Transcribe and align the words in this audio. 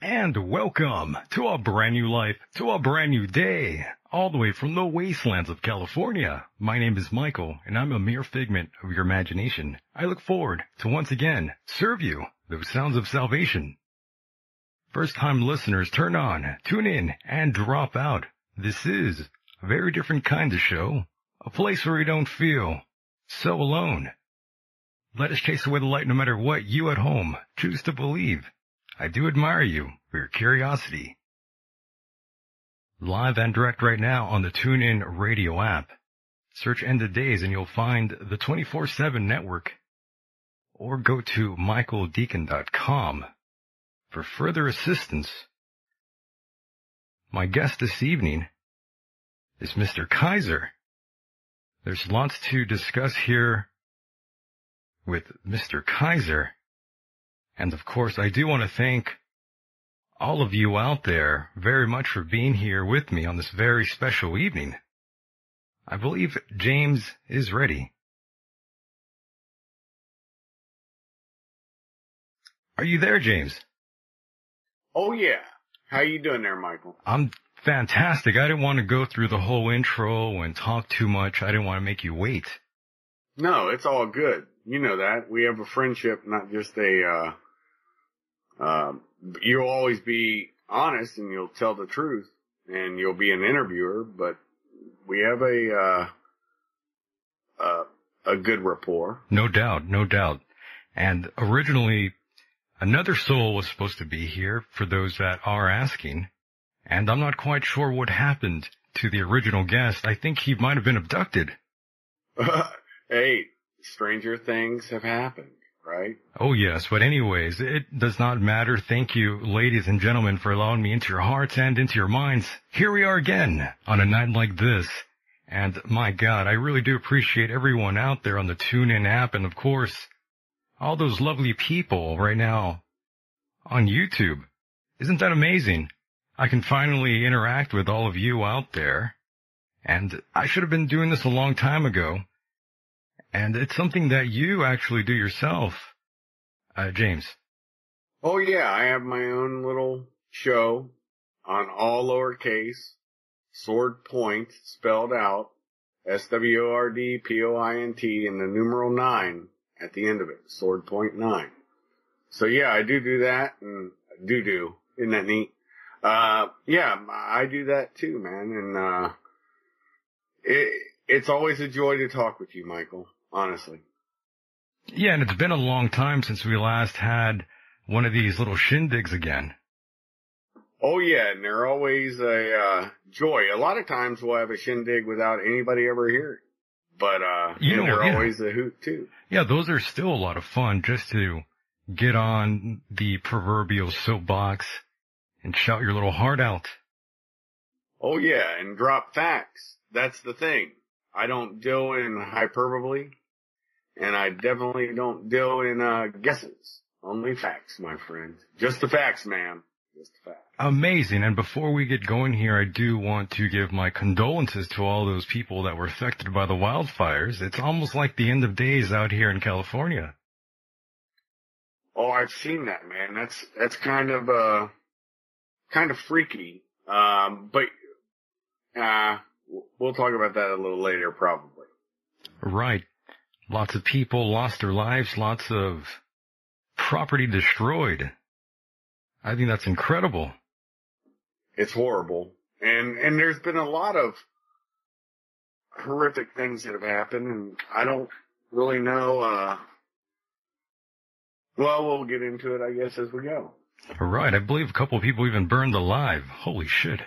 And 0.00 0.48
welcome 0.48 1.18
to 1.30 1.48
a 1.48 1.58
brand 1.58 1.94
new 1.94 2.08
life, 2.08 2.36
to 2.54 2.70
a 2.70 2.78
brand 2.78 3.10
new 3.10 3.26
day, 3.26 3.84
all 4.12 4.30
the 4.30 4.38
way 4.38 4.52
from 4.52 4.76
the 4.76 4.86
wastelands 4.86 5.50
of 5.50 5.60
California. 5.60 6.46
My 6.56 6.78
name 6.78 6.96
is 6.96 7.10
Michael, 7.10 7.58
and 7.66 7.76
I'm 7.76 7.90
a 7.90 7.98
mere 7.98 8.22
figment 8.22 8.70
of 8.84 8.92
your 8.92 9.00
imagination. 9.00 9.76
I 9.96 10.04
look 10.04 10.20
forward 10.20 10.62
to 10.78 10.88
once 10.88 11.10
again 11.10 11.52
serve 11.66 12.00
you 12.00 12.26
those 12.48 12.68
sounds 12.68 12.96
of 12.96 13.08
salvation. 13.08 13.76
First 14.92 15.16
time 15.16 15.42
listeners, 15.42 15.90
turn 15.90 16.14
on, 16.14 16.58
tune 16.62 16.86
in, 16.86 17.14
and 17.24 17.52
drop 17.52 17.96
out. 17.96 18.24
This 18.56 18.86
is 18.86 19.28
a 19.60 19.66
very 19.66 19.90
different 19.90 20.24
kind 20.24 20.52
of 20.52 20.60
show, 20.60 21.06
a 21.44 21.50
place 21.50 21.84
where 21.84 21.98
you 21.98 22.04
don't 22.04 22.28
feel 22.28 22.82
so 23.26 23.60
alone. 23.60 24.12
Let 25.18 25.32
us 25.32 25.40
chase 25.40 25.66
away 25.66 25.80
the 25.80 25.86
light 25.86 26.06
no 26.06 26.14
matter 26.14 26.38
what 26.38 26.64
you 26.64 26.88
at 26.90 26.98
home 26.98 27.36
choose 27.56 27.82
to 27.82 27.92
believe. 27.92 28.48
I 29.00 29.06
do 29.06 29.28
admire 29.28 29.62
you 29.62 29.90
for 30.10 30.18
your 30.18 30.28
curiosity. 30.28 31.16
Live 33.00 33.38
and 33.38 33.54
direct 33.54 33.80
right 33.80 34.00
now 34.00 34.26
on 34.26 34.42
the 34.42 34.50
TuneIn 34.50 35.04
radio 35.18 35.62
app. 35.62 35.90
Search 36.54 36.82
End 36.82 37.00
of 37.02 37.12
Days 37.12 37.42
and 37.42 37.52
you'll 37.52 37.64
find 37.64 38.10
the 38.10 38.36
24-7 38.36 39.22
network. 39.22 39.74
Or 40.74 40.98
go 40.98 41.20
to 41.20 41.54
michaeldeacon.com 41.56 43.24
for 44.10 44.22
further 44.24 44.66
assistance. 44.66 45.30
My 47.30 47.46
guest 47.46 47.78
this 47.78 48.02
evening 48.02 48.48
is 49.60 49.74
Mr. 49.74 50.08
Kaiser. 50.08 50.70
There's 51.84 52.10
lots 52.10 52.40
to 52.50 52.64
discuss 52.64 53.14
here 53.14 53.68
with 55.06 55.24
Mr. 55.46 55.84
Kaiser. 55.86 56.50
And 57.58 57.74
of 57.74 57.84
course, 57.84 58.18
I 58.18 58.28
do 58.28 58.46
want 58.46 58.62
to 58.62 58.68
thank 58.68 59.10
all 60.20 60.42
of 60.42 60.54
you 60.54 60.78
out 60.78 61.04
there 61.04 61.50
very 61.56 61.86
much 61.86 62.08
for 62.08 62.22
being 62.22 62.54
here 62.54 62.84
with 62.84 63.10
me 63.12 63.26
on 63.26 63.36
this 63.36 63.50
very 63.50 63.84
special 63.84 64.38
evening. 64.38 64.74
I 65.86 65.96
believe 65.96 66.38
James 66.56 67.10
is 67.28 67.52
ready. 67.52 67.92
Are 72.76 72.84
you 72.84 72.98
there, 72.98 73.18
James? 73.18 73.58
Oh 74.94 75.12
yeah. 75.12 75.40
How 75.86 76.00
you 76.00 76.20
doing 76.20 76.42
there, 76.42 76.56
Michael? 76.56 76.96
I'm 77.04 77.30
fantastic. 77.64 78.36
I 78.36 78.46
didn't 78.46 78.62
want 78.62 78.78
to 78.78 78.84
go 78.84 79.04
through 79.04 79.28
the 79.28 79.40
whole 79.40 79.70
intro 79.70 80.42
and 80.42 80.54
talk 80.54 80.88
too 80.88 81.08
much. 81.08 81.42
I 81.42 81.46
didn't 81.46 81.64
want 81.64 81.78
to 81.78 81.84
make 81.84 82.04
you 82.04 82.14
wait. 82.14 82.46
No, 83.36 83.68
it's 83.68 83.86
all 83.86 84.06
good. 84.06 84.46
You 84.64 84.78
know 84.80 84.98
that. 84.98 85.30
We 85.30 85.44
have 85.44 85.58
a 85.58 85.64
friendship, 85.64 86.22
not 86.26 86.52
just 86.52 86.76
a, 86.76 87.04
uh, 87.04 87.32
um, 88.58 89.02
you'll 89.42 89.68
always 89.68 90.00
be 90.00 90.50
honest 90.68 91.18
and 91.18 91.30
you'll 91.30 91.48
tell 91.48 91.74
the 91.74 91.86
truth 91.86 92.28
and 92.68 92.98
you'll 92.98 93.14
be 93.14 93.30
an 93.30 93.42
interviewer, 93.44 94.04
but 94.04 94.36
we 95.06 95.20
have 95.20 95.40
a, 95.42 95.74
uh, 95.74 96.08
uh, 97.62 97.84
a 98.26 98.36
good 98.36 98.60
rapport. 98.60 99.20
No 99.30 99.48
doubt, 99.48 99.86
no 99.86 100.04
doubt. 100.04 100.40
And 100.94 101.30
originally, 101.38 102.12
another 102.80 103.14
soul 103.14 103.54
was 103.54 103.68
supposed 103.68 103.98
to 103.98 104.04
be 104.04 104.26
here 104.26 104.64
for 104.70 104.84
those 104.84 105.16
that 105.18 105.40
are 105.44 105.70
asking. 105.70 106.28
And 106.84 107.10
I'm 107.10 107.20
not 107.20 107.36
quite 107.36 107.64
sure 107.64 107.90
what 107.90 108.10
happened 108.10 108.68
to 108.96 109.10
the 109.10 109.20
original 109.20 109.64
guest. 109.64 110.06
I 110.06 110.14
think 110.14 110.38
he 110.38 110.54
might 110.54 110.76
have 110.76 110.84
been 110.84 110.96
abducted. 110.96 111.52
hey, 113.08 113.44
stranger 113.82 114.36
things 114.36 114.88
have 114.88 115.02
happened 115.02 115.50
right? 115.88 116.16
Oh 116.38 116.52
yes, 116.52 116.86
but 116.90 117.02
anyways, 117.02 117.60
it 117.60 117.98
does 117.98 118.18
not 118.18 118.40
matter. 118.40 118.76
Thank 118.76 119.16
you, 119.16 119.40
ladies 119.40 119.88
and 119.88 120.00
gentlemen, 120.00 120.36
for 120.36 120.52
allowing 120.52 120.82
me 120.82 120.92
into 120.92 121.08
your 121.08 121.22
hearts 121.22 121.56
and 121.56 121.78
into 121.78 121.94
your 121.94 122.08
minds. 122.08 122.46
Here 122.70 122.92
we 122.92 123.04
are 123.04 123.16
again 123.16 123.72
on 123.86 124.00
a 124.00 124.04
night 124.04 124.28
like 124.28 124.56
this. 124.56 124.86
And 125.48 125.80
my 125.86 126.12
God, 126.12 126.46
I 126.46 126.52
really 126.52 126.82
do 126.82 126.94
appreciate 126.94 127.50
everyone 127.50 127.96
out 127.96 128.22
there 128.22 128.38
on 128.38 128.46
the 128.46 128.54
TuneIn 128.54 129.08
app 129.08 129.34
and 129.34 129.46
of 129.46 129.56
course, 129.56 129.96
all 130.78 130.96
those 130.96 131.20
lovely 131.20 131.54
people 131.54 132.18
right 132.18 132.36
now 132.36 132.82
on 133.64 133.86
YouTube. 133.86 134.44
Isn't 135.00 135.20
that 135.20 135.32
amazing? 135.32 135.88
I 136.36 136.48
can 136.48 136.62
finally 136.62 137.24
interact 137.24 137.72
with 137.72 137.88
all 137.88 138.06
of 138.06 138.16
you 138.16 138.44
out 138.44 138.72
there. 138.72 139.14
And 139.84 140.20
I 140.34 140.46
should 140.46 140.62
have 140.62 140.70
been 140.70 140.86
doing 140.86 141.08
this 141.08 141.24
a 141.24 141.30
long 141.30 141.54
time 141.54 141.86
ago. 141.86 142.20
And 143.32 143.56
it's 143.56 143.76
something 143.76 144.08
that 144.08 144.28
you 144.28 144.64
actually 144.64 145.02
do 145.02 145.12
yourself, 145.12 145.74
uh, 146.76 146.90
James. 146.92 147.26
Oh 148.22 148.38
yeah, 148.38 148.70
I 148.70 148.84
have 148.84 149.02
my 149.02 149.22
own 149.24 149.62
little 149.62 150.06
show 150.30 150.88
on 151.44 151.68
all 151.68 152.08
lowercase, 152.08 152.94
sword 153.52 154.04
point 154.04 154.48
spelled 154.64 155.12
out, 155.12 155.50
S-W-O-R-D-P-O-I-N-T 156.06 156.46
and 158.26 158.40
the 158.40 158.46
numeral 158.46 158.90
nine 158.90 159.48
at 159.80 159.92
the 159.92 160.08
end 160.08 160.20
of 160.20 160.30
it, 160.30 160.40
sword 160.46 160.86
point 160.86 161.16
nine. 161.18 161.50
So 162.30 162.46
yeah, 162.46 162.72
I 162.72 162.82
do 162.82 162.98
do 162.98 163.20
that 163.20 163.56
and 163.60 163.90
do 164.24 164.42
do. 164.42 164.74
Isn't 164.96 165.10
that 165.10 165.26
neat? 165.26 165.52
Uh, 166.02 166.46
yeah, 166.66 166.96
I 167.10 167.44
do 167.46 167.66
that 167.66 167.94
too, 167.94 168.18
man. 168.18 168.52
And, 168.52 168.76
uh, 168.76 169.10
it, 170.44 170.72
it's 171.06 171.28
always 171.28 171.60
a 171.60 171.68
joy 171.68 171.98
to 171.98 172.08
talk 172.08 172.40
with 172.40 172.54
you, 172.54 172.64
Michael 172.66 173.06
honestly. 173.32 173.80
Yeah, 174.86 175.14
and 175.14 175.22
it's 175.22 175.34
been 175.34 175.50
a 175.50 175.56
long 175.56 175.90
time 175.90 176.22
since 176.22 176.44
we 176.44 176.56
last 176.56 176.96
had 176.96 177.44
one 177.86 178.04
of 178.04 178.12
these 178.12 178.38
little 178.38 178.56
shindigs 178.56 179.12
again. 179.12 179.54
Oh 180.80 180.98
yeah, 181.00 181.32
and 181.32 181.44
they're 181.44 181.66
always 181.66 182.20
a 182.20 182.56
uh, 182.56 182.88
joy. 183.10 183.44
A 183.52 183.58
lot 183.58 183.78
of 183.78 183.86
times 183.86 184.22
we'll 184.22 184.38
have 184.38 184.50
a 184.50 184.56
shindig 184.56 185.06
without 185.06 185.40
anybody 185.44 185.86
ever 185.88 186.08
here. 186.08 186.40
But 186.98 187.22
uh 187.22 187.54
you 187.60 187.76
know, 187.76 187.84
they're 187.84 188.04
yeah. 188.06 188.14
always 188.14 188.40
a 188.40 188.50
hoot 188.50 188.80
too. 188.82 189.08
Yeah, 189.30 189.44
those 189.44 189.68
are 189.68 189.78
still 189.78 190.08
a 190.08 190.16
lot 190.16 190.36
of 190.36 190.44
fun 190.44 190.82
just 190.82 191.08
to 191.10 191.42
get 191.92 192.16
on 192.16 192.82
the 192.90 193.18
proverbial 193.18 193.90
soapbox 193.90 194.66
and 195.42 195.56
shout 195.56 195.80
your 195.80 195.94
little 195.94 196.10
heart 196.10 196.40
out. 196.40 196.66
Oh 198.00 198.18
yeah, 198.18 198.58
and 198.58 198.76
drop 198.76 199.14
facts. 199.14 199.76
That's 199.92 200.20
the 200.20 200.34
thing. 200.34 200.72
I 201.14 201.26
don't 201.26 201.60
deal 201.60 201.94
in 201.94 202.20
hyperbole 202.20 203.10
and 204.00 204.16
I 204.16 204.30
definitely 204.30 204.94
don't 204.94 205.28
deal 205.28 205.60
in 205.60 205.80
uh, 205.80 206.06
guesses. 206.20 206.80
Only 207.02 207.34
facts, 207.36 207.78
my 207.78 207.96
friend. 208.06 208.34
Just 208.58 208.80
the 208.80 208.88
facts, 208.88 209.24
ma'am. 209.24 209.62
Just 209.96 210.12
the 210.24 210.30
facts. 210.30 210.44
Amazing. 210.58 211.22
And 211.22 211.36
before 211.36 211.72
we 211.72 211.86
get 211.86 212.04
going 212.04 212.32
here, 212.32 212.60
I 212.60 212.64
do 212.64 212.98
want 212.98 213.30
to 213.32 213.48
give 213.48 213.72
my 213.72 213.90
condolences 213.90 214.68
to 214.68 214.84
all 214.84 215.06
those 215.06 215.24
people 215.26 215.64
that 215.64 215.76
were 215.76 215.86
affected 215.86 216.32
by 216.34 216.46
the 216.46 216.54
wildfires. 216.54 217.40
It's 217.40 217.60
almost 217.60 217.94
like 217.94 218.16
the 218.16 218.30
end 218.30 218.44
of 218.44 218.56
days 218.56 218.92
out 218.92 219.12
here 219.12 219.30
in 219.30 219.40
California. 219.40 220.14
Oh, 221.94 222.10
I've 222.10 222.30
seen 222.30 222.66
that, 222.66 222.88
man. 222.88 223.14
That's 223.14 223.44
that's 223.58 223.76
kind 223.76 224.10
of 224.10 224.28
uh 224.28 224.68
kind 225.72 225.90
of 225.90 225.98
freaky. 225.98 226.62
Um, 226.86 227.50
but 227.52 227.64
uh, 228.80 229.18
we'll 229.78 229.94
talk 229.94 230.12
about 230.14 230.34
that 230.34 230.50
a 230.50 230.60
little 230.60 230.82
later, 230.82 231.10
probably. 231.10 231.66
Right. 232.42 232.84
Lots 233.50 233.74
of 233.74 233.84
people 233.84 234.30
lost 234.30 234.60
their 234.60 234.72
lives, 234.72 235.16
lots 235.16 235.50
of 235.50 235.84
property 236.76 237.26
destroyed. 237.26 238.10
I 239.24 239.34
think 239.34 239.48
that's 239.48 239.66
incredible. 239.66 240.32
It's 241.56 241.72
horrible. 241.72 242.32
And, 242.60 242.98
and 242.98 243.18
there's 243.18 243.38
been 243.38 243.56
a 243.56 243.68
lot 243.68 243.96
of 243.96 244.14
horrific 245.70 246.28
things 246.36 246.64
that 246.64 246.72
have 246.72 246.82
happened 246.82 247.26
and 247.26 247.56
I 247.74 247.84
don't 247.84 248.08
really 248.50 248.78
know, 248.78 249.20
uh, 249.20 249.56
well, 251.56 251.86
we'll 251.86 252.04
get 252.04 252.22
into 252.22 252.54
it, 252.54 252.62
I 252.62 252.72
guess, 252.72 252.98
as 252.98 253.12
we 253.12 253.22
go. 253.22 253.52
Right. 254.00 254.34
I 254.34 254.38
believe 254.38 254.70
a 254.70 254.72
couple 254.72 254.98
of 254.98 255.04
people 255.04 255.26
even 255.26 255.46
burned 255.46 255.74
alive. 255.74 256.24
Holy 256.24 256.66
shit. 256.66 257.00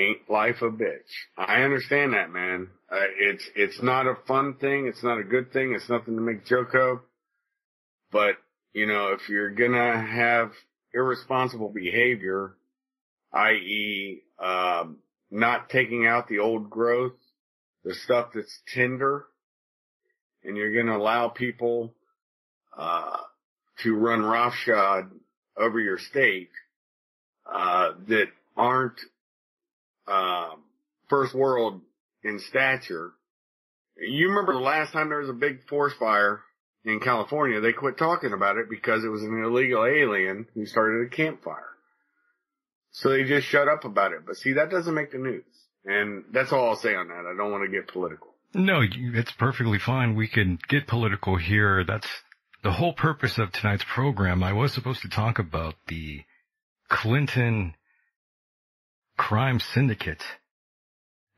Ain't 0.00 0.30
life 0.30 0.62
a 0.62 0.70
bitch? 0.70 1.10
I 1.36 1.62
understand 1.62 2.14
that, 2.14 2.30
man. 2.30 2.68
Uh, 2.90 2.96
it's 3.18 3.44
it's 3.54 3.82
not 3.82 4.06
a 4.06 4.14
fun 4.26 4.54
thing. 4.54 4.86
It's 4.86 5.04
not 5.04 5.18
a 5.18 5.24
good 5.24 5.52
thing. 5.52 5.74
It's 5.74 5.90
nothing 5.90 6.16
to 6.16 6.22
make 6.22 6.46
joke 6.46 6.74
of. 6.74 7.00
But 8.10 8.36
you 8.72 8.86
know, 8.86 9.08
if 9.08 9.28
you're 9.28 9.50
gonna 9.50 10.00
have 10.00 10.52
irresponsible 10.94 11.68
behavior, 11.68 12.54
i.e., 13.34 14.22
um, 14.38 14.96
not 15.30 15.68
taking 15.68 16.06
out 16.06 16.28
the 16.28 16.38
old 16.38 16.70
growth, 16.70 17.12
the 17.84 17.94
stuff 17.94 18.28
that's 18.34 18.58
tender, 18.74 19.26
and 20.42 20.56
you're 20.56 20.74
gonna 20.74 20.96
allow 20.96 21.28
people 21.28 21.94
uh, 22.74 23.18
to 23.82 23.94
run 23.94 24.22
roughshod 24.22 25.10
over 25.58 25.78
your 25.78 25.98
state 25.98 26.50
uh, 27.52 27.90
that 28.08 28.28
aren't 28.56 28.98
uh, 30.10 30.50
first 31.08 31.34
world 31.34 31.80
in 32.22 32.38
stature. 32.38 33.12
You 33.96 34.28
remember 34.28 34.54
the 34.54 34.60
last 34.60 34.92
time 34.92 35.08
there 35.08 35.18
was 35.18 35.28
a 35.28 35.34
big 35.34 35.66
forest 35.68 35.96
fire 35.98 36.40
in 36.84 37.00
California, 37.00 37.60
they 37.60 37.72
quit 37.72 37.98
talking 37.98 38.32
about 38.32 38.56
it 38.56 38.70
because 38.70 39.04
it 39.04 39.08
was 39.08 39.22
an 39.22 39.44
illegal 39.44 39.84
alien 39.84 40.46
who 40.54 40.64
started 40.64 41.06
a 41.06 41.10
campfire. 41.10 41.66
So 42.92 43.10
they 43.10 43.24
just 43.24 43.46
shut 43.46 43.68
up 43.68 43.84
about 43.84 44.12
it. 44.12 44.26
But 44.26 44.36
see, 44.36 44.54
that 44.54 44.70
doesn't 44.70 44.94
make 44.94 45.12
the 45.12 45.18
news. 45.18 45.44
And 45.84 46.24
that's 46.32 46.52
all 46.52 46.70
I'll 46.70 46.76
say 46.76 46.94
on 46.94 47.08
that. 47.08 47.26
I 47.26 47.36
don't 47.36 47.52
want 47.52 47.64
to 47.64 47.70
get 47.70 47.88
political. 47.88 48.28
No, 48.52 48.82
it's 48.82 49.32
perfectly 49.32 49.78
fine. 49.78 50.16
We 50.16 50.26
can 50.26 50.58
get 50.68 50.86
political 50.86 51.36
here. 51.36 51.84
That's 51.84 52.08
the 52.62 52.72
whole 52.72 52.92
purpose 52.92 53.38
of 53.38 53.52
tonight's 53.52 53.84
program. 53.84 54.42
I 54.42 54.52
was 54.52 54.72
supposed 54.72 55.02
to 55.02 55.08
talk 55.08 55.38
about 55.38 55.74
the 55.86 56.24
Clinton 56.88 57.74
crime 59.20 59.60
syndicate. 59.60 60.22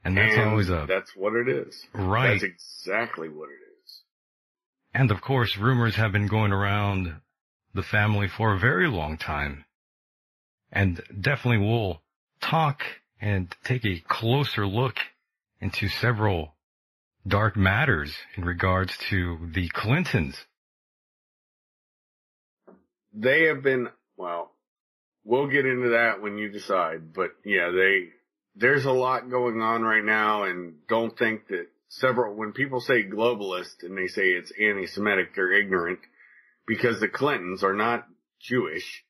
And 0.05 0.17
that's 0.17 0.35
And 0.37 0.51
always 0.51 0.69
a, 0.71 0.87
That's 0.89 1.15
what 1.17 1.35
it 1.35 1.49
is. 1.49 1.85
right. 1.93 2.41
That's 2.41 2.45
exactly 2.45 3.29
what 3.29 3.49
it 3.51 3.61
is. 3.85 4.01
And 4.95 5.11
of 5.11 5.21
course, 5.21 5.57
rumors 5.57 5.97
have 5.97 6.13
been 6.13 6.29
going 6.29 6.53
around 6.53 7.21
the 7.75 7.83
family 7.83 8.29
for 8.29 8.55
a 8.55 8.59
very 8.59 8.89
long 8.89 9.19
time. 9.19 9.65
And 10.71 11.03
definitely 11.21 11.67
we'll 11.67 12.01
talk 12.41 12.83
and 13.21 13.55
take 13.65 13.85
a 13.85 14.01
closer 14.09 14.67
look 14.67 14.97
into 15.61 15.89
several 15.89 16.55
dark 17.27 17.57
matters 17.57 18.15
in 18.37 18.45
regards 18.45 18.97
to 19.11 19.51
the 19.53 19.69
Clintons. 19.71 20.37
They 23.13 23.45
have 23.45 23.63
been, 23.63 23.89
well, 24.17 24.52
we'll 25.25 25.49
get 25.49 25.67
into 25.67 25.91
that 25.91 26.21
when 26.21 26.39
you 26.39 26.51
decide, 26.51 27.13
but 27.15 27.31
yeah, 27.45 27.71
they, 27.71 28.09
there's 28.57 28.85
a 28.85 28.93
lot 28.93 29.31
going 29.31 29.61
on 29.61 29.83
right 29.83 30.05
now 30.05 30.45
and 30.45 30.75
don't 30.89 31.17
think 31.17 31.49
that 31.49 31.67
several, 31.89 32.35
when 32.35 32.53
people 32.53 32.81
say 32.81 33.05
globalist 33.05 33.83
and 33.83 33.97
they 33.97 34.09
say 34.09 34.29
it's 34.29 34.53
anti-Semitic, 34.61 35.35
they're 35.35 35.53
ignorant 35.53 36.01
because 36.67 37.01
the 37.01 37.09
Clintons 37.09 37.63
are 37.63 37.75
not 37.75 38.07
Jewish 38.41 39.05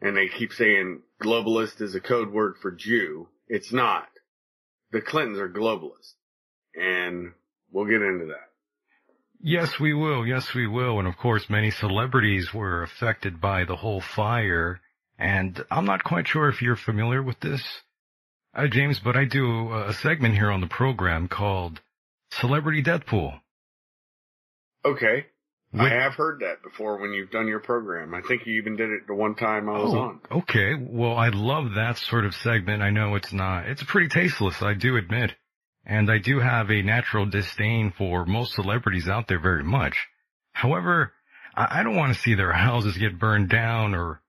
and 0.00 0.16
they 0.16 0.28
keep 0.28 0.52
saying 0.52 1.00
globalist 1.22 1.80
is 1.80 1.94
a 1.94 2.00
code 2.00 2.32
word 2.32 2.56
for 2.60 2.70
Jew. 2.70 3.28
It's 3.48 3.72
not. 3.72 4.08
The 4.92 5.00
Clintons 5.00 5.38
are 5.38 5.48
globalist, 5.48 6.14
and 6.74 7.32
we'll 7.70 7.86
get 7.86 8.02
into 8.02 8.26
that. 8.26 8.48
Yes, 9.42 9.78
we 9.80 9.94
will. 9.94 10.26
Yes, 10.26 10.52
we 10.54 10.66
will. 10.66 10.98
And 10.98 11.08
of 11.08 11.16
course, 11.16 11.48
many 11.48 11.70
celebrities 11.70 12.52
were 12.52 12.82
affected 12.82 13.40
by 13.40 13.64
the 13.64 13.76
whole 13.76 14.00
fire. 14.00 14.80
And 15.20 15.62
I'm 15.70 15.84
not 15.84 16.02
quite 16.02 16.26
sure 16.26 16.48
if 16.48 16.62
you're 16.62 16.76
familiar 16.76 17.22
with 17.22 17.38
this, 17.40 17.62
uh, 18.54 18.66
James, 18.68 18.98
but 18.98 19.16
I 19.16 19.26
do 19.26 19.72
a 19.74 19.92
segment 19.92 20.34
here 20.34 20.50
on 20.50 20.62
the 20.62 20.66
program 20.66 21.28
called 21.28 21.80
Celebrity 22.30 22.82
Deadpool. 22.82 23.38
Okay. 24.84 25.26
With- 25.72 25.82
I 25.82 25.88
have 25.90 26.14
heard 26.14 26.40
that 26.40 26.62
before 26.62 26.96
when 26.98 27.12
you've 27.12 27.30
done 27.30 27.46
your 27.46 27.60
program. 27.60 28.14
I 28.14 28.22
think 28.22 28.46
you 28.46 28.54
even 28.54 28.76
did 28.76 28.90
it 28.90 29.06
the 29.06 29.14
one 29.14 29.34
time 29.34 29.68
I 29.68 29.72
was 29.78 29.94
on. 29.94 30.20
Oh, 30.30 30.38
okay. 30.38 30.74
Well, 30.74 31.16
I 31.16 31.28
love 31.28 31.74
that 31.74 31.98
sort 31.98 32.24
of 32.24 32.34
segment. 32.34 32.82
I 32.82 32.90
know 32.90 33.14
it's 33.14 33.32
not, 33.32 33.68
it's 33.68 33.82
pretty 33.84 34.08
tasteless, 34.08 34.62
I 34.62 34.74
do 34.74 34.96
admit. 34.96 35.32
And 35.84 36.10
I 36.10 36.18
do 36.18 36.40
have 36.40 36.70
a 36.70 36.82
natural 36.82 37.26
disdain 37.26 37.92
for 37.96 38.24
most 38.24 38.54
celebrities 38.54 39.08
out 39.08 39.28
there 39.28 39.38
very 39.38 39.64
much. 39.64 40.08
However, 40.52 41.12
I, 41.54 41.80
I 41.80 41.82
don't 41.82 41.96
want 41.96 42.14
to 42.14 42.20
see 42.20 42.34
their 42.34 42.52
houses 42.52 42.96
get 42.98 43.18
burned 43.18 43.50
down 43.50 43.94
or 43.94 44.22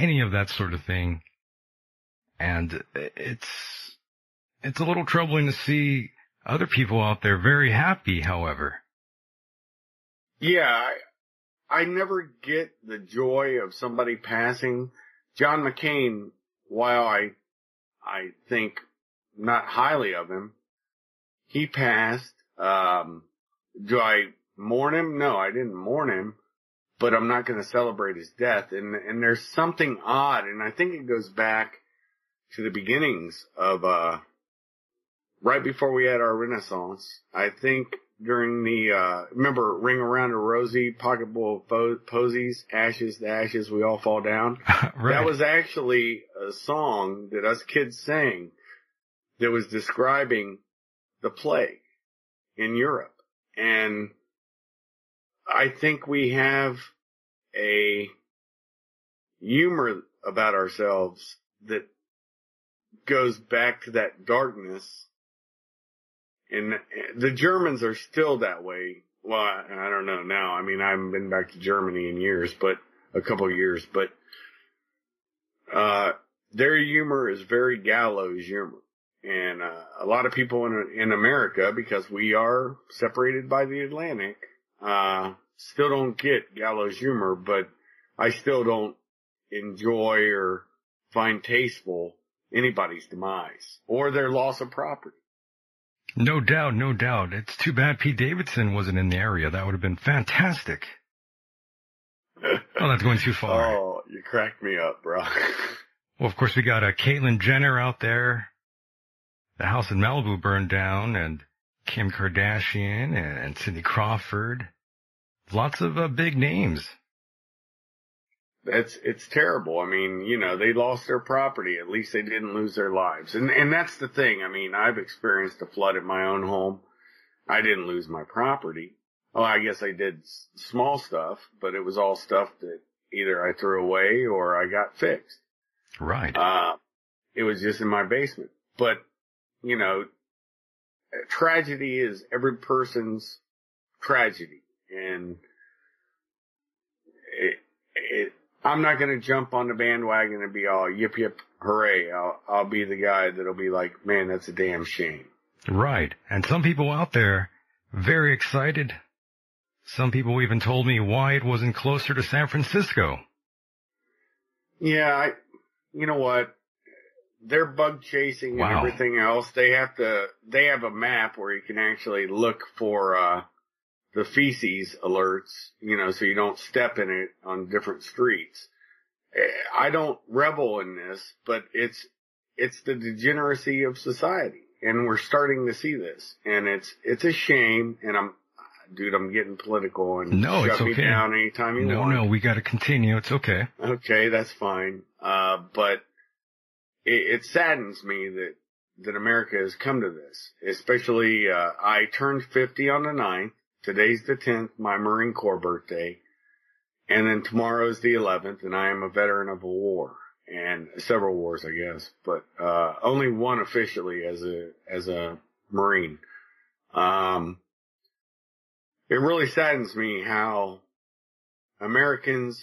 any 0.00 0.20
of 0.20 0.32
that 0.32 0.48
sort 0.48 0.72
of 0.72 0.82
thing. 0.84 1.22
And 2.38 2.82
it's, 2.94 3.96
it's 4.62 4.80
a 4.80 4.84
little 4.84 5.04
troubling 5.04 5.46
to 5.46 5.52
see 5.52 6.10
other 6.44 6.66
people 6.66 7.00
out 7.00 7.22
there 7.22 7.38
very 7.38 7.70
happy, 7.70 8.20
however. 8.20 8.76
Yeah, 10.40 10.66
I, 10.70 10.94
I 11.82 11.84
never 11.84 12.32
get 12.42 12.70
the 12.86 12.98
joy 12.98 13.58
of 13.62 13.74
somebody 13.74 14.16
passing. 14.16 14.90
John 15.36 15.60
McCain, 15.60 16.30
while 16.68 17.04
I, 17.04 17.30
I 18.02 18.30
think 18.48 18.80
not 19.36 19.66
highly 19.66 20.14
of 20.14 20.30
him, 20.30 20.54
he 21.46 21.66
passed. 21.66 22.32
Um, 22.58 23.24
do 23.84 24.00
I 24.00 24.28
mourn 24.56 24.94
him? 24.94 25.18
No, 25.18 25.36
I 25.36 25.48
didn't 25.48 25.74
mourn 25.74 26.10
him, 26.10 26.34
but 27.00 27.14
I'm 27.14 27.26
not 27.26 27.46
going 27.46 27.60
to 27.60 27.66
celebrate 27.66 28.16
his 28.16 28.30
death. 28.38 28.66
And, 28.70 28.94
and 28.94 29.22
there's 29.22 29.44
something 29.54 29.98
odd, 30.04 30.44
and 30.44 30.62
I 30.62 30.70
think 30.70 30.94
it 30.94 31.08
goes 31.08 31.28
back 31.30 31.78
to 32.54 32.62
the 32.62 32.70
beginnings 32.70 33.44
of, 33.56 33.84
uh, 33.84 34.18
right 35.42 35.64
before 35.64 35.92
we 35.92 36.04
had 36.04 36.20
our 36.20 36.36
renaissance. 36.36 37.08
I 37.34 37.48
think 37.60 37.88
during 38.22 38.64
the, 38.64 38.92
uh, 38.92 39.24
remember 39.32 39.78
Ring 39.78 39.96
Around 39.96 40.32
a 40.32 40.36
Rosie, 40.36 40.92
Pocketful 40.92 41.64
of 41.70 42.06
Posies, 42.06 42.64
Ashes 42.70 43.16
to 43.18 43.28
Ashes, 43.28 43.70
We 43.70 43.82
All 43.82 43.98
Fall 43.98 44.20
Down? 44.20 44.58
right. 44.68 45.14
That 45.14 45.24
was 45.24 45.40
actually 45.40 46.24
a 46.48 46.52
song 46.52 47.30
that 47.32 47.46
us 47.46 47.62
kids 47.62 47.98
sang 48.04 48.50
that 49.38 49.50
was 49.50 49.66
describing 49.68 50.58
the 51.22 51.30
plague 51.30 51.80
in 52.58 52.76
Europe. 52.76 53.14
And 53.56 54.10
I 55.52 55.68
think 55.68 56.06
we 56.06 56.30
have 56.30 56.76
a 57.56 58.08
humor 59.40 60.02
about 60.24 60.54
ourselves 60.54 61.36
that 61.66 61.86
goes 63.06 63.38
back 63.38 63.82
to 63.82 63.92
that 63.92 64.24
darkness. 64.24 65.06
And 66.50 66.74
the 67.16 67.30
Germans 67.30 67.82
are 67.82 67.94
still 67.94 68.38
that 68.38 68.62
way. 68.62 69.04
Well, 69.22 69.40
I, 69.40 69.64
I 69.70 69.90
don't 69.90 70.06
know 70.06 70.22
now. 70.22 70.54
I 70.54 70.62
mean, 70.62 70.80
I 70.80 70.90
haven't 70.90 71.12
been 71.12 71.30
back 71.30 71.52
to 71.52 71.58
Germany 71.58 72.08
in 72.08 72.20
years, 72.20 72.54
but 72.60 72.78
a 73.14 73.20
couple 73.20 73.46
of 73.46 73.56
years, 73.56 73.86
but 73.92 74.08
uh, 75.74 76.12
their 76.52 76.76
humor 76.76 77.28
is 77.28 77.42
very 77.42 77.78
gallows 77.78 78.44
humor. 78.46 78.78
And, 79.22 79.62
uh, 79.62 79.82
a 80.00 80.06
lot 80.06 80.26
of 80.26 80.32
people 80.32 80.66
in, 80.66 80.94
in 80.96 81.12
America, 81.12 81.72
because 81.74 82.08
we 82.10 82.34
are 82.34 82.76
separated 82.90 83.48
by 83.48 83.66
the 83.66 83.80
Atlantic, 83.80 84.36
uh, 84.84 85.34
still 85.56 85.90
don't 85.90 86.16
get 86.16 86.54
gallows 86.54 86.98
humor, 86.98 87.34
but 87.34 87.68
I 88.18 88.30
still 88.30 88.64
don't 88.64 88.96
enjoy 89.50 90.28
or 90.30 90.64
find 91.12 91.42
tasteful 91.42 92.16
anybody's 92.54 93.06
demise 93.06 93.78
or 93.86 94.10
their 94.10 94.30
loss 94.30 94.60
of 94.60 94.70
property. 94.70 95.16
No 96.16 96.40
doubt, 96.40 96.74
no 96.74 96.92
doubt. 96.92 97.32
It's 97.32 97.56
too 97.56 97.72
bad 97.72 97.98
Pete 97.98 98.16
Davidson 98.16 98.74
wasn't 98.74 98.98
in 98.98 99.08
the 99.08 99.16
area. 99.16 99.50
That 99.50 99.64
would 99.64 99.72
have 99.72 99.80
been 99.80 99.96
fantastic. 99.96 100.86
Oh, 102.42 102.88
that's 102.88 103.02
going 103.02 103.18
too 103.18 103.32
far. 103.32 103.76
oh, 103.76 104.02
you 104.10 104.22
cracked 104.22 104.62
me 104.62 104.76
up, 104.78 105.02
bro. 105.02 105.22
Well, 106.18 106.28
of 106.28 106.36
course, 106.36 106.54
we 106.54 106.60
got 106.60 106.84
uh, 106.84 106.92
Caitlyn 106.92 107.40
Jenner 107.40 107.80
out 107.80 107.98
there. 108.00 108.50
The 109.56 109.64
house 109.64 109.90
in 109.90 109.96
Malibu 109.96 110.38
burned 110.38 110.68
down, 110.68 111.16
and 111.16 111.42
Kim 111.90 112.12
Kardashian 112.12 113.16
and 113.16 113.58
Cindy 113.58 113.82
Crawford. 113.82 114.68
Lots 115.52 115.80
of 115.80 115.98
uh, 115.98 116.06
big 116.06 116.36
names. 116.36 116.88
It's 118.64 118.96
it's 119.02 119.26
terrible. 119.26 119.80
I 119.80 119.86
mean, 119.86 120.24
you 120.24 120.38
know, 120.38 120.56
they 120.56 120.72
lost 120.72 121.08
their 121.08 121.18
property. 121.18 121.78
At 121.80 121.88
least 121.88 122.12
they 122.12 122.22
didn't 122.22 122.54
lose 122.54 122.76
their 122.76 122.92
lives. 122.92 123.34
And 123.34 123.50
and 123.50 123.72
that's 123.72 123.96
the 123.96 124.06
thing. 124.06 124.42
I 124.44 124.48
mean, 124.48 124.72
I've 124.74 124.98
experienced 124.98 125.62
a 125.62 125.66
flood 125.66 125.96
in 125.96 126.04
my 126.04 126.26
own 126.26 126.46
home. 126.46 126.80
I 127.48 127.60
didn't 127.60 127.88
lose 127.88 128.06
my 128.06 128.22
property. 128.22 128.96
Oh, 129.34 129.42
I 129.42 129.58
guess 129.58 129.82
I 129.82 129.90
did 129.90 130.20
small 130.54 130.98
stuff, 130.98 131.38
but 131.60 131.74
it 131.74 131.84
was 131.84 131.98
all 131.98 132.14
stuff 132.14 132.50
that 132.60 132.80
either 133.12 133.44
I 133.44 133.52
threw 133.58 133.84
away 133.84 134.26
or 134.26 134.60
I 134.60 134.70
got 134.70 134.96
fixed. 134.96 135.38
Right. 135.98 136.36
Uh, 136.36 136.76
it 137.34 137.42
was 137.42 137.60
just 137.60 137.80
in 137.80 137.88
my 137.88 138.04
basement. 138.04 138.50
But, 138.76 138.98
you 139.62 139.76
know, 139.76 140.04
tragedy 141.28 141.98
is 141.98 142.24
every 142.32 142.56
person's 142.56 143.38
tragedy. 144.00 144.62
And 144.90 145.36
it, 147.38 147.58
it, 147.94 148.32
I'm 148.64 148.82
not 148.82 148.98
going 148.98 149.20
to 149.20 149.26
jump 149.26 149.54
on 149.54 149.68
the 149.68 149.74
bandwagon 149.74 150.42
and 150.42 150.52
be 150.52 150.66
all 150.66 150.90
yip 150.90 151.16
yip 151.18 151.40
hooray. 151.60 152.10
I'll, 152.10 152.40
I'll 152.48 152.64
be 152.64 152.84
the 152.84 152.96
guy 152.96 153.30
that'll 153.30 153.54
be 153.54 153.70
like, 153.70 154.04
man, 154.04 154.28
that's 154.28 154.48
a 154.48 154.52
damn 154.52 154.84
shame. 154.84 155.24
Right. 155.68 156.14
And 156.28 156.44
some 156.46 156.62
people 156.62 156.90
out 156.90 157.12
there 157.12 157.50
very 157.92 158.32
excited. 158.32 158.92
Some 159.84 160.10
people 160.10 160.40
even 160.42 160.60
told 160.60 160.86
me 160.86 161.00
why 161.00 161.34
it 161.34 161.44
wasn't 161.44 161.74
closer 161.74 162.14
to 162.14 162.22
San 162.22 162.46
Francisco. 162.46 163.18
Yeah, 164.80 165.14
I, 165.14 165.32
you 165.92 166.06
know 166.06 166.16
what? 166.16 166.54
They're 167.42 167.66
bug 167.66 168.02
chasing 168.02 168.60
and 168.60 168.60
everything 168.78 169.18
else. 169.18 169.50
They 169.54 169.70
have 169.70 169.94
to, 169.96 170.26
they 170.46 170.66
have 170.66 170.82
a 170.84 170.90
map 170.90 171.38
where 171.38 171.54
you 171.54 171.62
can 171.62 171.78
actually 171.78 172.26
look 172.26 172.60
for, 172.78 173.16
uh, 173.16 173.42
the 174.14 174.24
feces 174.24 174.96
alerts, 175.04 175.68
you 175.80 175.96
know, 175.96 176.10
so 176.10 176.24
you 176.24 176.34
don't 176.34 176.58
step 176.58 176.98
in 176.98 177.10
it 177.10 177.28
on 177.44 177.68
different 177.70 178.02
streets. 178.02 178.66
Eh, 179.34 179.38
I 179.78 179.90
don't 179.90 180.18
revel 180.28 180.80
in 180.80 180.96
this, 180.96 181.22
but 181.46 181.62
it's, 181.72 182.06
it's 182.56 182.82
the 182.82 182.94
degeneracy 182.96 183.84
of 183.84 183.96
society 183.96 184.62
and 184.82 185.06
we're 185.06 185.16
starting 185.16 185.66
to 185.68 185.74
see 185.74 185.94
this 185.94 186.34
and 186.44 186.66
it's, 186.66 186.92
it's 187.04 187.24
a 187.24 187.32
shame 187.32 187.98
and 188.02 188.16
I'm, 188.16 188.34
dude, 188.92 189.14
I'm 189.14 189.32
getting 189.32 189.56
political 189.56 190.20
and 190.20 190.40
No, 190.40 190.64
shut 190.66 190.72
it's 190.72 190.80
me 190.80 190.92
okay. 190.92 191.04
down 191.04 191.32
anytime 191.32 191.76
you 191.76 191.86
No, 191.86 192.00
want. 192.00 192.14
no, 192.16 192.24
we 192.24 192.40
gotta 192.40 192.62
continue. 192.62 193.16
It's 193.16 193.30
okay. 193.30 193.68
Okay, 193.82 194.28
that's 194.28 194.50
fine. 194.52 195.02
Uh, 195.22 195.58
but 195.72 196.02
it, 197.10 197.34
it 197.34 197.44
saddens 197.44 198.04
me 198.04 198.28
that, 198.28 198.54
that 199.02 199.16
America 199.16 199.56
has 199.56 199.74
come 199.74 200.00
to 200.00 200.10
this, 200.10 200.50
especially, 200.66 201.50
uh, 201.50 201.70
I 201.82 202.04
turned 202.16 202.44
50 202.44 202.88
on 202.88 203.02
the 203.02 203.08
9th. 203.10 203.52
Today's 203.82 204.22
the 204.26 204.36
10th, 204.36 204.70
my 204.78 204.96
Marine 204.96 205.32
Corps 205.32 205.58
birthday. 205.58 206.18
And 207.08 207.26
then 207.26 207.42
tomorrow's 207.42 208.00
the 208.00 208.14
11th 208.14 208.62
and 208.62 208.76
I 208.76 208.90
am 208.90 209.02
a 209.02 209.08
veteran 209.08 209.48
of 209.48 209.64
a 209.64 209.66
war 209.66 210.14
and 210.46 210.88
several 210.98 211.34
wars, 211.34 211.64
I 211.64 211.70
guess, 211.70 212.08
but, 212.24 212.44
uh, 212.62 212.94
only 213.02 213.30
one 213.30 213.58
officially 213.58 214.24
as 214.24 214.42
a, 214.42 214.70
as 214.88 215.08
a 215.08 215.38
Marine. 215.70 216.18
Um, 216.94 217.58
it 219.08 219.16
really 219.16 219.48
saddens 219.48 219.96
me 219.96 220.22
how 220.24 220.80
Americans 221.80 222.60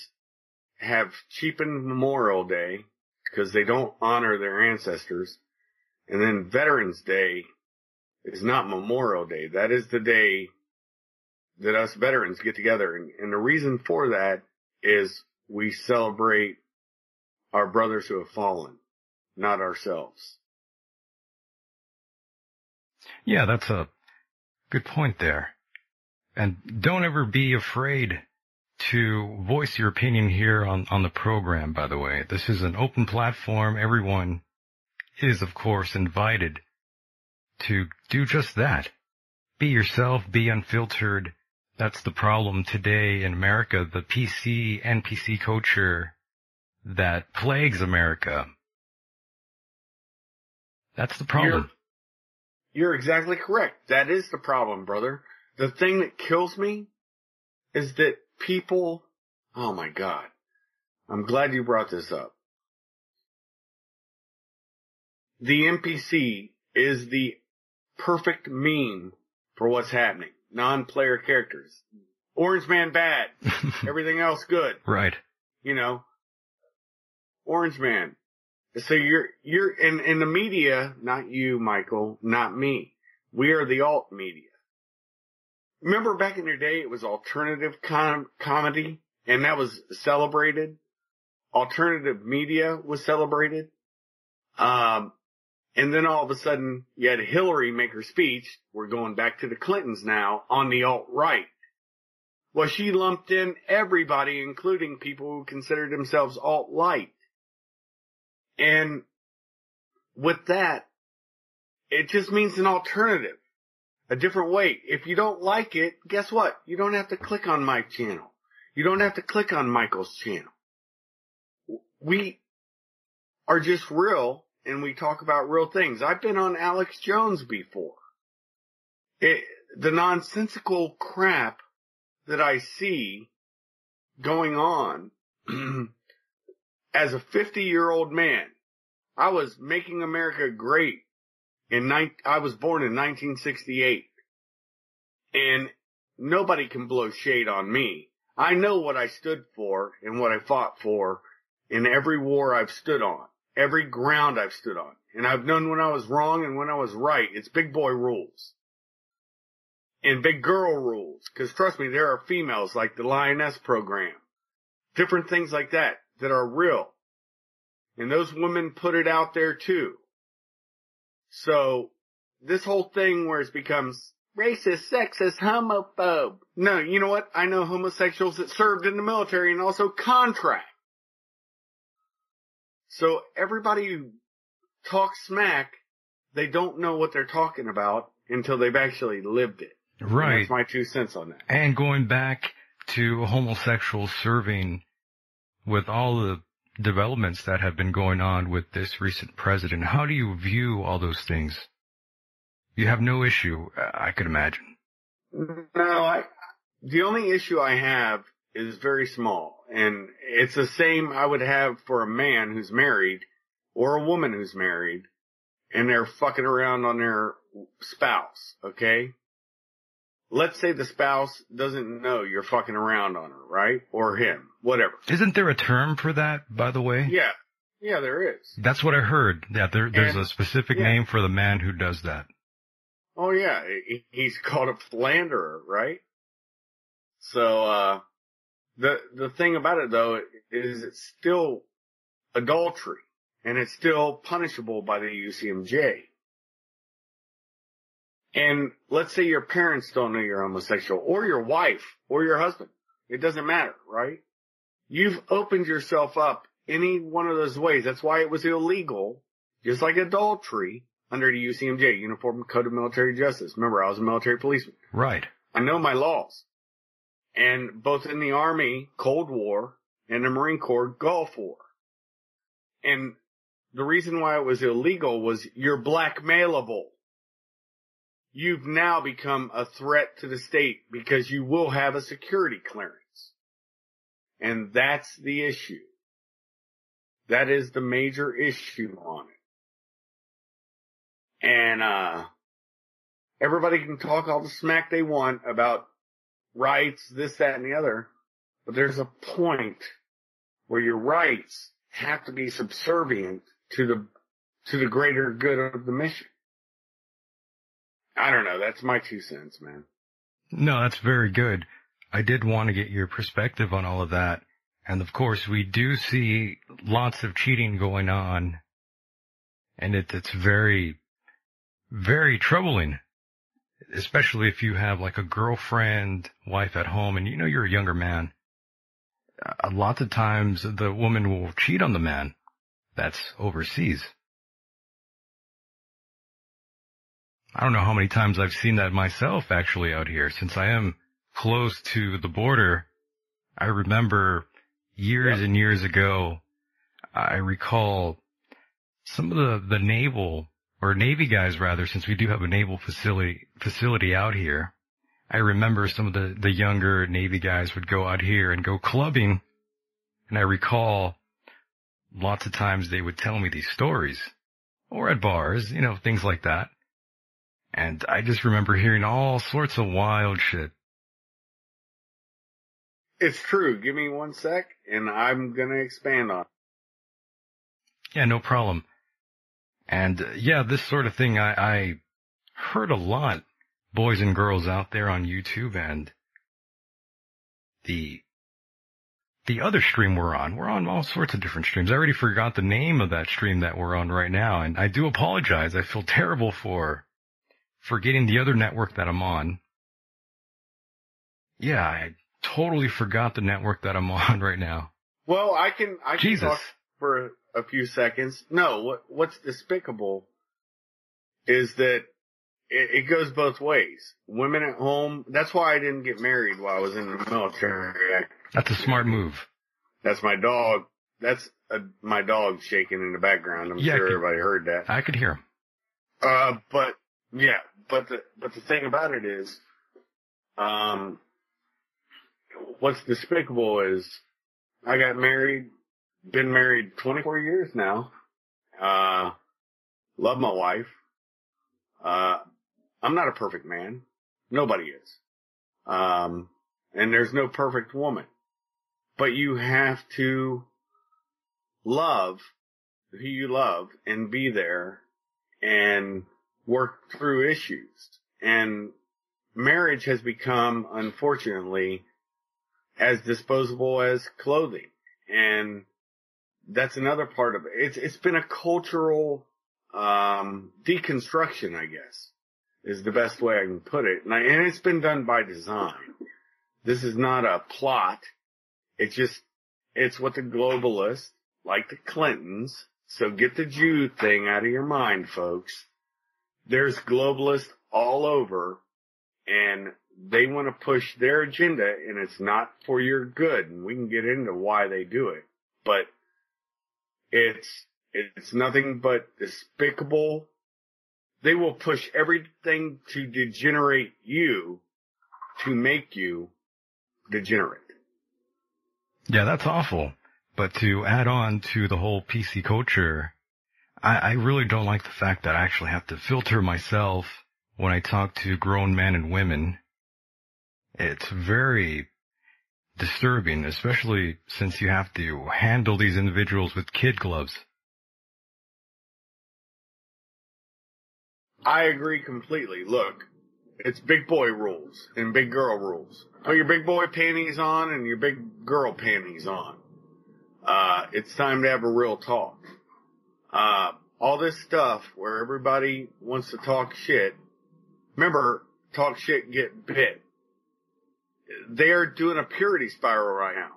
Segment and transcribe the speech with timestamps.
[0.80, 2.86] have cheapened Memorial Day
[3.30, 5.38] because they don't honor their ancestors.
[6.08, 7.44] And then Veterans Day
[8.26, 9.48] is not Memorial Day.
[9.54, 10.50] That is the day
[11.60, 12.96] that us veterans get together.
[12.96, 14.44] And, and the reason for that
[14.84, 16.58] is we celebrate
[17.54, 18.76] our brothers who have fallen,
[19.36, 20.38] not ourselves.
[23.26, 23.88] Yeah, that's a
[24.70, 25.50] good point there.
[26.36, 28.20] And don't ever be afraid
[28.80, 32.24] to voice your opinion here on, on the program, by the way.
[32.30, 33.78] This is an open platform.
[33.78, 34.42] Everyone
[35.20, 36.60] is, of course, invited
[37.60, 38.90] to do just that.
[39.60, 41.34] Be yourself, be unfiltered.
[41.78, 46.14] That's the problem today in America, the PC, NPC culture
[46.86, 48.46] that plagues America.
[50.96, 51.70] That's the problem.
[52.74, 53.90] You're exactly correct.
[53.90, 55.22] That is the problem, brother.
[55.58, 56.88] The thing that kills me
[57.74, 59.04] is that people,
[59.56, 60.26] oh my God.
[61.10, 62.34] I'm glad you brought this up.
[65.40, 67.36] The NPC is the
[67.98, 69.14] perfect meme
[69.56, 70.30] for what's happening.
[70.52, 71.82] Non-player characters.
[72.36, 73.28] Orange Man bad.
[73.88, 74.76] Everything else good.
[74.86, 75.16] right.
[75.64, 76.04] You know.
[77.46, 78.16] Orange Man.
[78.78, 82.94] So you're, you're, in, in the media, not you, Michael, not me.
[83.32, 84.50] We are the alt media.
[85.82, 90.78] Remember back in your day, it was alternative com- comedy and that was celebrated.
[91.54, 93.70] Alternative media was celebrated.
[94.58, 95.12] Um,
[95.76, 98.48] and then all of a sudden you had Hillary make her speech.
[98.74, 101.46] We're going back to the Clintons now on the alt right.
[102.54, 107.10] Well, she lumped in everybody, including people who considered themselves alt light.
[108.58, 109.04] And
[110.16, 110.88] with that,
[111.92, 113.38] it just means an alternative,
[114.10, 114.80] a different way.
[114.86, 116.58] If you don't like it, guess what?
[116.66, 118.32] You don't have to click on my channel.
[118.76, 120.52] You don't have to click on Michael's channel.
[122.00, 122.40] We
[123.48, 126.02] are just real and we talk about real things.
[126.02, 127.96] I've been on Alex Jones before.
[129.20, 129.44] It,
[129.76, 131.60] the nonsensical crap
[132.28, 133.30] that I see
[134.22, 135.12] going on
[136.94, 138.46] as a 50 year old man.
[139.18, 141.00] I was making America great
[141.70, 144.06] in I was born in 1968
[145.34, 145.70] and
[146.18, 148.10] nobody can blow shade on me.
[148.38, 151.22] I know what I stood for and what I fought for
[151.70, 154.96] in every war I've stood on, every ground I've stood on.
[155.14, 157.28] And I've known when I was wrong and when I was right.
[157.34, 158.54] It's big boy rules
[160.04, 161.30] and big girl rules.
[161.36, 164.14] Cause trust me, there are females like the Lioness program,
[164.96, 166.94] different things like that that are real.
[167.98, 169.96] And those women put it out there too.
[171.30, 171.92] So
[172.42, 176.38] this whole thing where it becomes racist, sexist, homophobe.
[176.56, 177.28] No, you know what?
[177.34, 180.66] I know homosexuals that served in the military and also contract.
[182.90, 184.12] So everybody who
[184.90, 185.74] talks smack,
[186.34, 189.74] they don't know what they're talking about until they've actually lived it.
[190.00, 190.40] And Right.
[190.40, 191.42] That's my two cents on that.
[191.50, 192.54] And going back
[192.88, 194.84] to homosexuals serving
[195.66, 196.42] with all the
[196.82, 201.00] developments that have been going on with this recent president, how do you view all
[201.00, 201.68] those things?
[202.76, 204.78] You have no issue, uh, I could imagine.
[205.34, 206.24] No, I,
[206.82, 211.78] the only issue I have is very small and it's the same I would have
[211.86, 213.22] for a man who's married
[213.74, 215.04] or a woman who's married
[215.74, 217.34] and they're fucking around on their
[217.82, 219.14] spouse, okay?
[220.30, 223.82] Let's say the spouse doesn't know you're fucking around on her, right?
[223.92, 224.94] Or him, whatever.
[225.08, 227.08] Isn't there a term for that, by the way?
[227.10, 227.32] Yeah.
[227.80, 228.54] Yeah, there is.
[228.58, 229.46] That's what I heard.
[229.52, 230.84] That there, there's And- a specific yeah.
[230.84, 232.26] name for the man who does that.
[233.16, 233.64] Oh yeah,
[234.12, 236.00] he's called a philanderer, right?
[237.20, 238.00] So, uh,
[238.78, 240.22] the, the thing about it though
[240.52, 241.64] is it's still
[242.36, 243.00] adultery
[243.44, 246.02] and it's still punishable by the UCMJ.
[248.36, 252.70] And let's say your parents don't know you're homosexual or your wife or your husband.
[253.10, 254.20] It doesn't matter, right?
[254.90, 257.84] You've opened yourself up any one of those ways.
[257.84, 259.22] That's why it was illegal,
[259.64, 263.54] just like adultery under the UCMJ, Uniform Code of Military Justice.
[263.58, 264.76] Remember, I was a military policeman.
[264.94, 265.26] Right.
[265.54, 266.44] I know my laws.
[267.36, 269.76] And both in the Army, Cold War,
[270.10, 271.58] and the Marine Corps, Gulf War.
[272.84, 273.14] And
[273.74, 276.86] the reason why it was illegal was you're blackmailable.
[278.32, 282.96] You've now become a threat to the state because you will have a security clearance.
[284.40, 285.80] And that's the issue.
[287.30, 289.26] That is the major issue on
[291.42, 291.48] it.
[291.48, 292.24] And, uh,
[293.40, 295.88] everybody can talk all the smack they want about
[296.56, 298.08] rights, this, that, and the other,
[298.66, 299.84] but there's a point
[300.68, 304.08] where your rights have to be subservient to the,
[304.66, 306.28] to the greater good of the mission.
[308.16, 308.60] I don't know.
[308.60, 309.84] That's my two cents, man.
[310.52, 311.66] No, that's very good.
[312.12, 314.42] I did want to get your perspective on all of that.
[314.88, 318.60] And of course, we do see lots of cheating going on.
[319.78, 320.96] And it, it's very,
[321.92, 323.00] very troubling.
[323.94, 327.70] Especially if you have like a girlfriend, wife at home, and you know you're a
[327.70, 328.32] younger man.
[329.64, 332.34] A lot of times the woman will cheat on the man
[332.96, 334.04] that's overseas.
[337.56, 340.68] I don't know how many times I've seen that myself actually out here since I
[340.68, 340.96] am
[341.38, 342.88] close to the border.
[343.58, 344.48] I remember
[344.96, 346.38] years and years ago,
[347.14, 348.18] I recall
[349.06, 350.48] some of the, the naval
[350.82, 354.74] or Navy guys rather, since we do have a naval facility, facility out here.
[355.30, 358.80] I remember some of the, the younger Navy guys would go out here and go
[358.80, 359.42] clubbing.
[360.30, 361.16] And I recall
[362.16, 364.20] lots of times they would tell me these stories
[364.90, 366.70] or at bars, you know, things like that.
[367.74, 370.72] And I just remember hearing all sorts of wild shit.
[373.20, 373.80] It's true.
[373.82, 376.48] Give me one sec and I'm going to expand on it.
[378.16, 378.86] Yeah, no problem.
[379.88, 381.94] And uh, yeah, this sort of thing I, I
[382.54, 383.44] heard a lot,
[383.94, 386.12] boys and girls out there on YouTube and
[387.86, 388.22] the,
[389.46, 390.56] the other stream we're on.
[390.56, 391.90] We're on all sorts of different streams.
[391.90, 394.62] I already forgot the name of that stream that we're on right now.
[394.62, 395.76] And I do apologize.
[395.76, 397.06] I feel terrible for
[397.80, 399.60] forgetting the other network that I'm on.
[401.60, 402.16] Yeah, I
[402.56, 404.92] totally forgot the network that I'm on right now.
[405.26, 406.48] Well, I can, I can Jesus.
[406.50, 406.60] talk
[407.00, 408.44] for a few seconds.
[408.50, 410.28] No, what, what's despicable
[411.46, 412.04] is that
[412.70, 414.14] it, it goes both ways.
[414.28, 417.94] Women at home, that's why I didn't get married while I was in the military.
[418.54, 419.34] That's a smart move.
[420.04, 420.84] That's my dog.
[421.20, 423.72] That's a, my dog shaking in the background.
[423.72, 424.90] I'm Yeah, sure can- everybody heard that.
[424.90, 425.44] I could hear him.
[426.22, 426.96] Uh, but
[427.34, 427.58] yeah,
[427.90, 429.60] but the but the thing about it is,
[430.58, 431.20] um,
[432.80, 434.08] what's despicable is
[434.86, 435.70] I got married,
[436.30, 438.12] been married 24 years now.
[438.80, 439.32] Uh,
[440.18, 440.88] love my wife.
[442.04, 442.40] Uh,
[443.02, 444.04] I'm not a perfect man.
[444.50, 445.16] Nobody is.
[445.86, 446.50] Um,
[446.94, 448.26] and there's no perfect woman,
[449.18, 450.64] but you have to
[451.86, 452.40] love
[453.12, 455.00] who you love and be there
[455.62, 456.24] and
[456.66, 458.10] work through issues.
[458.42, 458.92] And
[459.56, 462.04] marriage has become, unfortunately,
[463.00, 464.88] as disposable as clothing.
[465.30, 465.86] And
[466.68, 467.72] that's another part of it.
[467.76, 469.46] It's, it's been a cultural,
[469.94, 472.30] um, deconstruction, I guess,
[472.84, 474.26] is the best way I can put it.
[474.26, 475.94] And, I, and it's been done by design.
[476.84, 478.20] This is not a plot.
[478.98, 479.42] It's just,
[479.96, 481.30] it's what the globalists,
[481.66, 485.86] like the Clintons, so get the Jew thing out of your mind, folks.
[486.66, 488.80] There's globalists all over
[489.48, 489.92] and
[490.30, 493.68] they want to push their agenda and it's not for your good.
[493.68, 495.44] And we can get into why they do it,
[495.86, 496.06] but
[497.32, 497.68] it's,
[498.14, 500.48] it's nothing but despicable.
[501.44, 504.80] They will push everything to degenerate you
[505.64, 506.50] to make you
[507.30, 507.82] degenerate.
[509.28, 510.14] Yeah, that's awful.
[510.56, 513.34] But to add on to the whole PC culture,
[514.02, 517.26] I, I really don't like the fact that I actually have to filter myself
[517.78, 519.78] when I talk to grown men and women.
[521.00, 522.08] It's very
[522.98, 527.56] disturbing, especially since you have to handle these individuals with kid gloves.
[531.64, 532.84] I agree completely.
[532.86, 533.26] Look,
[533.80, 536.26] it's big boy rules and big girl rules.
[536.44, 539.76] Put your big boy panties on and your big girl panties on.
[540.66, 542.58] Uh, it's time to have a real talk.
[543.52, 547.36] Uh, all this stuff where everybody wants to talk shit.
[548.18, 550.22] Remember, talk shit, get bit.
[551.70, 553.76] They're doing a purity spiral right now.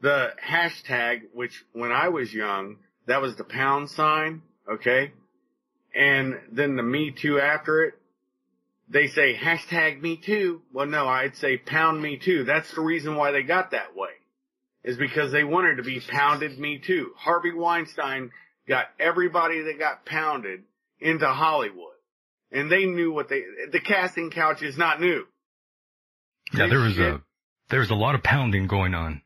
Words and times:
The 0.00 0.30
hashtag, 0.42 1.22
which 1.34 1.64
when 1.72 1.92
I 1.92 2.08
was 2.08 2.32
young, 2.32 2.76
that 3.06 3.20
was 3.20 3.36
the 3.36 3.44
pound 3.44 3.90
sign, 3.90 4.42
okay? 4.70 5.12
And 5.94 6.40
then 6.50 6.76
the 6.76 6.82
me 6.82 7.10
too 7.10 7.38
after 7.38 7.82
it, 7.82 7.94
they 8.88 9.08
say 9.08 9.34
hashtag 9.34 10.00
me 10.00 10.16
too. 10.16 10.62
Well, 10.72 10.86
no, 10.86 11.06
I'd 11.06 11.36
say 11.36 11.56
pound 11.56 12.00
me 12.00 12.18
too. 12.18 12.44
That's 12.44 12.72
the 12.74 12.80
reason 12.80 13.16
why 13.16 13.32
they 13.32 13.42
got 13.42 13.72
that 13.72 13.96
way. 13.96 14.10
Is 14.84 14.96
because 14.96 15.32
they 15.32 15.44
wanted 15.44 15.76
to 15.76 15.82
be 15.82 16.00
pounded 16.00 16.58
me 16.58 16.78
too. 16.78 17.12
Harvey 17.16 17.52
Weinstein 17.52 18.30
got 18.68 18.86
everybody 18.98 19.62
that 19.62 19.78
got 19.78 20.04
pounded 20.04 20.62
into 21.00 21.26
Hollywood. 21.26 21.91
And 22.52 22.70
they 22.70 22.84
knew 22.84 23.12
what 23.12 23.28
they, 23.28 23.42
the 23.70 23.80
casting 23.80 24.30
couch 24.30 24.62
is 24.62 24.76
not 24.76 25.00
new. 25.00 25.24
Yeah, 26.52 26.66
there 26.66 26.80
was 26.80 26.94
shit, 26.94 27.14
a, 27.14 27.22
there 27.70 27.80
was 27.80 27.90
a 27.90 27.94
lot 27.94 28.14
of 28.14 28.22
pounding 28.22 28.66
going 28.66 28.94
on. 28.94 29.22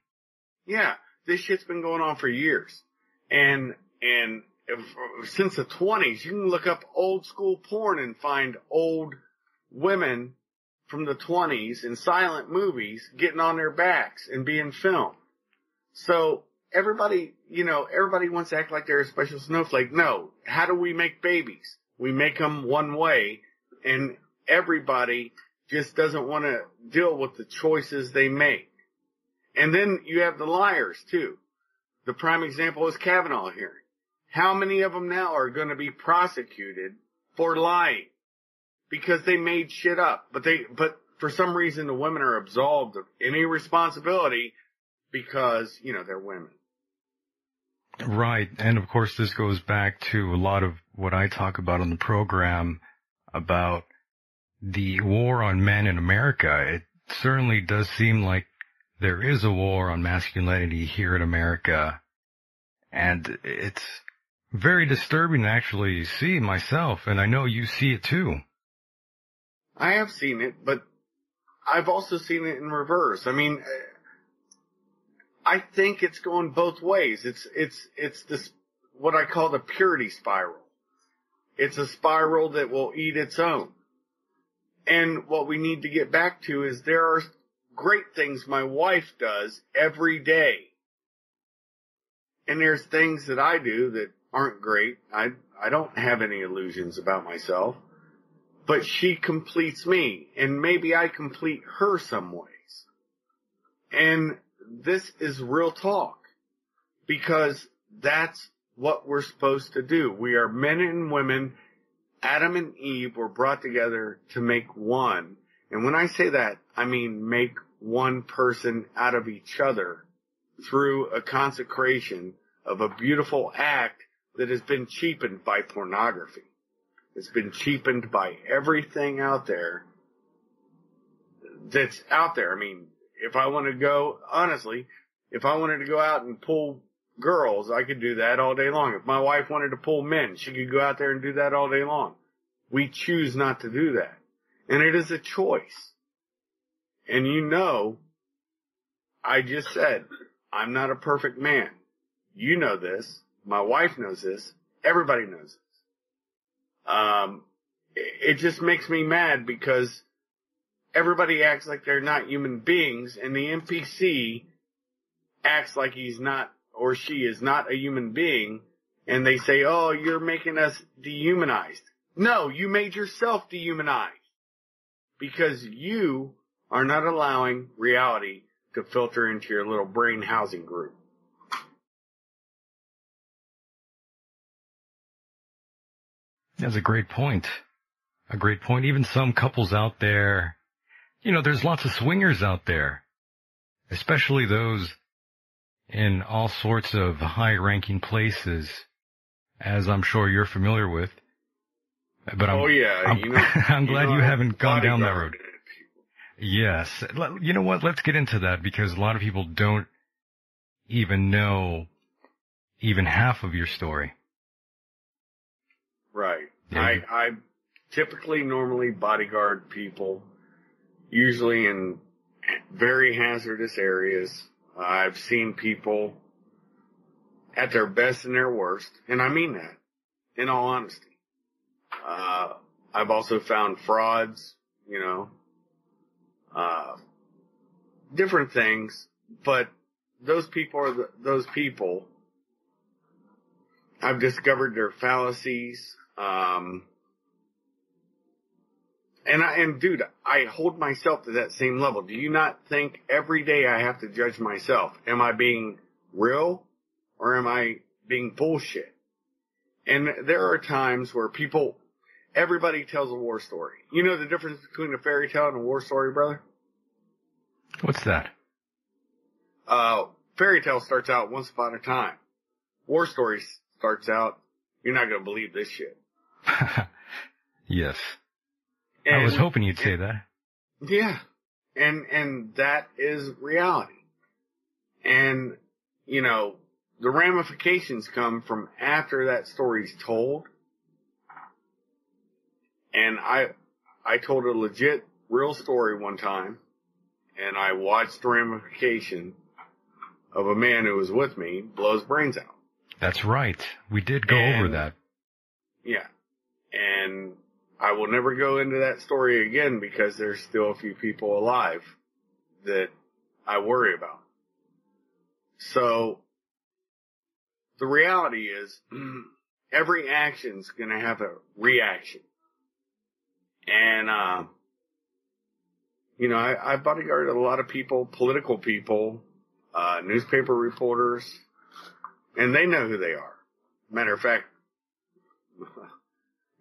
Yeah, 0.65 0.95
this 1.27 1.41
shit's 1.41 1.65
been 1.65 1.83
going 1.83 2.01
on 2.01 2.17
for 2.17 2.29
years. 2.29 2.83
And, 3.29 3.75
and 4.01 4.43
if, 4.69 5.29
since 5.31 5.57
the 5.57 5.65
twenties, 5.65 6.25
you 6.25 6.31
can 6.33 6.49
look 6.49 6.69
up 6.69 6.85
old 6.95 7.27
school 7.27 7.57
porn 7.57 7.99
and 7.99 8.17
find 8.17 8.57
old 8.71 9.15
women 9.73 10.35
from 10.87 11.05
the 11.05 11.15
twenties 11.15 11.83
in 11.83 11.97
silent 11.97 12.49
movies 12.49 13.11
getting 13.17 13.41
on 13.41 13.57
their 13.57 13.73
backs 13.73 14.29
and 14.33 14.45
being 14.47 14.71
filmed. 14.71 15.17
So 15.95 16.45
everybody, 16.73 17.35
you 17.51 17.65
know, 17.65 17.89
everybody 17.93 18.29
wants 18.29 18.51
to 18.51 18.57
act 18.57 18.71
like 18.71 18.87
they're 18.87 19.01
a 19.01 19.07
special 19.07 19.41
snowflake. 19.41 19.93
No. 19.93 20.31
How 20.45 20.67
do 20.67 20.75
we 20.75 20.93
make 20.93 21.23
babies? 21.23 21.77
We 21.99 22.13
make 22.13 22.39
them 22.39 22.69
one 22.69 22.97
way 22.97 23.41
and 23.85 24.17
everybody 24.49 25.33
just 25.71 25.97
doesn't 25.97 26.29
want 26.29 26.45
to 26.45 26.61
deal 26.89 27.17
with 27.17 27.37
the 27.37 27.45
choices 27.45 28.13
they 28.13 28.29
make. 28.29 28.71
And 29.57 29.75
then 29.75 30.01
you 30.05 30.21
have 30.21 30.39
the 30.39 30.47
liars 30.47 30.99
too. 31.11 31.39
The 32.05 32.15
prime 32.15 32.43
example 32.43 32.87
is 32.89 32.97
Kavanaugh 32.97 33.51
hearing. 33.51 33.83
How 34.31 34.55
many 34.55 34.83
of 34.83 34.93
them 34.93 35.09
now 35.09 35.35
are 35.35 35.51
going 35.51 35.69
to 35.69 35.77
be 35.77 35.91
prosecuted 35.91 36.93
for 37.37 37.57
lying? 37.57 38.07
Because 38.91 39.25
they 39.25 39.37
made 39.37 39.73
shit 39.73 39.99
up. 39.99 40.27
But 40.33 40.45
they, 40.45 40.61
but 40.71 41.01
for 41.19 41.31
some 41.31 41.57
reason 41.57 41.87
the 41.87 41.95
women 41.95 42.23
are 42.23 42.37
absolved 42.37 42.97
of 42.97 43.05
any 43.21 43.45
responsibility 43.45 44.53
because, 45.11 45.79
you 45.83 45.93
know, 45.93 46.05
they're 46.05 46.19
women. 46.19 46.51
Right. 48.05 48.49
And 48.59 48.79
of 48.79 48.89
course, 48.89 49.17
this 49.17 49.33
goes 49.35 49.61
back 49.61 50.01
to 50.13 50.35
a 50.35 50.37
lot 50.37 50.63
of 50.63 50.75
what 50.95 51.15
I 51.15 51.29
talk 51.29 51.59
about 51.59 51.81
on 51.81 51.91
the 51.91 51.97
program 51.97 52.81
about 53.33 53.85
the 54.63 55.01
war 55.01 55.43
on 55.43 55.65
men 55.65 55.87
in 55.87 55.99
America. 55.99 56.75
It 56.75 56.83
certainly 57.23 57.61
does 57.61 57.89
seem 57.91 58.25
like 58.25 58.47
there 59.01 59.23
is 59.23 59.45
a 59.45 59.51
war 59.51 59.91
on 59.91 60.03
masculinity 60.03 60.87
here 60.87 61.15
in 61.15 61.23
America. 61.23 62.01
And 62.93 63.39
it's 63.45 63.83
very 64.53 64.87
disturbing 64.87 65.43
to 65.43 65.49
actually 65.49 66.05
see 66.05 66.41
myself. 66.41 67.01
And 67.07 67.21
I 67.21 67.27
know 67.27 67.45
you 67.45 67.67
see 67.67 67.93
it 67.93 68.03
too. 68.03 68.37
I 69.77 69.95
have 69.95 70.11
seen 70.11 70.41
it, 70.41 70.55
but 70.65 70.83
I've 71.71 71.89
also 71.89 72.17
seen 72.17 72.47
it 72.47 72.57
in 72.57 72.71
reverse. 72.71 73.27
I 73.27 73.33
mean, 73.33 73.63
I 75.47 75.63
think 75.77 76.03
it's 76.03 76.19
going 76.19 76.51
both 76.51 76.83
ways. 76.83 77.25
It's, 77.25 77.47
it's, 77.55 77.89
it's 77.97 78.25
this, 78.25 78.51
what 78.99 79.15
I 79.15 79.27
call 79.27 79.51
the 79.51 79.61
purity 79.61 80.11
spiral. 80.11 80.57
It's 81.57 81.79
a 81.79 81.87
spiral 81.87 82.51
that 82.51 82.71
will 82.71 82.93
eat 82.97 83.17
its 83.17 83.39
own. 83.39 83.69
And 84.89 85.29
what 85.29 85.47
we 85.47 85.57
need 85.57 85.83
to 85.83 85.89
get 85.89 86.11
back 86.11 86.43
to 86.43 86.65
is 86.65 86.83
there 86.83 87.07
are 87.07 87.23
great 87.77 88.15
things 88.17 88.47
my 88.47 88.65
wife 88.65 89.13
does 89.21 89.61
every 89.75 90.19
day. 90.19 90.57
And 92.49 92.61
there's 92.61 92.85
things 92.85 93.27
that 93.27 93.39
I 93.39 93.59
do 93.59 93.93
that 93.93 94.11
aren't 94.33 94.61
great. 94.61 94.99
I, 95.13 95.29
I 95.63 95.71
don't 95.71 95.97
have 95.97 96.23
any 96.23 96.41
illusions 96.41 96.99
about 96.99 97.25
myself, 97.25 97.77
but 98.67 98.85
she 98.85 99.15
completes 99.15 99.87
me 99.87 100.27
and 100.37 100.61
maybe 100.61 100.95
I 100.95 101.09
complete 101.09 101.63
her 101.79 101.99
some 101.99 102.33
ways. 102.33 102.51
And 103.93 104.39
this 104.71 105.11
is 105.21 105.41
real 105.41 105.71
talk 105.71 106.19
because 107.07 107.67
that's 108.01 108.49
what 108.77 109.09
we're 109.09 109.23
supposed 109.23 109.73
to 109.75 109.83
do. 109.83 110.13
We 110.13 110.35
are 110.35 110.49
men 110.49 110.81
and 110.81 111.11
women. 111.11 111.55
Adam 112.23 112.57
and 112.57 112.77
Eve 112.77 113.17
were 113.17 113.29
brought 113.29 113.63
together 113.63 114.19
to 114.31 114.41
make 114.41 114.77
one. 114.77 115.37
And 115.71 115.85
when 115.85 115.95
I 115.95 116.07
say 116.07 116.31
that, 116.31 116.59
I 116.77 116.85
mean 116.85 117.29
make 117.29 117.55
one 117.81 118.23
person 118.23 118.87
out 118.97 119.15
of 119.15 119.29
each 119.29 119.61
other 119.61 120.05
through 120.69 121.07
a 121.07 121.21
consecration 121.21 122.35
of 122.65 122.81
a 122.81 122.89
beautiful 122.89 123.53
act 123.55 124.03
that 124.37 124.49
has 124.49 124.61
been 124.63 124.87
cheapened 124.87 125.45
by 125.45 125.61
pornography. 125.63 126.43
It's 127.15 127.31
been 127.31 127.53
cheapened 127.53 128.11
by 128.11 128.37
everything 128.49 129.21
out 129.21 129.47
there 129.47 129.85
that's 131.71 132.03
out 132.11 132.35
there. 132.35 132.55
I 132.55 132.59
mean, 132.59 132.87
if 133.23 133.37
I 133.37 133.47
want 133.47 133.67
to 133.67 133.73
go, 133.73 134.19
honestly, 134.31 134.87
if 135.31 135.45
I 135.45 135.57
wanted 135.57 135.79
to 135.79 135.87
go 135.87 136.01
out 136.01 136.25
and 136.25 136.41
pull 136.41 136.83
girls, 137.21 137.71
I 137.71 137.85
could 137.85 138.01
do 138.01 138.17
that 138.17 138.41
all 138.41 138.55
day 138.55 138.71
long. 138.71 138.95
If 138.95 139.07
my 139.07 139.21
wife 139.21 139.51
wanted 139.51 139.71
to 139.71 139.77
pull 139.77 140.03
men, 140.03 140.37
she 140.37 140.53
could 140.53 140.71
go 140.71 140.81
out 140.81 140.99
there 140.99 141.13
and 141.13 141.23
do 141.23 141.35
that 141.35 141.55
all 141.55 141.69
day 141.69 141.85
long. 141.85 142.15
We 142.71 142.89
choose 142.89 143.35
not 143.35 143.61
to 143.61 143.71
do 143.71 143.95
that. 143.95 144.19
And 144.69 144.83
it 144.83 144.95
is 144.95 145.11
a 145.11 145.19
choice. 145.19 145.93
And 147.09 147.27
you 147.27 147.43
know, 147.43 147.99
I 149.23 149.43
just 149.43 149.69
said, 149.73 150.05
I'm 150.53 150.73
not 150.73 150.91
a 150.91 150.97
perfect 150.97 151.39
man. 151.39 151.69
You 152.35 152.59
know 152.59 152.77
this. 152.77 153.21
My 153.45 153.61
wife 153.61 153.99
knows 153.99 154.23
this. 154.23 154.53
Everybody 154.85 155.27
knows 155.27 155.57
this. 155.57 156.95
Um, 156.95 157.43
it 157.95 158.39
just 158.39 158.61
makes 158.61 158.89
me 158.89 159.03
mad 159.03 159.47
because 159.47 160.03
everybody 160.97 161.43
acts 161.43 161.67
like 161.67 161.85
they're 161.85 162.01
not 162.01 162.29
human 162.29 162.61
beings 162.61 163.19
and 163.23 163.37
the 163.37 163.47
NPC 163.47 164.45
acts 165.45 165.77
like 165.77 165.93
he's 165.93 166.19
not 166.19 166.51
or 166.73 166.95
she 166.95 167.17
is 167.17 167.43
not 167.43 167.71
a 167.71 167.77
human 167.77 168.13
being 168.13 168.61
and 169.07 169.25
they 169.25 169.37
say, 169.37 169.65
oh, 169.65 169.93
you're 169.93 170.19
making 170.19 170.59
us 170.59 170.75
dehumanized. 171.01 171.83
No, 172.17 172.49
you 172.49 172.69
made 172.69 172.97
yourself 172.97 173.49
dehumanized 173.49 174.15
because 175.19 175.63
you 175.65 176.35
are 176.71 176.85
not 176.85 177.05
allowing 177.05 177.69
reality 177.77 178.43
to 178.75 178.83
filter 178.83 179.31
into 179.31 179.49
your 179.51 179.67
little 179.67 179.85
brain 179.85 180.23
housing 180.23 180.65
group. 180.65 180.95
That's 186.59 186.75
a 186.75 186.81
great 186.81 187.09
point. 187.09 187.47
A 188.31 188.37
great 188.37 188.63
point. 188.63 188.87
Even 188.87 189.05
some 189.05 189.33
couples 189.35 189.73
out 189.73 190.01
there 190.01 190.57
you 191.27 191.33
know, 191.33 191.43
there's 191.43 191.65
lots 191.65 191.85
of 191.85 191.91
swingers 191.91 192.41
out 192.41 192.67
there, 192.67 193.03
especially 193.91 194.47
those 194.47 194.95
in 195.89 196.23
all 196.23 196.47
sorts 196.47 196.95
of 196.95 197.17
high 197.17 197.55
ranking 197.55 197.99
places, 197.99 198.71
as 199.61 199.89
I'm 199.89 200.03
sure 200.03 200.29
you're 200.29 200.47
familiar 200.47 200.89
with. 200.89 201.11
But 202.27 202.49
I'm, 202.49 202.61
oh 202.61 202.67
yeah, 202.69 203.03
I'm, 203.07 203.19
you 203.19 203.31
know, 203.31 203.45
I'm 203.69 203.87
glad 203.87 204.03
you, 204.03 204.11
know, 204.11 204.17
you 204.19 204.23
haven't 204.23 204.59
gone 204.59 204.85
down 204.85 205.01
that 205.01 205.11
road. 205.11 205.37
Yes. 206.39 206.89
You 207.41 207.53
know 207.55 207.63
what? 207.63 207.83
Let's 207.83 208.03
get 208.03 208.15
into 208.15 208.39
that 208.41 208.63
because 208.63 208.93
a 208.93 209.01
lot 209.01 209.17
of 209.17 209.23
people 209.23 209.47
don't 209.53 209.89
even 210.89 211.31
know 211.33 211.87
even 212.79 213.05
half 213.05 213.43
of 213.43 213.53
your 213.53 213.67
story. 213.67 214.13
Right. 216.13 216.51
Yeah, 216.71 216.83
I, 216.83 217.03
I 217.11 217.31
typically 217.91 218.45
normally 218.45 218.93
bodyguard 218.93 219.69
people 219.71 220.23
usually 221.11 221.67
in 221.67 221.99
very 222.73 223.15
hazardous 223.17 223.79
areas. 223.79 224.43
I've 224.79 225.19
seen 225.19 225.55
people 225.55 226.15
at 227.57 227.73
their 227.73 227.87
best 227.87 228.25
and 228.25 228.35
their 228.35 228.53
worst, 228.53 228.91
and 229.09 229.23
I 229.23 229.29
mean 229.29 229.55
that 229.55 229.77
in 230.37 230.49
all 230.49 230.67
honesty. 230.69 231.19
Uh, 232.07 232.55
I've 232.93 233.11
also 233.11 233.41
found 233.41 233.81
frauds, 233.81 234.55
you 234.89 235.01
know, 235.01 235.31
uh, 236.55 236.97
different 238.15 238.53
things, 238.53 239.09
but 239.45 239.69
those 240.21 240.47
people 240.47 240.81
are 240.81 240.93
the, 240.93 241.09
those 241.23 241.47
people. 241.47 242.07
I've 244.03 244.21
discovered 244.21 244.75
their 244.75 244.91
fallacies. 244.91 245.97
Um, 246.19 246.83
And 249.27 249.43
I, 249.43 249.57
and 249.57 249.81
dude, 249.81 250.03
I 250.25 250.45
hold 250.51 250.79
myself 250.79 251.25
to 251.25 251.33
that 251.33 251.53
same 251.53 251.79
level. 251.81 252.03
Do 252.03 252.15
you 252.15 252.31
not 252.31 252.61
think 252.69 253.01
every 253.11 253.45
day 253.45 253.67
I 253.67 253.81
have 253.81 254.01
to 254.01 254.09
judge 254.09 254.39
myself? 254.39 254.93
Am 255.07 255.21
I 255.21 255.33
being 255.33 255.79
real 256.13 256.63
or 257.19 257.37
am 257.37 257.47
I 257.47 257.77
being 258.07 258.35
bullshit? 258.37 258.95
And 259.87 260.09
there 260.27 260.49
are 260.51 260.59
times 260.59 261.15
where 261.15 261.29
people, 261.29 261.77
everybody 262.35 262.85
tells 262.85 263.11
a 263.11 263.15
war 263.15 263.41
story. 263.41 263.79
You 263.93 264.03
know 264.03 264.17
the 264.17 264.27
difference 264.27 264.61
between 264.71 264.95
a 264.95 264.99
fairy 264.99 265.29
tale 265.29 265.49
and 265.49 265.57
a 265.57 265.61
war 265.61 265.81
story, 265.81 266.13
brother? 266.13 266.41
What's 267.83 268.03
that? 268.05 268.31
Uh, 269.67 270.05
fairy 270.39 270.61
tale 270.63 270.81
starts 270.81 271.11
out 271.11 271.31
once 271.31 271.51
upon 271.51 271.75
a 271.75 271.79
time. 271.79 272.15
War 272.87 273.07
story 273.07 273.43
starts 273.79 274.09
out, 274.09 274.39
you're 274.83 274.95
not 274.95 275.09
gonna 275.09 275.25
believe 275.25 275.53
this 275.53 275.69
shit. 275.69 275.97
yes. 277.67 277.97
And, 279.07 279.21
I 279.21 279.25
was 279.25 279.37
hoping 279.37 279.63
you'd 279.63 279.79
say 279.79 279.97
that. 279.97 280.23
Yeah. 280.87 281.19
And, 281.77 282.07
and 282.11 282.55
that 282.57 282.89
is 282.99 283.31
reality. 283.41 283.93
And, 285.05 285.57
you 286.07 286.23
know, 286.23 286.57
the 287.01 287.11
ramifications 287.11 288.09
come 288.09 288.43
from 288.43 288.69
after 288.81 289.27
that 289.27 289.47
story's 289.47 289.95
told. 290.05 290.45
And 292.93 293.19
I, 293.19 293.49
I 294.05 294.19
told 294.19 294.45
a 294.45 294.51
legit 294.53 295.05
real 295.29 295.55
story 295.55 295.99
one 295.99 296.17
time 296.17 296.59
and 297.39 297.57
I 297.57 297.73
watched 297.73 298.23
the 298.23 298.29
ramification 298.29 299.35
of 300.33 300.47
a 300.47 300.55
man 300.55 300.85
who 300.85 300.97
was 300.97 301.11
with 301.11 301.37
me 301.37 301.61
blow 301.61 301.95
his 301.95 302.03
brains 302.03 302.39
out. 302.39 302.55
That's 303.01 303.25
right. 303.25 303.63
We 303.91 304.01
did 304.01 304.27
go 304.27 304.37
And- 304.37 304.57
over 304.57 304.69
that. 304.71 304.95
Yeah. 305.85 306.07
And 306.73 307.35
I 307.79 307.93
will 307.93 308.11
never 308.11 308.35
go 308.35 308.59
into 308.59 308.79
that 308.79 309.01
story 309.01 309.47
again 309.47 309.81
because 309.81 310.17
there's 310.17 310.41
still 310.41 310.71
a 310.71 310.75
few 310.75 310.95
people 310.95 311.39
alive 311.39 311.83
that 312.65 312.89
I 313.47 313.59
worry 313.59 313.95
about. 313.95 314.21
So 315.59 316.21
the 317.79 317.87
reality 317.87 318.47
is 318.47 318.81
every 319.73 320.09
action's 320.09 320.71
gonna 320.79 321.01
have 321.01 321.21
a 321.21 321.33
reaction. 321.57 322.21
And, 323.67 324.09
uh, 324.09 324.45
you 326.19 326.29
know, 326.29 326.37
I, 326.37 326.75
I 326.75 326.77
bodyguarded 326.77 327.35
a 327.35 327.39
lot 327.39 327.61
of 327.61 327.69
people, 327.69 328.07
political 328.07 328.59
people, 328.59 329.21
uh, 329.75 330.01
newspaper 330.05 330.55
reporters, 330.55 331.25
and 332.37 332.55
they 332.55 332.65
know 332.65 332.89
who 332.89 332.97
they 332.97 333.13
are. 333.13 333.35
Matter 333.91 334.15
of 334.15 334.21
fact, 334.21 334.45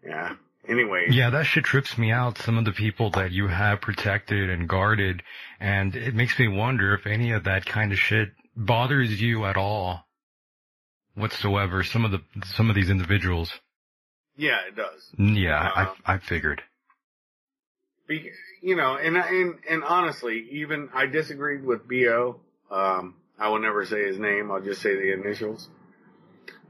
yeah. 0.05 0.35
Anyway, 0.67 1.05
Yeah, 1.09 1.29
that 1.29 1.45
shit 1.45 1.63
trips 1.63 1.97
me 1.97 2.11
out. 2.11 2.37
Some 2.39 2.57
of 2.57 2.65
the 2.65 2.71
people 2.71 3.11
that 3.11 3.31
you 3.31 3.47
have 3.47 3.81
protected 3.81 4.49
and 4.49 4.67
guarded, 4.67 5.21
and 5.59 5.95
it 5.95 6.15
makes 6.15 6.39
me 6.39 6.47
wonder 6.47 6.93
if 6.95 7.05
any 7.05 7.31
of 7.31 7.43
that 7.43 7.65
kind 7.65 7.91
of 7.91 7.99
shit 7.99 8.29
bothers 8.55 9.21
you 9.21 9.45
at 9.45 9.57
all, 9.57 10.05
whatsoever. 11.13 11.83
Some 11.83 12.05
of 12.05 12.11
the 12.11 12.21
some 12.55 12.69
of 12.69 12.75
these 12.75 12.89
individuals. 12.89 13.51
yeah, 14.37 14.57
it 14.67 14.75
does. 14.75 15.07
Yeah, 15.17 15.59
Uh, 15.75 15.93
I 16.05 16.15
I 16.15 16.17
figured. 16.17 16.61
Be, 18.07 18.31
you 18.61 18.75
know, 18.75 18.95
and 18.97 19.17
and 19.17 19.55
and 19.69 19.83
honestly, 19.83 20.47
even 20.51 20.89
I 20.93 21.05
disagreed 21.07 21.63
with 21.63 21.87
Bo. 21.87 22.39
Um, 22.71 23.15
I 23.39 23.49
will 23.49 23.59
never 23.59 23.85
say 23.85 24.07
his 24.07 24.17
name. 24.19 24.51
I'll 24.51 24.61
just 24.61 24.81
say 24.81 24.95
the 24.95 25.13
initials. 25.13 25.69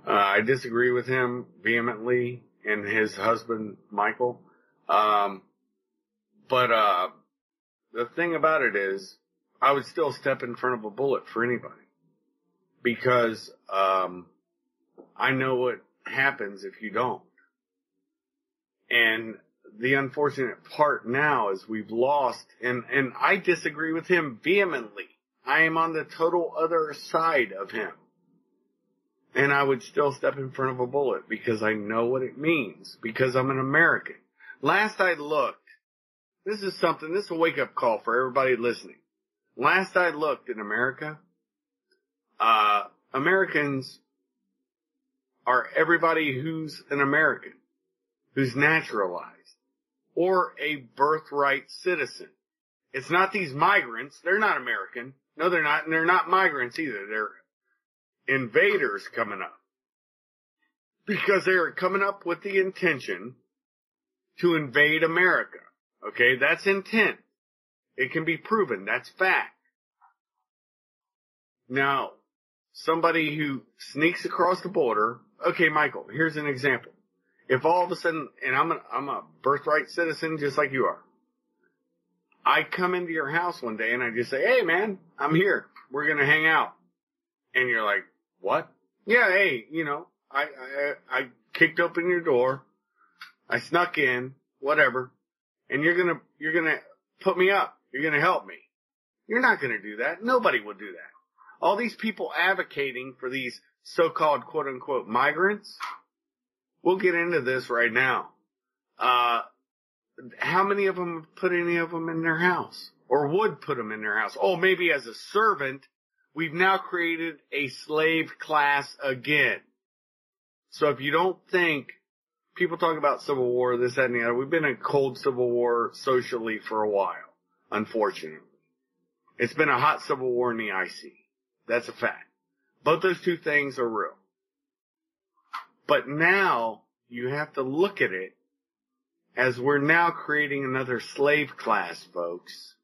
Uh, 0.07 0.11
I 0.11 0.41
disagree 0.41 0.91
with 0.91 1.07
him 1.07 1.45
vehemently 1.63 2.43
and 2.65 2.87
his 2.87 3.15
husband 3.15 3.77
Michael. 3.91 4.41
Um, 4.89 5.41
but 6.49 6.71
uh, 6.71 7.07
the 7.93 8.05
thing 8.15 8.35
about 8.35 8.61
it 8.61 8.75
is, 8.75 9.15
I 9.61 9.71
would 9.71 9.85
still 9.85 10.11
step 10.11 10.43
in 10.43 10.55
front 10.55 10.79
of 10.79 10.85
a 10.85 10.89
bullet 10.89 11.23
for 11.33 11.43
anybody 11.43 11.73
because 12.83 13.49
um, 13.73 14.27
I 15.15 15.31
know 15.31 15.55
what 15.55 15.81
happens 16.05 16.63
if 16.63 16.81
you 16.81 16.91
don't. 16.91 17.21
And 18.89 19.35
the 19.79 19.95
unfortunate 19.95 20.63
part 20.63 21.07
now 21.07 21.49
is 21.49 21.67
we've 21.67 21.89
lost, 21.89 22.45
and, 22.61 22.83
and 22.93 23.13
I 23.19 23.37
disagree 23.37 23.93
with 23.93 24.07
him 24.07 24.39
vehemently. 24.43 25.05
I 25.45 25.63
am 25.63 25.77
on 25.77 25.93
the 25.93 26.05
total 26.17 26.53
other 26.57 26.93
side 27.09 27.51
of 27.51 27.71
him. 27.71 27.91
And 29.35 29.51
I 29.51 29.61
would 29.61 29.83
still 29.83 30.13
step 30.13 30.37
in 30.37 30.51
front 30.51 30.71
of 30.71 30.79
a 30.79 30.87
bullet 30.87 31.27
because 31.27 31.61
I 31.61 31.73
know 31.73 32.05
what 32.05 32.21
it 32.21 32.37
means, 32.37 32.97
because 33.01 33.35
I'm 33.35 33.51
an 33.51 33.59
American. 33.59 34.15
Last 34.61 35.01
I 35.01 35.13
looked, 35.13 35.59
this 36.45 36.61
is 36.61 36.79
something, 36.79 37.13
this 37.13 37.25
is 37.25 37.31
a 37.31 37.35
wake 37.35 37.57
up 37.57 37.75
call 37.75 37.99
for 38.03 38.17
everybody 38.17 38.55
listening. 38.55 38.95
Last 39.57 39.97
I 39.97 40.09
looked 40.09 40.49
in 40.49 40.59
America, 40.59 41.19
uh, 42.39 42.83
Americans 43.13 43.99
are 45.45 45.67
everybody 45.75 46.39
who's 46.41 46.81
an 46.89 47.01
American, 47.01 47.53
who's 48.33 48.55
naturalized, 48.55 49.33
or 50.15 50.53
a 50.59 50.77
birthright 50.95 51.69
citizen. 51.69 52.29
It's 52.93 53.11
not 53.11 53.31
these 53.31 53.53
migrants. 53.53 54.17
They're 54.23 54.39
not 54.39 54.57
American. 54.57 55.13
No, 55.37 55.49
they're 55.49 55.63
not. 55.63 55.83
And 55.83 55.93
they're 55.93 56.05
not 56.05 56.29
migrants 56.29 56.79
either. 56.79 57.05
They're 57.09 57.29
invaders 58.27 59.07
coming 59.15 59.41
up. 59.41 59.57
Because 61.05 61.45
they're 61.45 61.71
coming 61.71 62.01
up 62.01 62.25
with 62.25 62.41
the 62.41 62.59
intention 62.59 63.35
to 64.39 64.55
invade 64.55 65.03
America. 65.03 65.59
Okay, 66.07 66.37
that's 66.37 66.65
intent. 66.65 67.17
It 67.95 68.11
can 68.11 68.25
be 68.25 68.37
proven. 68.37 68.85
That's 68.85 69.09
fact. 69.09 69.55
Now, 71.69 72.11
somebody 72.73 73.35
who 73.35 73.63
sneaks 73.77 74.25
across 74.25 74.61
the 74.61 74.69
border. 74.69 75.19
Okay, 75.47 75.69
Michael, 75.69 76.05
here's 76.11 76.37
an 76.37 76.47
example. 76.47 76.91
If 77.47 77.65
all 77.65 77.83
of 77.83 77.91
a 77.91 77.95
sudden, 77.95 78.29
and 78.45 78.55
I'm 78.55 78.71
a, 78.71 78.81
I'm 78.91 79.09
a 79.09 79.23
birthright 79.43 79.89
citizen 79.89 80.37
just 80.39 80.57
like 80.57 80.71
you 80.71 80.85
are. 80.85 80.99
I 82.45 82.63
come 82.63 82.93
into 82.93 83.11
your 83.11 83.29
house 83.29 83.61
one 83.61 83.77
day 83.77 83.93
and 83.93 84.03
I 84.03 84.11
just 84.11 84.29
say, 84.29 84.45
Hey 84.45 84.61
man, 84.61 84.99
I'm 85.17 85.33
here. 85.33 85.65
We're 85.91 86.05
going 86.05 86.19
to 86.19 86.25
hang 86.25 86.45
out. 86.45 86.73
And 87.53 87.69
you're 87.69 87.85
like, 87.85 88.03
what? 88.39 88.71
Yeah. 89.05 89.29
Hey, 89.29 89.65
you 89.71 89.85
know, 89.85 90.07
I, 90.31 90.43
I, 90.43 90.93
I 91.09 91.27
kicked 91.53 91.79
open 91.79 92.09
your 92.09 92.21
door. 92.21 92.63
I 93.49 93.59
snuck 93.59 93.97
in, 93.97 94.33
whatever. 94.59 95.11
And 95.69 95.83
you're 95.83 95.95
to, 96.15 96.21
you're 96.39 96.53
to 96.65 96.79
put 97.21 97.37
me 97.37 97.51
up. 97.51 97.77
You're 97.91 98.03
to 98.13 98.21
help 98.21 98.45
me. 98.45 98.55
You're 99.27 99.41
not 99.41 99.59
to 99.71 99.81
do 99.81 99.97
that. 99.97 100.23
Nobody 100.23 100.59
will 100.59 100.73
do 100.73 100.91
that. 100.91 101.65
All 101.65 101.77
these 101.77 101.95
people 101.95 102.31
advocating 102.37 103.15
for 103.19 103.29
these 103.29 103.59
so-called 103.83 104.45
quote 104.45 104.67
unquote 104.67 105.07
migrants. 105.07 105.77
We'll 106.83 106.97
get 106.97 107.15
into 107.15 107.41
this 107.41 107.69
right 107.69 107.91
now. 107.91 108.29
Uh, 108.99 109.41
how 110.37 110.63
many 110.63 110.85
of 110.85 110.95
them 110.95 111.27
put 111.35 111.51
any 111.51 111.77
of 111.77 111.91
them 111.91 112.09
in 112.09 112.21
their 112.21 112.37
house 112.37 112.91
or 113.07 113.27
would 113.27 113.61
put 113.61 113.77
them 113.77 113.91
in 113.91 114.01
their 114.01 114.17
house? 114.17 114.37
Oh, 114.39 114.55
maybe 114.55 114.91
as 114.91 115.07
a 115.07 115.13
servant, 115.13 115.87
we've 116.35 116.53
now 116.53 116.77
created 116.77 117.37
a 117.51 117.69
slave 117.69 118.33
class 118.37 118.95
again. 119.01 119.61
So 120.69 120.89
if 120.89 120.99
you 120.99 121.11
don't 121.11 121.37
think 121.49 121.87
people 122.55 122.77
talk 122.77 122.97
about 122.97 123.21
civil 123.21 123.49
war, 123.49 123.77
this, 123.77 123.95
that, 123.95 124.05
and 124.05 124.15
the 124.15 124.23
other, 124.23 124.35
we've 124.35 124.49
been 124.49 124.65
in 124.65 124.73
a 124.73 124.75
cold 124.75 125.17
civil 125.17 125.49
war 125.49 125.91
socially 125.93 126.59
for 126.59 126.83
a 126.83 126.89
while, 126.89 127.33
unfortunately. 127.71 128.39
It's 129.37 129.53
been 129.53 129.69
a 129.69 129.79
hot 129.79 130.01
civil 130.01 130.29
war 130.29 130.51
in 130.51 130.57
the 130.57 130.69
IC. 130.69 131.13
That's 131.67 131.87
a 131.87 131.93
fact. 131.93 132.27
Both 132.83 133.01
those 133.01 133.21
two 133.21 133.37
things 133.37 133.79
are 133.79 133.89
real. 133.89 134.15
But 135.87 136.07
now 136.07 136.83
you 137.09 137.29
have 137.29 137.53
to 137.53 137.61
look 137.61 138.01
at 138.01 138.11
it 138.11 138.35
as 139.37 139.59
we're 139.59 139.79
now 139.79 140.11
creating 140.11 140.63
another 140.63 140.99
slave 140.99 141.49
class, 141.57 142.05
folks. 142.13 142.75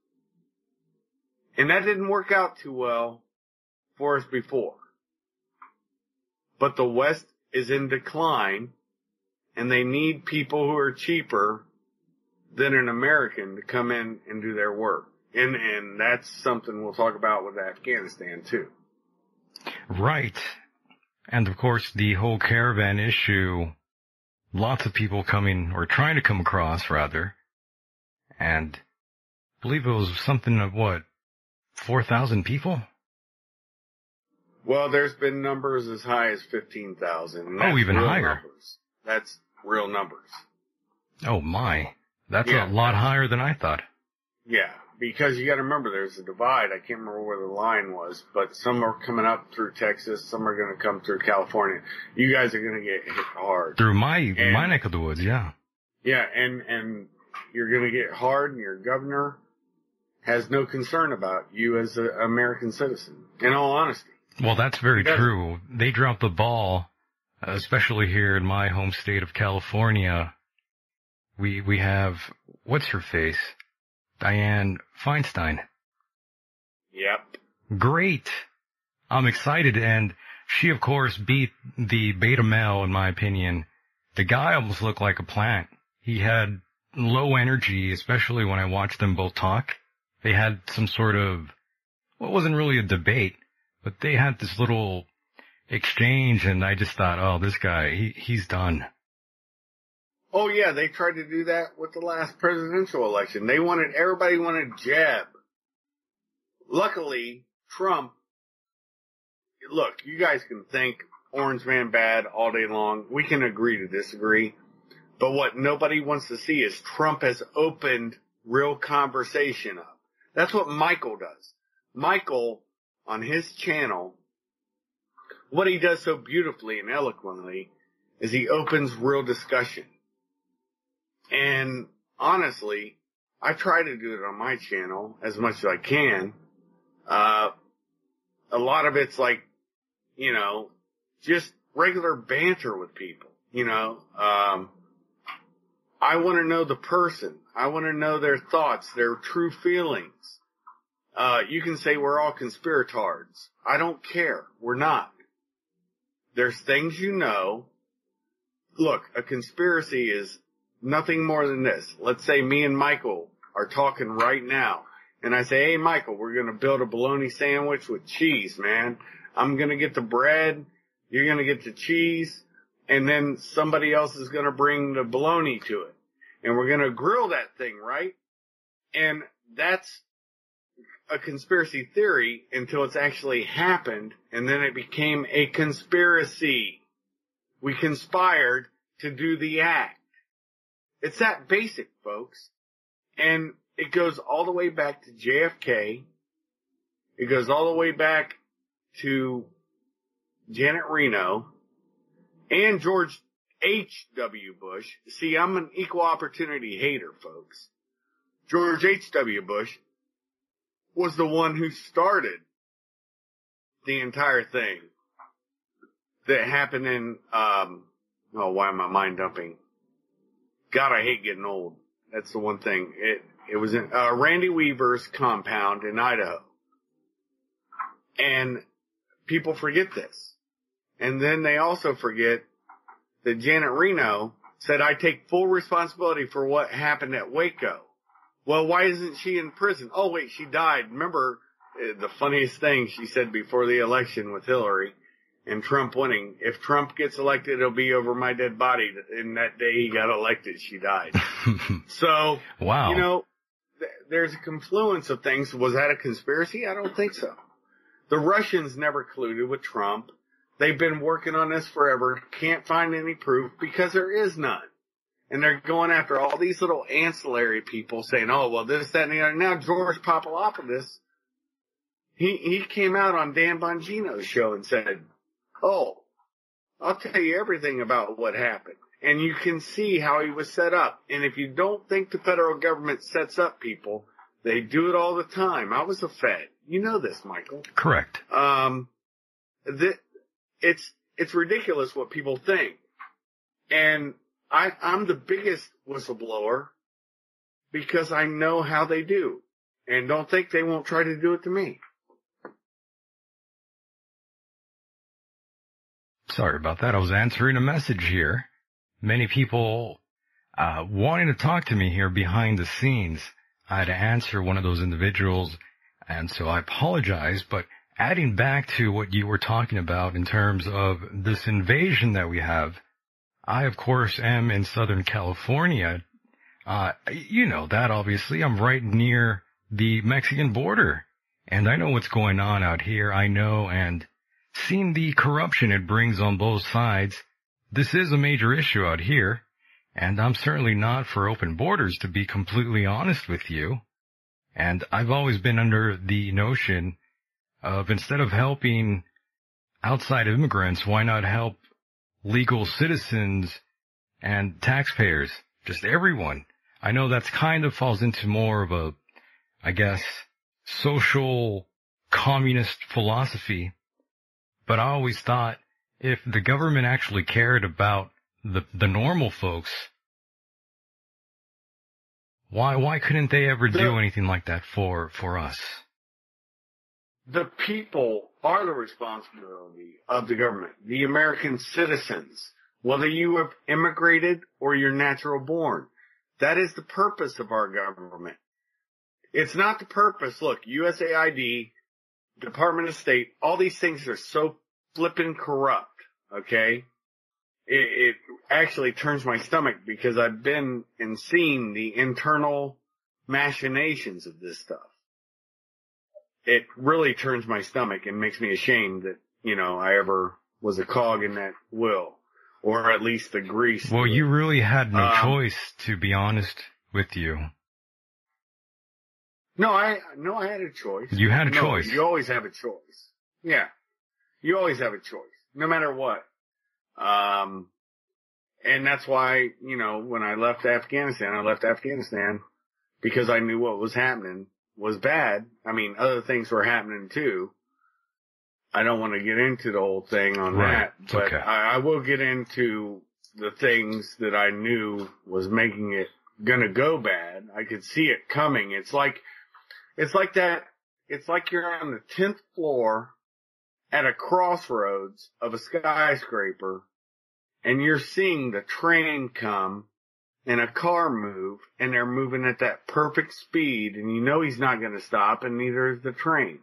And 1.57 1.69
that 1.69 1.85
didn't 1.85 2.09
work 2.09 2.31
out 2.31 2.57
too 2.61 2.73
well 2.73 3.23
for 3.97 4.17
us 4.17 4.23
before. 4.31 4.75
But 6.59 6.75
the 6.75 6.87
West 6.87 7.25
is 7.53 7.69
in 7.69 7.89
decline 7.89 8.69
and 9.55 9.71
they 9.71 9.83
need 9.83 10.25
people 10.25 10.65
who 10.65 10.77
are 10.77 10.91
cheaper 10.91 11.65
than 12.55 12.75
an 12.75 12.89
American 12.89 13.55
to 13.55 13.61
come 13.61 13.91
in 13.91 14.19
and 14.29 14.41
do 14.41 14.53
their 14.53 14.71
work. 14.71 15.05
And, 15.33 15.55
and 15.55 15.99
that's 15.99 16.29
something 16.43 16.83
we'll 16.83 16.93
talk 16.93 17.15
about 17.15 17.45
with 17.45 17.57
Afghanistan 17.57 18.43
too. 18.49 18.67
Right. 19.89 20.37
And 21.29 21.47
of 21.47 21.57
course, 21.57 21.91
the 21.95 22.15
whole 22.15 22.39
caravan 22.39 22.99
issue, 22.99 23.71
lots 24.53 24.85
of 24.85 24.93
people 24.93 25.23
coming, 25.23 25.71
or 25.73 25.85
trying 25.85 26.15
to 26.15 26.21
come 26.21 26.41
across 26.41 26.89
rather, 26.89 27.35
and 28.39 28.75
I 28.75 29.67
believe 29.67 29.85
it 29.85 29.91
was 29.91 30.19
something 30.25 30.59
of 30.59 30.73
what, 30.73 31.03
4,000 31.75 32.43
people? 32.43 32.81
Well, 34.65 34.89
there's 34.89 35.13
been 35.15 35.41
numbers 35.41 35.87
as 35.87 36.01
high 36.01 36.31
as 36.31 36.41
15,000. 36.51 37.59
Oh, 37.61 37.77
even 37.77 37.95
higher. 37.95 38.35
Numbers. 38.35 38.77
That's 39.05 39.39
real 39.63 39.87
numbers. 39.87 40.27
Oh 41.25 41.41
my. 41.41 41.93
That's 42.29 42.49
Yeah. 42.49 42.67
a 42.67 42.71
lot 42.71 42.95
higher 42.95 43.27
than 43.27 43.39
I 43.39 43.53
thought. 43.53 43.81
Yeah, 44.45 44.71
because 44.99 45.37
you 45.37 45.45
got 45.45 45.55
to 45.55 45.63
remember 45.63 45.91
there's 45.91 46.17
a 46.17 46.23
divide. 46.23 46.67
I 46.71 46.77
can't 46.79 46.99
remember 46.99 47.21
where 47.21 47.39
the 47.39 47.45
line 47.53 47.91
was, 47.93 48.23
but 48.33 48.55
some 48.55 48.83
are 48.83 48.93
coming 49.05 49.25
up 49.25 49.47
through 49.53 49.73
Texas, 49.73 50.25
some 50.29 50.47
are 50.47 50.55
going 50.55 50.75
to 50.75 50.81
come 50.81 51.01
through 51.01 51.19
California. 51.19 51.81
You 52.15 52.31
guys 52.33 52.53
are 52.55 52.61
going 52.61 52.81
to 52.81 52.85
get 52.85 53.03
hit 53.03 53.25
hard. 53.35 53.77
Through 53.77 53.93
my 53.95 54.17
And- 54.17 54.53
my 54.53 54.67
neck 54.67 54.85
of 54.85 54.91
the 54.91 54.99
woods, 54.99 55.23
yeah. 55.23 55.51
Yeah, 56.03 56.25
and 56.35 56.61
and 56.61 57.07
you're 57.53 57.69
going 57.69 57.83
to 57.83 57.91
get 57.91 58.11
hard, 58.11 58.51
and 58.51 58.59
your 58.59 58.77
governor 58.77 59.37
has 60.21 60.49
no 60.49 60.65
concern 60.65 61.11
about 61.13 61.47
you 61.51 61.77
as 61.79 61.97
an 61.97 62.09
American 62.21 62.71
citizen. 62.71 63.25
In 63.39 63.53
all 63.53 63.71
honesty, 63.73 64.09
Well, 64.39 64.55
that's 64.55 64.79
very 64.79 65.03
true. 65.03 65.59
They 65.69 65.91
dropped 65.91 66.21
the 66.21 66.29
ball, 66.29 66.89
especially 67.41 68.07
here 68.07 68.35
in 68.37 68.45
my 68.45 68.69
home 68.69 68.91
state 68.91 69.23
of 69.23 69.33
California. 69.33 70.33
We 71.37 71.61
we 71.61 71.79
have 71.79 72.17
what's 72.63 72.87
her 72.87 73.01
face, 73.01 73.39
Dianne 74.19 74.77
Feinstein. 75.03 75.59
yep. 76.93 77.25
Great. 77.77 78.29
I'm 79.09 79.27
excited, 79.27 79.77
and 79.77 80.13
she 80.47 80.69
of 80.69 80.79
course 80.79 81.17
beat 81.17 81.51
the 81.77 82.11
beta 82.13 82.43
male 82.43 82.83
in 82.83 82.91
my 82.91 83.09
opinion. 83.09 83.65
The 84.15 84.23
guy 84.23 84.55
almost 84.55 84.81
looked 84.81 85.01
like 85.01 85.19
a 85.19 85.23
plant. 85.23 85.67
He 86.01 86.19
had 86.19 86.61
low 86.95 87.35
energy, 87.35 87.91
especially 87.93 88.43
when 88.45 88.59
I 88.59 88.65
watched 88.65 88.99
them 88.99 89.15
both 89.15 89.35
talk. 89.35 89.75
They 90.23 90.33
had 90.33 90.61
some 90.67 90.87
sort 90.87 91.15
of, 91.15 91.47
well, 92.19 92.29
it 92.29 92.33
wasn't 92.33 92.55
really 92.55 92.77
a 92.77 92.83
debate, 92.83 93.35
but 93.83 93.93
they 94.01 94.15
had 94.15 94.39
this 94.39 94.57
little 94.59 95.05
exchange 95.69 96.45
and 96.45 96.63
I 96.63 96.75
just 96.75 96.95
thought, 96.95 97.19
oh, 97.19 97.39
this 97.39 97.57
guy, 97.57 97.91
he, 97.91 98.13
he's 98.15 98.47
done. 98.47 98.85
Oh 100.33 100.47
yeah, 100.47 100.71
they 100.71 100.87
tried 100.87 101.15
to 101.15 101.27
do 101.27 101.45
that 101.45 101.77
with 101.77 101.91
the 101.91 101.99
last 101.99 102.39
presidential 102.39 103.05
election. 103.05 103.47
They 103.47 103.59
wanted 103.59 103.93
everybody 103.95 104.37
wanted 104.37 104.77
Jeb. 104.77 105.27
Luckily, 106.69 107.45
Trump. 107.69 108.13
Look, 109.69 110.05
you 110.05 110.17
guys 110.17 110.41
can 110.47 110.63
think 110.71 111.03
Orange 111.33 111.65
Man 111.65 111.91
bad 111.91 112.25
all 112.25 112.51
day 112.51 112.65
long. 112.67 113.05
We 113.11 113.25
can 113.25 113.43
agree 113.43 113.77
to 113.77 113.87
disagree. 113.87 114.55
But 115.19 115.33
what 115.33 115.57
nobody 115.57 116.01
wants 116.01 116.29
to 116.29 116.37
see 116.37 116.61
is 116.61 116.79
Trump 116.79 117.21
has 117.21 117.43
opened 117.55 118.15
real 118.45 118.75
conversation 118.75 119.77
up. 119.77 119.99
That's 120.33 120.53
what 120.53 120.67
Michael 120.67 121.17
does. 121.17 121.53
Michael, 121.93 122.63
on 123.07 123.21
his 123.21 123.51
channel, 123.53 124.13
what 125.49 125.67
he 125.67 125.77
does 125.77 126.01
so 126.03 126.17
beautifully 126.17 126.79
and 126.79 126.89
eloquently 126.89 127.69
is 128.19 128.31
he 128.31 128.47
opens 128.47 128.93
real 128.95 129.23
discussion. 129.23 129.85
And 131.31 131.87
honestly, 132.19 132.97
I 133.41 133.53
try 133.53 133.83
to 133.83 133.97
do 133.97 134.13
it 134.13 134.23
on 134.23 134.37
my 134.37 134.57
channel 134.57 135.17
as 135.23 135.37
much 135.37 135.55
as 135.59 135.65
I 135.65 135.77
can. 135.77 136.33
Uh, 137.07 137.49
a 138.51 138.59
lot 138.59 138.85
of 138.85 138.95
it's 138.95 139.17
like, 139.17 139.41
you 140.15 140.33
know, 140.33 140.69
just 141.21 141.51
regular 141.73 142.15
banter 142.15 142.77
with 142.77 142.93
people, 142.93 143.29
you 143.51 143.65
know, 143.65 143.97
um, 144.17 144.69
I 146.01 146.17
want 146.17 146.39
to 146.39 146.43
know 146.43 146.63
the 146.65 146.75
person. 146.75 147.35
I 147.55 147.67
want 147.67 147.85
to 147.85 147.93
know 147.93 148.19
their 148.19 148.39
thoughts, 148.39 148.91
their 148.93 149.15
true 149.15 149.51
feelings. 149.51 150.39
Uh, 151.15 151.41
you 151.49 151.61
can 151.61 151.77
say 151.77 151.97
we're 151.97 152.19
all 152.19 152.33
conspiratards. 152.33 153.47
I 153.65 153.77
don't 153.77 153.99
care. 154.13 154.45
We're 154.59 154.75
not. 154.75 155.11
There's 156.35 156.59
things 156.61 156.99
you 156.99 157.11
know. 157.11 157.65
Look, 158.77 159.03
a 159.15 159.21
conspiracy 159.21 160.09
is 160.09 160.39
nothing 160.81 161.25
more 161.25 161.47
than 161.47 161.63
this. 161.63 161.85
Let's 161.99 162.25
say 162.25 162.41
me 162.41 162.63
and 162.63 162.77
Michael 162.77 163.27
are 163.55 163.67
talking 163.67 164.07
right 164.07 164.43
now 164.43 164.83
and 165.21 165.35
I 165.35 165.43
say, 165.43 165.71
Hey 165.71 165.77
Michael, 165.77 166.15
we're 166.15 166.33
going 166.33 166.47
to 166.47 166.53
build 166.53 166.81
a 166.81 166.85
bologna 166.85 167.29
sandwich 167.29 167.87
with 167.89 168.07
cheese, 168.07 168.55
man. 168.57 168.97
I'm 169.35 169.57
going 169.57 169.69
to 169.69 169.77
get 169.77 169.93
the 169.93 170.01
bread. 170.01 170.65
You're 171.09 171.25
going 171.25 171.37
to 171.37 171.43
get 171.43 171.65
the 171.65 171.73
cheese 171.73 172.43
and 172.87 173.07
then 173.07 173.37
somebody 173.53 173.93
else 173.93 174.15
is 174.15 174.29
going 174.29 174.45
to 174.45 174.51
bring 174.51 174.93
the 174.93 175.03
bologna 175.03 175.59
to 175.67 175.81
it 175.81 175.95
and 176.43 176.55
we're 176.55 176.67
going 176.67 176.89
to 176.89 176.95
grill 176.95 177.29
that 177.29 177.57
thing, 177.57 177.77
right? 177.77 178.13
And 178.93 179.23
that's 179.55 180.01
a 181.11 181.19
conspiracy 181.19 181.89
theory 181.93 182.43
until 182.53 182.85
it's 182.85 182.95
actually 182.95 183.43
happened 183.43 184.13
and 184.31 184.47
then 184.47 184.61
it 184.61 184.73
became 184.73 185.25
a 185.29 185.47
conspiracy. 185.47 186.81
We 187.59 187.75
conspired 187.75 188.67
to 188.99 189.11
do 189.11 189.37
the 189.37 189.61
act. 189.61 189.99
It's 191.01 191.19
that 191.19 191.47
basic, 191.47 191.89
folks. 192.03 192.49
And 193.17 193.53
it 193.77 193.91
goes 193.91 194.19
all 194.19 194.45
the 194.45 194.51
way 194.51 194.69
back 194.69 195.03
to 195.03 195.11
JFK. 195.11 196.03
It 197.17 197.25
goes 197.25 197.49
all 197.49 197.71
the 197.71 197.77
way 197.77 197.91
back 197.91 198.35
to 199.01 199.45
Janet 200.49 200.83
Reno 200.89 201.47
and 202.49 202.79
George 202.79 203.21
H.W. 203.61 204.55
Bush. 204.59 204.87
See, 205.07 205.37
I'm 205.37 205.57
an 205.57 205.69
equal 205.75 206.01
opportunity 206.01 206.77
hater, 206.77 207.11
folks. 207.21 207.67
George 208.49 208.83
H.W. 208.83 209.41
Bush 209.43 209.77
was 210.95 211.15
the 211.15 211.27
one 211.27 211.55
who 211.55 211.69
started 211.71 212.39
the 213.85 214.01
entire 214.01 214.43
thing 214.43 214.79
that 216.27 216.43
happened 216.45 216.85
in, 216.85 217.17
um, 217.33 217.83
oh, 218.35 218.51
why 218.51 218.69
am 218.69 218.81
I 218.81 218.87
mind 218.87 219.17
dumping? 219.17 219.55
God, 220.71 220.93
I 220.93 221.01
hate 221.01 221.23
getting 221.23 221.45
old. 221.45 221.75
That's 222.13 222.31
the 222.31 222.39
one 222.39 222.59
thing. 222.59 222.93
It, 222.97 223.23
it 223.51 223.57
was 223.57 223.73
in, 223.73 223.89
uh, 223.93 224.13
Randy 224.13 224.49
Weaver's 224.49 225.07
compound 225.07 225.83
in 225.83 225.97
Idaho. 225.97 226.41
And 228.19 228.63
people 229.25 229.55
forget 229.55 229.87
this. 229.95 230.33
And 230.99 231.19
then 231.19 231.41
they 231.41 231.57
also 231.57 231.95
forget 231.95 232.43
that 233.23 233.39
Janet 233.39 233.71
Reno 233.71 234.33
said, 234.59 234.81
I 234.81 234.93
take 234.93 235.29
full 235.29 235.47
responsibility 235.47 236.27
for 236.27 236.45
what 236.45 236.69
happened 236.69 237.15
at 237.15 237.31
Waco. 237.31 237.81
Well, 238.45 238.65
why 238.65 238.85
isn't 238.85 239.17
she 239.17 239.37
in 239.37 239.51
prison? 239.51 239.91
Oh 239.93 240.09
wait, 240.09 240.31
she 240.31 240.45
died. 240.45 240.91
Remember 240.91 241.39
uh, 241.75 241.99
the 241.99 242.09
funniest 242.09 242.59
thing 242.59 242.87
she 242.87 243.05
said 243.05 243.31
before 243.31 243.65
the 243.65 243.79
election 243.79 244.33
with 244.33 244.45
Hillary 244.45 244.93
and 245.45 245.63
Trump 245.63 245.95
winning. 245.95 246.35
If 246.39 246.59
Trump 246.61 246.95
gets 246.95 247.17
elected, 247.17 247.59
it'll 247.59 247.71
be 247.71 247.93
over 247.93 248.13
my 248.13 248.33
dead 248.33 248.57
body. 248.57 248.91
And 249.11 249.37
that 249.37 249.57
day 249.57 249.73
he 249.73 249.89
got 249.89 250.09
elected, 250.09 250.59
she 250.59 250.77
died. 250.77 251.13
So, 251.87 252.39
wow. 252.59 252.91
you 252.91 252.97
know, 252.97 253.25
th- 253.79 253.91
there's 254.09 254.33
a 254.33 254.37
confluence 254.37 255.09
of 255.09 255.23
things. 255.23 255.53
Was 255.53 255.73
that 255.73 255.89
a 255.89 255.95
conspiracy? 255.95 256.67
I 256.67 256.75
don't 256.75 256.95
think 256.95 257.13
so. 257.13 257.33
The 258.09 258.19
Russians 258.19 258.77
never 258.77 259.03
colluded 259.03 259.47
with 259.49 259.63
Trump. 259.63 260.11
They've 260.59 260.77
been 260.77 260.99
working 260.99 261.33
on 261.33 261.49
this 261.49 261.67
forever. 261.67 262.21
Can't 262.39 262.65
find 262.67 262.93
any 262.93 263.15
proof 263.15 263.51
because 263.59 263.93
there 263.93 264.11
is 264.11 264.37
none. 264.37 264.61
And 265.31 265.41
they're 265.41 265.61
going 265.65 265.91
after 265.91 266.19
all 266.19 266.37
these 266.37 266.59
little 266.59 266.85
ancillary 266.91 267.61
people 267.61 268.03
saying, 268.03 268.29
oh, 268.29 268.49
well, 268.49 268.65
this, 268.65 268.91
that, 268.91 269.03
and 269.03 269.13
the 269.13 269.21
other. 269.21 269.33
Now 269.33 269.57
George 269.57 270.01
Papadopoulos, 270.03 270.99
he, 272.15 272.35
he 272.35 272.65
came 272.65 272.97
out 272.97 273.15
on 273.15 273.33
Dan 273.33 273.57
Bongino's 273.59 274.25
show 274.25 274.53
and 274.53 274.65
said, 274.65 274.99
oh, 275.63 276.01
I'll 276.81 276.97
tell 276.97 277.21
you 277.21 277.39
everything 277.39 277.79
about 277.79 278.19
what 278.19 278.35
happened. 278.35 278.75
And 279.01 279.21
you 279.21 279.33
can 279.33 279.61
see 279.61 279.99
how 279.99 280.21
he 280.21 280.31
was 280.31 280.51
set 280.51 280.73
up. 280.73 281.01
And 281.09 281.23
if 281.23 281.37
you 281.37 281.47
don't 281.47 281.87
think 281.87 282.11
the 282.11 282.19
federal 282.19 282.59
government 282.59 283.01
sets 283.01 283.39
up 283.39 283.61
people, 283.61 284.05
they 284.43 284.59
do 284.59 284.89
it 284.89 284.95
all 284.95 285.15
the 285.15 285.23
time. 285.23 285.71
I 285.71 285.83
was 285.83 286.03
a 286.03 286.09
Fed. 286.09 286.49
You 286.67 286.81
know 286.81 286.99
this, 286.99 287.21
Michael. 287.23 287.63
Correct. 287.73 288.19
Um, 288.31 288.89
the, 289.65 289.93
it's, 290.59 290.91
it's 291.15 291.33
ridiculous 291.33 291.95
what 291.95 292.09
people 292.09 292.37
think. 292.37 292.75
And 293.69 294.13
I, 294.51 294.71
I'm 294.81 295.07
the 295.07 295.15
biggest 295.15 295.67
whistleblower 295.87 296.67
because 297.71 298.11
I 298.11 298.25
know 298.25 298.61
how 298.61 298.85
they 298.85 299.01
do. 299.01 299.41
And 299.87 300.07
don't 300.07 300.29
think 300.29 300.51
they 300.51 300.63
won't 300.63 300.85
try 300.85 301.03
to 301.03 301.19
do 301.19 301.33
it 301.33 301.43
to 301.43 301.49
me. 301.49 301.79
Sorry 306.29 306.55
about 306.55 306.79
that. 306.81 306.95
I 306.95 306.97
was 306.97 307.11
answering 307.11 307.57
a 307.57 307.61
message 307.61 308.05
here. 308.05 308.45
Many 309.01 309.27
people 309.27 309.99
uh, 310.57 310.85
wanting 310.89 311.27
to 311.27 311.33
talk 311.33 311.65
to 311.65 311.75
me 311.75 311.91
here 311.91 312.09
behind 312.09 312.57
the 312.57 312.65
scenes. 312.65 313.19
I 313.69 313.79
had 313.79 313.87
to 313.87 313.95
answer 313.95 314.41
one 314.41 314.57
of 314.57 314.63
those 314.63 314.81
individuals, 314.81 315.57
and 316.07 316.29
so 316.29 316.47
I 316.47 316.59
apologize. 316.59 317.43
But 317.49 317.65
adding 317.97 318.35
back 318.35 318.67
to 318.77 318.91
what 318.91 319.13
you 319.13 319.27
were 319.27 319.37
talking 319.37 319.77
about 319.77 320.15
in 320.15 320.23
terms 320.23 320.67
of 320.67 320.99
this 321.13 321.47
invasion 321.47 322.13
that 322.13 322.29
we 322.29 322.39
have, 322.39 322.75
I 323.45 323.65
of 323.65 323.77
course 323.77 324.19
am 324.19 324.51
in 324.51 324.63
Southern 324.63 325.03
California. 325.03 326.03
Uh, 326.65 326.93
you 327.11 327.45
know 327.47 327.67
that 327.67 327.91
obviously. 327.91 328.43
I'm 328.43 328.59
right 328.59 328.83
near 328.83 329.43
the 329.71 330.01
Mexican 330.01 330.53
border, 330.53 331.05
and 331.47 331.67
I 331.67 331.75
know 331.75 331.89
what's 331.89 332.07
going 332.07 332.39
on 332.39 332.63
out 332.63 332.81
here. 332.81 333.11
I 333.11 333.27
know, 333.27 333.69
and 333.69 334.05
seeing 334.53 334.93
the 334.93 335.13
corruption 335.13 335.71
it 335.71 335.87
brings 335.87 336.19
on 336.21 336.37
both 336.37 336.63
sides, 336.67 337.15
this 337.71 337.93
is 337.93 338.11
a 338.11 338.17
major 338.17 338.53
issue 338.53 338.85
out 338.85 338.99
here. 338.99 339.41
And 339.95 340.21
I'm 340.21 340.35
certainly 340.35 340.75
not 340.75 341.07
for 341.07 341.27
open 341.27 341.55
borders 341.55 341.97
to 342.01 342.07
be 342.07 342.25
completely 342.25 342.85
honest 342.85 343.27
with 343.27 343.49
you. 343.49 343.81
And 344.55 344.83
I've 344.91 345.11
always 345.11 345.37
been 345.37 345.59
under 345.59 345.97
the 345.97 346.31
notion 346.31 346.97
of 347.63 347.89
instead 347.89 348.19
of 348.19 348.31
helping 348.31 349.03
outside 349.83 350.27
immigrants, 350.27 350.85
why 350.85 351.03
not 351.03 351.23
help 351.23 351.55
legal 352.23 352.65
citizens 352.65 353.59
and 354.21 354.61
taxpayers? 354.61 355.31
Just 355.65 355.83
everyone. 355.83 356.45
I 356.81 356.91
know 356.91 357.09
that's 357.09 357.29
kind 357.29 357.65
of 357.65 357.73
falls 357.73 358.01
into 358.01 358.27
more 358.27 358.63
of 358.63 358.71
a, 358.71 358.93
I 359.63 359.71
guess, 359.71 360.03
social 360.65 361.67
communist 362.11 362.77
philosophy. 362.93 363.73
But 364.67 364.79
I 364.79 364.89
always 364.89 365.19
thought 365.19 365.57
if 365.99 366.19
the 366.25 366.41
government 366.41 366.85
actually 366.85 367.23
cared 367.23 367.63
about 367.63 368.09
the, 368.43 368.65
the 368.73 368.87
normal 368.87 369.29
folks, 369.29 369.71
why, 372.49 372.75
why 372.75 372.99
couldn't 372.99 373.31
they 373.31 373.49
ever 373.49 373.69
do 373.69 373.97
anything 373.97 374.25
like 374.25 374.45
that 374.47 374.63
for, 374.65 375.09
for 375.13 375.37
us? 375.37 375.59
The 377.27 377.45
people 377.65 378.30
are 378.43 378.65
the 378.65 378.71
responsibility 378.71 379.95
of 380.07 380.27
the 380.27 380.35
government, 380.35 380.73
the 380.85 381.03
American 381.03 381.59
citizens, 381.59 382.51
whether 382.81 383.07
you 383.07 383.37
have 383.37 383.51
immigrated 383.67 384.41
or 384.59 384.75
you're 384.75 384.91
natural 384.91 385.39
born. 385.39 385.87
That 386.39 386.57
is 386.57 386.73
the 386.73 386.81
purpose 386.81 387.39
of 387.39 387.51
our 387.51 387.67
government. 387.67 388.37
It's 389.33 389.55
not 389.55 389.79
the 389.79 389.85
purpose. 389.85 390.41
Look, 390.41 390.65
USAID, 390.65 391.71
Department 392.39 392.89
of 392.89 392.95
State, 392.95 393.29
all 393.41 393.57
these 393.57 393.77
things 393.77 394.07
are 394.07 394.17
so 394.17 394.57
flippin' 394.95 395.35
corrupt. 395.35 395.87
Okay. 396.35 396.83
It, 397.67 397.75
it 398.09 398.15
actually 398.49 398.91
turns 398.91 399.23
my 399.23 399.37
stomach 399.37 399.77
because 399.85 400.17
I've 400.17 400.41
been 400.41 400.83
and 400.99 401.17
seen 401.19 401.73
the 401.73 401.95
internal 401.95 402.77
machinations 403.27 404.25
of 404.25 404.39
this 404.39 404.59
stuff. 404.59 404.79
It 406.45 406.65
really 406.75 407.13
turns 407.13 407.45
my 407.45 407.61
stomach 407.61 408.05
and 408.05 408.19
makes 408.19 408.41
me 408.41 408.51
ashamed 408.51 409.03
that, 409.03 409.17
you 409.43 409.55
know, 409.55 409.77
I 409.77 409.97
ever 409.97 410.35
was 410.59 410.79
a 410.79 410.85
cog 410.85 411.23
in 411.23 411.35
that 411.35 411.53
wheel 411.71 412.17
or 412.63 412.91
at 412.91 413.01
least 413.01 413.31
the 413.31 413.41
grease. 413.41 413.89
Well, 413.89 414.07
you 414.07 414.27
really 414.27 414.61
had 414.61 414.93
no 414.93 414.99
um, 414.99 415.21
choice, 415.21 415.73
to 415.85 415.97
be 415.97 416.13
honest 416.13 416.55
with 416.93 417.15
you. 417.15 417.37
No, 419.57 419.71
I 419.71 419.97
no, 420.17 420.35
I 420.35 420.47
had 420.47 420.61
a 420.61 420.71
choice. 420.71 421.11
You 421.11 421.29
had 421.29 421.47
a 421.47 421.51
no, 421.51 421.61
choice. 421.61 421.87
You 421.87 422.03
always 422.03 422.27
have 422.27 422.45
a 422.45 422.49
choice. 422.49 423.09
Yeah, 423.43 423.65
you 424.41 424.57
always 424.57 424.79
have 424.79 424.93
a 424.93 424.99
choice, 424.99 425.21
no 425.53 425.67
matter 425.67 425.93
what. 425.93 426.23
Um, 426.97 427.67
and 428.63 428.85
that's 428.85 429.07
why 429.07 429.49
you 429.63 429.77
know 429.77 429.99
when 429.99 430.23
I 430.23 430.35
left 430.35 430.65
Afghanistan, 430.65 431.33
I 431.33 431.41
left 431.41 431.63
Afghanistan 431.63 432.39
because 433.01 433.29
I 433.29 433.39
knew 433.39 433.59
what 433.59 433.79
was 433.79 433.93
happening 433.93 434.47
was 434.81 434.97
bad. 434.97 435.45
I 435.63 435.73
mean, 435.73 435.95
other 435.99 436.21
things 436.21 436.49
were 436.49 436.63
happening 436.63 437.09
too. 437.13 437.51
I 438.73 438.81
don't 438.81 438.99
want 438.99 439.13
to 439.13 439.23
get 439.23 439.37
into 439.37 439.71
the 439.71 439.79
whole 439.79 440.01
thing 440.09 440.39
on 440.39 440.55
right. 440.55 440.89
that, 440.99 441.11
but 441.11 441.25
okay. 441.25 441.35
I, 441.35 441.75
I 441.75 441.77
will 441.77 442.01
get 442.01 442.19
into 442.19 443.01
the 443.35 443.51
things 443.51 444.15
that 444.19 444.33
I 444.35 444.49
knew 444.49 445.07
was 445.27 445.47
making 445.47 445.93
it 445.93 446.07
gonna 446.43 446.69
go 446.69 446.97
bad. 446.97 447.49
I 447.55 447.63
could 447.63 447.83
see 447.83 448.05
it 448.05 448.27
coming. 448.27 448.71
It's 448.71 448.91
like 448.91 449.19
it's 449.97 450.15
like 450.15 450.33
that. 450.33 450.63
It's 451.07 451.27
like 451.27 451.51
you're 451.51 451.71
on 451.71 451.91
the 451.91 452.01
10th 452.15 452.39
floor 452.55 453.11
at 453.91 454.05
a 454.05 454.13
crossroads 454.13 455.29
of 455.41 455.53
a 455.53 455.59
skyscraper 455.59 456.83
and 457.63 457.81
you're 457.81 457.99
seeing 457.99 458.51
the 458.51 458.61
train 458.61 459.29
come 459.29 459.85
and 460.45 460.59
a 460.59 460.67
car 460.67 461.09
move 461.09 461.59
and 461.79 461.93
they're 461.93 462.05
moving 462.05 462.45
at 462.45 462.59
that 462.59 462.87
perfect 462.87 463.33
speed 463.33 463.95
and 463.95 464.13
you 464.13 464.21
know 464.21 464.41
he's 464.41 464.59
not 464.59 464.79
going 464.79 464.93
to 464.93 465.01
stop 465.01 465.43
and 465.43 465.57
neither 465.57 465.93
is 465.93 466.01
the 466.01 466.11
train. 466.11 466.59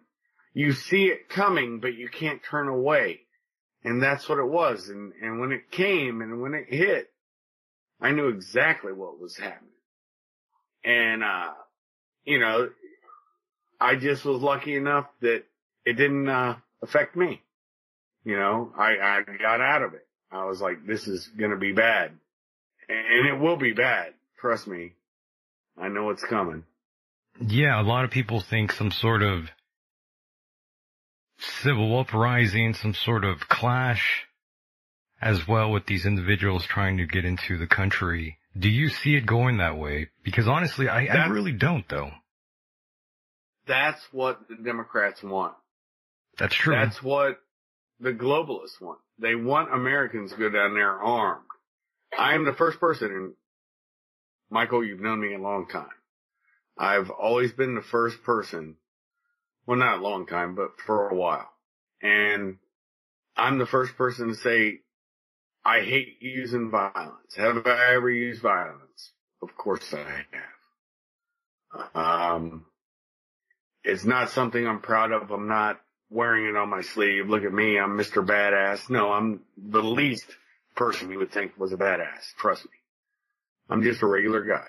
You 0.53 0.73
see 0.73 1.05
it 1.05 1.29
coming, 1.29 1.81
but 1.81 1.95
you 1.95 2.09
can't 2.09 2.43
turn 2.43 2.69
away. 2.69 3.21
And 3.85 4.03
that's 4.03 4.29
what 4.29 4.39
it 4.39 4.49
was. 4.49 4.89
And, 4.89 5.13
and 5.23 5.39
when 5.39 5.53
it 5.53 5.71
came 5.71 6.21
and 6.21 6.43
when 6.43 6.55
it 6.55 6.67
hit, 6.69 7.11
I 8.01 8.11
knew 8.11 8.29
exactly 8.29 8.93
what 8.93 9.21
was 9.21 9.37
happening. 9.37 9.71
And, 10.85 11.23
uh, 11.23 11.53
you 12.25 12.39
know, 12.41 12.71
I 13.81 13.95
just 13.97 14.25
was 14.25 14.43
lucky 14.43 14.75
enough 14.75 15.07
that 15.21 15.45
it 15.85 15.93
didn't 15.93 16.29
uh, 16.29 16.57
affect 16.83 17.15
me. 17.17 17.43
You 18.25 18.37
know, 18.37 18.73
I, 18.77 18.97
I 19.01 19.23
got 19.41 19.61
out 19.61 19.83
of 19.83 19.95
it. 19.95 20.07
I 20.31 20.45
was 20.45 20.61
like, 20.61 20.87
this 20.87 21.07
is 21.07 21.27
going 21.29 21.53
to 21.53 21.57
be 21.57 21.73
bad. 21.73 22.13
And 22.89 23.27
it 23.29 23.39
will 23.39 23.57
be 23.57 23.73
bad. 23.73 24.15
Trust 24.41 24.67
me. 24.67 24.95
I 25.81 25.89
know 25.89 26.11
it's 26.11 26.25
coming. 26.25 26.65
Yeah, 27.41 27.81
a 27.81 27.83
lot 27.83 28.05
of 28.05 28.11
people 28.11 28.41
think 28.41 28.73
some 28.73 28.91
sort 28.91 29.23
of 29.23 29.49
civil 31.39 31.99
uprising, 31.99 32.75
some 32.75 32.95
sort 32.95 33.25
of 33.25 33.49
clash 33.49 34.27
as 35.21 35.47
well 35.47 35.71
with 35.71 35.87
these 35.87 36.07
individuals 36.07 36.65
trying 36.65 36.99
to 36.99 37.07
get 37.07 37.25
into 37.25 37.59
the 37.59 37.67
country. 37.67 38.39
Do 38.57 38.69
you 38.69 38.89
see 38.89 39.15
it 39.15 39.27
going 39.27 39.59
that 39.59 39.77
way? 39.77 40.09
Because 40.25 40.49
honestly, 40.49 40.89
I, 40.89 41.07
I 41.07 41.27
really 41.29 41.53
don't 41.53 41.89
though. 41.89 42.11
That's 43.67 44.01
what 44.13 44.49
the 44.49 44.57
Democrats 44.57 45.23
want. 45.23 45.55
That's 46.39 46.55
true. 46.55 46.75
That's 46.75 47.03
what 47.03 47.39
the 48.01 48.13
globalists 48.13 48.81
want. 48.81 49.01
They 49.19 49.35
want 49.35 49.73
Americans 49.73 50.33
to 50.33 50.39
go 50.39 50.51
down 50.51 50.75
there 50.75 50.91
armed. 50.91 51.45
I 52.17 52.35
am 52.35 52.45
the 52.45 52.53
first 52.53 52.81
person, 52.81 53.11
and 53.11 53.33
Michael, 54.51 54.85
you've 54.85 55.01
known 55.01 55.21
me 55.21 55.35
a 55.35 55.39
long 55.39 55.69
time. 55.69 55.89
I've 56.79 57.11
always 57.11 57.53
been 57.53 57.75
the 57.75 57.83
first 57.83 58.23
person, 58.23 58.77
well, 59.67 59.79
not 59.79 59.99
a 59.99 60.03
long 60.03 60.27
time, 60.27 60.55
but 60.55 60.81
for 60.87 61.09
a 61.09 61.15
while. 61.15 61.51
And 62.03 62.59
I'm 63.37 63.59
the 63.59 63.67
first 63.67 63.97
person 63.97 64.29
to 64.29 64.35
say, 64.35 64.81
I 65.65 65.81
hate 65.81 66.19
using 66.21 66.71
violence. 66.71 67.35
Have 67.37 67.67
I 67.67 67.95
ever 67.95 68.11
used 68.11 68.41
violence? 68.41 69.13
Of 69.43 69.57
course 69.57 69.93
I 69.93 70.25
have. 70.33 71.95
Um, 71.95 72.65
it's 73.85 74.05
not 74.05 74.31
something 74.31 74.67
I'm 74.67 74.81
proud 74.81 75.13
of. 75.13 75.31
I'm 75.31 75.49
not 75.49 75.81
wearing 76.11 76.47
it 76.47 76.57
on 76.57 76.71
my 76.71 76.81
sleeve. 76.81 77.29
Look 77.29 77.45
at 77.45 77.53
me. 77.53 77.79
I'm 77.79 77.99
Mr. 77.99 78.25
Badass. 78.25 78.89
No, 78.89 79.13
I'm 79.13 79.41
the 79.57 79.83
least 79.83 80.27
person 80.79 81.11
you 81.11 81.19
would 81.19 81.33
think 81.33 81.59
was 81.59 81.73
a 81.73 81.77
badass. 81.77 82.35
Trust 82.39 82.65
me. 82.65 82.71
I'm 83.69 83.83
just 83.83 84.03
a 84.03 84.07
regular 84.07 84.43
guy. 84.43 84.69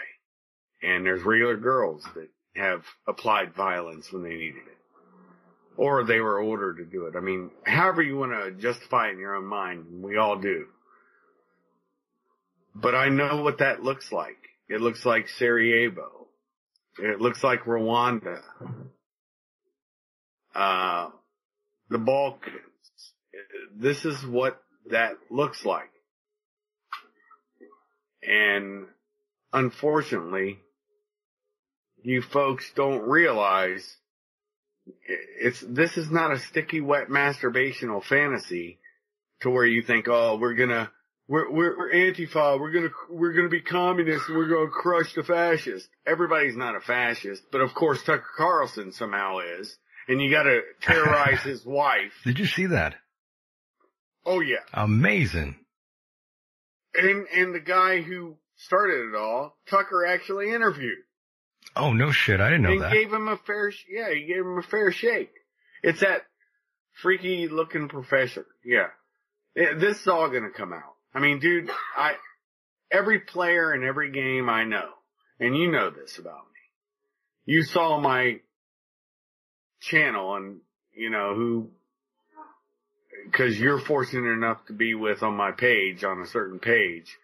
And 0.83 1.05
there's 1.05 1.23
regular 1.23 1.55
girls 1.55 2.03
that 2.15 2.29
have 2.55 2.83
applied 3.07 3.53
violence 3.53 4.11
when 4.11 4.23
they 4.23 4.35
needed 4.35 4.63
it. 4.67 4.77
Or 5.77 6.03
they 6.03 6.19
were 6.19 6.41
ordered 6.41 6.77
to 6.77 6.85
do 6.85 7.05
it. 7.05 7.15
I 7.15 7.21
mean, 7.21 7.51
however 7.65 8.01
you 8.01 8.17
want 8.17 8.33
to 8.33 8.51
justify 8.51 9.07
it 9.07 9.13
in 9.13 9.19
your 9.19 9.35
own 9.35 9.45
mind, 9.45 9.85
we 10.03 10.17
all 10.17 10.37
do. 10.37 10.65
But 12.75 12.95
I 12.95 13.07
know 13.07 13.41
what 13.43 13.59
that 13.59 13.83
looks 13.83 14.11
like. 14.11 14.37
It 14.67 14.81
looks 14.81 15.05
like 15.05 15.29
Sarajevo. 15.29 16.27
It 16.97 17.21
looks 17.21 17.43
like 17.43 17.63
Rwanda 17.63 18.41
uh, 20.55 21.09
the 21.89 21.97
Balkans. 21.97 22.55
This 23.75 24.05
is 24.05 24.23
what 24.25 24.61
that 24.89 25.13
looks 25.29 25.65
like. 25.65 25.89
And 28.21 28.87
unfortunately, 29.53 30.59
you 32.01 32.21
folks 32.21 32.71
don't 32.75 33.07
realize 33.07 33.97
it's, 35.07 35.61
this 35.61 35.97
is 35.97 36.09
not 36.09 36.31
a 36.31 36.39
sticky 36.39 36.81
wet 36.81 37.09
masturbational 37.09 38.03
fantasy 38.03 38.79
to 39.41 39.49
where 39.49 39.65
you 39.65 39.81
think, 39.81 40.07
oh, 40.07 40.37
we're 40.37 40.53
gonna, 40.53 40.91
we're, 41.27 41.49
we're, 41.51 41.77
we're 41.77 41.93
Antifa, 41.93 42.59
we're 42.59 42.71
gonna, 42.71 42.89
we're 43.09 43.33
gonna 43.33 43.49
be 43.49 43.61
communists 43.61 44.27
and 44.27 44.37
we're 44.37 44.49
gonna 44.49 44.69
crush 44.69 45.13
the 45.13 45.23
fascists. 45.23 45.87
Everybody's 46.05 46.57
not 46.57 46.75
a 46.75 46.81
fascist, 46.81 47.43
but 47.51 47.61
of 47.61 47.73
course 47.73 48.03
Tucker 48.03 48.25
Carlson 48.37 48.91
somehow 48.91 49.39
is 49.39 49.77
and 50.09 50.19
you 50.21 50.31
got 50.31 50.43
to 50.43 50.61
terrorize 50.81 51.41
his 51.43 51.65
wife. 51.65 52.11
Did 52.25 52.39
you 52.39 52.47
see 52.47 52.65
that? 52.65 52.95
Oh 54.25 54.41
yeah, 54.41 54.57
amazing. 54.73 55.55
And 56.95 57.27
and 57.35 57.55
the 57.55 57.59
guy 57.59 58.01
who 58.01 58.37
started 58.57 59.09
it 59.09 59.15
all, 59.15 59.57
Tucker 59.69 60.05
actually 60.05 60.53
interviewed. 60.53 60.97
Oh 61.75 61.93
no 61.93 62.11
shit! 62.11 62.41
I 62.41 62.49
didn't 62.49 62.63
know 62.63 62.71
and 62.71 62.81
that. 62.81 62.91
Gave 62.91 63.13
him 63.13 63.27
a 63.27 63.37
fair, 63.37 63.71
yeah, 63.89 64.09
he 64.13 64.25
gave 64.25 64.41
him 64.41 64.57
a 64.57 64.63
fair 64.63 64.91
shake. 64.91 65.31
It's 65.83 66.01
that 66.01 66.23
freaky 67.01 67.47
looking 67.47 67.89
professor. 67.89 68.45
Yeah, 68.65 68.87
it, 69.55 69.79
this 69.79 70.01
is 70.01 70.07
all 70.07 70.29
gonna 70.29 70.49
come 70.49 70.73
out. 70.73 70.95
I 71.13 71.19
mean, 71.19 71.39
dude, 71.39 71.69
I 71.95 72.15
every 72.91 73.19
player 73.19 73.73
in 73.73 73.83
every 73.83 74.11
game 74.11 74.49
I 74.49 74.63
know, 74.63 74.89
and 75.39 75.55
you 75.55 75.71
know 75.71 75.89
this 75.91 76.17
about 76.17 76.45
me. 76.47 77.53
You 77.53 77.63
saw 77.63 77.99
my 77.99 78.39
channel 79.81 80.35
and, 80.35 80.59
you 80.93 81.09
know, 81.09 81.33
who, 81.35 81.71
cause 83.31 83.57
you're 83.57 83.79
fortunate 83.79 84.29
enough 84.29 84.65
to 84.67 84.73
be 84.73 84.93
with 84.95 85.23
on 85.23 85.35
my 85.35 85.51
page, 85.51 86.03
on 86.03 86.21
a 86.21 86.27
certain 86.27 86.59
page. 86.59 87.17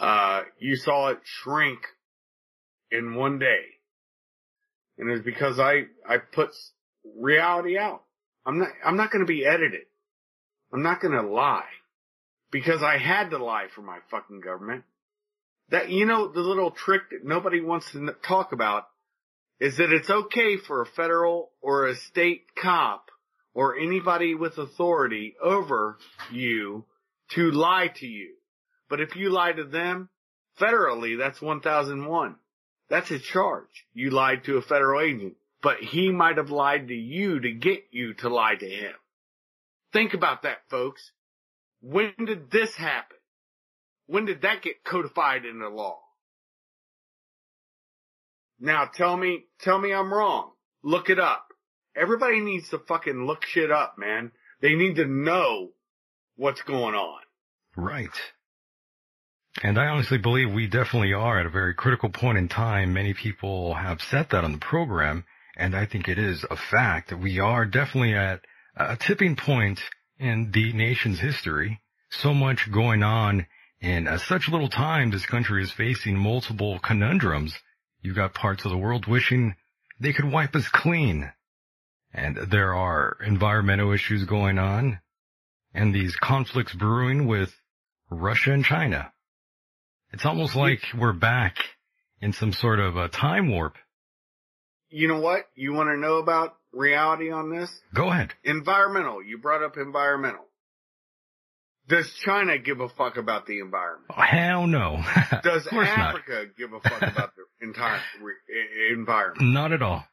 uh, 0.00 0.42
you 0.58 0.76
saw 0.76 1.08
it 1.08 1.18
shrink 1.24 1.80
in 2.90 3.14
one 3.14 3.38
day. 3.38 3.64
And 4.98 5.10
it's 5.10 5.24
because 5.24 5.60
I, 5.60 5.84
I 6.08 6.18
put 6.18 6.50
reality 7.18 7.78
out. 7.78 8.02
I'm 8.44 8.58
not, 8.58 8.68
I'm 8.84 8.96
not 8.96 9.10
going 9.10 9.24
to 9.24 9.30
be 9.30 9.44
edited. 9.44 9.86
I'm 10.72 10.82
not 10.82 11.00
going 11.00 11.14
to 11.14 11.22
lie 11.22 11.68
because 12.50 12.82
I 12.82 12.96
had 12.96 13.30
to 13.30 13.38
lie 13.38 13.66
for 13.74 13.82
my 13.82 13.98
fucking 14.10 14.40
government. 14.40 14.84
That, 15.68 15.90
you 15.90 16.06
know, 16.06 16.28
the 16.28 16.40
little 16.40 16.70
trick 16.70 17.02
that 17.10 17.24
nobody 17.24 17.60
wants 17.60 17.92
to 17.92 18.14
talk 18.26 18.52
about 18.52 18.88
is 19.60 19.76
that 19.76 19.92
it's 19.92 20.10
okay 20.10 20.56
for 20.56 20.82
a 20.82 20.86
federal 20.86 21.50
or 21.60 21.86
a 21.86 21.94
state 21.94 22.44
cop 22.60 23.10
or 23.54 23.76
anybody 23.76 24.34
with 24.34 24.58
authority 24.58 25.34
over 25.42 25.98
you 26.30 26.84
to 27.30 27.50
lie 27.50 27.88
to 27.96 28.06
you. 28.06 28.34
But 28.88 29.00
if 29.00 29.16
you 29.16 29.30
lie 29.30 29.52
to 29.52 29.64
them, 29.64 30.08
federally, 30.60 31.18
that's 31.18 31.40
1001. 31.40 32.36
That's 32.88 33.10
a 33.10 33.18
charge. 33.18 33.86
You 33.94 34.10
lied 34.10 34.44
to 34.44 34.56
a 34.56 34.62
federal 34.62 35.00
agent, 35.00 35.34
but 35.62 35.78
he 35.78 36.10
might 36.10 36.36
have 36.36 36.50
lied 36.50 36.88
to 36.88 36.94
you 36.94 37.40
to 37.40 37.52
get 37.52 37.84
you 37.92 38.14
to 38.14 38.28
lie 38.28 38.56
to 38.56 38.68
him. 38.68 38.94
Think 39.92 40.14
about 40.14 40.42
that, 40.42 40.58
folks. 40.68 41.12
When 41.80 42.12
did 42.18 42.50
this 42.50 42.74
happen? 42.74 43.16
When 44.06 44.24
did 44.24 44.42
that 44.42 44.62
get 44.62 44.84
codified 44.84 45.44
in 45.44 45.60
the 45.60 45.68
law? 45.68 46.00
Now 48.58 48.84
tell 48.84 49.16
me, 49.16 49.44
tell 49.60 49.78
me 49.78 49.92
I'm 49.92 50.12
wrong. 50.12 50.50
Look 50.82 51.10
it 51.10 51.18
up. 51.18 51.49
Everybody 51.96 52.40
needs 52.40 52.68
to 52.70 52.78
fucking 52.78 53.26
look 53.26 53.44
shit 53.44 53.70
up, 53.70 53.96
man. 53.98 54.32
They 54.60 54.74
need 54.74 54.96
to 54.96 55.06
know 55.06 55.70
what's 56.36 56.62
going 56.62 56.94
on. 56.94 57.20
Right. 57.76 58.08
And 59.62 59.78
I 59.78 59.86
honestly 59.86 60.18
believe 60.18 60.52
we 60.52 60.68
definitely 60.68 61.12
are 61.12 61.40
at 61.40 61.46
a 61.46 61.50
very 61.50 61.74
critical 61.74 62.08
point 62.08 62.38
in 62.38 62.48
time. 62.48 62.92
Many 62.92 63.14
people 63.14 63.74
have 63.74 64.00
said 64.00 64.28
that 64.30 64.44
on 64.44 64.52
the 64.52 64.58
program, 64.58 65.24
and 65.56 65.74
I 65.74 65.86
think 65.86 66.08
it 66.08 66.18
is 66.18 66.44
a 66.48 66.56
fact 66.56 67.10
that 67.10 67.18
we 67.18 67.40
are 67.40 67.64
definitely 67.64 68.14
at 68.14 68.40
a 68.76 68.96
tipping 68.96 69.36
point 69.36 69.80
in 70.18 70.50
the 70.52 70.72
nation's 70.72 71.18
history. 71.18 71.80
So 72.10 72.32
much 72.32 72.70
going 72.72 73.02
on 73.02 73.46
in 73.80 74.08
such 74.26 74.48
little 74.48 74.68
time. 74.68 75.10
This 75.10 75.26
country 75.26 75.62
is 75.62 75.72
facing 75.72 76.16
multiple 76.16 76.78
conundrums. 76.78 77.54
You've 78.02 78.16
got 78.16 78.34
parts 78.34 78.64
of 78.64 78.70
the 78.70 78.78
world 78.78 79.06
wishing 79.06 79.54
they 79.98 80.12
could 80.12 80.30
wipe 80.30 80.54
us 80.54 80.68
clean. 80.68 81.30
And 82.12 82.36
there 82.50 82.74
are 82.74 83.16
environmental 83.24 83.92
issues 83.92 84.24
going 84.24 84.58
on 84.58 85.00
and 85.72 85.94
these 85.94 86.16
conflicts 86.16 86.74
brewing 86.74 87.26
with 87.26 87.50
Russia 88.10 88.52
and 88.52 88.64
China. 88.64 89.12
It's 90.12 90.26
almost 90.26 90.56
like 90.56 90.80
we're 90.98 91.12
back 91.12 91.56
in 92.20 92.32
some 92.32 92.52
sort 92.52 92.80
of 92.80 92.96
a 92.96 93.08
time 93.08 93.50
warp. 93.50 93.76
You 94.88 95.06
know 95.06 95.20
what? 95.20 95.46
You 95.54 95.72
want 95.72 95.88
to 95.90 95.96
know 95.96 96.16
about 96.16 96.56
reality 96.72 97.30
on 97.30 97.50
this? 97.56 97.70
Go 97.94 98.10
ahead. 98.10 98.32
Environmental. 98.42 99.22
You 99.22 99.38
brought 99.38 99.62
up 99.62 99.76
environmental. 99.76 100.44
Does 101.88 102.12
China 102.24 102.58
give 102.58 102.80
a 102.80 102.88
fuck 102.88 103.16
about 103.16 103.46
the 103.46 103.58
environment? 103.60 104.12
Oh, 104.16 104.20
hell 104.22 104.66
no. 104.66 105.02
Does 105.42 105.66
Africa 105.66 106.44
not. 106.46 106.56
give 106.56 106.72
a 106.72 106.80
fuck 106.80 107.02
about 107.02 107.32
the 107.36 107.66
entire 107.66 108.00
re- 108.20 108.92
environment? 108.92 109.52
Not 109.52 109.72
at 109.72 109.82
all. 109.82 110.04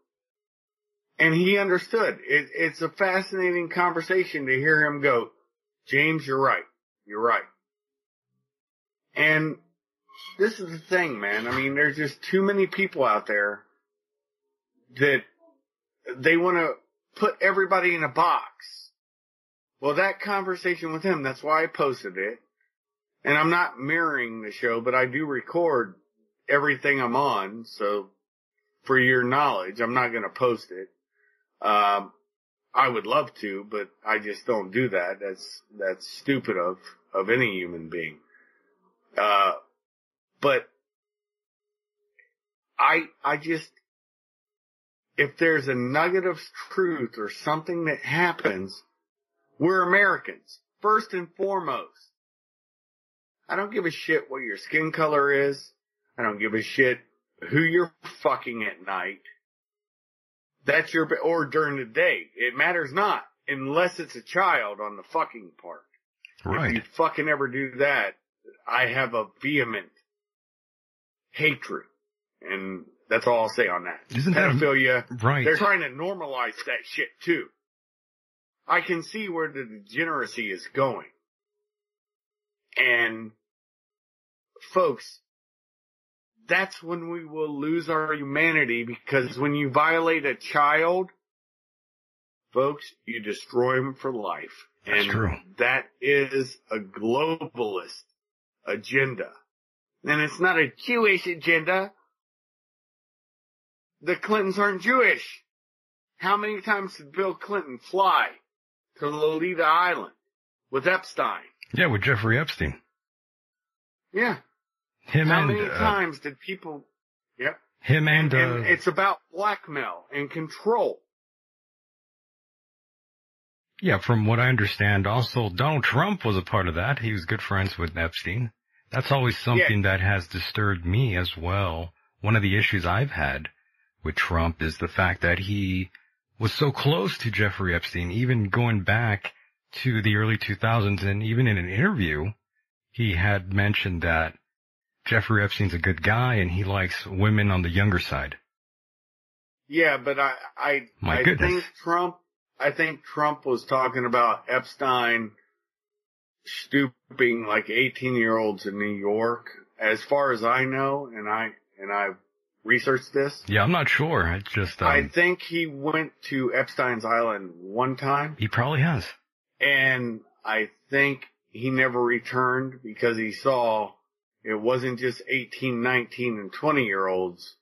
And 1.19 1.35
he 1.35 1.59
understood. 1.59 2.19
It, 2.27 2.49
it's 2.55 2.83
a 2.83 2.89
fascinating 2.89 3.69
conversation 3.69 4.47
to 4.47 4.53
hear 4.59 4.85
him 4.85 5.01
go, 5.01 5.31
James, 5.87 6.27
you're 6.27 6.41
right. 6.41 6.65
You're 7.07 7.21
right. 7.21 7.45
And 9.15 9.59
this 10.39 10.59
is 10.59 10.71
the 10.71 10.79
thing, 10.79 11.21
man. 11.21 11.47
I 11.47 11.53
mean, 11.53 11.75
there's 11.75 11.97
just 11.97 12.21
too 12.23 12.43
many 12.43 12.67
people 12.67 13.05
out 13.05 13.27
there 13.27 13.63
that 14.97 15.22
they 16.16 16.36
want 16.36 16.57
to 16.57 16.72
put 17.18 17.34
everybody 17.40 17.95
in 17.95 18.03
a 18.03 18.09
box. 18.09 18.90
Well, 19.80 19.97
that 19.97 20.20
conversation 20.20 20.93
with 20.93 21.03
him, 21.03 21.22
that's 21.22 21.43
why 21.43 21.64
I 21.64 21.66
posted 21.66 22.16
it. 22.16 22.38
And 23.24 23.36
I'm 23.36 23.51
not 23.51 23.78
mirroring 23.78 24.43
the 24.43 24.53
show, 24.53 24.80
but 24.80 24.95
I 24.95 25.07
do 25.07 25.26
record 25.26 25.95
everything 26.49 27.01
I'm 27.01 27.16
on. 27.16 27.64
So 27.66 28.11
for 28.84 28.99
your 28.99 29.22
knowledge, 29.22 29.80
I'm 29.80 29.95
not 29.95 30.09
going 30.09 30.24
to 30.24 30.28
post 30.28 30.66
it. 30.70 30.88
Um, 31.64 32.12
I 32.74 32.88
would 32.88 33.07
love 33.07 33.28
to, 33.43 33.66
but 33.70 33.90
I 34.05 34.18
just 34.18 34.47
don't 34.47 34.72
do 34.72 34.88
that. 34.88 35.18
That's, 35.20 35.62
that's 35.78 36.09
stupid 36.20 36.57
of, 36.57 36.78
of 37.14 37.30
any 37.30 37.59
human 37.59 37.88
being. 37.88 38.18
Uh, 39.16 39.53
but 40.40 40.68
I, 42.78 43.03
I 43.22 43.36
just, 43.36 43.68
if 45.17 45.37
there's 45.39 45.69
a 45.69 45.75
nugget 45.75 46.27
of 46.27 46.39
truth 46.71 47.15
or 47.19 47.31
something 47.31 47.87
that 47.87 48.01
happens, 48.01 48.83
we're 49.59 49.83
Americans, 49.83 50.59
first 50.81 51.13
and 51.13 51.29
foremost. 51.37 51.91
I 53.49 53.57
don't 53.57 53.73
give 53.73 53.85
a 53.85 53.91
shit 53.91 54.31
what 54.31 54.39
your 54.39 54.57
skin 54.57 54.93
color 54.93 55.49
is. 55.49 55.73
I 56.19 56.23
don't 56.23 56.39
give 56.39 56.55
a 56.55 56.63
shit 56.63 56.99
who 57.51 57.61
you're 57.61 57.93
fucking 58.23 58.65
at 58.65 58.87
night. 58.87 59.21
That's 60.65 60.95
your, 60.95 61.09
or 61.23 61.47
during 61.47 61.77
the 61.77 61.85
day. 61.85 62.23
It 62.37 62.57
matters 62.57 62.93
not, 62.93 63.25
unless 63.49 63.99
it's 63.99 64.15
a 64.15 64.23
child 64.23 64.79
on 64.81 64.97
the 64.97 65.03
fucking 65.13 65.51
part. 65.61 65.83
If 66.41 66.47
right. 66.47 66.75
you 66.75 66.83
fucking 66.97 67.29
ever 67.29 67.49
do 67.49 67.77
that, 67.79 68.15
I 68.67 68.87
have 68.87 69.15
a 69.15 69.27
vehement 69.43 69.91
hatred. 71.33 71.85
And 72.41 72.85
that's 73.13 73.27
all 73.27 73.41
I'll 73.41 73.49
say 73.51 73.69
on 73.69 73.85
that. 73.85 74.01
Isn't 74.17 74.33
that 74.33 74.41
Right. 75.23 75.45
they're 75.45 75.57
trying 75.59 75.81
to 75.81 75.89
normalize 75.91 76.57
that 76.65 76.79
shit 76.85 77.09
too. 77.23 77.47
I 78.67 78.81
can 78.81 79.03
see 79.03 79.29
where 79.29 79.49
the 79.53 79.65
degeneracy 79.65 80.51
is 80.51 80.67
going. 80.73 81.09
And 82.79 83.33
folks, 84.73 85.19
that's 86.49 86.83
when 86.83 87.11
we 87.11 87.25
will 87.27 87.61
lose 87.61 87.91
our 87.91 88.15
humanity 88.15 88.85
because 88.85 89.39
when 89.39 89.55
you 89.55 89.69
violate 89.69 90.25
a 90.25 90.35
child, 90.35 91.11
folks, 92.55 92.87
you 93.05 93.21
destroy 93.21 93.77
them 93.77 93.95
for 93.95 94.11
life. 94.11 94.67
That's 94.87 95.01
and 95.03 95.11
true. 95.11 95.35
that 95.59 95.85
is 96.01 96.57
a 96.71 96.79
globalist 96.79 98.03
agenda. 98.67 99.31
And 100.05 100.21
it's 100.23 100.41
not 100.41 100.59
a 100.59 100.73
Jewish 100.87 101.27
agenda. 101.27 101.93
The 104.03 104.17
Clintons 104.17 104.59
aren't 104.59 104.83
Jewish. 104.83 105.43
How 106.17 106.37
many 106.37 106.61
times 106.61 106.97
did 106.97 107.13
Bill 107.13 107.35
Clinton 107.35 107.79
fly 107.79 108.29
to 108.99 109.09
Lolita 109.09 109.65
Island 109.65 110.13
with 110.71 110.87
Epstein? 110.87 111.43
Yeah, 111.75 111.87
with 111.87 112.03
Jeffrey 112.03 112.39
Epstein. 112.39 112.81
Yeah. 114.13 114.37
Him 115.01 115.29
How 115.29 115.39
and 115.41 115.49
many 115.49 115.61
uh, 115.69 115.79
times 115.79 116.19
did 116.21 116.39
people, 116.39 116.85
yep. 117.39 117.59
him 117.81 118.07
and, 118.09 118.33
And, 118.33 118.53
uh, 118.53 118.57
and 118.57 118.67
it's 118.67 118.87
about 118.87 119.19
blackmail 119.35 120.05
and 120.15 120.31
control. 120.31 121.01
yeah, 123.81 123.99
from 123.99 124.27
what 124.27 124.39
I 124.39 124.49
understand, 124.49 125.07
also 125.09 125.49
Donald 125.49 125.83
Trump 125.83 126.25
was 126.25 126.37
a 126.37 126.43
part 126.43 126.69
of 126.69 126.77
that. 126.77 127.01
He 127.01 127.11
was 127.13 127.25
good 127.25 127.43
friends 127.43 127.77
with 127.77 127.97
Epstein. 127.97 128.53
That's 128.93 129.11
always 129.11 129.37
something 129.39 129.83
that 129.83 130.01
has 130.01 130.29
disturbed 130.29 130.85
me 130.85 131.17
as 131.17 131.37
well. 131.37 131.93
One 132.21 132.37
of 132.37 132.43
the 132.43 132.57
issues 132.57 132.87
I've 132.87 133.11
had 133.11 133.49
with 134.05 134.15
Trump 134.15 134.63
is 134.63 134.79
the 134.79 134.89
fact 134.89 135.23
that 135.23 135.39
he 135.39 135.91
was 136.39 136.53
so 136.53 136.73
close 136.73 137.17
to 137.19 137.31
Jeffrey 137.31 137.75
Epstein, 137.75 138.11
even 138.11 138.49
going 138.49 138.83
back 138.83 139.33
to 139.83 140.03
the 140.03 140.17
early 140.17 140.37
2000s 140.37 141.03
and 141.03 141.23
even 141.23 141.47
in 141.47 141.57
an 141.57 141.69
interview, 141.69 142.33
he 142.91 143.15
had 143.15 143.53
mentioned 143.53 144.03
that 144.03 144.35
Jeffrey 145.05 145.43
Epstein's 145.43 145.75
a 145.75 145.79
good 145.79 146.03
guy 146.03 146.35
and 146.37 146.51
he 146.51 146.65
likes 146.65 147.07
women 147.07 147.51
on 147.51 147.63
the 147.63 147.71
younger 147.71 147.99
side. 147.99 148.37
Yeah, 149.69 149.97
but 149.97 150.19
I, 150.19 150.35
I, 150.57 150.83
My 151.01 151.21
I 151.21 151.23
goodness. 151.23 151.51
think 151.51 151.65
Trump, 151.83 152.17
I 152.59 152.71
think 152.73 153.03
Trump 153.05 153.47
was 153.47 153.65
talking 153.65 154.05
about 154.05 154.45
Epstein 154.49 155.33
stooping 156.45 157.47
like 157.47 157.71
18 157.71 158.15
year 158.15 158.37
olds 158.37 158.67
in 158.67 158.79
New 158.79 158.95
York. 158.95 159.47
As 159.81 160.03
far 160.03 160.33
as 160.33 160.45
I 160.45 160.65
know, 160.65 161.11
and 161.13 161.29
I, 161.29 161.51
and 161.79 161.91
I 161.91 162.11
researched 162.65 163.13
this. 163.13 163.43
Yeah, 163.47 163.63
I'm 163.63 163.73
not 163.73 163.89
sure. 163.89 164.27
It's 164.33 164.51
just, 164.53 164.81
um, 164.83 164.89
I 164.89 165.09
think 165.09 165.43
he 165.43 165.67
went 165.67 166.13
to 166.31 166.53
Epstein's 166.55 167.05
Island 167.05 167.53
one 167.61 167.97
time 167.97 168.37
he 168.39 168.49
probably 168.49 168.81
has. 168.83 169.05
and 169.61 170.21
I 170.45 170.71
think 170.91 171.27
he 171.51 171.71
never 171.71 172.03
returned 172.03 172.81
because 172.83 173.17
he 173.17 173.33
saw 173.33 173.93
it 174.45 174.55
wasn't 174.61 174.99
just 174.99 175.23
18, 175.29 175.83
19 175.83 176.39
and 176.39 176.53
20 176.53 176.85
year 176.85 177.07
olds. 177.07 177.57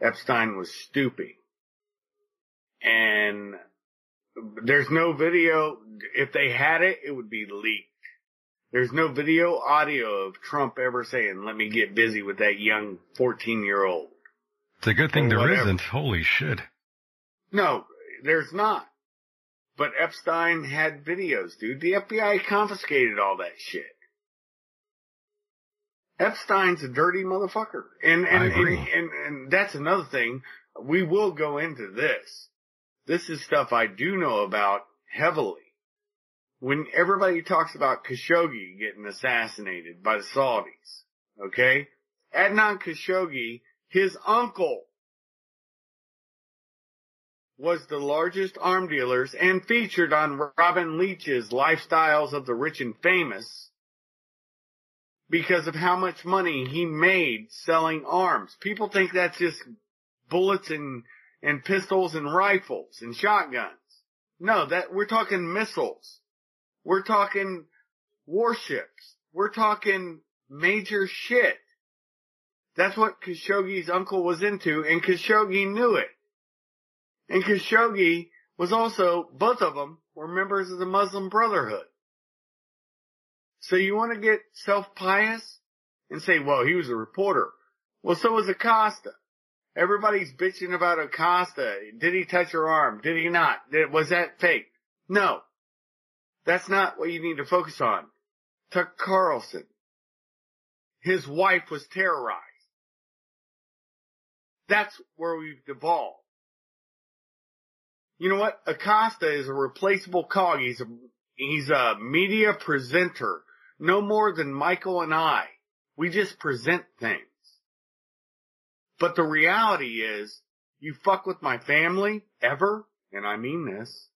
Epstein 0.00 0.56
was 0.56 0.70
stooping. 0.70 1.34
And 2.82 3.54
there's 4.64 4.90
no 4.90 5.12
video. 5.14 5.78
If 6.14 6.32
they 6.32 6.50
had 6.50 6.82
it, 6.82 6.98
it 7.04 7.10
would 7.12 7.30
be 7.30 7.46
leaked. 7.50 7.88
There's 8.72 8.92
no 8.92 9.08
video 9.08 9.56
audio 9.58 10.26
of 10.26 10.34
Trump 10.42 10.78
ever 10.78 11.04
saying, 11.04 11.42
let 11.44 11.56
me 11.56 11.70
get 11.70 11.94
busy 11.94 12.20
with 12.20 12.38
that 12.38 12.58
young 12.58 12.98
14 13.16 13.64
year 13.64 13.84
old. 13.84 14.08
It's 14.78 14.86
a 14.86 14.94
good 14.94 15.12
thing 15.12 15.28
there 15.28 15.38
not 15.38 15.80
Holy 15.80 16.22
shit. 16.22 16.60
No, 17.52 17.84
there's 18.22 18.52
not. 18.52 18.86
But 19.76 19.92
Epstein 19.98 20.64
had 20.64 21.04
videos, 21.04 21.58
dude. 21.58 21.80
The 21.80 21.92
FBI 21.92 22.46
confiscated 22.46 23.18
all 23.18 23.38
that 23.38 23.58
shit. 23.58 23.84
Epstein's 26.18 26.82
a 26.82 26.88
dirty 26.88 27.24
motherfucker. 27.24 27.84
And, 28.02 28.26
and, 28.26 28.44
I 28.44 28.46
agree. 28.46 28.78
and, 28.78 28.88
and, 28.88 29.10
and 29.26 29.50
that's 29.50 29.74
another 29.74 30.04
thing. 30.10 30.42
We 30.82 31.02
will 31.02 31.32
go 31.32 31.58
into 31.58 31.90
this. 31.90 32.48
This 33.06 33.28
is 33.28 33.44
stuff 33.44 33.72
I 33.72 33.86
do 33.86 34.16
know 34.16 34.38
about 34.38 34.82
heavily. 35.10 35.60
When 36.58 36.86
everybody 36.94 37.42
talks 37.42 37.74
about 37.74 38.04
Khashoggi 38.04 38.78
getting 38.78 39.06
assassinated 39.06 40.02
by 40.02 40.16
the 40.16 40.24
Saudis, 40.34 41.02
okay? 41.48 41.88
Adnan 42.34 42.82
Khashoggi, 42.82 43.60
his 43.96 44.14
uncle 44.26 44.82
was 47.56 47.80
the 47.86 47.96
largest 47.96 48.58
arm 48.60 48.88
dealers 48.88 49.32
and 49.32 49.64
featured 49.64 50.12
on 50.12 50.38
Robin 50.58 50.98
Leach's 50.98 51.48
Lifestyles 51.48 52.34
of 52.34 52.44
the 52.44 52.54
Rich 52.54 52.82
and 52.82 52.94
Famous 53.02 53.70
because 55.30 55.66
of 55.66 55.74
how 55.74 55.96
much 55.96 56.26
money 56.26 56.66
he 56.66 56.84
made 56.84 57.46
selling 57.48 58.04
arms. 58.06 58.54
People 58.60 58.90
think 58.90 59.12
that's 59.14 59.38
just 59.38 59.62
bullets 60.28 60.68
and, 60.68 61.04
and 61.42 61.64
pistols 61.64 62.14
and 62.14 62.30
rifles 62.30 62.98
and 63.00 63.16
shotguns. 63.16 63.80
No, 64.38 64.66
that, 64.66 64.92
we're 64.92 65.06
talking 65.06 65.54
missiles. 65.54 66.20
We're 66.84 67.02
talking 67.02 67.64
warships. 68.26 69.14
We're 69.32 69.52
talking 69.52 70.20
major 70.50 71.06
shit. 71.10 71.56
That's 72.76 72.96
what 72.96 73.22
Khashoggi's 73.22 73.88
uncle 73.88 74.22
was 74.22 74.42
into 74.42 74.84
and 74.84 75.02
Khashoggi 75.02 75.72
knew 75.72 75.94
it. 75.94 76.08
And 77.28 77.42
Khashoggi 77.42 78.28
was 78.58 78.72
also, 78.72 79.28
both 79.32 79.62
of 79.62 79.74
them 79.74 79.98
were 80.14 80.28
members 80.28 80.70
of 80.70 80.78
the 80.78 80.86
Muslim 80.86 81.28
Brotherhood. 81.28 81.86
So 83.60 83.76
you 83.76 83.96
want 83.96 84.14
to 84.14 84.20
get 84.20 84.40
self-pious 84.52 85.58
and 86.10 86.22
say, 86.22 86.38
well, 86.38 86.64
he 86.64 86.74
was 86.74 86.88
a 86.88 86.94
reporter. 86.94 87.48
Well, 88.02 88.16
so 88.16 88.32
was 88.32 88.48
Acosta. 88.48 89.10
Everybody's 89.74 90.32
bitching 90.32 90.74
about 90.74 91.00
Acosta. 91.00 91.76
Did 91.98 92.14
he 92.14 92.24
touch 92.24 92.52
her 92.52 92.68
arm? 92.68 93.00
Did 93.02 93.16
he 93.16 93.28
not? 93.28 93.58
Was 93.90 94.10
that 94.10 94.40
fake? 94.40 94.66
No. 95.08 95.40
That's 96.44 96.68
not 96.68 96.98
what 96.98 97.10
you 97.10 97.20
need 97.20 97.38
to 97.38 97.44
focus 97.44 97.80
on. 97.80 98.04
Tucker 98.72 98.94
Carlson. 98.98 99.64
His 101.00 101.26
wife 101.26 101.64
was 101.70 101.86
terrorized. 101.88 102.42
That's 104.68 105.00
where 105.16 105.36
we've 105.36 105.64
devolved. 105.66 106.16
You 108.18 108.30
know 108.30 108.36
what? 108.36 108.60
Acosta 108.66 109.30
is 109.30 109.48
a 109.48 109.52
replaceable 109.52 110.24
cog. 110.24 110.60
He's 110.60 110.80
a, 110.80 110.86
he's 111.34 111.70
a 111.70 111.96
media 112.00 112.54
presenter. 112.54 113.42
No 113.78 114.00
more 114.00 114.34
than 114.34 114.52
Michael 114.52 115.02
and 115.02 115.12
I. 115.12 115.44
We 115.96 116.08
just 116.08 116.38
present 116.38 116.84
things. 116.98 117.20
But 118.98 119.16
the 119.16 119.22
reality 119.22 120.00
is, 120.02 120.40
you 120.80 120.94
fuck 121.04 121.26
with 121.26 121.42
my 121.42 121.58
family, 121.58 122.24
ever, 122.40 122.86
and 123.12 123.26
I 123.26 123.36
mean 123.36 123.70
this, 123.70 124.08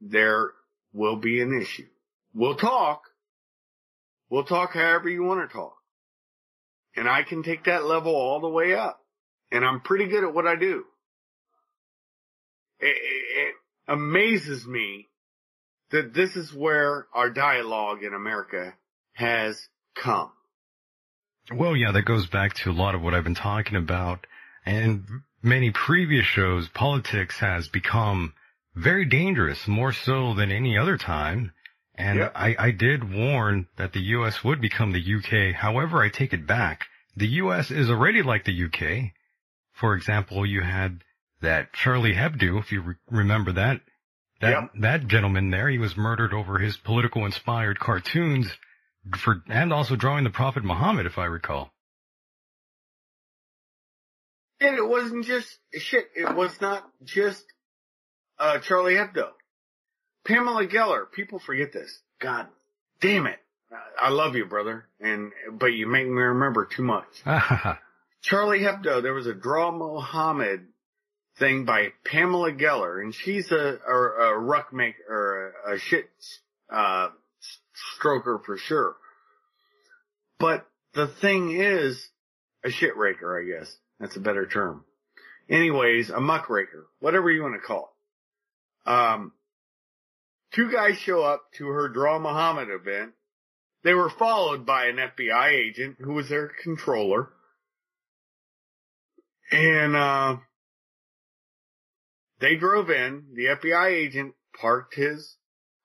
there 0.00 0.50
will 0.92 1.16
be 1.16 1.40
an 1.40 1.60
issue. 1.60 1.86
We'll 2.34 2.56
talk. 2.56 3.02
We'll 4.28 4.44
talk 4.44 4.74
however 4.74 5.08
you 5.08 5.22
want 5.22 5.48
to 5.48 5.56
talk. 5.56 5.75
And 6.96 7.08
I 7.08 7.22
can 7.22 7.42
take 7.42 7.64
that 7.64 7.84
level 7.84 8.14
all 8.14 8.40
the 8.40 8.48
way 8.48 8.74
up. 8.74 9.00
And 9.52 9.64
I'm 9.64 9.80
pretty 9.80 10.06
good 10.06 10.24
at 10.24 10.34
what 10.34 10.46
I 10.46 10.56
do. 10.56 10.84
It, 12.80 12.86
it, 12.86 13.48
it 13.48 13.54
amazes 13.88 14.66
me 14.66 15.08
that 15.90 16.14
this 16.14 16.36
is 16.36 16.52
where 16.52 17.06
our 17.14 17.30
dialogue 17.30 18.02
in 18.02 18.12
America 18.12 18.74
has 19.12 19.68
come. 19.94 20.32
Well, 21.54 21.76
yeah, 21.76 21.92
that 21.92 22.02
goes 22.02 22.26
back 22.26 22.54
to 22.54 22.70
a 22.70 22.72
lot 22.72 22.94
of 22.94 23.02
what 23.02 23.14
I've 23.14 23.24
been 23.24 23.34
talking 23.34 23.76
about. 23.76 24.26
And 24.64 25.04
many 25.42 25.70
previous 25.70 26.26
shows, 26.26 26.68
politics 26.68 27.38
has 27.38 27.68
become 27.68 28.34
very 28.74 29.04
dangerous, 29.04 29.68
more 29.68 29.92
so 29.92 30.34
than 30.34 30.50
any 30.50 30.76
other 30.76 30.98
time. 30.98 31.52
And 31.98 32.18
Yep. 32.18 32.32
I, 32.34 32.56
I 32.58 32.70
did 32.72 33.12
warn 33.12 33.68
that 33.76 33.92
the 33.92 34.00
U.S. 34.00 34.44
would 34.44 34.60
become 34.60 34.92
the 34.92 35.00
UK. 35.16 35.54
However, 35.54 36.02
I 36.02 36.08
take 36.10 36.32
it 36.34 36.46
back. 36.46 36.84
The 37.16 37.26
U.S. 37.42 37.70
is 37.70 37.88
already 37.90 38.22
like 38.22 38.44
the 38.44 38.64
UK. 38.64 39.12
For 39.72 39.94
example, 39.94 40.44
you 40.44 40.60
had 40.62 41.02
that 41.40 41.72
Charlie 41.72 42.14
Hebdo, 42.14 42.58
if 42.60 42.70
you 42.72 42.80
re- 42.82 42.94
remember 43.10 43.52
that. 43.52 43.80
That, 44.42 44.50
Yep. 44.50 44.70
that 44.80 45.06
gentleman 45.08 45.50
there, 45.50 45.68
he 45.70 45.78
was 45.78 45.96
murdered 45.96 46.34
over 46.34 46.58
his 46.58 46.76
political 46.76 47.24
inspired 47.24 47.78
cartoons 47.80 48.50
for, 49.16 49.42
and 49.48 49.72
also 49.72 49.96
drawing 49.96 50.24
the 50.24 50.30
Prophet 50.30 50.62
Muhammad, 50.64 51.06
if 51.06 51.16
I 51.16 51.24
recall. 51.24 51.72
And 54.60 54.76
it 54.76 54.86
wasn't 54.86 55.24
just 55.24 55.58
shit. 55.78 56.08
It 56.14 56.34
was 56.34 56.60
not 56.60 56.84
just 57.04 57.44
uh, 58.38 58.58
Charlie 58.58 58.94
Hebdo. 58.94 59.28
Pamela 60.26 60.66
Geller. 60.66 61.10
People 61.10 61.38
forget 61.38 61.72
this. 61.72 61.98
God 62.18 62.46
damn 63.00 63.26
it. 63.26 63.38
I 64.00 64.10
love 64.10 64.36
you, 64.36 64.46
brother, 64.46 64.86
and 65.00 65.32
but 65.52 65.66
you 65.66 65.86
make 65.86 66.06
me 66.06 66.12
remember 66.12 66.66
too 66.66 66.82
much. 66.82 67.06
Charlie 68.22 68.60
Hebdo. 68.60 69.02
There 69.02 69.14
was 69.14 69.26
a 69.26 69.34
Draw 69.34 69.72
Mohammed 69.72 70.66
thing 71.38 71.64
by 71.64 71.88
Pamela 72.04 72.52
Geller, 72.52 73.02
and 73.02 73.14
she's 73.14 73.50
a 73.50 73.78
a, 73.86 73.92
a 73.92 74.38
ruck 74.38 74.72
maker 74.72 75.02
or 75.08 75.72
a, 75.72 75.74
a 75.74 75.78
shit 75.78 76.08
uh, 76.70 77.08
stroker 78.00 78.44
for 78.44 78.56
sure. 78.56 78.96
But 80.38 80.66
the 80.94 81.06
thing 81.06 81.52
is, 81.58 82.08
a 82.64 82.70
shit 82.70 82.96
raker, 82.96 83.40
I 83.40 83.58
guess. 83.58 83.74
That's 84.00 84.16
a 84.16 84.20
better 84.20 84.46
term. 84.46 84.84
Anyways, 85.48 86.10
a 86.10 86.20
muckraker, 86.20 86.86
whatever 87.00 87.30
you 87.30 87.42
want 87.42 87.54
to 87.54 87.66
call 87.66 87.92
it. 88.86 88.90
Um, 88.90 89.32
two 90.56 90.72
guys 90.72 90.96
show 90.96 91.22
up 91.22 91.52
to 91.58 91.66
her 91.68 91.88
Draw 91.88 92.18
Muhammad 92.18 92.68
event. 92.70 93.12
They 93.84 93.92
were 93.92 94.10
followed 94.10 94.64
by 94.64 94.86
an 94.86 94.96
FBI 94.96 95.50
agent 95.50 95.96
who 96.00 96.14
was 96.14 96.28
their 96.28 96.50
controller. 96.62 97.30
And, 99.52 99.94
uh, 99.94 100.38
they 102.40 102.56
drove 102.56 102.90
in. 102.90 103.26
The 103.34 103.46
FBI 103.46 103.90
agent 103.90 104.34
parked 104.58 104.94
his 104.94 105.36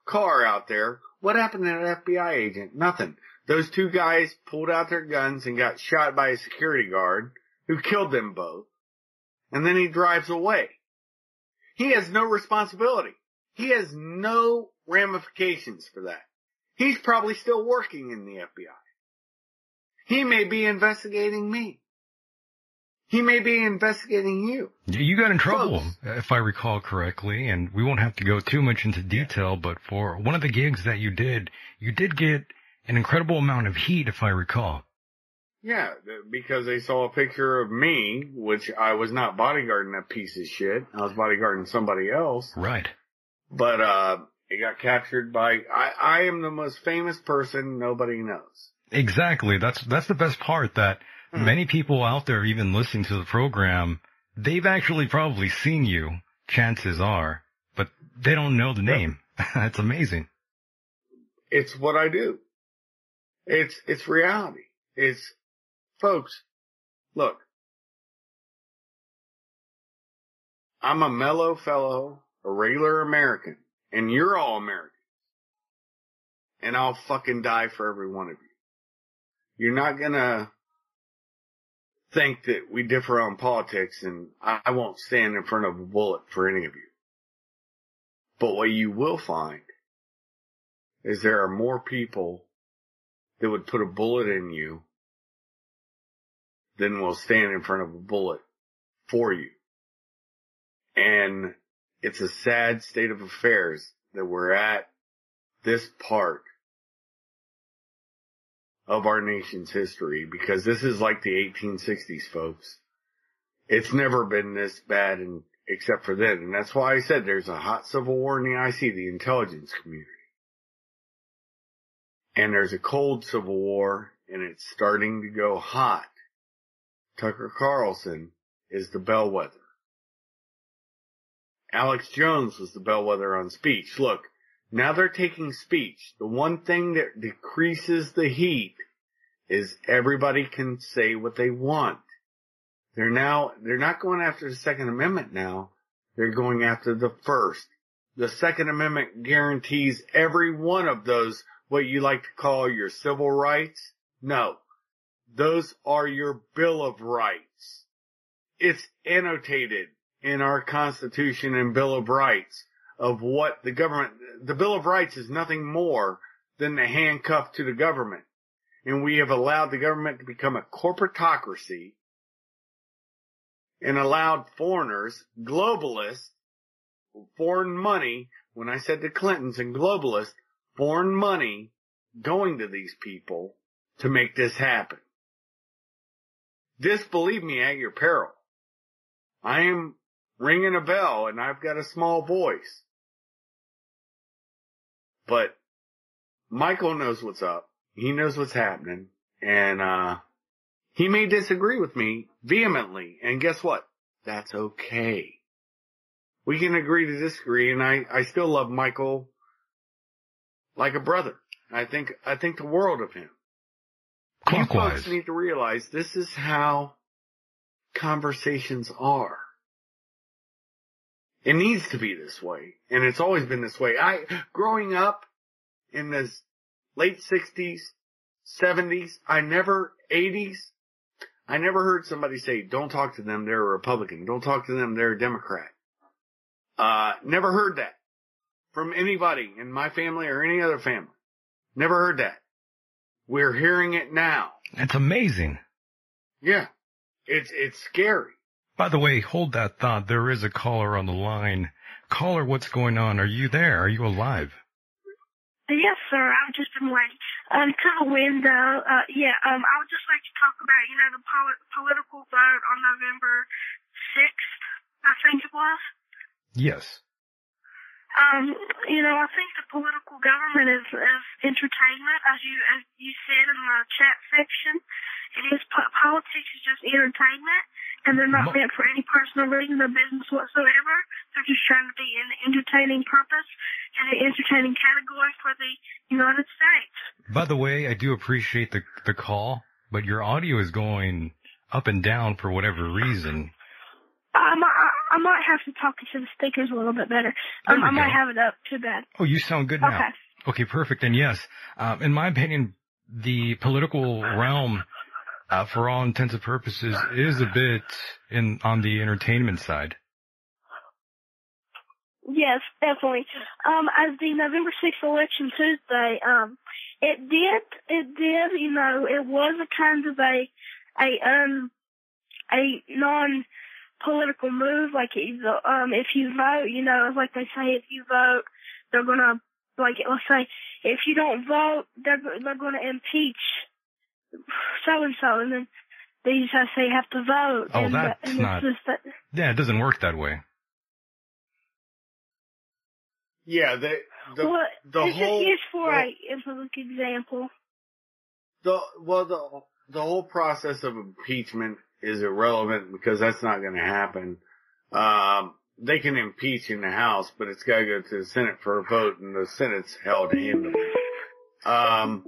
car 0.05 0.43
out 0.43 0.67
there. 0.67 0.99
What 1.19 1.36
happened 1.36 1.65
to 1.65 1.69
that 1.69 2.05
FBI 2.05 2.34
agent? 2.34 2.74
Nothing. 2.74 3.17
Those 3.47 3.69
two 3.69 3.89
guys 3.89 4.34
pulled 4.47 4.69
out 4.69 4.89
their 4.89 5.05
guns 5.05 5.45
and 5.45 5.57
got 5.57 5.80
shot 5.80 6.15
by 6.15 6.30
a 6.30 6.38
security 6.38 6.89
guard 6.89 7.34
who 7.67 7.82
killed 7.82 8.11
them 8.11 8.34
both. 8.34 8.65
And 9.51 9.65
then 9.65 9.76
he 9.76 9.88
drives 9.88 10.30
away. 10.30 10.69
He 11.76 11.91
has 11.91 12.09
no 12.09 12.24
responsibility. 12.24 13.13
He 13.54 13.70
has 13.70 13.93
no 13.93 14.70
ramifications 14.88 15.88
for 15.93 16.04
that. 16.04 16.22
He's 16.76 16.97
probably 16.97 17.36
still 17.36 17.66
working 17.66 18.12
in 18.12 18.26
the 18.26 18.38
FBI. 18.41 18.74
He 20.06 20.24
may 20.24 20.45
be 20.45 20.66
investigating 20.66 21.49
me. 21.49 21.80
He 23.08 23.22
may 23.22 23.41
be 23.41 23.62
investigating 23.62 24.47
you. 24.47 24.72
You 24.88 25.18
got 25.18 25.32
in 25.32 25.38
trouble, 25.38 25.84
if 26.02 26.32
I 26.32 26.38
recall 26.38 26.80
correctly, 26.80 27.49
and 27.49 27.70
we 27.74 27.84
won't 27.84 27.99
have 27.99 28.16
to 28.16 28.24
go 28.24 28.39
too 28.39 28.62
much 28.62 28.86
into 28.86 29.04
detail, 29.04 29.58
but 29.58 29.80
for 29.82 30.18
one 30.18 30.34
of 30.34 30.41
the 30.41 30.49
gigs 30.49 30.86
that 30.86 30.99
you 30.99 31.12
did, 31.12 31.52
you 31.78 31.91
did 31.91 32.16
get 32.16 32.45
an 32.88 32.95
incredible 32.95 33.38
amount 33.38 33.68
of 33.68 33.76
heat, 33.76 34.08
if 34.08 34.24
I 34.24 34.30
recall. 34.30 34.84
Yeah, 35.62 35.91
because 36.30 36.66
they 36.66 36.80
saw 36.80 37.04
a 37.04 37.10
picture 37.10 37.60
of 37.60 37.70
me, 37.70 38.24
which 38.34 38.72
I 38.80 38.93
was 38.93 39.12
not 39.12 39.38
bodyguarding 39.38 39.91
that 39.93 40.10
piece 40.10 40.38
of 40.39 40.47
shit. 40.47 40.86
I 40.93 41.02
was 41.02 41.12
bodyguarding 41.12 41.68
somebody 41.68 42.10
else. 42.10 42.52
Right. 42.56 42.88
But, 43.52 43.82
uh, 43.82 44.18
it 44.49 44.60
got 44.60 44.80
captured 44.80 45.32
by, 45.32 45.60
I, 45.74 45.91
I 46.02 46.22
am 46.24 46.41
the 46.41 46.52
most 46.52 46.80
famous 46.84 47.18
person 47.26 47.80
nobody 47.80 48.18
knows. 48.18 48.72
Exactly. 48.91 49.58
That's, 49.58 49.82
that's 49.86 50.08
the 50.08 50.14
best 50.14 50.39
part 50.39 50.76
that 50.76 50.99
Hmm. 51.34 51.45
many 51.45 51.66
people 51.66 52.04
out 52.04 52.26
there 52.26 52.43
even 52.43 52.74
listening 52.74 53.06
to 53.06 53.18
the 53.18 53.24
program, 53.24 54.02
they've 54.36 54.66
actually 54.66 55.08
probably 55.08 55.47
seen 55.47 55.86
you, 55.86 56.20
chances 56.47 56.99
are, 56.99 57.43
but 57.76 57.88
they 58.18 58.36
don't 58.36 58.58
know 58.58 58.74
the 58.74 58.82
name. 58.82 59.20
That's 59.56 59.80
amazing. 59.80 60.28
It's 61.49 61.78
what 61.80 61.95
I 61.95 62.10
do. 62.10 62.39
It's, 63.45 63.80
it's 63.88 64.08
reality. 64.08 64.64
It's, 64.95 65.34
folks, 66.02 66.43
look, 67.16 67.38
I'm 70.82 71.02
a 71.02 71.10
mellow 71.10 71.56
fellow, 71.56 72.24
a 72.46 72.52
regular 72.52 73.02
American, 73.02 73.58
and 73.92 74.12
you're 74.12 74.38
all 74.38 74.58
Americans. 74.58 74.92
And 76.62 76.78
I'll 76.78 76.98
fucking 77.08 77.42
die 77.42 77.68
for 77.70 77.89
every 77.89 78.10
one 78.10 78.28
of 78.28 78.34
you. 78.34 78.48
You're 79.58 79.76
not 79.76 80.00
gonna 80.00 80.52
think 82.14 82.44
that 82.46 82.72
we 82.72 82.84
differ 82.84 83.22
on 83.22 83.38
politics 83.38 84.04
and 84.04 84.28
I 84.42 84.72
won't 84.72 85.00
stand 85.00 85.36
in 85.36 85.44
front 85.44 85.66
of 85.66 85.80
a 85.80 85.86
bullet 85.86 86.22
for 86.30 86.50
any 86.50 86.66
of 86.66 86.76
you. 86.76 86.82
But 88.39 88.56
what 88.56 88.70
you 88.70 88.92
will 88.92 89.18
find 89.18 89.62
is 91.04 91.22
there 91.22 91.44
are 91.44 91.48
more 91.48 91.80
people 91.80 92.44
that 93.39 93.50
would 93.50 93.66
put 93.66 93.82
a 93.82 93.86
bullet 93.86 94.28
in 94.28 94.52
you 94.52 94.84
than 96.78 97.02
will 97.02 97.16
stand 97.16 97.52
in 97.52 97.62
front 97.62 97.84
of 97.84 97.89
a 97.89 98.00
bullet 98.00 98.39
for 99.10 99.32
you. 99.32 99.50
And 100.96 101.54
it's 102.02 102.22
a 102.22 102.30
sad 102.30 102.84
state 102.84 103.12
of 103.12 103.22
affairs 103.22 103.91
that 104.14 104.26
we're 104.26 104.52
at 104.52 104.88
this 105.64 105.88
part 105.99 106.43
of 108.88 109.06
our 109.06 109.22
nation's 109.22 109.72
history 109.72 110.28
because 110.30 110.66
this 110.66 110.84
is 110.84 110.99
like 110.99 111.22
the 111.22 111.30
1860s, 111.30 112.24
folks. 112.34 112.78
It's 113.68 113.93
never 113.93 114.26
been 114.26 114.54
this 114.54 114.82
bad 114.88 115.20
and 115.20 115.43
except 115.68 116.04
for 116.04 116.16
then. 116.16 116.39
And 116.39 116.54
that's 116.54 116.76
why 116.76 116.95
I 116.95 116.99
said 116.99 117.26
there's 117.26 117.47
a 117.47 117.58
hot 117.58 117.86
civil 117.88 118.18
war 118.18 118.39
in 118.39 118.52
the 118.52 118.68
IC, 118.68 118.95
the 118.95 119.08
intelligence 119.08 119.72
community. 119.82 120.10
And 122.36 122.52
there's 122.52 122.74
a 122.74 122.80
cold 122.80 123.24
civil 123.24 123.56
war 123.56 124.12
and 124.28 124.41
it's 124.41 124.66
starting 124.74 125.22
to 125.22 125.30
go 125.30 125.58
hot. 125.58 126.06
Tucker 127.20 127.52
Carlson 127.58 128.32
is 128.70 128.89
the 128.89 128.99
bellwether. 128.99 129.61
Alex 131.74 132.09
Jones 132.09 132.59
was 132.59 132.74
the 132.74 132.80
bellwether 132.80 133.36
on 133.36 133.49
speech. 133.49 133.97
Look, 133.97 134.24
now 134.72 134.93
they're 134.93 135.09
taking 135.09 135.53
speech. 135.53 136.13
The 136.19 136.28
one 136.28 136.59
thing 136.59 136.93
that 136.93 137.19
decreases 137.19 138.11
the 138.11 138.28
heat 138.28 138.76
is 139.49 139.78
everybody 139.88 140.45
can 140.45 140.80
say 140.80 141.15
what 141.15 141.36
they 141.36 141.49
want. 141.49 141.99
They're 142.95 143.09
now, 143.09 143.51
they're 143.61 143.78
not 143.78 144.01
going 144.01 144.22
after 144.22 144.49
the 144.49 144.55
Second 144.55 144.89
Amendment 144.89 145.34
now. 145.34 145.72
They're 146.15 146.32
going 146.32 146.63
after 146.63 146.93
the 146.93 147.13
first. 147.24 147.67
The 148.17 148.28
Second 148.28 148.69
Amendment 148.69 149.24
guarantees 149.24 150.03
every 150.13 150.53
one 150.53 150.88
of 150.88 151.05
those, 151.05 151.43
what 151.69 151.86
you 151.86 152.01
like 152.01 152.24
to 152.24 152.30
call 152.38 152.69
your 152.69 152.89
civil 152.89 153.32
rights. 153.32 153.93
No. 154.22 154.57
Those 155.34 155.74
are 155.86 156.07
your 156.07 156.41
Bill 156.53 156.84
of 156.84 156.99
Rights. 156.99 157.86
It's 158.59 158.86
annotated 159.05 159.88
in 160.22 160.41
our 160.41 160.61
Constitution 160.61 161.55
and 161.55 161.74
Bill 161.74 161.95
of 161.95 162.09
Rights 162.09 162.63
of 162.99 163.22
what 163.22 163.57
the 163.63 163.72
government, 163.72 164.13
the 164.43 164.55
Bill 164.55 164.76
of 164.76 164.86
Rights 164.86 165.17
is 165.17 165.30
nothing 165.30 165.65
more 165.65 166.19
than 166.59 166.76
the 166.76 166.86
handcuff 166.86 167.53
to 167.53 167.63
the 167.63 167.74
government. 167.74 168.24
And 168.86 169.03
we 169.03 169.17
have 169.17 169.30
allowed 169.30 169.72
the 169.72 169.78
government 169.78 170.19
to 170.19 170.26
become 170.26 170.55
a 170.55 170.61
corporatocracy 170.61 171.93
and 173.82 173.97
allowed 173.97 174.45
foreigners, 174.57 175.24
globalists, 175.43 176.30
foreign 177.38 177.76
money, 177.76 178.30
when 178.53 178.69
I 178.69 178.78
said 178.78 179.01
the 179.01 179.09
Clintons 179.09 179.59
and 179.59 179.76
globalists, 179.76 180.34
foreign 180.78 181.15
money 181.15 181.72
going 182.22 182.59
to 182.59 182.67
these 182.67 182.95
people 183.01 183.55
to 183.99 184.09
make 184.09 184.36
this 184.36 184.55
happen. 184.55 184.99
Disbelieve 186.80 187.43
me 187.43 187.61
at 187.61 187.78
your 187.78 187.91
peril. 187.91 188.32
I 189.43 189.61
am 189.61 189.95
ringing 190.42 190.76
a 190.76 190.82
bell 190.82 191.28
and 191.28 191.39
I've 191.39 191.62
got 191.62 191.78
a 191.78 191.84
small 191.84 192.24
voice. 192.24 192.82
But 195.28 195.56
Michael 196.50 196.96
knows 196.96 197.22
what's 197.22 197.44
up. 197.44 197.70
He 197.94 198.12
knows 198.12 198.36
what's 198.38 198.54
happening 198.54 199.08
and, 199.42 199.82
uh, 199.82 200.18
he 200.94 201.08
may 201.08 201.28
disagree 201.28 201.80
with 201.80 201.96
me 201.96 202.28
vehemently 202.44 203.20
and 203.24 203.39
guess 203.39 203.64
what? 203.64 203.88
That's 204.26 204.54
okay. 204.54 205.36
We 206.46 206.60
can 206.60 206.76
agree 206.76 207.06
to 207.06 207.20
disagree 207.20 207.72
and 207.72 207.82
I, 207.82 208.06
I 208.12 208.24
still 208.24 208.48
love 208.48 208.70
Michael 208.70 209.30
like 210.76 210.96
a 210.96 211.00
brother. 211.00 211.36
I 211.72 211.86
think, 211.86 212.12
I 212.26 212.36
think 212.36 212.58
the 212.58 212.66
world 212.66 213.02
of 213.02 213.14
him. 213.14 213.30
You 214.52 214.66
folks 214.66 215.08
need 215.08 215.28
to 215.28 215.34
realize 215.34 215.88
this 215.89 216.16
is 216.16 216.34
how 216.34 216.96
conversations 217.94 218.92
are. 219.00 219.38
It 221.44 221.56
needs 221.56 221.88
to 221.89 221.98
be 221.98 222.14
this 222.14 222.42
way. 222.42 222.76
And 222.89 223.04
it's 223.04 223.20
always 223.20 223.46
been 223.46 223.62
this 223.62 223.80
way. 223.80 223.96
I, 224.00 224.20
growing 224.54 224.94
up 224.94 225.26
in 225.92 226.12
the 226.12 226.30
late 226.96 227.22
sixties, 227.22 227.94
seventies, 228.44 229.20
I 229.28 229.42
never, 229.42 229.94
eighties, 230.10 230.72
I 231.48 231.58
never 231.58 231.84
heard 231.84 232.06
somebody 232.06 232.38
say, 232.38 232.62
don't 232.62 232.89
talk 232.89 233.16
to 233.16 233.24
them, 233.24 233.46
they're 233.46 233.62
a 233.62 233.70
Republican. 233.70 234.26
Don't 234.26 234.42
talk 234.42 234.68
to 234.68 234.74
them, 234.74 234.96
they're 234.96 235.14
a 235.14 235.20
Democrat. 235.20 235.70
Uh, 236.78 237.14
never 237.24 237.52
heard 237.52 237.78
that 237.78 237.94
from 238.74 238.94
anybody 238.96 239.52
in 239.60 239.72
my 239.72 239.89
family 239.89 240.28
or 240.28 240.44
any 240.44 240.62
other 240.62 240.80
family. 240.80 241.10
Never 241.76 241.96
heard 241.96 242.20
that. 242.20 242.36
We're 243.28 243.54
hearing 243.54 243.94
it 243.94 244.14
now. 244.14 244.52
That's 244.76 244.96
amazing. 244.96 245.58
Yeah. 246.42 246.68
It's, 247.26 247.52
it's 247.54 247.78
scary. 247.84 248.32
By 248.78 248.89
the 248.89 248.99
way, 248.99 249.19
hold 249.22 249.53
that 249.53 249.80
thought. 249.80 250.07
There 250.07 250.30
is 250.30 250.43
a 250.43 250.49
caller 250.49 250.97
on 250.97 251.05
the 251.05 251.13
line. 251.13 251.72
Caller, 252.09 252.43
what's 252.43 252.69
going 252.69 252.97
on? 252.97 253.19
Are 253.19 253.26
you 253.26 253.47
there? 253.47 253.80
Are 253.84 253.89
you 253.89 254.05
alive? 254.05 254.53
Yes, 255.69 255.95
sir. 256.09 256.19
I've 256.19 256.53
just 256.53 256.72
been 256.76 256.91
waiting. 256.91 257.15
Um, 257.51 257.72
to 257.72 257.89
the 258.03 258.11
window. 258.11 258.84
Uh, 258.84 259.07
yeah. 259.15 259.36
Um, 259.47 259.63
I 259.63 259.74
would 259.80 259.91
just 259.91 260.03
like 260.11 260.19
to 260.19 260.34
talk 260.36 260.55
about, 260.59 260.84
you 260.91 260.97
know, 260.99 261.09
the 261.15 261.24
poli- 261.24 261.63
political 261.72 262.28
vote 262.28 262.63
on 262.67 262.78
November 262.84 263.47
sixth. 264.15 264.61
I 265.07 265.13
think 265.24 265.43
it 265.47 265.53
was. 265.55 265.80
Yes. 266.55 266.99
Um, 268.12 268.51
you 268.91 268.99
know, 268.99 269.16
I 269.16 269.28
think 269.32 269.49
the 269.55 269.68
political 269.72 270.20
government 270.20 270.68
is, 270.68 270.86
is 270.91 271.24
entertainment, 271.47 272.20
as 272.28 272.39
you 272.43 272.55
as 272.76 272.82
you 272.99 273.14
said 273.24 273.45
in 273.47 273.55
the 273.55 273.80
chat 273.95 274.18
section. 274.36 274.76
It 275.32 275.55
is 275.55 275.64
politics 275.72 276.49
is 276.59 276.64
just 276.68 276.84
entertainment, 276.84 277.64
and 278.03 278.20
they're 278.20 278.28
not 278.28 278.51
meant 278.51 278.76
for 278.76 278.84
any 278.84 278.99
personal 279.07 279.47
reason 279.47 279.80
or 279.80 279.88
business 279.88 280.28
whatsoever. 280.28 280.95
They're 281.32 281.47
just 281.47 281.64
trying 281.64 281.88
to 281.88 281.95
be 281.95 282.09
an 282.20 282.51
entertaining 282.51 283.07
purpose 283.07 283.47
and 283.95 284.12
an 284.12 284.28
entertaining 284.28 284.76
category 284.76 285.32
for 285.39 285.55
the 285.55 285.72
United 286.12 286.43
States. 286.51 286.95
By 287.32 287.47
the 287.47 287.55
way, 287.55 287.88
I 287.88 287.95
do 287.95 288.12
appreciate 288.12 288.76
the 288.76 288.84
the 289.07 289.16
call, 289.16 289.64
but 289.88 290.03
your 290.03 290.20
audio 290.20 290.59
is 290.59 290.72
going 290.72 291.32
up 291.72 291.88
and 291.88 292.03
down 292.03 292.36
for 292.36 292.51
whatever 292.51 292.91
reason. 292.91 293.51
I 294.36 294.55
might, 294.55 294.76
I, 295.12 295.18
might 295.20 295.41
have 295.47 295.59
to 295.66 295.80
talk 295.80 295.97
to 295.97 296.20
the 296.20 296.28
speakers 296.34 296.70
a 296.72 296.76
little 296.76 296.93
bit 296.93 297.09
better. 297.09 297.34
Um, 297.68 297.84
I 297.84 297.91
might 297.91 298.07
go. 298.07 298.14
have 298.14 298.30
it 298.30 298.38
up 298.38 298.55
too 298.70 298.80
bad. 298.80 299.03
Oh, 299.20 299.24
you 299.24 299.39
sound 299.39 299.70
good 299.70 299.82
now. 299.82 299.95
Okay. 299.95 300.07
Okay, 300.47 300.66
perfect. 300.66 301.03
And 301.03 301.16
yes, 301.16 301.39
um, 301.78 302.01
in 302.01 302.14
my 302.14 302.28
opinion, 302.28 302.74
the 303.14 303.55
political 303.55 304.22
realm, 304.38 304.84
uh, 305.49 305.66
for 305.66 305.89
all 305.89 306.03
intents 306.03 306.34
and 306.34 306.41
purposes, 306.41 306.97
is 307.14 307.41
a 307.41 307.45
bit 307.45 307.84
in 308.30 308.59
on 308.64 308.82
the 308.82 309.01
entertainment 309.01 309.59
side. 309.59 309.95
Yes, 312.28 312.62
definitely. 312.80 313.26
Um, 313.66 313.88
as 313.97 314.18
the 314.20 314.34
November 314.34 314.72
6th 314.84 315.03
election 315.03 315.51
Tuesday, 315.57 316.20
um, 316.26 316.57
it 317.01 317.18
did, 317.30 317.62
it 317.89 318.16
did, 318.16 318.59
you 318.59 318.72
know, 318.72 319.07
it 319.09 319.26
was 319.26 319.55
a 319.59 319.68
kind 319.76 320.05
of 320.05 320.20
a, 320.20 320.49
a, 320.99 321.28
um, 321.28 321.72
a 322.51 322.84
non-political 324.06 324.52
move. 324.52 324.91
Like, 324.93 325.12
if, 325.16 325.39
um, 325.66 325.93
if 325.93 326.08
you 326.16 326.30
vote, 326.36 326.66
you 326.70 326.84
know, 326.84 327.12
like 327.16 327.34
they 327.34 327.45
say, 327.56 327.74
if 327.74 327.84
you 327.89 328.04
vote, 328.08 328.43
they're 328.91 329.06
gonna, 329.06 329.39
like, 329.78 329.95
let's 330.10 330.24
say, 330.28 330.47
if 330.84 330.99
you 331.08 331.16
don't 331.16 331.47
vote, 331.47 331.86
they're, 332.04 332.18
they're 332.43 332.56
gonna 332.58 332.82
impeach 332.82 333.36
so 334.86 335.04
and 335.04 335.16
so, 335.20 335.39
and 335.39 335.52
then 335.52 335.68
they 336.24 336.39
just 336.39 336.54
have 336.54 336.68
to 336.68 336.72
say 336.76 336.84
you 336.86 336.91
have 336.93 337.10
to 337.10 337.24
vote. 337.24 337.68
Oh, 337.74 337.86
and, 337.86 337.93
that's 337.93 338.20
and 338.24 338.39
not- 338.39 338.64
It's 338.64 338.76
just 338.76 338.86
that, 338.88 338.99
Yeah, 339.34 339.52
it 339.52 339.56
doesn't 339.56 339.80
work 339.80 339.99
that 340.02 340.18
way. 340.18 340.41
Yeah, 343.45 343.76
the 343.76 343.95
the 344.36 344.47
well, 344.47 344.66
the 344.86 345.02
it's 345.08 345.18
whole 345.18 345.41
just 345.43 345.64
for 345.72 345.91
the- 345.91 345.97
a, 345.97 346.38
a 346.38 346.41
public 346.45 346.72
example. 346.78 347.49
the 348.64 348.80
well 349.02 349.26
the 349.26 349.62
the 349.89 350.02
whole 350.02 350.24
process 350.24 350.84
of 350.84 350.95
impeachment 350.95 351.80
is 352.02 352.22
irrelevant 352.22 352.91
because 352.91 353.20
that's 353.20 353.41
not 353.43 353.62
going 353.62 353.76
to 353.76 353.80
happen. 353.84 354.38
Um, 354.91 355.56
they 355.78 355.99
can 355.99 356.18
impeach 356.18 356.70
in 356.70 356.82
the 356.82 356.91
House, 356.91 357.32
but 357.38 357.47
it's 357.47 357.64
got 357.64 357.80
to 357.80 357.86
go 357.86 358.02
to 358.02 358.18
the 358.20 358.26
Senate 358.26 358.58
for 358.64 358.80
a 358.80 358.84
vote, 358.84 359.20
and 359.20 359.36
the 359.36 359.47
Senate's 359.47 359.97
held 360.04 360.34
handily. 360.34 360.74
Um, 361.66 362.24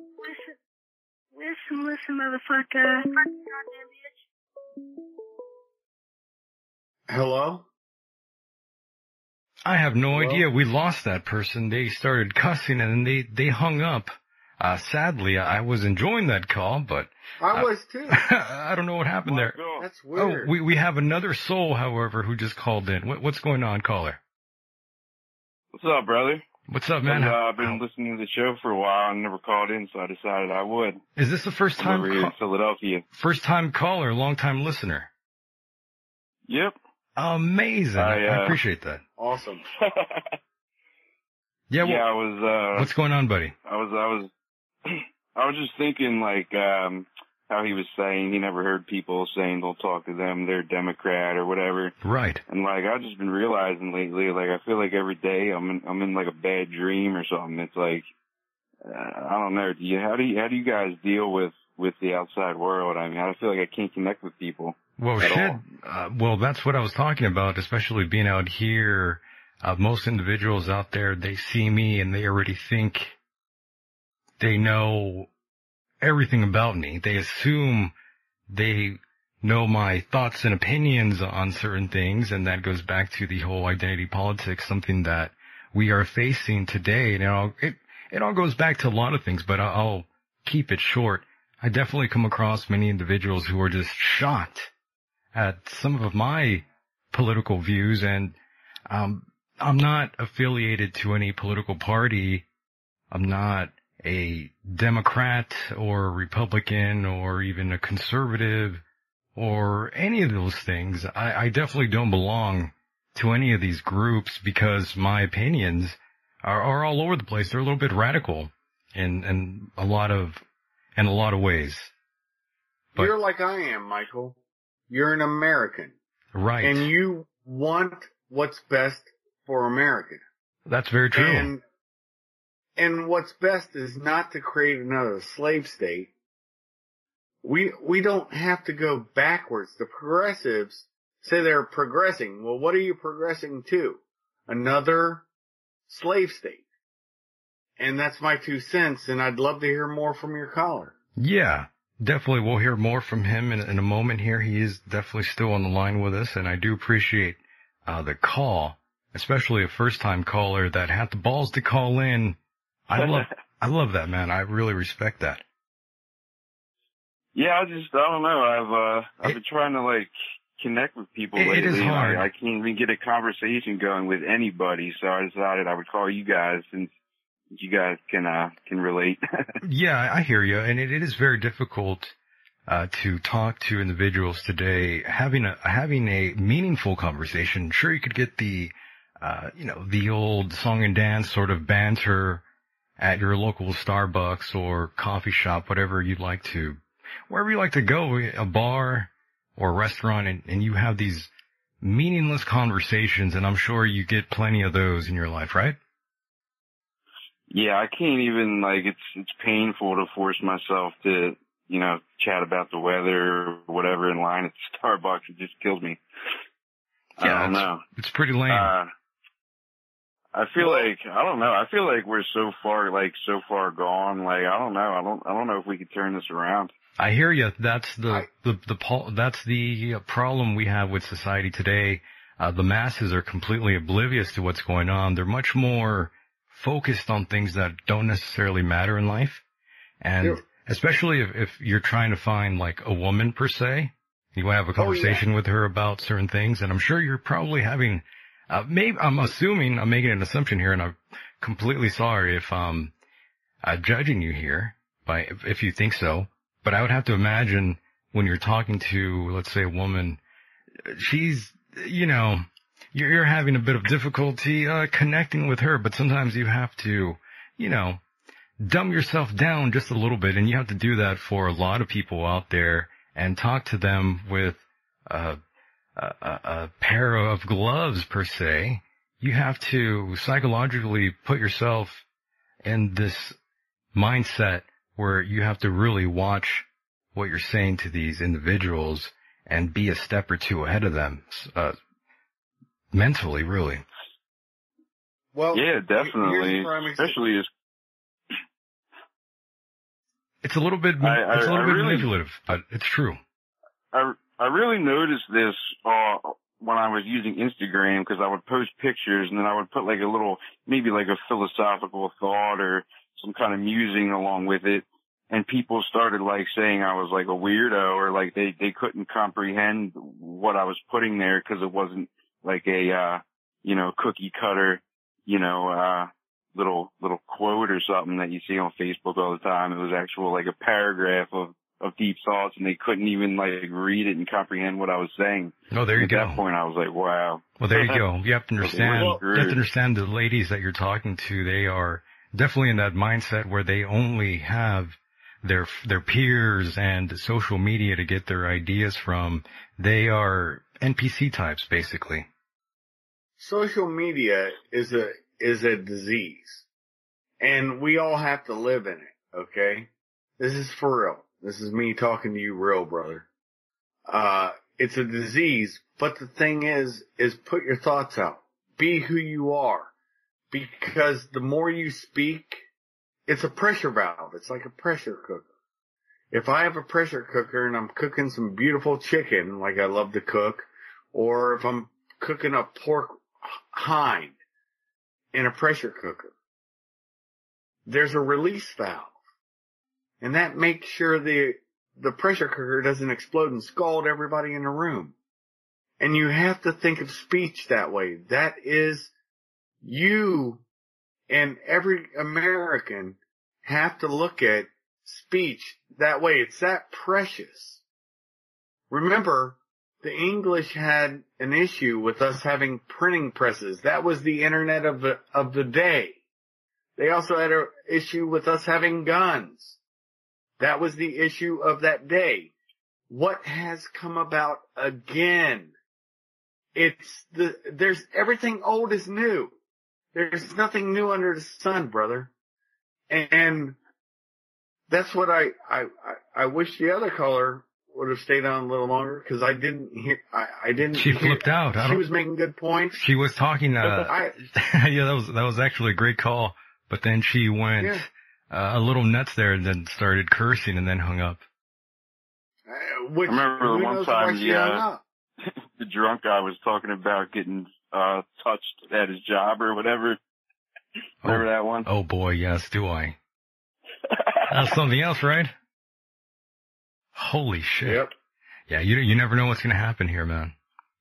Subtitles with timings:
[1.37, 3.03] Listen, listen, listen, motherfucker.
[7.09, 7.65] Hello.
[9.65, 10.49] I have no Well- idea.
[10.49, 11.69] We lost that person.
[11.69, 14.09] They started cussing and then they, they hung up.
[14.63, 17.09] Uh, sadly, I was enjoying that call, but
[17.41, 18.07] I Uh, was too.
[18.09, 19.53] I don't know what happened there.
[19.57, 23.05] Michael, That's Oh, we, we have another soul, however, who just called in.
[23.05, 24.19] What, what's going on, caller?
[25.71, 26.41] what's up, brother?
[26.67, 27.23] What's up, man?
[27.25, 29.89] I've, uh, I've been listening to the show for a while and never called in,
[29.91, 30.95] so I decided I would.
[31.17, 33.03] Is this the first I'm time, over here in Philadelphia.
[33.11, 35.09] first time caller, long time listener?
[36.47, 36.73] Yep.
[37.17, 37.99] Amazing.
[37.99, 39.01] I, I uh, appreciate that.
[39.17, 39.59] awesome.
[41.69, 42.43] Yeah, yeah, I was.
[42.43, 43.51] Uh, what's going on, buddy?
[43.65, 43.89] I was.
[43.91, 44.29] I was.
[44.85, 47.05] I was just thinking, like, um,
[47.53, 51.37] how he was saying he never heard people saying they'll talk to them, they're Democrat
[51.37, 51.93] or whatever.
[52.03, 52.39] Right.
[52.49, 55.81] And like I've just been realizing lately, like I feel like every day I'm in
[55.87, 57.59] I'm in like a bad dream or something.
[57.59, 58.03] It's like
[58.85, 59.73] uh, I don't know.
[59.73, 62.97] Do you how do you how do you guys deal with with the outside world?
[62.97, 64.75] I mean, I feel like I can't connect with people.
[64.99, 65.49] Well, at shit.
[65.49, 65.59] all.
[65.87, 69.21] Uh, well, that's what I was talking about, especially being out here.
[69.61, 73.07] Uh, most individuals out there, they see me and they already think
[74.43, 75.27] they know
[76.01, 76.99] everything about me.
[77.01, 77.93] They assume
[78.49, 78.97] they
[79.41, 82.31] know my thoughts and opinions on certain things.
[82.31, 85.31] And that goes back to the whole identity politics, something that
[85.73, 87.15] we are facing today.
[87.15, 87.75] And it all, it,
[88.11, 90.05] it all goes back to a lot of things, but I'll,
[90.45, 91.23] keep it short.
[91.61, 94.59] I definitely come across many individuals who are just shocked
[95.33, 96.63] at some of my
[97.13, 98.33] political views and
[98.89, 99.25] um
[99.59, 102.43] I'm not affiliated to any political party.
[103.11, 103.69] I'm not
[104.05, 108.75] a Democrat or a Republican or even a conservative
[109.35, 111.05] or any of those things.
[111.15, 112.71] I, I definitely don't belong
[113.15, 115.89] to any of these groups because my opinions
[116.43, 117.49] are, are all over the place.
[117.51, 118.51] They're a little bit radical
[118.95, 120.31] in, in a lot of,
[120.97, 121.77] in a lot of ways.
[122.95, 124.35] But- You're like I am, Michael.
[124.89, 125.93] You're an American,
[126.33, 126.65] Right.
[126.65, 127.95] and you want
[128.29, 129.01] what's best
[129.47, 130.15] for America.
[130.65, 131.25] That's very true.
[131.25, 131.61] And
[132.77, 136.09] and what's best is not to create another slave state.
[137.43, 139.71] We we don't have to go backwards.
[139.77, 140.85] The progressives
[141.23, 142.43] say they're progressing.
[142.43, 143.95] Well, what are you progressing to?
[144.47, 145.23] Another
[145.87, 146.65] slave state.
[147.79, 150.93] And that's my two cents, and I'd love to hear more from your caller.
[151.15, 151.65] Yeah,
[152.01, 152.41] definitely.
[152.41, 154.39] We'll hear more from him in, in a moment here.
[154.39, 157.35] He is definitely still on the line with us, and I do appreciate
[157.87, 158.77] uh, the call,
[159.15, 162.35] especially a first time caller that had the balls to call in.
[163.01, 163.25] I love,
[163.61, 164.29] I love that man.
[164.31, 165.41] I really respect that.
[167.33, 168.43] Yeah, I just I don't know.
[168.43, 170.09] I've uh I've It- been trying to like
[170.61, 171.69] connect with people It- it lately.
[171.69, 172.17] is and hard.
[172.17, 174.93] I, I can't even get a conversation going with anybody.
[175.01, 176.89] So I decided I would call you guys since
[177.49, 179.19] you guys can uh can relate.
[179.67, 182.05] Yeah, I hear you, and it, it is very difficult
[182.67, 185.01] uh, to talk to individuals today.
[185.03, 187.71] Having a having a meaningful conversation.
[187.71, 188.71] Sure, you could get the
[189.21, 192.43] uh, you know the old song and dance sort of banter
[192.99, 196.77] at your local Starbucks or coffee shop, whatever you'd like to,
[197.29, 199.09] wherever you like to go, a bar
[199.57, 201.29] or a restaurant, and, and you have these
[201.81, 205.75] meaningless conversations, and I'm sure you get plenty of those in your life, right?
[207.49, 211.35] yeah, I can't even like it's it's painful to force myself to
[211.67, 215.29] you know chat about the weather or whatever in line at Starbucks.
[215.29, 215.99] It just kills me.
[217.17, 217.79] I Yeah, don't it's- know.
[217.97, 218.51] It's pretty lame.
[218.51, 218.85] Uh,
[220.35, 221.51] I feel Well- like I don't know.
[221.53, 224.23] I feel like we're so far like so far gone.
[224.23, 224.93] Like I don't know.
[224.93, 226.71] I don't I don't know if we could turn this around.
[226.97, 227.51] I hear you.
[227.59, 232.01] That's the I- the the pol- that's the uh, problem we have with society today.
[232.39, 235.13] Uh, the masses are completely oblivious to what's going on.
[235.15, 236.11] They're much more
[236.49, 239.43] focused on things that don't necessarily matter in life,
[240.01, 240.35] and Yeah.
[240.67, 243.91] especially if, if you're trying to find like a woman per se,
[244.35, 244.75] you want to have a Oh, yeah.
[245.01, 248.01] conversation with her about certain things, and I'm sure you're probably having.
[248.53, 250.95] Uh, maybe I'm assuming I'm making an assumption here, and I'm
[251.41, 252.93] completely sorry if um
[253.63, 254.75] uh, judging you here
[255.07, 256.27] by if, if you think so.
[256.63, 257.79] But I would have to imagine
[258.11, 260.19] when you're talking to, let's say, a woman,
[260.99, 261.51] she's,
[261.87, 262.37] you know,
[262.93, 265.79] you're, you're having a bit of difficulty uh, connecting with her.
[265.79, 267.17] But sometimes you have to,
[267.57, 267.97] you know,
[268.65, 271.53] dumb yourself down just a little bit and you have to do that for a
[271.53, 274.55] lot of people out there and talk to them with
[275.07, 275.37] a,
[275.95, 276.13] a,
[276.43, 278.81] a pair of gloves per se.
[279.19, 281.89] You have to psychologically put yourself
[282.65, 283.15] in this
[283.95, 284.63] mindset
[284.95, 286.65] where you have to really watch
[287.13, 289.11] what you're saying to these individuals
[289.45, 291.23] and be a step or two ahead of them,
[291.55, 291.73] uh,
[292.91, 293.79] mentally, really.
[295.33, 296.63] Well, yeah, definitely.
[296.63, 297.09] where I'm excited.
[297.09, 297.45] Especially as
[300.43, 302.85] It's a little bit, I- I- it's a little I bit really- manipulative, but it's
[302.85, 303.17] true.
[303.93, 304.13] I
[304.43, 306.17] I really noticed this uh
[306.59, 309.85] when I was using Instagram because I would post pictures and then I would put
[309.85, 310.35] like a little
[310.67, 312.83] maybe like a philosophical thought or
[313.23, 314.83] some kind of musing along with it.
[315.29, 319.07] And people started like saying I was like a weirdo or like they they couldn't
[319.07, 322.09] comprehend what I was putting there because it wasn't
[322.43, 323.19] like a uh
[323.63, 324.81] you know cookie cutter
[325.25, 326.07] you know uh
[326.53, 329.71] little little quote or something that you see on Facebook all the time.
[329.71, 333.49] It was actual like a paragraph of of deep thoughts and they couldn't even like
[333.69, 335.51] read it and comprehend what I was saying.
[335.73, 336.17] Oh, there you At go.
[336.17, 337.41] that point I was like, wow.
[337.59, 338.21] Well, there you go.
[338.23, 339.05] You have to understand.
[339.05, 341.43] Well, you have to understand the ladies that you're talking to.
[341.43, 342.01] They are
[342.35, 344.87] definitely in that mindset where they only have
[345.43, 349.43] their their peers and social media to get their ideas from.
[349.77, 352.27] They are NPC types, basically.
[353.37, 355.09] social media is a
[355.39, 356.63] is a disease,
[357.41, 359.37] and we all have to live in it.
[359.37, 359.89] Okay,
[360.39, 361.22] this is for real.
[361.43, 363.25] This is me talking to you, real brother.
[364.07, 368.41] Uh, it's a disease, but the thing is, is put your thoughts out.
[368.77, 369.83] Be who you are,
[370.51, 372.55] because the more you speak,
[373.27, 374.33] it's a pressure valve.
[374.35, 375.43] It's like a pressure cooker.
[376.31, 380.13] If I have a pressure cooker and I'm cooking some beautiful chicken, like I love
[380.13, 380.63] to cook,
[381.11, 381.89] or if I'm
[382.21, 383.09] cooking a pork
[383.71, 384.31] hind
[385.33, 386.31] in a pressure cooker.
[387.85, 389.12] There's a release valve.
[390.21, 391.53] And that makes sure the,
[391.99, 395.13] the pressure cooker doesn't explode and scald everybody in the room.
[395.99, 398.17] And you have to think of speech that way.
[398.29, 399.09] That is
[399.81, 400.59] you
[401.29, 403.15] and every American
[403.61, 404.65] have to look at
[405.05, 406.35] speech that way.
[406.35, 407.79] It's that precious.
[408.89, 409.57] Remember,
[410.03, 413.81] the English had an issue with us having printing presses.
[413.81, 416.09] That was the internet of the, of the day.
[416.97, 419.77] They also had an issue with us having guns.
[420.59, 422.51] That was the issue of that day.
[423.09, 425.69] What has come about again?
[426.73, 429.51] It's the, there's everything old is new.
[430.13, 432.31] There's nothing new under the sun, brother.
[433.09, 433.75] And
[434.89, 435.85] that's what I, I,
[436.35, 437.63] I, wish the other caller
[437.95, 441.11] would have stayed on a little longer because I didn't hear, I, I didn't She
[441.11, 441.75] hear- flipped out.
[441.75, 442.97] I She was making good points.
[442.97, 443.75] She was talking.
[443.77, 444.31] Uh, I,
[444.87, 446.55] yeah, that was that was actually a great call.
[446.89, 447.99] But then she went Yeah.
[448.53, 451.39] Uh, a little nuts there, and then started cursing, and then hung up.
[452.67, 454.97] uh, which, I remember the one time the, uh,
[455.79, 460.17] the drunk guy was talking about getting uh touched at his job or whatever.
[461.23, 461.83] Remember that one?
[461.87, 463.17] Oh boy, yes, do I?
[464.51, 465.47] That's something else, right?
[467.11, 467.95] Holy shit!
[467.95, 468.09] Yep.
[468.69, 470.53] Yeah, you you never know what's gonna happen here, man.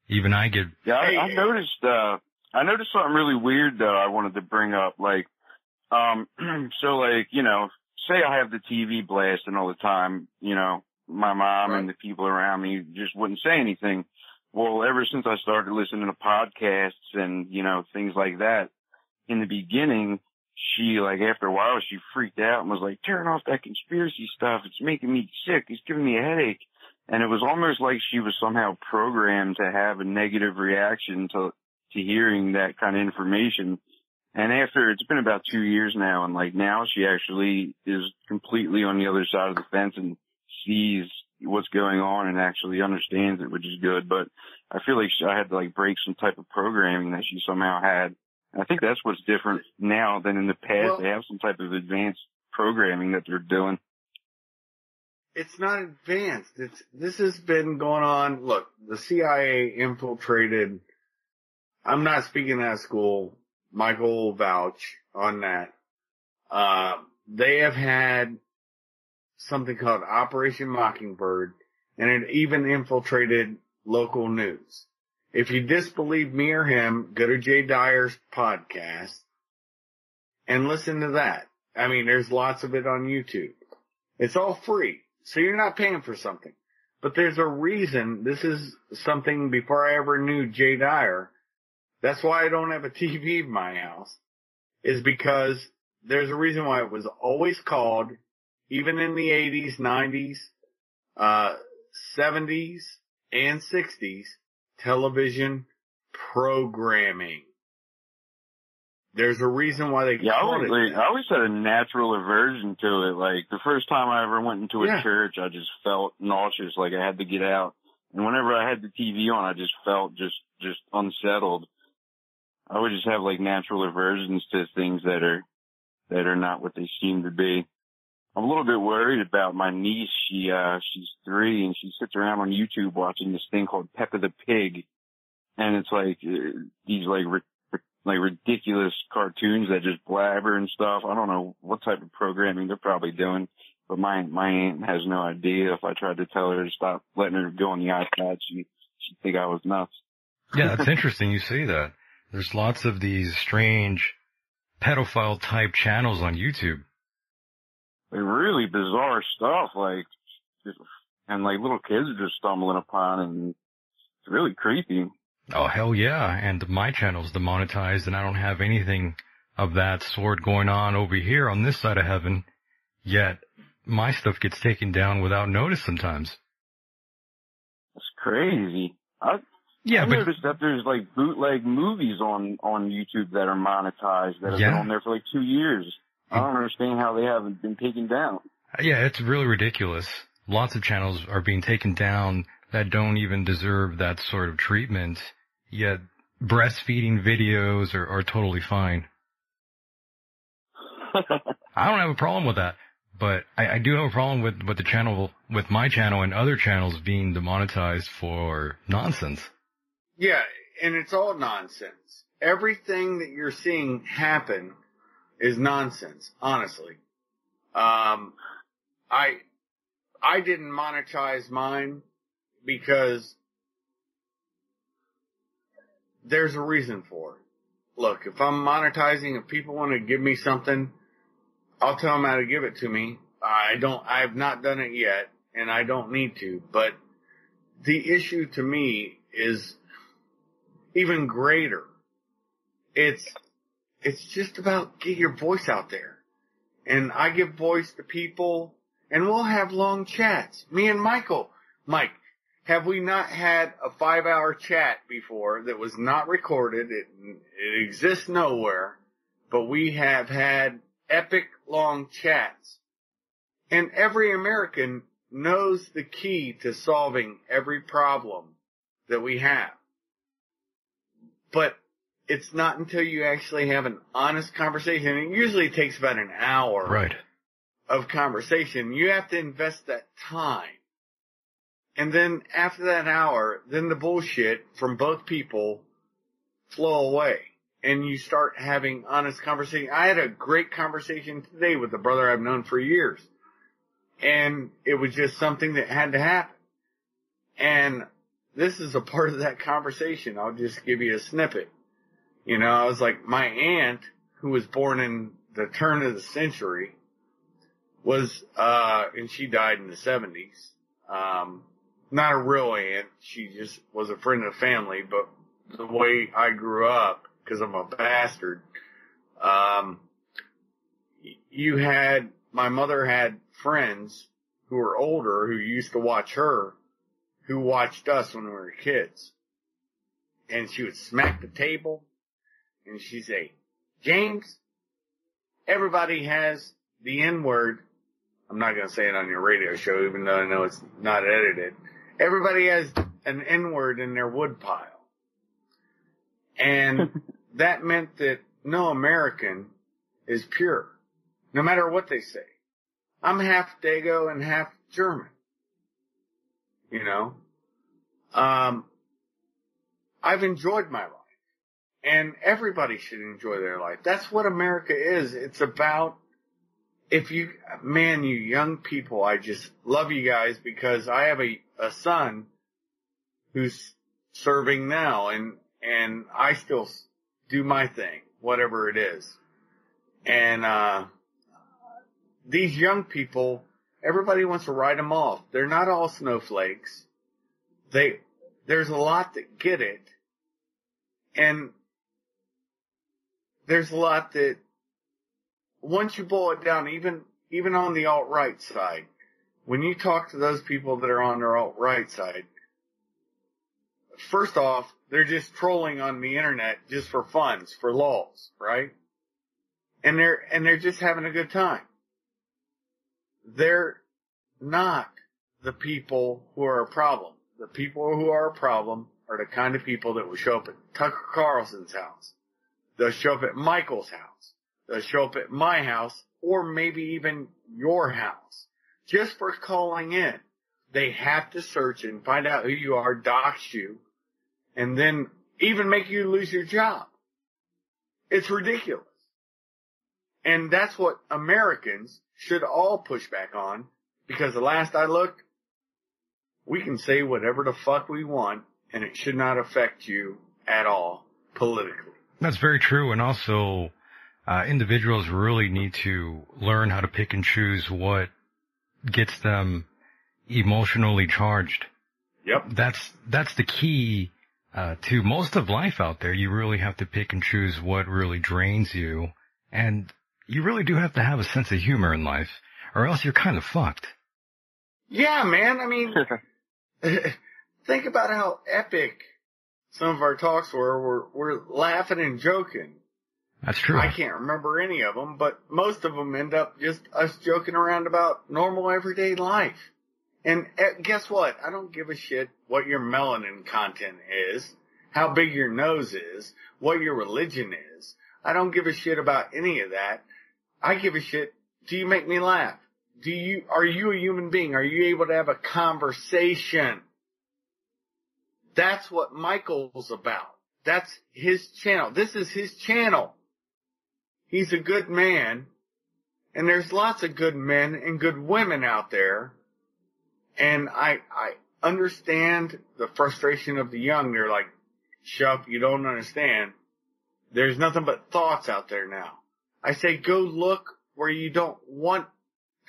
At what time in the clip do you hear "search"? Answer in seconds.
431.62-432.04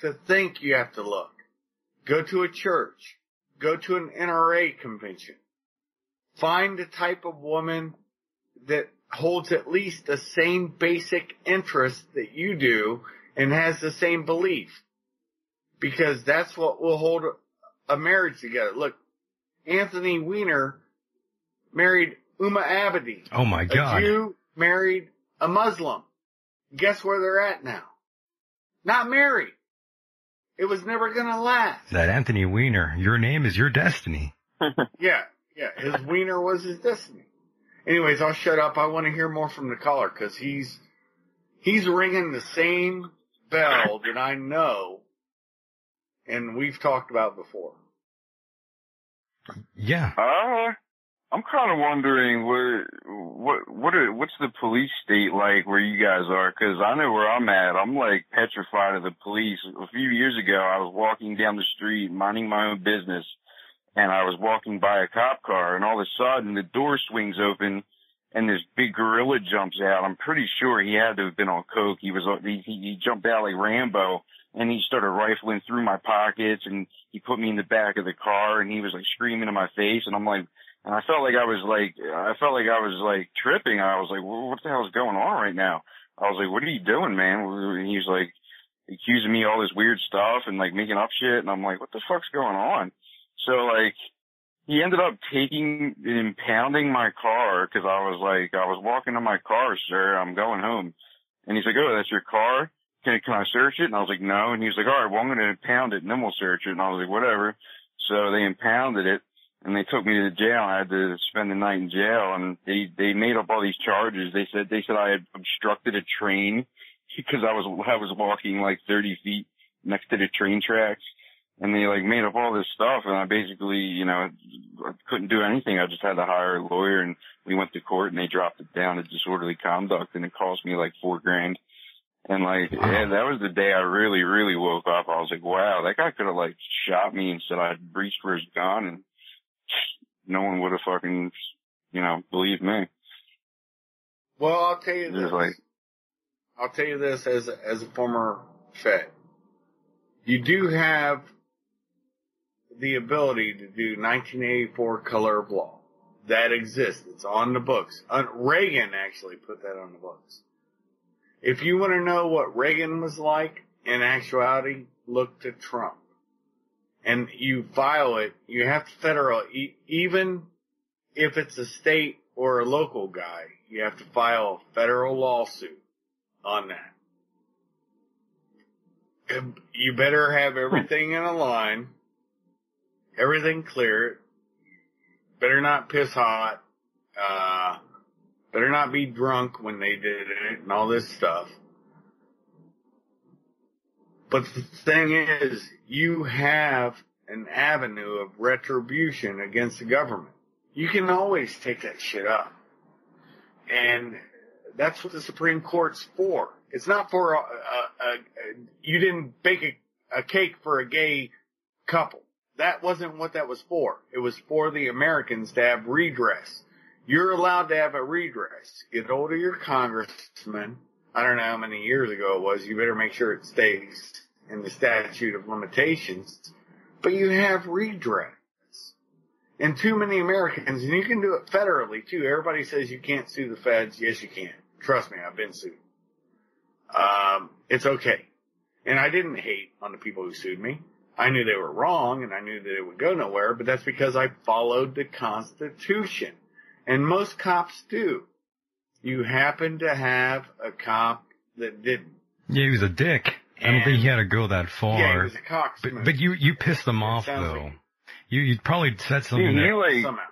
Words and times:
to 0.00 0.14
think 0.26 0.62
you 0.62 0.74
have 0.74 0.92
to 0.94 1.02
look. 1.02 1.30
Go 2.04 2.22
to 2.22 2.42
a 2.42 2.48
church. 2.48 3.16
Go 3.58 3.76
to 3.76 3.96
an 3.96 4.10
NRA 4.18 4.78
convention. 4.78 5.36
Find 6.36 6.78
the 6.78 6.86
type 6.86 7.24
of 7.24 7.38
woman 7.38 7.94
that 8.66 8.88
holds 9.10 9.52
at 9.52 9.70
least 9.70 10.06
the 10.06 10.18
same 10.18 10.74
basic 10.78 11.34
interest 11.44 12.02
that 12.14 12.32
you 12.32 12.56
do 12.56 13.02
and 13.36 13.52
has 13.52 13.80
the 13.80 13.92
same 13.92 14.24
belief. 14.24 14.70
Because 15.78 16.24
that's 16.24 16.56
what 16.56 16.80
will 16.80 16.98
hold 16.98 17.24
a 17.88 17.96
marriage 17.96 18.40
together. 18.40 18.72
Look, 18.74 18.96
Anthony 19.66 20.18
Weiner 20.18 20.76
married 21.72 22.16
Huma 22.40 22.66
Abedin. 22.66 23.26
Oh 23.32 23.44
my 23.44 23.64
God. 23.64 23.98
A 23.98 24.00
Jew 24.00 24.34
married 24.56 25.08
a 25.40 25.48
Muslim. 25.48 26.02
Guess 26.74 27.04
where 27.04 27.20
they're 27.20 27.40
at 27.40 27.64
now? 27.64 27.82
Not 28.84 29.08
married. 29.08 29.52
It 30.58 30.66
was 30.66 30.84
never 30.84 31.12
gonna 31.12 31.40
last. 31.40 31.90
That 31.90 32.08
Anthony 32.08 32.44
Weiner, 32.44 32.94
your 32.96 33.18
name 33.18 33.44
is 33.44 33.56
your 33.56 33.70
destiny. 33.70 34.34
yeah, 35.00 35.22
yeah. 35.56 35.70
His 35.76 36.00
Weiner 36.06 36.40
was 36.40 36.62
his 36.62 36.78
destiny. 36.78 37.24
Anyways, 37.86 38.22
I'll 38.22 38.32
shut 38.32 38.58
up. 38.58 38.78
I 38.78 38.86
want 38.86 39.06
to 39.06 39.12
hear 39.12 39.28
more 39.28 39.48
from 39.48 39.68
the 39.68 39.76
caller 39.76 40.08
because 40.08 40.36
he's 40.36 40.78
he's 41.60 41.86
ringing 41.86 42.32
the 42.32 42.40
same 42.40 43.10
bell 43.50 44.00
that 44.04 44.18
I 44.18 44.34
know, 44.36 45.00
and 46.26 46.56
we've 46.56 46.78
talked 46.78 47.10
about 47.10 47.36
before. 47.36 47.72
Yeah. 49.74 50.12
Uh, 50.16 50.72
I'm 51.34 51.42
kind 51.50 51.72
of 51.72 51.78
wondering 51.80 52.46
where, 52.46 52.86
what, 53.06 53.68
what, 53.68 53.92
are, 53.92 54.12
what's 54.12 54.38
the 54.38 54.52
police 54.60 54.90
state 55.02 55.32
like 55.34 55.66
where 55.66 55.80
you 55.80 55.98
guys 55.98 56.30
are? 56.30 56.52
Cause 56.52 56.78
I 56.78 56.94
know 56.94 57.10
where 57.10 57.28
I'm 57.28 57.48
at. 57.48 57.74
I'm 57.74 57.96
like 57.96 58.26
petrified 58.30 58.94
of 58.94 59.02
the 59.02 59.10
police. 59.20 59.58
A 59.82 59.88
few 59.88 60.10
years 60.10 60.38
ago, 60.38 60.54
I 60.54 60.78
was 60.78 60.94
walking 60.94 61.36
down 61.36 61.56
the 61.56 61.64
street, 61.74 62.12
minding 62.12 62.48
my 62.48 62.66
own 62.66 62.84
business, 62.84 63.26
and 63.96 64.12
I 64.12 64.22
was 64.22 64.38
walking 64.38 64.78
by 64.78 65.02
a 65.02 65.08
cop 65.08 65.42
car, 65.42 65.74
and 65.74 65.84
all 65.84 66.00
of 66.00 66.06
a 66.06 66.10
sudden 66.16 66.54
the 66.54 66.62
door 66.62 67.00
swings 67.10 67.36
open, 67.42 67.82
and 68.30 68.48
this 68.48 68.62
big 68.76 68.94
gorilla 68.94 69.40
jumps 69.40 69.80
out. 69.82 70.04
I'm 70.04 70.16
pretty 70.16 70.46
sure 70.60 70.80
he 70.80 70.94
had 70.94 71.16
to 71.16 71.24
have 71.24 71.36
been 71.36 71.48
on 71.48 71.64
coke. 71.74 71.98
He 72.00 72.12
was, 72.12 72.22
he, 72.44 72.62
he 72.64 72.96
jumped 73.04 73.26
out 73.26 73.42
like 73.42 73.56
Rambo, 73.56 74.22
and 74.54 74.70
he 74.70 74.80
started 74.86 75.08
rifling 75.08 75.62
through 75.66 75.84
my 75.84 75.96
pockets, 75.96 76.62
and 76.64 76.86
he 77.10 77.18
put 77.18 77.40
me 77.40 77.50
in 77.50 77.56
the 77.56 77.64
back 77.64 77.96
of 77.96 78.04
the 78.04 78.12
car, 78.12 78.60
and 78.60 78.70
he 78.70 78.80
was 78.80 78.92
like 78.94 79.04
screaming 79.14 79.48
in 79.48 79.54
my 79.54 79.66
face, 79.74 80.04
and 80.06 80.14
I'm 80.14 80.24
like 80.24 80.46
and 80.84 80.94
I 80.94 81.00
felt 81.06 81.22
like 81.22 81.34
I 81.34 81.48
was 81.48 81.64
like, 81.64 81.96
I 81.96 82.34
felt 82.38 82.52
like 82.52 82.68
I 82.68 82.80
was 82.84 83.00
like 83.00 83.30
tripping. 83.40 83.80
I 83.80 84.00
was 84.00 84.12
like, 84.12 84.20
what 84.20 84.60
the 84.62 84.68
hell 84.68 84.84
is 84.84 84.92
going 84.92 85.16
on 85.16 85.40
right 85.40 85.54
now? 85.54 85.82
I 86.18 86.28
was 86.28 86.36
like, 86.38 86.52
what 86.52 86.62
are 86.62 86.68
you 86.68 86.84
doing, 86.84 87.16
man? 87.16 87.40
And 87.40 87.88
he 87.88 87.96
was 87.96 88.06
like 88.06 88.28
accusing 88.92 89.32
me 89.32 89.44
all 89.44 89.60
this 89.60 89.72
weird 89.74 89.98
stuff 90.00 90.44
and 90.46 90.58
like 90.58 90.74
making 90.74 91.00
up 91.00 91.08
shit. 91.18 91.40
And 91.40 91.48
I'm 91.48 91.64
like, 91.64 91.80
what 91.80 91.90
the 91.92 92.04
fuck's 92.06 92.28
going 92.32 92.54
on? 92.54 92.92
So 93.46 93.52
like, 93.72 93.96
he 94.66 94.82
ended 94.82 95.00
up 95.00 95.16
taking 95.32 95.96
and 96.04 96.36
impounding 96.36 96.92
my 96.92 97.10
car 97.20 97.66
because 97.66 97.88
I 97.88 98.04
was 98.04 98.20
like, 98.20 98.52
I 98.52 98.68
was 98.68 98.80
walking 98.84 99.14
to 99.14 99.20
my 99.20 99.38
car, 99.38 99.76
sir. 99.88 100.16
I'm 100.16 100.34
going 100.34 100.60
home. 100.60 100.94
And 101.46 101.56
he's 101.56 101.66
like, 101.66 101.76
oh, 101.76 101.96
that's 101.96 102.10
your 102.10 102.24
car? 102.28 102.70
Can, 103.04 103.20
can 103.24 103.34
I 103.34 103.44
search 103.52 103.74
it? 103.78 103.84
And 103.84 103.96
I 103.96 104.00
was 104.00 104.08
like, 104.08 104.22
no. 104.22 104.52
And 104.52 104.62
he 104.62 104.68
was 104.68 104.76
like, 104.76 104.86
all 104.86 105.04
right, 105.04 105.10
well, 105.10 105.20
I'm 105.20 105.28
going 105.28 105.38
to 105.38 105.48
impound 105.48 105.92
it 105.92 106.02
and 106.02 106.10
then 106.10 106.20
we'll 106.20 106.36
search 106.38 106.62
it. 106.66 106.72
And 106.72 106.80
I 106.80 106.88
was 106.88 107.00
like, 107.00 107.10
whatever. 107.10 107.56
So 108.08 108.32
they 108.32 108.44
impounded 108.44 109.06
it 109.06 109.20
and 109.64 109.74
they 109.74 109.84
took 109.84 110.04
me 110.04 110.12
to 110.14 110.30
the 110.30 110.36
jail. 110.36 110.62
I 110.62 110.78
had 110.78 110.90
to 110.90 111.16
spend 111.30 111.50
the 111.50 111.54
night 111.54 111.78
in 111.78 111.90
jail, 111.90 112.34
and 112.34 112.58
they 112.66 112.90
they 112.96 113.14
made 113.14 113.36
up 113.36 113.48
all 113.48 113.62
these 113.62 113.76
charges. 113.76 114.32
They 114.32 114.46
said 114.52 114.68
they 114.68 114.84
said 114.86 114.96
I 114.96 115.10
had 115.10 115.26
obstructed 115.34 115.94
a 115.94 116.02
train 116.02 116.66
because 117.16 117.40
I 117.42 117.52
was 117.52 117.64
I 117.86 117.96
was 117.96 118.14
walking 118.16 118.60
like 118.60 118.80
30 118.86 119.18
feet 119.24 119.46
next 119.82 120.08
to 120.10 120.18
the 120.18 120.28
train 120.28 120.60
tracks, 120.64 121.02
and 121.60 121.74
they 121.74 121.86
like 121.86 122.04
made 122.04 122.24
up 122.24 122.34
all 122.34 122.52
this 122.52 122.66
stuff. 122.74 123.04
And 123.06 123.16
I 123.16 123.24
basically, 123.24 123.78
you 123.78 124.04
know, 124.04 124.28
I 124.84 124.90
couldn't 125.08 125.28
do 125.28 125.42
anything. 125.42 125.78
I 125.78 125.86
just 125.86 126.02
had 126.02 126.14
to 126.14 126.26
hire 126.26 126.56
a 126.56 126.66
lawyer, 126.66 127.00
and 127.00 127.16
we 127.46 127.54
went 127.54 127.72
to 127.72 127.80
court, 127.80 128.12
and 128.12 128.18
they 128.18 128.26
dropped 128.26 128.60
it 128.60 128.72
down 128.74 128.96
to 128.96 129.02
disorderly 129.02 129.56
conduct, 129.56 130.14
and 130.14 130.26
it 130.26 130.34
cost 130.34 130.64
me 130.64 130.76
like 130.76 130.92
four 131.00 131.20
grand. 131.20 131.58
And 132.26 132.42
like, 132.42 132.72
wow. 132.72 132.90
yeah, 132.90 133.04
that 133.06 133.24
was 133.24 133.38
the 133.40 133.50
day 133.50 133.72
I 133.72 133.80
really, 133.80 134.22
really 134.22 134.56
woke 134.56 134.86
up. 134.86 135.08
I 135.08 135.20
was 135.20 135.28
like, 135.30 135.44
wow, 135.44 135.82
that 135.84 135.98
guy 135.98 136.10
could 136.10 136.24
have 136.24 136.34
like 136.34 136.56
shot 136.86 137.14
me 137.14 137.30
and 137.30 137.42
said 137.46 137.58
I 137.58 137.74
reached 137.92 138.20
for 138.22 138.34
his 138.34 138.46
gun 138.54 138.86
and 138.86 139.04
no 140.26 140.42
one 140.42 140.60
would 140.60 140.72
have 140.72 140.80
fucking, 140.84 141.32
you 141.92 142.00
know, 142.00 142.22
believed 142.30 142.62
me. 142.62 142.88
Well, 144.38 144.64
I'll 144.64 144.78
tell 144.78 144.94
you 144.94 145.10
this. 145.10 145.30
Like, 145.30 145.54
I'll 146.58 146.70
tell 146.70 146.86
you 146.86 146.98
this 146.98 147.26
as 147.26 147.48
as 147.48 147.82
a 147.82 147.86
former 147.86 148.40
Fed. 148.82 149.06
You 150.24 150.42
do 150.42 150.68
have 150.68 151.22
the 152.78 152.96
ability 152.96 153.54
to 153.54 153.68
do 153.68 154.00
1984 154.00 155.00
color 155.00 155.38
of 155.38 155.50
law. 155.50 155.78
That 156.26 156.52
exists. 156.52 157.04
It's 157.06 157.24
on 157.24 157.52
the 157.52 157.60
books. 157.60 158.02
Uh, 158.08 158.24
Reagan 158.34 158.90
actually 158.94 159.36
put 159.36 159.62
that 159.62 159.78
on 159.78 159.92
the 159.92 159.98
books. 159.98 160.40
If 161.42 161.62
you 161.62 161.76
want 161.76 161.92
to 161.92 162.00
know 162.00 162.28
what 162.28 162.56
Reagan 162.56 163.02
was 163.02 163.18
like, 163.18 163.64
in 163.84 164.00
actuality, 164.00 164.86
look 165.06 165.40
to 165.40 165.52
Trump. 165.52 165.96
And 167.04 167.28
you 167.36 167.66
file 167.74 168.16
it, 168.16 168.32
you 168.46 168.66
have 168.66 168.86
to 168.86 168.92
federal, 169.02 169.42
even 169.86 170.42
if 171.14 171.36
it's 171.36 171.58
a 171.58 171.66
state 171.66 172.18
or 172.34 172.60
a 172.60 172.64
local 172.64 173.08
guy, 173.08 173.44
you 173.68 173.82
have 173.82 173.98
to 173.98 174.04
file 174.14 174.62
a 174.62 174.74
federal 174.74 175.18
lawsuit 175.18 175.78
on 176.44 176.68
that. 176.68 176.92
You 179.74 179.94
better 179.96 180.32
have 180.32 180.56
everything 180.56 181.12
in 181.12 181.22
a 181.22 181.32
line, 181.32 181.88
everything 183.18 183.62
clear, 183.62 184.20
better 185.40 185.60
not 185.60 185.88
piss 185.88 186.12
hot, 186.12 186.62
uh, 187.20 187.78
better 188.52 188.70
not 188.70 188.92
be 188.92 189.06
drunk 189.06 189.62
when 189.62 189.80
they 189.80 189.96
did 189.96 190.28
it 190.28 190.60
and 190.62 190.72
all 190.72 190.88
this 190.88 191.08
stuff. 191.16 191.48
But 194.34 194.46
the 194.52 194.62
thing 194.62 195.12
is, 195.12 195.62
you 195.86 196.24
have 196.24 196.96
an 197.28 197.46
avenue 197.48 198.14
of 198.14 198.30
retribution 198.36 199.38
against 199.38 199.78
the 199.78 199.84
government. 199.84 200.34
You 200.72 200.88
can 200.88 201.08
always 201.08 201.56
take 201.60 201.82
that 201.82 202.00
shit 202.00 202.26
up. 202.26 202.52
And 203.72 204.16
that's 204.76 205.04
what 205.04 205.12
the 205.12 205.20
Supreme 205.20 205.60
Court's 205.60 206.08
for. 206.16 206.48
It's 206.72 206.88
not 206.88 207.12
for 207.12 207.34
a, 207.34 207.38
a, 207.38 207.42
a, 207.42 208.16
you 208.82 208.98
didn't 208.98 209.40
bake 209.44 209.62
a, 209.62 210.18
a 210.18 210.24
cake 210.24 210.56
for 210.64 210.80
a 210.80 210.88
gay 210.88 211.30
couple. 211.86 212.22
That 212.58 212.82
wasn't 212.82 213.16
what 213.18 213.34
that 213.34 213.46
was 213.46 213.62
for. 213.68 213.98
It 214.12 214.18
was 214.18 214.36
for 214.48 214.72
the 214.72 214.88
Americans 214.88 215.52
to 215.52 215.62
have 215.62 215.86
redress. 215.86 216.64
You're 217.06 217.30
allowed 217.30 217.68
to 217.68 217.76
have 217.76 217.94
a 217.94 218.02
redress. 218.02 218.82
Get 218.92 219.06
hold 219.06 219.32
of 219.32 219.38
your 219.38 219.54
congressman. 219.54 220.78
I 221.14 221.22
don't 221.22 221.36
know 221.36 221.44
how 221.44 221.56
many 221.56 221.84
years 221.84 222.10
ago 222.10 222.38
it 222.38 222.42
was. 222.42 222.66
You 222.66 222.76
better 222.76 222.96
make 222.96 223.12
sure 223.12 223.32
it 223.32 223.46
stays 223.46 224.22
in 224.50 224.62
the 224.62 224.70
statute 224.70 225.34
of 225.34 225.48
limitations. 225.48 226.52
But 227.02 227.14
you 227.14 227.30
have 227.30 227.66
redress. 227.66 228.32
And 229.60 229.76
too 229.76 229.96
many 229.96 230.18
Americans, 230.18 230.82
and 230.82 230.92
you 230.92 231.04
can 231.04 231.20
do 231.20 231.34
it 231.34 231.46
federally 231.46 232.06
too. 232.06 232.24
Everybody 232.24 232.64
says 232.64 232.90
you 232.90 232.98
can't 232.98 233.30
sue 233.30 233.48
the 233.48 233.56
feds. 233.56 234.00
Yes, 234.00 234.20
you 234.20 234.28
can. 234.28 234.50
Trust 234.80 235.10
me, 235.10 235.18
I've 235.24 235.36
been 235.36 235.52
sued. 235.52 235.78
Um, 236.94 237.50
it's 237.68 237.86
okay. 237.86 238.26
And 238.84 238.98
I 238.98 239.10
didn't 239.10 239.36
hate 239.36 239.70
on 239.80 239.92
the 239.92 239.98
people 239.98 240.24
who 240.24 240.34
sued 240.34 240.58
me. 240.58 240.80
I 241.16 241.30
knew 241.30 241.44
they 241.44 241.54
were 241.54 241.70
wrong 241.70 242.24
and 242.24 242.34
I 242.34 242.40
knew 242.40 242.60
that 242.60 242.76
it 242.76 242.84
would 242.84 242.98
go 242.98 243.14
nowhere, 243.14 243.54
but 243.54 243.66
that's 243.66 243.84
because 243.84 244.16
I 244.16 244.28
followed 244.44 244.94
the 244.94 245.04
Constitution. 245.04 246.32
And 246.86 247.06
most 247.06 247.38
cops 247.38 247.84
do. 247.88 248.24
You 249.02 249.22
happen 249.22 249.78
to 249.78 249.94
have 249.94 250.46
a 250.62 250.72
cop 250.72 251.24
that 251.56 251.82
didn't. 251.82 252.14
Yeah, 252.48 252.64
he 252.64 252.70
was 252.70 252.82
a 252.82 252.88
dick. 252.88 253.34
I 253.62 253.70
don't 253.70 253.84
think 253.84 254.00
he 254.00 254.06
had 254.06 254.16
to 254.16 254.24
go 254.24 254.46
that 254.48 254.68
far. 254.70 254.98
Yeah, 254.98 255.12
he 255.12 255.22
was 255.24 255.34
a 255.34 255.38
cocksmith. 255.38 255.94
but, 255.94 256.04
but 256.04 256.16
you, 256.16 256.32
you 256.32 256.54
pissed 256.54 256.84
them 256.84 257.02
off 257.02 257.26
though. 257.26 257.64
like- 257.64 257.72
You, 258.28 258.40
you 258.40 258.58
probably 258.62 258.96
said 258.98 259.24
something 259.24 259.46
He, 259.46 259.54
he 259.54 259.60
that, 259.68 259.74
like, 259.76 260.02
Somehow. 260.02 260.22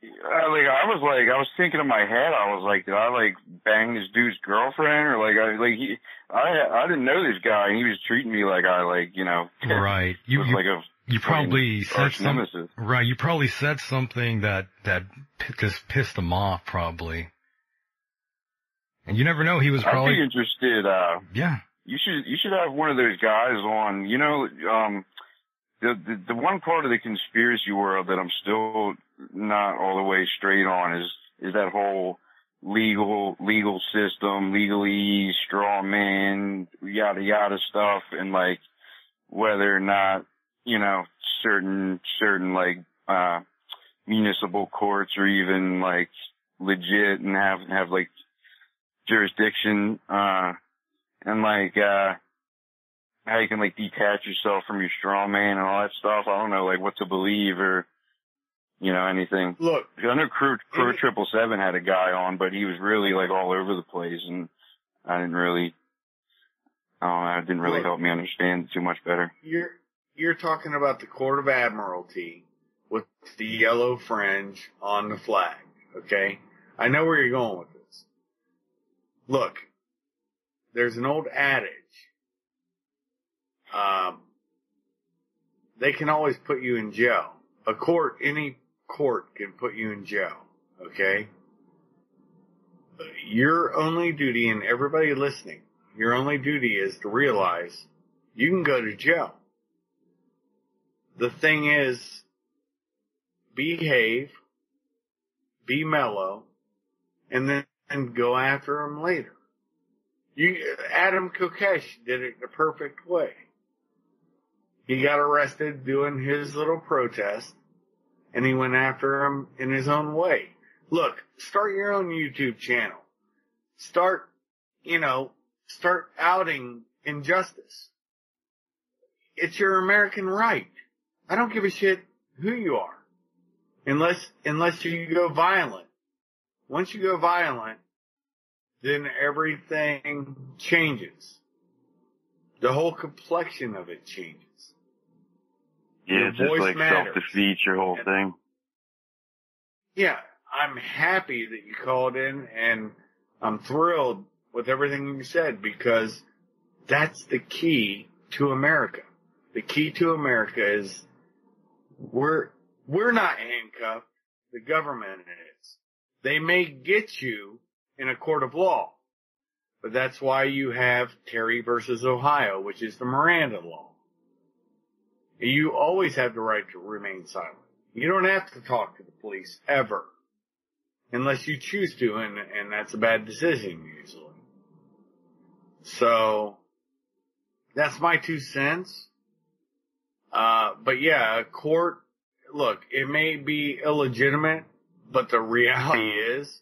I, 0.00 0.46
like 0.46 0.62
I 0.70 0.86
was 0.86 1.00
like, 1.02 1.28
I 1.28 1.36
was 1.38 1.48
thinking 1.56 1.80
in 1.80 1.88
my 1.88 2.00
head, 2.00 2.32
I 2.32 2.54
was 2.54 2.62
like, 2.64 2.86
did 2.86 2.94
I 2.94 3.08
like 3.08 3.34
bang 3.64 3.94
this 3.94 4.04
dude's 4.14 4.36
girlfriend 4.44 5.08
or 5.08 5.18
like 5.18 5.36
I 5.36 5.58
like 5.60 5.74
he, 5.76 5.96
I 6.30 6.84
I 6.84 6.86
didn't 6.86 7.04
know 7.04 7.20
this 7.24 7.42
guy 7.42 7.68
and 7.68 7.76
he 7.76 7.82
was 7.84 7.98
treating 8.06 8.30
me 8.30 8.44
like 8.44 8.64
I 8.64 8.82
like 8.82 9.10
you 9.14 9.24
know 9.24 9.50
right. 9.68 10.14
You, 10.26 10.38
was 10.38 10.48
you, 10.48 10.54
like 10.54 10.66
a 10.66 10.80
you 11.08 11.18
probably 11.18 11.82
said 11.82 12.12
something, 12.12 12.68
right, 12.76 13.04
you 13.04 13.16
probably 13.16 13.48
said 13.48 13.80
something 13.80 14.42
that, 14.42 14.66
that 14.84 15.02
p- 15.40 15.54
just 15.58 15.88
pissed 15.88 16.14
them 16.14 16.32
off 16.32 16.64
probably. 16.64 17.28
And 19.06 19.16
you 19.16 19.24
never 19.24 19.42
know, 19.42 19.58
he 19.58 19.70
was 19.70 19.84
I'd 19.84 19.90
probably, 19.90 20.14
be 20.16 20.22
interested. 20.22 20.86
uh 20.86 21.20
yeah. 21.34 21.56
You 21.88 21.96
should 22.04 22.26
you 22.26 22.36
should 22.36 22.52
have 22.52 22.74
one 22.74 22.90
of 22.90 22.98
those 22.98 23.16
guys 23.16 23.56
on. 23.56 24.04
You 24.04 24.18
know, 24.18 24.46
um, 24.70 25.06
the, 25.80 25.94
the 26.06 26.20
the 26.28 26.34
one 26.34 26.60
part 26.60 26.84
of 26.84 26.90
the 26.90 26.98
conspiracy 26.98 27.72
world 27.72 28.08
that 28.08 28.18
I'm 28.18 28.30
still 28.42 28.92
not 29.32 29.78
all 29.78 29.96
the 29.96 30.02
way 30.02 30.28
straight 30.36 30.66
on 30.66 31.00
is 31.00 31.10
is 31.40 31.54
that 31.54 31.72
whole 31.72 32.18
legal 32.62 33.36
legal 33.40 33.80
system, 33.94 34.52
legalese, 34.52 35.32
straw 35.46 35.80
man, 35.80 36.68
yada 36.82 37.22
yada 37.22 37.56
stuff, 37.70 38.02
and 38.12 38.32
like 38.32 38.60
whether 39.30 39.74
or 39.74 39.80
not 39.80 40.26
you 40.64 40.78
know 40.78 41.04
certain 41.42 42.00
certain 42.20 42.52
like 42.52 42.84
uh 43.08 43.40
municipal 44.06 44.66
courts 44.66 45.12
are 45.16 45.26
even 45.26 45.80
like 45.80 46.10
legit 46.60 47.20
and 47.20 47.34
have 47.34 47.60
have 47.66 47.88
like 47.88 48.10
jurisdiction. 49.08 49.98
Uh, 50.06 50.52
and 51.24 51.42
like 51.42 51.76
uh 51.76 52.14
how 53.26 53.38
you 53.40 53.48
can 53.48 53.60
like 53.60 53.76
detach 53.76 54.24
yourself 54.24 54.64
from 54.66 54.80
your 54.80 54.90
straw 54.98 55.26
man 55.28 55.58
and 55.58 55.66
all 55.66 55.82
that 55.82 55.90
stuff. 55.98 56.24
I 56.26 56.38
don't 56.38 56.50
know 56.50 56.64
like 56.64 56.80
what 56.80 56.96
to 56.98 57.06
believe 57.06 57.58
or 57.58 57.86
you 58.80 58.92
know 58.92 59.06
anything. 59.06 59.56
Look, 59.58 59.86
I 59.98 60.14
know 60.14 60.28
Crew 60.28 60.56
Crew 60.70 60.94
Triple 60.96 61.26
Seven 61.32 61.58
had 61.58 61.74
a 61.74 61.80
guy 61.80 62.12
on, 62.12 62.36
but 62.38 62.52
he 62.52 62.64
was 62.64 62.76
really 62.80 63.12
like 63.12 63.30
all 63.30 63.52
over 63.52 63.74
the 63.74 63.82
place, 63.82 64.20
and 64.26 64.48
I 65.04 65.18
didn't 65.18 65.34
really, 65.36 65.74
I 67.02 67.06
don't 67.06 67.24
know, 67.24 67.38
it 67.38 67.40
didn't 67.46 67.60
really 67.62 67.78
Look. 67.78 67.86
help 67.86 68.00
me 68.00 68.10
understand 68.10 68.68
too 68.72 68.80
much 68.80 68.98
better. 69.04 69.32
you're 69.42 69.70
you're 70.14 70.34
talking 70.34 70.74
about 70.74 71.00
the 71.00 71.06
Court 71.06 71.38
of 71.38 71.48
Admiralty 71.48 72.44
with 72.90 73.04
the 73.36 73.46
yellow 73.46 73.96
fringe 73.96 74.70
on 74.80 75.08
the 75.08 75.16
flag, 75.16 75.56
okay? 75.96 76.38
I 76.78 76.88
know 76.88 77.04
where 77.04 77.20
you're 77.22 77.30
going 77.38 77.58
with 77.58 77.72
this. 77.72 78.04
Look, 79.28 79.58
there's 80.74 80.96
an 80.96 81.06
old 81.06 81.26
adage. 81.32 81.70
Um, 83.72 84.20
they 85.80 85.92
can 85.92 86.08
always 86.08 86.36
put 86.46 86.62
you 86.62 86.76
in 86.76 86.92
jail. 86.92 87.32
A 87.66 87.74
court, 87.74 88.16
any 88.22 88.56
court 88.88 89.34
can 89.34 89.52
put 89.52 89.74
you 89.74 89.92
in 89.92 90.06
jail, 90.06 90.36
okay? 90.86 91.28
Your 93.28 93.74
only 93.74 94.12
duty, 94.12 94.48
and 94.48 94.62
everybody 94.62 95.14
listening, 95.14 95.60
your 95.96 96.14
only 96.14 96.38
duty 96.38 96.74
is 96.74 96.96
to 97.02 97.08
realize 97.08 97.76
you 98.34 98.50
can 98.50 98.62
go 98.62 98.80
to 98.80 98.96
jail. 98.96 99.34
The 101.18 101.30
thing 101.30 101.70
is, 101.70 102.00
behave, 103.54 104.30
be 105.66 105.84
mellow, 105.84 106.44
and 107.30 107.48
then 107.48 107.64
and 107.90 108.14
go 108.14 108.36
after 108.36 108.82
them 108.82 109.02
later. 109.02 109.32
You, 110.38 110.76
Adam 110.94 111.30
Kokesh 111.30 111.82
did 112.06 112.22
it 112.22 112.40
the 112.40 112.46
perfect 112.46 113.04
way. 113.08 113.32
He 114.86 115.02
got 115.02 115.18
arrested 115.18 115.84
doing 115.84 116.22
his 116.22 116.54
little 116.54 116.78
protest, 116.78 117.52
and 118.32 118.46
he 118.46 118.54
went 118.54 118.76
after 118.76 119.24
him 119.24 119.48
in 119.58 119.72
his 119.72 119.88
own 119.88 120.14
way. 120.14 120.50
Look, 120.90 121.24
start 121.38 121.74
your 121.74 121.92
own 121.92 122.10
YouTube 122.10 122.56
channel. 122.58 123.00
Start, 123.78 124.28
you 124.84 125.00
know, 125.00 125.32
start 125.66 126.12
outing 126.16 126.82
injustice. 127.02 127.88
It's 129.36 129.58
your 129.58 129.78
American 129.78 130.26
right. 130.26 130.70
I 131.28 131.34
don't 131.34 131.52
give 131.52 131.64
a 131.64 131.70
shit 131.70 131.98
who 132.40 132.52
you 132.52 132.76
are. 132.76 132.96
Unless, 133.86 134.24
unless 134.44 134.84
you 134.84 135.12
go 135.12 135.30
violent. 135.30 135.88
Once 136.68 136.94
you 136.94 137.02
go 137.02 137.16
violent, 137.16 137.80
then 138.82 139.06
everything 139.20 140.36
changes. 140.58 141.38
The 142.60 142.72
whole 142.72 142.92
complexion 142.92 143.76
of 143.76 143.88
it 143.88 144.04
changes. 144.04 144.42
Yeah, 146.06 146.28
it's 146.28 146.38
just 146.38 146.58
like 146.58 146.76
matters. 146.76 147.12
self 147.12 147.14
defeat 147.14 147.58
your 147.66 147.76
whole 147.76 147.96
And- 147.96 148.04
thing. 148.04 148.34
Yeah, 149.94 150.18
I'm 150.52 150.76
happy 150.76 151.46
that 151.46 151.64
you 151.66 151.74
called 151.74 152.16
in 152.16 152.46
and 152.56 152.92
I'm 153.42 153.58
thrilled 153.58 154.24
with 154.52 154.68
everything 154.68 155.08
you 155.16 155.22
said 155.24 155.60
because 155.60 156.22
that's 156.86 157.24
the 157.24 157.38
key 157.38 158.08
to 158.30 158.52
America. 158.52 159.02
The 159.54 159.62
key 159.62 159.90
to 159.92 160.12
America 160.14 160.64
is 160.64 161.04
we're, 161.98 162.50
we're 162.86 163.12
not 163.12 163.38
handcuffed. 163.38 164.06
The 164.52 164.60
government 164.60 165.20
is. 165.22 165.76
They 166.22 166.38
may 166.38 166.64
get 166.64 167.20
you 167.20 167.60
in 167.98 168.08
a 168.08 168.16
court 168.16 168.42
of 168.42 168.54
law, 168.54 168.92
but 169.82 169.92
that's 169.92 170.20
why 170.20 170.44
you 170.44 170.70
have 170.70 171.10
Terry 171.26 171.60
versus 171.60 172.04
Ohio, 172.04 172.60
which 172.60 172.82
is 172.82 172.96
the 172.96 173.04
Miranda 173.04 173.60
law. 173.60 173.88
You 175.40 175.76
always 175.76 176.16
have 176.16 176.34
the 176.34 176.40
right 176.40 176.64
to 176.72 176.78
remain 176.78 177.26
silent. 177.26 177.54
You 177.94 178.08
don't 178.08 178.24
have 178.24 178.50
to 178.52 178.60
talk 178.60 178.96
to 178.96 179.02
the 179.02 179.12
police 179.20 179.60
ever. 179.68 180.04
Unless 181.12 181.46
you 181.46 181.56
choose 181.56 181.94
to, 181.96 182.16
and, 182.16 182.36
and 182.38 182.70
that's 182.70 182.92
a 182.92 182.98
bad 182.98 183.24
decision 183.24 183.90
usually. 184.00 184.24
So, 185.82 186.58
that's 187.74 187.98
my 187.98 188.18
two 188.18 188.40
cents. 188.40 189.06
Uh, 190.32 190.72
but 190.82 191.00
yeah, 191.00 191.42
court, 191.44 191.98
look, 192.52 192.80
it 192.90 193.08
may 193.08 193.36
be 193.36 193.80
illegitimate, 193.82 194.64
but 195.10 195.30
the 195.30 195.40
reality 195.40 196.10
is, 196.10 196.60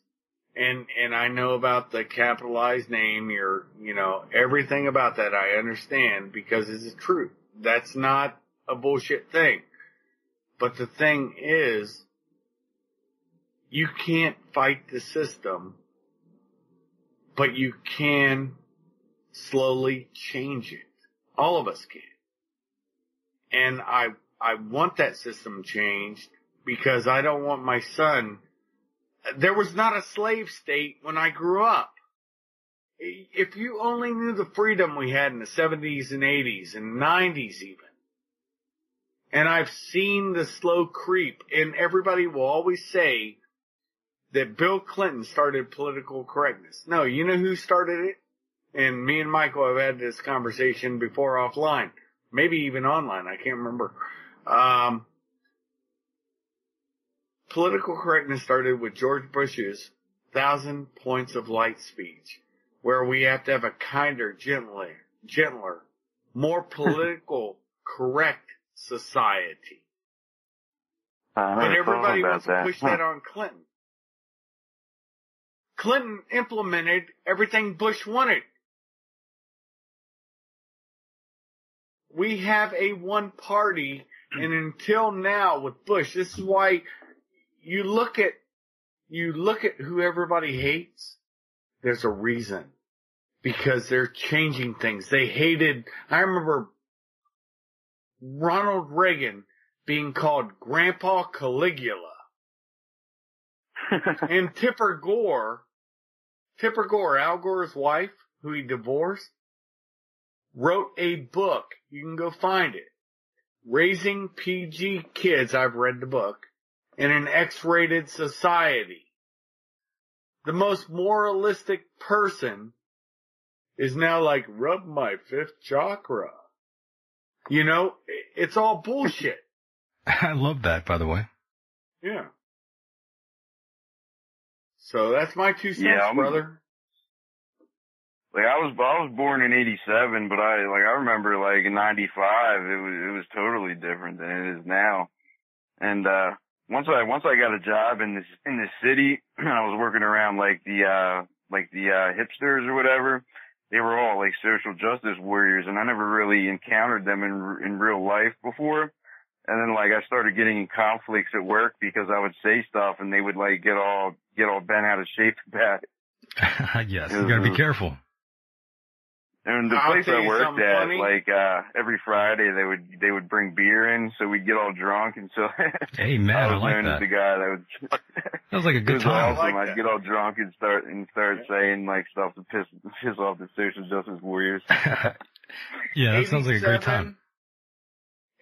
and 0.57 0.87
and 1.03 1.15
I 1.15 1.29
know 1.29 1.51
about 1.51 1.91
the 1.91 2.05
capitalized 2.05 2.91
name. 2.91 3.31
You're, 3.31 3.67
you 3.81 3.95
know, 3.95 4.25
everything 4.35 4.89
about 4.89 5.17
that 5.17 5.35
I 5.35 5.59
understand 5.59 6.33
because 6.33 6.69
it's 6.69 6.85
the 6.85 6.99
truth. 6.99 7.33
That's 7.61 7.95
not 7.95 8.41
a 8.69 8.75
bullshit 8.75 9.31
thing. 9.31 9.63
But 10.59 10.77
the 10.77 10.87
thing 10.87 11.35
is, 11.39 12.05
you 13.71 13.89
can't 14.07 14.37
fight 14.55 14.89
the 14.91 15.01
system, 15.01 15.75
but 17.37 17.55
you 17.55 17.75
can 17.97 18.53
slowly 19.33 20.09
change 20.15 20.73
it. 20.73 20.81
All 21.37 21.59
of 21.59 21.69
us 21.69 21.85
can. 21.85 22.01
And 23.53 23.81
I, 23.81 24.09
I 24.41 24.55
want 24.55 24.97
that 24.97 25.17
system 25.17 25.63
changed 25.63 26.29
because 26.65 27.07
I 27.07 27.21
don't 27.21 27.45
want 27.45 27.63
my 27.63 27.81
son 27.81 28.39
there 29.37 29.55
was 29.55 29.75
not 29.75 29.97
a 29.97 30.03
slave 30.03 30.51
state 30.51 30.97
when 31.03 31.19
I 31.19 31.31
grew 31.31 31.65
up. 31.65 31.93
If 32.99 33.57
you 33.57 33.81
only 33.83 34.13
knew 34.13 34.33
the 34.33 34.51
freedom 34.55 34.97
we 34.97 35.11
had 35.11 35.33
in 35.33 35.39
the 35.39 35.47
70s 35.47 36.13
and 36.13 36.23
80s 36.23 36.75
and 36.75 37.01
90s 37.01 37.61
even. 37.61 37.77
And 39.33 39.49
I've 39.49 39.71
seen 39.71 40.33
the 40.33 40.47
slow 40.47 40.87
creep 40.87 41.43
and 41.55 41.75
everybody 41.75 42.27
will 42.27 42.47
always 42.47 42.85
say 42.87 43.37
that 44.33 44.57
Bill 44.57 44.81
Clinton 44.81 45.25
started 45.25 45.71
political 45.71 46.25
correctness. 46.25 46.85
No, 46.87 47.03
you 47.03 47.27
know 47.27 47.37
who 47.37 47.57
started 47.57 48.07
it? 48.07 48.17
And 48.75 49.05
me 49.05 49.21
and 49.21 49.31
Michael 49.31 49.69
have 49.69 49.79
had 49.79 49.99
this 49.99 50.21
conversation 50.21 50.99
before 50.99 51.37
offline. 51.37 51.91
Maybe 52.33 52.59
even 52.67 52.85
online. 52.85 53.27
I 53.27 53.37
can't 53.37 53.57
remember. 53.57 53.95
Um, 54.47 55.07
political 57.51 57.97
correctness 57.97 58.43
started 58.43 58.81
with 58.81 58.95
George 58.95 59.31
Bush's 59.33 59.91
thousand 60.33 60.95
points 60.97 61.35
of 61.35 61.49
light 61.49 61.81
speech, 61.81 62.41
where 62.83 63.05
we 63.05 63.23
have 63.23 63.45
to 63.45 63.53
have 63.53 63.65
a 63.65 63.71
kinder, 63.71 64.33
gentler, 64.33 64.91
gentler, 65.25 65.83
more 66.35 66.63
political 66.71 67.57
correct 67.85 68.51
society. 68.75 69.83
but 71.35 71.73
everybody 71.73 72.23
wants 72.23 72.47
that. 72.47 72.61
to 72.61 72.67
push 72.67 72.81
that 72.81 73.01
on 73.01 73.21
Clinton. 73.21 73.61
Clinton 75.77 76.23
implemented 76.33 77.05
everything 77.27 77.75
Bush 77.75 78.07
wanted. 78.07 78.43
We 82.15 82.39
have 82.39 82.73
a 82.73 82.95
one 82.95 83.31
party 83.31 84.07
and 84.33 84.53
until 84.75 85.13
now 85.13 85.61
with 85.61 85.85
Bush, 85.85 86.15
this 86.15 86.33
is 86.37 86.43
why 86.43 86.83
you 87.67 87.83
look 87.83 88.19
at 88.19 88.33
you 89.09 89.33
look 89.33 89.65
at 89.65 89.75
who 89.77 90.01
everybody 90.01 90.59
hates. 90.61 91.17
There's 91.83 92.05
a 92.05 92.09
reason 92.09 92.65
because 93.43 93.89
they're 93.89 94.07
changing 94.07 94.77
things. 94.77 95.09
They 95.09 95.27
hated. 95.27 95.85
I 96.09 96.21
remember 96.21 96.69
Ronald 98.21 98.91
Reagan 98.91 99.45
being 99.85 100.13
called 100.13 100.59
Grandpa 100.61 101.25
Caligula, 101.25 102.13
and 103.91 104.55
Tipper 104.55 105.01
Gore, 105.03 105.63
Tipper 106.61 106.85
Gore, 106.85 107.19
Al 107.19 107.39
Gore's 107.39 107.75
wife, 107.75 108.11
who 108.43 108.53
he 108.53 108.63
divorced, 108.63 109.31
wrote 110.55 110.91
a 110.99 111.17
book. 111.17 111.67
You 111.91 112.03
can 112.03 112.17
go 112.17 112.31
find 112.31 112.75
it. 112.75 112.89
Raising 113.69 114.29
PG 114.29 115.07
Kids. 115.15 115.55
I've 115.55 115.75
read 115.75 116.01
the 116.01 116.07
book 116.07 116.46
in 116.97 117.11
an 117.11 117.29
X-rated 117.29 118.09
society. 118.09 119.05
The 120.45 120.53
most 120.53 120.89
moralistic 120.89 121.83
person 121.99 122.73
is 123.77 123.95
now 123.95 124.23
like, 124.23 124.45
rub 124.49 124.87
my 124.87 125.17
fifth 125.29 125.61
chakra. 125.63 126.31
You 127.51 127.65
know, 127.65 127.95
it's 128.37 128.57
all 128.57 128.77
bullshit. 128.77 129.39
I 130.07 130.33
love 130.33 130.63
that, 130.63 130.87
by 130.87 130.99
the 130.99 131.07
way. 131.07 131.27
Yeah. 132.03 132.27
So 134.79 135.11
that's 135.11 135.35
my 135.35 135.53
two 135.53 135.75
cents, 135.75 135.85
Yeah, 135.85 136.13
brother. 136.15 136.61
Like 138.33 138.45
I 138.45 138.59
was, 138.59 138.77
I 138.79 139.03
was 139.03 139.13
born 139.17 139.43
in 139.43 139.53
'87, 139.53 140.29
but 140.29 140.39
I 140.39 140.67
like 140.67 140.85
I 140.87 141.01
remember 141.01 141.39
like 141.39 141.65
in 141.65 141.75
'95, 141.75 142.61
it 142.61 142.77
was 142.77 142.95
it 142.95 143.13
was 143.17 143.25
totally 143.35 143.75
different 143.75 144.19
than 144.19 144.31
it 144.31 144.59
is 144.61 144.67
now. 144.67 145.09
And 145.81 146.07
uh 146.07 146.33
once 146.69 146.87
I 146.89 147.03
once 147.05 147.25
I 147.25 147.37
got 147.37 147.55
a 147.55 147.61
job 147.61 148.01
in 148.01 148.15
this 148.17 148.25
in 148.45 148.57
the 148.57 148.69
city, 148.83 149.23
and 149.39 149.49
I 149.49 149.67
was 149.67 149.77
working 149.79 150.03
around 150.03 150.37
like 150.37 150.63
the 150.65 150.85
uh 150.85 151.27
like 151.51 151.71
the 151.73 151.91
uh 151.91 152.13
hipsters 152.19 152.67
or 152.67 152.75
whatever. 152.75 153.25
They 153.71 153.81
were 153.81 153.99
all 153.99 154.19
like 154.19 154.33
social 154.43 154.75
justice 154.75 155.19
warriors, 155.19 155.65
and 155.67 155.77
I 155.79 155.85
never 155.85 156.09
really 156.09 156.49
encountered 156.49 157.05
them 157.05 157.23
in 157.25 157.67
in 157.67 157.79
real 157.79 158.05
life 158.05 158.35
before. 158.43 158.93
And 159.49 159.61
then 159.61 159.75
like 159.75 159.91
I 159.93 160.05
started 160.07 160.37
getting 160.37 160.59
in 160.59 160.69
conflicts 160.69 161.31
at 161.35 161.45
work 161.45 161.75
because 161.81 162.09
I 162.11 162.19
would 162.21 162.35
say 162.45 162.65
stuff, 162.69 162.97
and 162.99 163.13
they 163.13 163.21
would 163.21 163.37
like 163.37 163.63
get 163.63 163.77
all 163.77 164.15
get 164.37 164.49
all 164.49 164.61
bent 164.61 164.87
out 164.87 165.01
of 165.01 165.07
shape 165.17 165.37
about 165.49 165.83
it. 165.83 165.91
yes, 166.89 167.11
you 167.13 167.29
gotta 167.29 167.43
be 167.43 167.51
Mhm. 167.51 167.57
careful. 167.57 167.97
And 169.49 169.71
the 169.71 169.77
I'll 169.77 169.93
place 169.93 170.09
I 170.09 170.27
worked 170.27 170.59
at, 170.61 170.79
funny. 170.81 170.99
like 170.99 171.29
uh 171.29 171.63
every 171.79 172.01
Friday, 172.05 172.51
they 172.51 172.65
would 172.65 172.89
they 173.01 173.13
would 173.13 173.29
bring 173.29 173.55
beer 173.55 173.95
in, 173.95 174.11
so 174.19 174.27
we'd 174.27 174.45
get 174.45 174.57
all 174.57 174.73
drunk, 174.73 175.17
and 175.17 175.31
so 175.37 175.47
Hey 175.97 176.19
man, 176.19 176.37
I 176.37 176.49
I, 176.49 176.55
was 176.55 176.63
like 176.63 176.85
that. 176.85 176.99
the 177.01 177.07
guy 177.07 177.39
that 177.39 177.49
would. 177.51 177.91
that 178.51 178.57
was 178.57 178.65
like 178.67 178.75
a 178.75 178.81
good 178.81 178.95
was 178.95 179.03
time. 179.05 179.37
I 179.37 179.39
like 179.39 179.55
awesome. 179.55 179.71
I'd 179.71 179.77
get 179.77 179.87
all 179.87 179.99
drunk 180.01 180.39
and 180.39 180.53
start 180.57 180.87
and 180.87 181.07
start 181.13 181.39
saying 181.49 181.87
like 181.87 182.07
stuff 182.11 182.35
to 182.35 182.43
piss 182.43 182.67
piss 183.03 183.17
off 183.19 183.39
the 183.39 183.49
social 183.55 183.89
justice 183.89 184.21
warriors. 184.21 184.63
yeah, 185.95 186.19
that 186.19 186.27
sounds 186.29 186.49
like 186.49 186.57
a 186.57 186.61
great 186.61 186.83
time. 186.83 187.17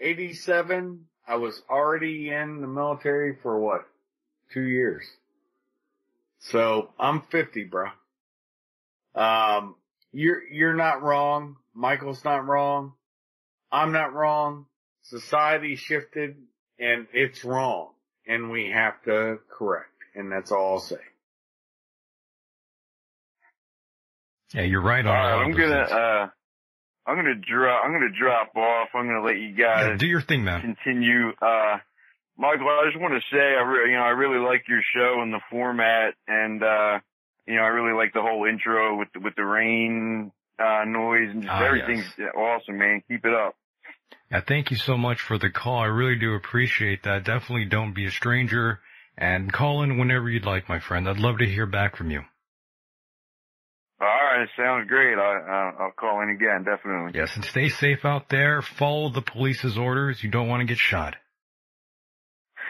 87, 0.01 1.07
I 1.29 1.37
was 1.37 1.61
already 1.69 2.31
in 2.31 2.61
the 2.63 2.67
military 2.67 3.37
for 3.43 3.59
what? 3.59 3.83
Two 4.53 4.63
years. 4.63 5.05
So 6.39 6.91
I'm 6.99 7.23
50, 7.31 7.65
bro. 7.65 7.87
Um, 9.15 9.77
you're, 10.15 10.43
you're 10.51 10.75
not 10.75 11.03
wrong. 11.03 11.57
Michael's 11.75 12.25
not 12.25 12.47
wrong. 12.47 12.93
I'm 13.71 13.93
not 13.93 14.15
wrong. 14.15 14.67
Society 15.03 15.77
shifted 15.77 16.37
and 16.79 17.07
it's 17.13 17.45
wrong 17.45 17.91
and 18.27 18.51
we 18.51 18.71
have 18.71 19.03
to 19.03 19.39
correct. 19.51 19.91
And 20.15 20.31
that's 20.31 20.53
all 20.53 20.75
I'll 20.75 20.81
say. 20.81 20.97
Yeah, 24.55 24.63
you're 24.63 24.81
right 24.81 25.05
on. 25.05 25.11
All 25.11 25.17
all 25.17 25.39
right, 25.39 25.45
I'm 25.45 25.51
gonna 25.53 25.75
uh, 25.75 26.29
I'm 27.07 27.17
gonna 27.17 27.35
drop 27.35 27.85
I'm 27.85 27.93
gonna 27.93 28.17
drop 28.17 28.57
off. 28.57 28.89
I'm 28.95 29.07
gonna 29.07 29.25
let 29.25 29.39
you 29.39 29.49
Yeah, 29.49 29.91
guys 29.91 29.99
do 29.99 30.07
your 30.07 30.21
thing, 30.21 30.45
man. 30.45 30.61
continue. 30.61 31.31
Uh, 31.43 31.79
Michael, 32.39 32.69
I 32.69 32.89
just 32.91 33.01
want 33.01 33.15
to 33.15 33.21
say, 33.31 33.39
I 33.39 33.63
re- 33.63 33.91
you 33.91 33.97
know, 33.97 34.03
I 34.03 34.11
really 34.11 34.39
like 34.45 34.65
your 34.69 34.81
show 34.95 35.23
and 35.23 35.33
the 35.33 35.41
format, 35.51 36.15
and 36.29 36.63
uh, 36.63 36.99
you 37.47 37.57
know, 37.57 37.63
I 37.63 37.69
really 37.69 37.97
like 37.97 38.13
the 38.13 38.23
whole 38.23 38.47
intro 38.47 38.97
with 38.99 39.09
the, 39.15 39.21
with 39.21 39.35
the 39.37 39.45
rain 39.45 40.33
uh, 40.59 40.85
noise 40.87 41.31
and 41.31 41.43
just 41.43 41.53
Ah, 41.53 41.65
everything's 41.65 42.07
awesome, 42.37 42.79
man. 42.79 43.03
Keep 43.09 43.25
it 43.27 43.35
up. 43.35 43.55
Yeah, 44.31 44.41
thank 44.47 44.71
you 44.71 44.77
so 44.77 44.97
much 44.97 45.21
for 45.21 45.39
the 45.39 45.51
call. 45.51 45.79
I 45.79 45.87
really 45.87 46.17
do 46.17 46.35
appreciate 46.35 47.03
that. 47.05 47.25
Definitely 47.25 47.67
don't 47.67 47.95
be 47.95 48.07
a 48.07 48.11
stranger 48.11 48.81
and 49.17 49.53
call 49.53 49.83
in 49.83 49.99
whenever 49.99 50.29
you'd 50.29 50.45
like, 50.47 50.69
my 50.69 50.81
friend. 50.81 51.09
I'd 51.09 51.19
love 51.19 51.39
to 51.39 51.47
hear 51.47 51.67
back 51.67 51.97
from 51.97 52.11
you. 52.11 52.23
All 54.01 54.07
right, 54.09 54.49
sounds 54.57 54.89
great. 54.89 55.17
I, 55.17 55.21
uh, 55.79 55.83
I'll 55.85 55.93
call 55.93 56.21
in 56.23 56.31
again, 56.31 56.65
definitely. 56.65 57.13
Yes, 57.15 57.37
and 57.37 57.45
stay 57.45 57.69
safe 57.69 58.05
out 58.05 58.29
there. 58.29 58.61
Follow 58.61 59.09
the 59.11 59.23
police's 59.23 59.79
orders. 59.79 60.23
You 60.23 60.31
don't 60.31 60.49
want 60.49 60.61
to 60.61 60.67
get 60.67 60.79
shot. 60.79 61.15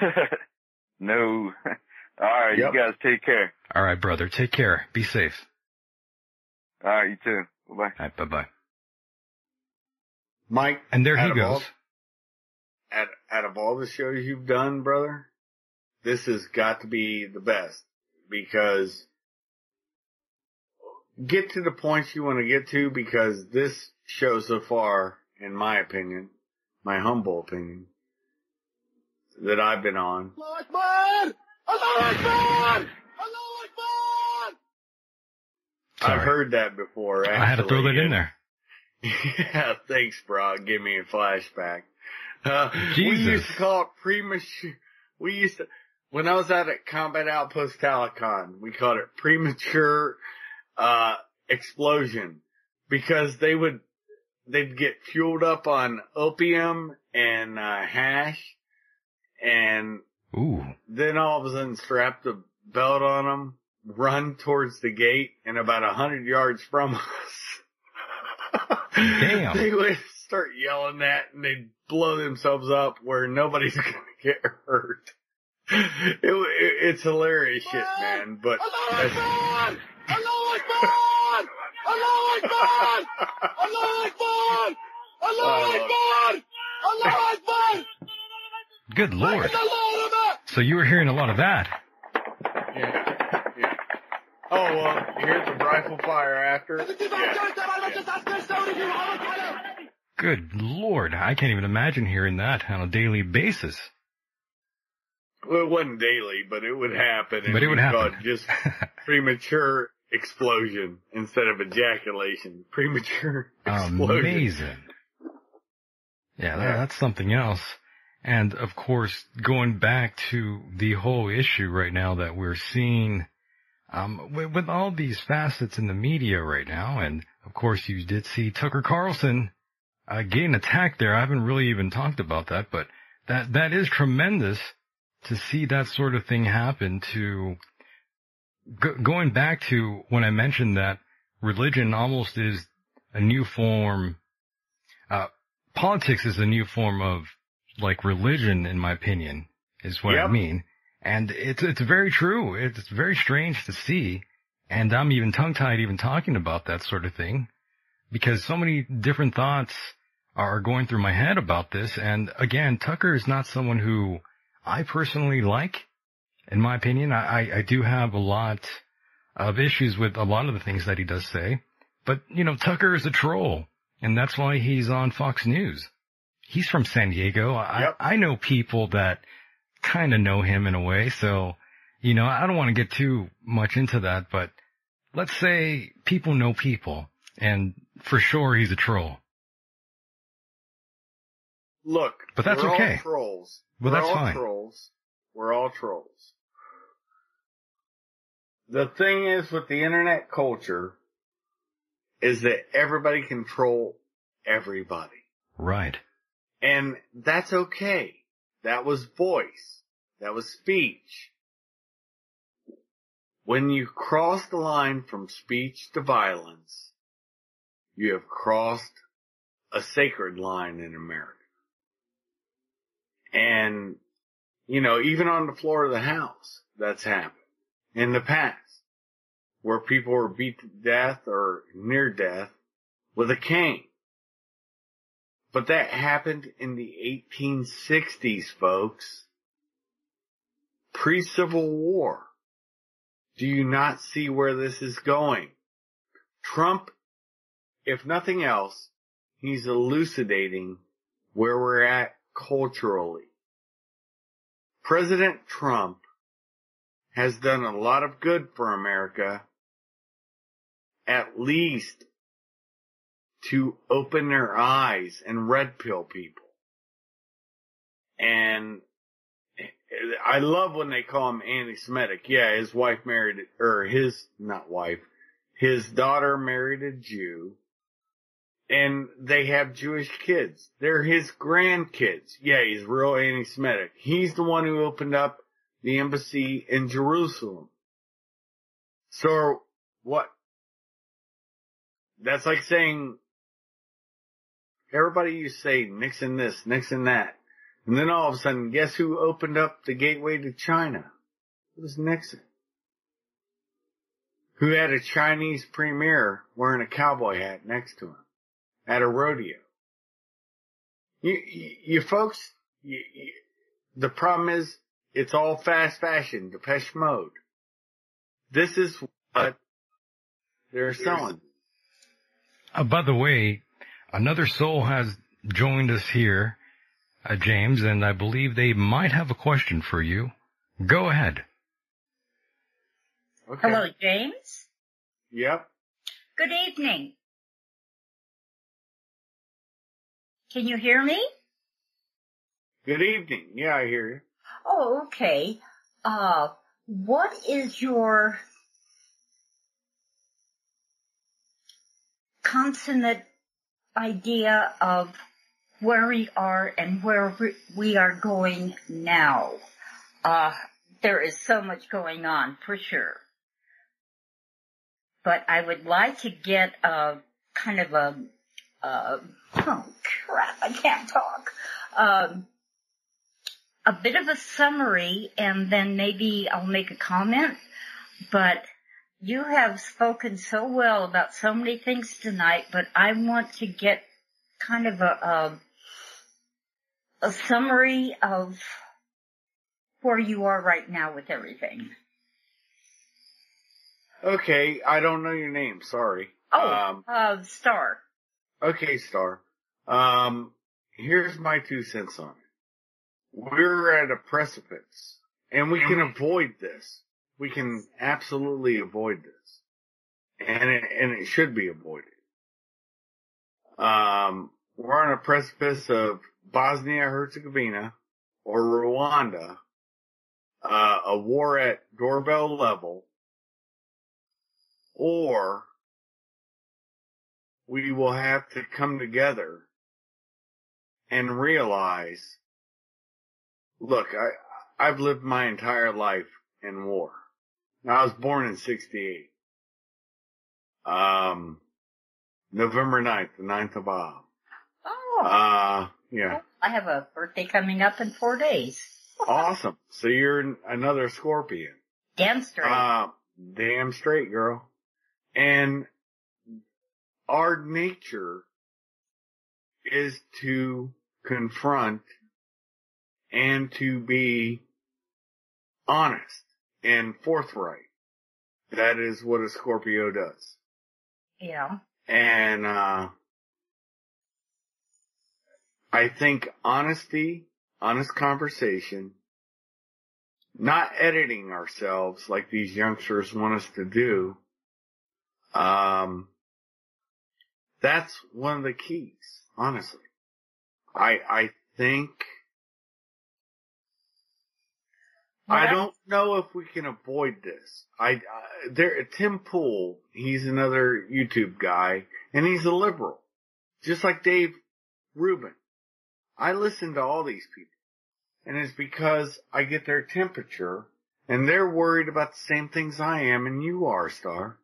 no. 1.00 1.52
All 2.20 2.28
right, 2.28 2.58
Yep. 2.58 2.72
you 2.74 2.78
guys 2.80 2.94
take 3.02 3.22
care. 3.22 3.52
All 3.74 3.82
right, 3.82 4.00
brother. 4.00 4.28
Take 4.28 4.52
care. 4.52 4.86
Be 4.92 5.02
safe. 5.02 5.34
All 6.84 6.90
right, 6.90 7.10
you 7.10 7.16
too. 7.24 7.42
Bye 7.68 7.74
bye. 7.76 7.82
All 7.84 7.90
right, 8.00 8.16
bye 8.16 8.24
bye. 8.24 8.46
Mike. 10.48 10.80
And 10.92 11.04
there 11.04 11.16
he 11.16 11.30
of 11.30 11.38
all- 11.38 11.58
goes. 11.58 11.66
out, 12.92 13.08
out 13.30 13.44
of 13.44 13.56
all 13.58 13.76
the 13.78 13.86
shows 13.86 14.24
you've 14.24 14.46
done, 14.46 14.82
brother, 14.82 15.26
this 16.04 16.26
has 16.26 16.46
got 16.54 16.82
to 16.82 16.86
be 16.86 17.26
the 17.32 17.40
best 17.40 17.82
because 18.30 19.06
get 21.26 21.50
to 21.50 21.62
the 21.62 21.70
points 21.70 22.14
you 22.14 22.22
want 22.22 22.38
to 22.38 22.46
get 22.46 22.68
to 22.68 22.90
because 22.90 23.48
this 23.48 23.90
show 24.06 24.38
so 24.40 24.60
far, 24.60 25.16
in 25.40 25.54
my 25.54 25.80
opinion, 25.80 26.28
my 26.84 26.98
humble 27.00 27.40
opinion, 27.40 27.86
that 29.42 29.58
I've 29.58 29.82
been 29.82 29.96
on, 29.96 30.32
Sorry. 36.04 36.18
I've 36.20 36.24
heard 36.24 36.50
that 36.52 36.76
before. 36.76 37.28
I 37.28 37.44
had 37.44 37.56
to 37.56 37.64
throw 37.64 37.82
that 37.82 37.96
in 37.96 38.10
there. 38.10 38.32
Yeah, 39.02 39.74
thanks, 39.86 40.16
bro. 40.26 40.56
Give 40.56 40.80
me 40.80 40.98
a 40.98 41.04
flashback. 41.04 41.82
Uh, 42.42 42.70
we 42.96 43.04
used 43.04 43.46
to 43.48 43.52
call 43.54 43.82
it 43.82 43.88
premature. 44.02 44.72
We 45.18 45.34
used 45.34 45.58
to, 45.58 45.66
when 46.10 46.26
I 46.26 46.34
was 46.34 46.50
out 46.50 46.70
at 46.70 46.86
Combat 46.86 47.28
Outpost 47.28 47.80
Talicon, 47.80 48.60
we 48.60 48.70
called 48.72 48.96
it 48.96 49.14
premature, 49.16 50.16
uh, 50.78 51.16
explosion 51.50 52.40
because 52.88 53.36
they 53.36 53.54
would, 53.54 53.80
they'd 54.46 54.76
get 54.76 55.02
fueled 55.04 55.42
up 55.42 55.66
on 55.66 56.00
opium 56.16 56.96
and, 57.12 57.58
uh, 57.58 57.82
hash 57.82 58.42
and 59.42 60.00
Ooh. 60.36 60.64
then 60.88 61.18
all 61.18 61.40
of 61.40 61.46
a 61.46 61.50
sudden 61.50 61.76
strap 61.76 62.22
the 62.22 62.42
belt 62.66 63.02
on 63.02 63.24
them, 63.26 63.58
run 63.86 64.36
towards 64.36 64.80
the 64.80 64.90
gate 64.90 65.32
and 65.44 65.58
about 65.58 65.82
a 65.82 65.92
hundred 65.92 66.26
yards 66.26 66.62
from 66.62 66.94
us. 66.94 67.02
Damn. 68.94 69.56
They 69.56 69.72
would 69.72 69.98
start 70.24 70.50
yelling 70.56 70.98
that 70.98 71.34
and 71.34 71.44
they'd 71.44 71.68
blow 71.88 72.16
themselves 72.16 72.70
up 72.70 72.98
where 73.02 73.26
nobody's 73.26 73.74
gonna 73.76 73.96
get 74.22 74.38
hurt. 74.66 75.10
It, 75.70 76.20
it, 76.22 76.74
it's 76.82 77.02
hilarious 77.02 77.64
shit, 77.64 77.84
man, 78.00 78.38
but 78.42 78.60
that's, 78.90 79.14
Good 88.94 89.14
lord. 89.14 89.50
So 90.46 90.60
you 90.60 90.76
were 90.76 90.84
hearing 90.84 91.08
a 91.08 91.12
lot 91.12 91.30
of 91.30 91.38
that. 91.38 91.80
yeah, 92.14 92.60
yeah. 92.76 93.13
Oh, 94.56 94.74
well, 94.76 95.06
you 95.18 95.26
hear 95.26 95.44
the 95.44 95.64
rifle 95.64 95.98
fire 96.04 96.34
after? 96.36 96.86
Yeah. 97.00 97.34
Good 100.16 100.50
lord. 100.54 101.14
I 101.14 101.34
can't 101.34 101.50
even 101.52 101.64
imagine 101.64 102.06
hearing 102.06 102.36
that 102.36 102.70
on 102.70 102.80
a 102.82 102.86
daily 102.86 103.22
basis. 103.22 103.78
Well, 105.48 105.62
it 105.62 105.68
wasn't 105.68 106.00
daily, 106.00 106.42
but 106.48 106.62
it 106.64 106.72
would 106.72 106.94
happen. 106.94 107.42
But 107.52 107.62
it 107.62 107.68
would 107.68 107.76
we 107.78 107.82
happen. 107.82 108.14
Just 108.22 108.46
premature 109.04 109.90
explosion 110.12 110.98
instead 111.12 111.48
of 111.48 111.60
ejaculation. 111.60 112.64
Premature 112.70 113.52
explosion. 113.66 114.18
Amazing. 114.20 114.76
Yeah, 116.38 116.56
that, 116.56 116.62
Yeah. 116.62 116.76
that's 116.76 116.94
something 116.94 117.32
else. 117.32 117.62
And 118.22 118.54
of 118.54 118.74
course, 118.74 119.22
going 119.42 119.78
back 119.78 120.16
to 120.30 120.62
the 120.76 120.94
whole 120.94 121.28
issue 121.28 121.68
right 121.68 121.92
now 121.92 122.14
that 122.16 122.36
we're 122.36 122.54
seeing, 122.54 123.26
um, 123.94 124.32
with, 124.34 124.52
with 124.52 124.68
all 124.68 124.90
these 124.90 125.20
facets 125.20 125.78
in 125.78 125.86
the 125.86 125.94
media 125.94 126.42
right 126.42 126.66
now, 126.66 126.98
and 127.00 127.24
of 127.46 127.54
course 127.54 127.88
you 127.88 128.04
did 128.04 128.26
see 128.26 128.50
Tucker 128.50 128.82
Carlson, 128.82 129.52
uh, 130.08 130.22
getting 130.22 130.54
attacked 130.54 130.98
there. 130.98 131.14
I 131.14 131.20
haven't 131.20 131.44
really 131.44 131.68
even 131.68 131.90
talked 131.90 132.18
about 132.18 132.48
that, 132.48 132.66
but 132.72 132.88
that, 133.28 133.52
that 133.52 133.72
is 133.72 133.88
tremendous 133.88 134.58
to 135.24 135.36
see 135.36 135.66
that 135.66 135.86
sort 135.86 136.14
of 136.14 136.26
thing 136.26 136.44
happen 136.44 137.00
to, 137.14 137.56
go, 138.80 138.94
going 139.02 139.32
back 139.32 139.62
to 139.70 140.02
when 140.08 140.24
I 140.24 140.30
mentioned 140.30 140.76
that 140.76 140.98
religion 141.40 141.94
almost 141.94 142.36
is 142.36 142.66
a 143.14 143.20
new 143.20 143.44
form, 143.44 144.16
uh, 145.08 145.28
politics 145.74 146.26
is 146.26 146.38
a 146.38 146.46
new 146.46 146.64
form 146.64 147.00
of 147.00 147.22
like 147.78 148.04
religion 148.04 148.66
in 148.66 148.78
my 148.78 148.92
opinion 148.92 149.46
is 149.82 150.02
what 150.02 150.14
I 150.24 150.28
mean. 150.28 150.64
And 151.04 151.30
it's, 151.30 151.62
it's 151.62 151.80
very 151.80 152.10
true. 152.10 152.54
It's 152.54 152.88
very 152.88 153.14
strange 153.14 153.64
to 153.66 153.72
see. 153.72 154.22
And 154.70 154.92
I'm 154.92 155.12
even 155.12 155.32
tongue 155.32 155.54
tied 155.54 155.80
even 155.80 155.98
talking 155.98 156.36
about 156.36 156.66
that 156.66 156.82
sort 156.82 157.04
of 157.04 157.14
thing 157.14 157.48
because 158.10 158.44
so 158.44 158.56
many 158.56 158.82
different 158.82 159.34
thoughts 159.34 159.74
are 160.34 160.60
going 160.60 160.86
through 160.86 161.02
my 161.02 161.12
head 161.12 161.36
about 161.36 161.70
this. 161.70 161.98
And 161.98 162.32
again, 162.38 162.78
Tucker 162.78 163.14
is 163.14 163.26
not 163.26 163.46
someone 163.46 163.78
who 163.78 164.20
I 164.64 164.82
personally 164.82 165.42
like. 165.42 165.84
In 166.50 166.60
my 166.60 166.76
opinion, 166.76 167.12
I, 167.12 167.58
I, 167.58 167.62
do 167.62 167.82
have 167.82 168.12
a 168.12 168.18
lot 168.18 168.60
of 169.34 169.58
issues 169.58 169.96
with 169.96 170.16
a 170.16 170.24
lot 170.24 170.46
of 170.46 170.54
the 170.54 170.60
things 170.60 170.86
that 170.86 170.98
he 170.98 171.04
does 171.04 171.26
say, 171.26 171.62
but 172.04 172.20
you 172.28 172.44
know, 172.44 172.54
Tucker 172.54 172.94
is 172.94 173.06
a 173.06 173.10
troll 173.10 173.66
and 174.02 174.16
that's 174.16 174.36
why 174.36 174.58
he's 174.58 174.90
on 174.90 175.10
Fox 175.10 175.46
News. 175.46 175.88
He's 176.42 176.68
from 176.68 176.84
San 176.84 177.10
Diego. 177.10 177.54
I, 177.54 177.80
Yep. 177.80 177.96
I 177.98 178.16
know 178.16 178.36
people 178.36 178.88
that 178.88 179.20
kind 179.84 180.14
of 180.14 180.20
know 180.20 180.42
him 180.42 180.66
in 180.66 180.74
a 180.74 180.80
way. 180.80 181.10
So, 181.10 181.52
you 182.00 182.14
know, 182.14 182.24
I 182.26 182.46
don't 182.46 182.56
want 182.56 182.68
to 182.68 182.74
get 182.74 182.90
too 182.92 183.28
much 183.44 183.76
into 183.76 184.00
that, 184.00 184.26
but 184.30 184.50
let's 185.14 185.36
say 185.38 185.92
people 186.04 186.34
know 186.34 186.52
people 186.54 187.08
and 187.38 187.74
for 188.02 188.18
sure 188.18 188.54
he's 188.56 188.72
a 188.72 188.76
troll. 188.76 189.18
Look, 191.84 192.14
But 192.34 192.44
that's 192.44 192.62
we're 192.62 192.74
okay. 192.74 192.92
all 192.92 192.98
trolls. 193.02 193.60
Well, 193.80 193.92
we're 193.92 194.00
that's 194.00 194.08
all 194.08 194.14
fine. 194.14 194.34
trolls. 194.34 194.90
We're 195.34 195.52
all 195.52 195.70
trolls. 195.70 196.32
The 198.68 198.86
thing 198.86 199.26
is 199.26 199.50
with 199.52 199.68
the 199.68 199.82
internet 199.82 200.30
culture 200.30 200.94
is 202.22 202.40
that 202.42 202.60
everybody 202.72 203.22
can 203.22 203.44
troll 203.44 203.98
everybody. 204.46 205.10
Right. 205.58 205.96
And 206.62 206.96
that's 207.14 207.52
okay. 207.52 208.14
That 208.64 208.84
was 208.84 209.04
voice. 209.04 209.82
That 210.20 210.34
was 210.34 210.48
speech. 210.48 211.30
When 213.44 213.68
you 213.68 213.86
cross 213.86 214.46
the 214.46 214.56
line 214.56 215.02
from 215.02 215.28
speech 215.28 215.90
to 215.92 216.00
violence, 216.00 216.92
you 217.94 218.14
have 218.14 218.26
crossed 218.26 218.92
a 219.72 219.82
sacred 219.82 220.38
line 220.38 220.80
in 220.80 220.94
America. 220.94 221.32
And, 223.32 223.96
you 224.66 224.80
know, 224.80 225.00
even 225.00 225.28
on 225.28 225.46
the 225.46 225.54
floor 225.54 225.84
of 225.84 225.92
the 225.92 226.00
house, 226.00 226.60
that's 226.78 227.04
happened 227.04 227.32
in 227.94 228.12
the 228.12 228.20
past 228.20 228.58
where 229.60 229.80
people 229.80 230.12
were 230.12 230.28
beat 230.28 230.60
to 230.60 230.66
death 230.66 231.20
or 231.26 231.64
near 231.74 232.10
death 232.10 232.50
with 233.14 233.30
a 233.30 233.36
cane. 233.36 233.84
But 235.54 235.68
that 235.68 235.90
happened 235.90 236.52
in 236.58 236.74
the 236.74 237.22
1860s, 237.40 238.46
folks. 238.58 239.24
Pre-Civil 240.92 241.70
War. 241.70 242.24
Do 243.38 243.46
you 243.46 243.62
not 243.62 244.00
see 244.00 244.28
where 244.28 244.54
this 244.54 244.82
is 244.82 244.98
going? 244.98 245.50
Trump, 246.42 246.90
if 247.84 248.04
nothing 248.04 248.42
else, 248.42 248.88
he's 249.38 249.68
elucidating 249.68 250.78
where 251.34 251.56
we're 251.56 251.84
at 251.84 252.16
culturally. 252.36 253.28
President 254.82 255.46
Trump 255.46 255.98
has 257.14 257.36
done 257.36 257.62
a 257.62 257.78
lot 257.78 258.02
of 258.02 258.18
good 258.18 258.48
for 258.56 258.74
America, 258.74 259.42
at 261.06 261.38
least 261.38 262.04
to 263.50 263.76
open 263.90 264.28
their 264.28 264.56
eyes 264.56 265.22
and 265.26 265.48
red 265.48 265.78
pill 265.78 266.04
people. 266.04 266.44
And 268.18 268.80
I 270.24 270.38
love 270.38 270.74
when 270.74 270.90
they 270.90 271.02
call 271.02 271.30
him 271.30 271.42
anti-Semitic. 271.42 272.28
Yeah, 272.28 272.56
his 272.56 272.74
wife 272.74 273.00
married, 273.04 273.36
or 273.60 273.84
his, 273.84 274.26
not 274.38 274.70
wife, 274.70 275.00
his 275.58 275.86
daughter 275.88 276.36
married 276.38 276.82
a 276.82 276.92
Jew. 276.92 277.52
And 278.70 279.08
they 279.20 279.46
have 279.46 279.74
Jewish 279.74 280.10
kids. 280.24 280.70
They're 280.80 281.02
his 281.02 281.30
grandkids. 281.38 282.32
Yeah, 282.40 282.64
he's 282.64 282.82
real 282.82 283.14
anti-Semitic. 283.14 283.92
He's 283.98 284.34
the 284.34 284.42
one 284.42 284.64
who 284.64 284.84
opened 284.84 285.14
up 285.14 285.38
the 285.82 285.98
embassy 285.98 286.64
in 286.66 286.88
Jerusalem. 286.88 287.68
So, 289.10 289.60
what? 290.02 290.30
That's 292.22 292.46
like 292.46 292.62
saying, 292.62 293.18
everybody 294.94 295.32
you 295.32 295.48
say 295.48 295.84
Nixon 295.84 296.36
this, 296.36 296.54
Nixon 296.64 297.04
that. 297.04 297.36
And 297.86 297.98
then 297.98 298.08
all 298.08 298.28
of 298.28 298.34
a 298.34 298.38
sudden, 298.38 298.70
guess 298.70 298.94
who 298.94 299.18
opened 299.18 299.58
up 299.58 299.84
the 299.84 299.94
gateway 299.94 300.38
to 300.38 300.52
China? 300.52 301.04
It 301.76 301.82
was 301.82 301.98
Nixon. 301.98 302.40
Who 304.58 304.70
had 304.70 304.90
a 304.90 305.00
Chinese 305.00 305.66
premier 305.72 306.42
wearing 306.56 306.80
a 306.80 306.86
cowboy 306.86 307.38
hat 307.38 307.66
next 307.66 307.98
to 307.98 308.06
him 308.06 308.16
at 308.86 309.02
a 309.02 309.08
rodeo. 309.08 309.56
You, 311.20 311.38
you, 311.46 311.70
you 311.84 312.00
folks, 312.00 312.38
you, 312.82 313.00
you, 313.12 313.32
the 313.96 314.08
problem 314.08 314.48
is, 314.48 314.76
it's 315.12 315.34
all 315.34 315.56
fast 315.56 316.00
fashion, 316.00 316.50
Depeche 316.50 316.94
Mode. 316.94 317.30
This 318.50 318.76
is 318.76 318.96
what 319.32 319.56
they're 320.72 320.94
selling. 320.94 321.40
Uh, 322.74 322.84
by 322.84 323.02
the 323.02 323.14
way, 323.14 323.63
another 324.14 324.46
soul 324.46 324.84
has 324.84 325.16
joined 325.46 325.90
us 325.90 326.06
here, 326.08 326.56
uh, 327.24 327.36
James, 327.36 327.82
and 327.82 328.04
I 328.04 328.12
believe 328.12 328.54
they 328.54 328.72
might 328.72 329.12
have 329.12 329.30
a 329.30 329.34
question 329.34 329.82
for 329.82 330.00
you. 330.00 330.30
Go 330.84 331.10
ahead. 331.10 331.44
Okay. 333.50 333.68
Hello, 333.68 333.86
James. 334.00 334.66
Yep. 335.32 335.68
Good 336.38 336.50
evening. 336.68 337.12
Can 340.52 340.66
you 340.66 340.76
hear 340.76 341.02
me? 341.02 341.20
Good 342.86 343.02
evening. 343.02 343.46
Yeah, 343.54 343.76
I 343.76 343.86
hear 343.86 344.08
you. 344.08 344.20
Oh, 344.64 345.02
okay. 345.06 345.58
uh, 346.04 346.48
what 346.86 347.32
is 347.48 347.80
your 347.80 348.38
consummate 352.42 353.24
idea 353.96 354.74
of 354.80 355.12
where 355.80 356.06
we 356.08 356.28
are 356.36 356.72
and 356.76 357.02
where 357.02 357.36
we 357.76 357.96
are 357.96 358.14
going 358.14 358.74
now? 358.88 359.52
Uh, 360.24 360.52
there 361.02 361.20
is 361.20 361.38
so 361.38 361.60
much 361.60 361.88
going 361.88 362.24
on 362.24 362.56
for 362.64 362.76
sure. 362.76 363.16
But 365.22 365.44
I 365.48 365.60
would 365.60 365.86
like 365.86 366.20
to 366.20 366.30
get 366.30 366.74
a 366.82 367.18
kind 367.54 367.80
of 367.80 367.92
a, 367.92 368.16
uh, 368.82 369.18
oh 369.56 369.84
crap, 370.26 370.56
I 370.62 370.72
can't 370.72 371.08
talk. 371.08 371.52
Um, 371.96 372.46
a 373.86 373.92
bit 373.92 374.16
of 374.16 374.28
a 374.28 374.36
summary 374.36 375.30
and 375.36 375.70
then 375.70 375.96
maybe 375.96 376.48
I'll 376.50 376.66
make 376.66 376.90
a 376.90 376.96
comment, 376.96 377.56
but 378.32 378.64
you 379.24 379.42
have 379.42 379.80
spoken 379.80 380.36
so 380.36 380.68
well 380.68 381.04
about 381.04 381.34
so 381.34 381.54
many 381.54 381.78
things 381.78 382.18
tonight, 382.18 382.66
but 382.70 382.86
I 382.94 383.12
want 383.12 383.54
to 383.54 383.66
get 383.66 384.02
kind 384.58 384.86
of 384.86 385.00
a, 385.00 385.58
a, 387.22 387.26
a 387.28 387.32
summary 387.32 388.14
of 388.22 388.60
where 390.02 390.18
you 390.18 390.44
are 390.44 390.60
right 390.60 390.88
now 390.88 391.14
with 391.14 391.30
everything. 391.30 391.88
Okay, 394.22 394.82
I 394.86 395.00
don't 395.00 395.22
know 395.22 395.32
your 395.32 395.50
name, 395.50 395.80
sorry. 395.82 396.28
Oh, 396.52 396.72
um, 396.72 397.04
uh, 397.08 397.42
Star. 397.44 397.98
Okay, 398.62 398.98
Star. 398.98 399.40
Um, 399.88 400.52
here's 400.98 401.38
my 401.38 401.60
two 401.60 401.82
cents 401.82 402.18
on 402.18 402.28
it. 402.28 402.36
We're 403.32 404.04
at 404.04 404.10
a 404.10 404.16
precipice 404.16 405.18
and 405.50 405.70
we 405.70 405.80
can 405.80 406.00
avoid 406.00 406.54
this. 406.60 407.00
We 407.38 407.50
can 407.50 407.84
absolutely 408.00 408.78
avoid 408.80 409.22
this. 409.22 410.48
And 410.48 410.68
it, 410.70 410.84
and 411.00 411.12
it 411.12 411.26
should 411.26 411.54
be 411.54 411.68
avoided. 411.68 412.10
Um, 413.78 414.50
we're 414.76 415.02
on 415.02 415.12
a 415.12 415.16
precipice 415.16 415.88
of 415.88 416.20
Bosnia 416.44 417.02
Herzegovina 417.02 417.94
or 418.44 418.60
Rwanda, 418.60 419.56
uh, 420.62 420.98
a 421.06 421.18
war 421.18 421.58
at 421.58 421.80
doorbell 421.96 422.56
level, 422.56 423.04
or 424.94 425.64
we 427.66 427.92
will 427.92 428.12
have 428.12 428.48
to 428.50 428.62
come 428.76 428.98
together 428.98 429.62
and 431.10 431.40
realize 431.40 432.38
look, 433.80 434.08
I, 434.14 434.88
I've 434.88 435.00
lived 435.00 435.22
my 435.22 435.46
entire 435.46 435.92
life 435.92 436.26
in 436.62 436.86
war. 436.86 437.12
Now, 437.84 438.00
I 438.00 438.04
was 438.04 438.14
born 438.14 438.46
in 438.46 438.56
68. 438.56 439.30
Um, 440.86 441.60
November 442.50 443.02
9th, 443.02 443.28
the 443.36 443.44
9th 443.44 443.76
of 443.76 443.88
Ab. 443.88 444.22
Oh. 444.86 445.22
Uh, 445.22 445.88
yeah. 446.10 446.40
I 446.62 446.70
have 446.70 446.86
a 446.86 447.06
birthday 447.14 447.44
coming 447.44 447.82
up 447.82 448.00
in 448.00 448.10
four 448.10 448.38
days. 448.38 448.80
awesome. 449.26 449.76
So 449.90 450.08
you're 450.08 450.56
another 450.66 451.10
scorpion. 451.10 451.74
Damn 452.16 452.42
straight. 452.42 452.70
Uh, 452.70 453.08
damn 453.54 453.92
straight, 453.92 454.30
girl. 454.30 454.66
And 455.34 455.86
our 457.28 457.62
nature 457.64 458.44
is 459.84 460.18
to 460.40 460.92
confront 461.26 462.02
and 463.32 463.70
to 463.72 464.00
be 464.00 464.62
honest 465.86 466.43
and 466.84 467.14
forthright. 467.22 467.80
That 468.70 468.98
is 468.98 469.24
what 469.24 469.40
a 469.40 469.48
Scorpio 469.48 470.10
does. 470.10 470.56
Yeah. 471.40 471.78
And, 472.06 472.66
uh, 472.66 473.08
I 475.92 476.08
think 476.08 476.48
honesty, 476.64 477.46
honest 477.80 478.14
conversation, 478.14 479.12
not 480.56 480.90
editing 480.98 481.50
ourselves 481.52 482.28
like 482.28 482.50
these 482.50 482.74
youngsters 482.74 483.32
want 483.32 483.54
us 483.54 483.68
to 483.76 483.84
do, 483.84 484.36
um, 485.54 486.28
that's 487.80 488.12
one 488.32 488.56
of 488.58 488.62
the 488.64 488.72
keys, 488.72 489.12
honestly. 489.56 490.00
I, 490.94 491.18
I 491.28 491.50
think 491.76 492.10
I 495.48 495.70
don't 495.70 495.94
know 496.06 496.36
if 496.36 496.46
we 496.54 496.64
can 496.64 496.86
avoid 496.86 497.42
this. 497.42 497.84
I, 497.98 498.12
I 498.12 498.20
there 498.70 499.04
Tim 499.04 499.40
Pool, 499.40 499.98
he's 500.12 500.46
another 500.46 501.06
YouTube 501.10 501.58
guy, 501.58 502.04
and 502.32 502.46
he's 502.46 502.64
a 502.64 502.72
liberal, 502.72 503.20
just 503.82 504.02
like 504.04 504.22
Dave 504.22 504.54
Rubin. 505.14 505.54
I 506.38 506.52
listen 506.52 506.94
to 506.94 507.02
all 507.02 507.24
these 507.24 507.46
people, 507.54 507.70
and 508.46 508.56
it's 508.56 508.72
because 508.72 509.38
I 509.52 509.64
get 509.64 509.84
their 509.84 510.02
temperature, 510.02 510.86
and 511.28 511.46
they're 511.46 511.68
worried 511.68 512.08
about 512.08 512.32
the 512.32 512.54
same 512.54 512.70
things 512.70 512.98
I 512.98 513.24
am, 513.24 513.46
and 513.46 513.62
you 513.62 513.86
are, 513.86 514.08
Star. 514.08 514.58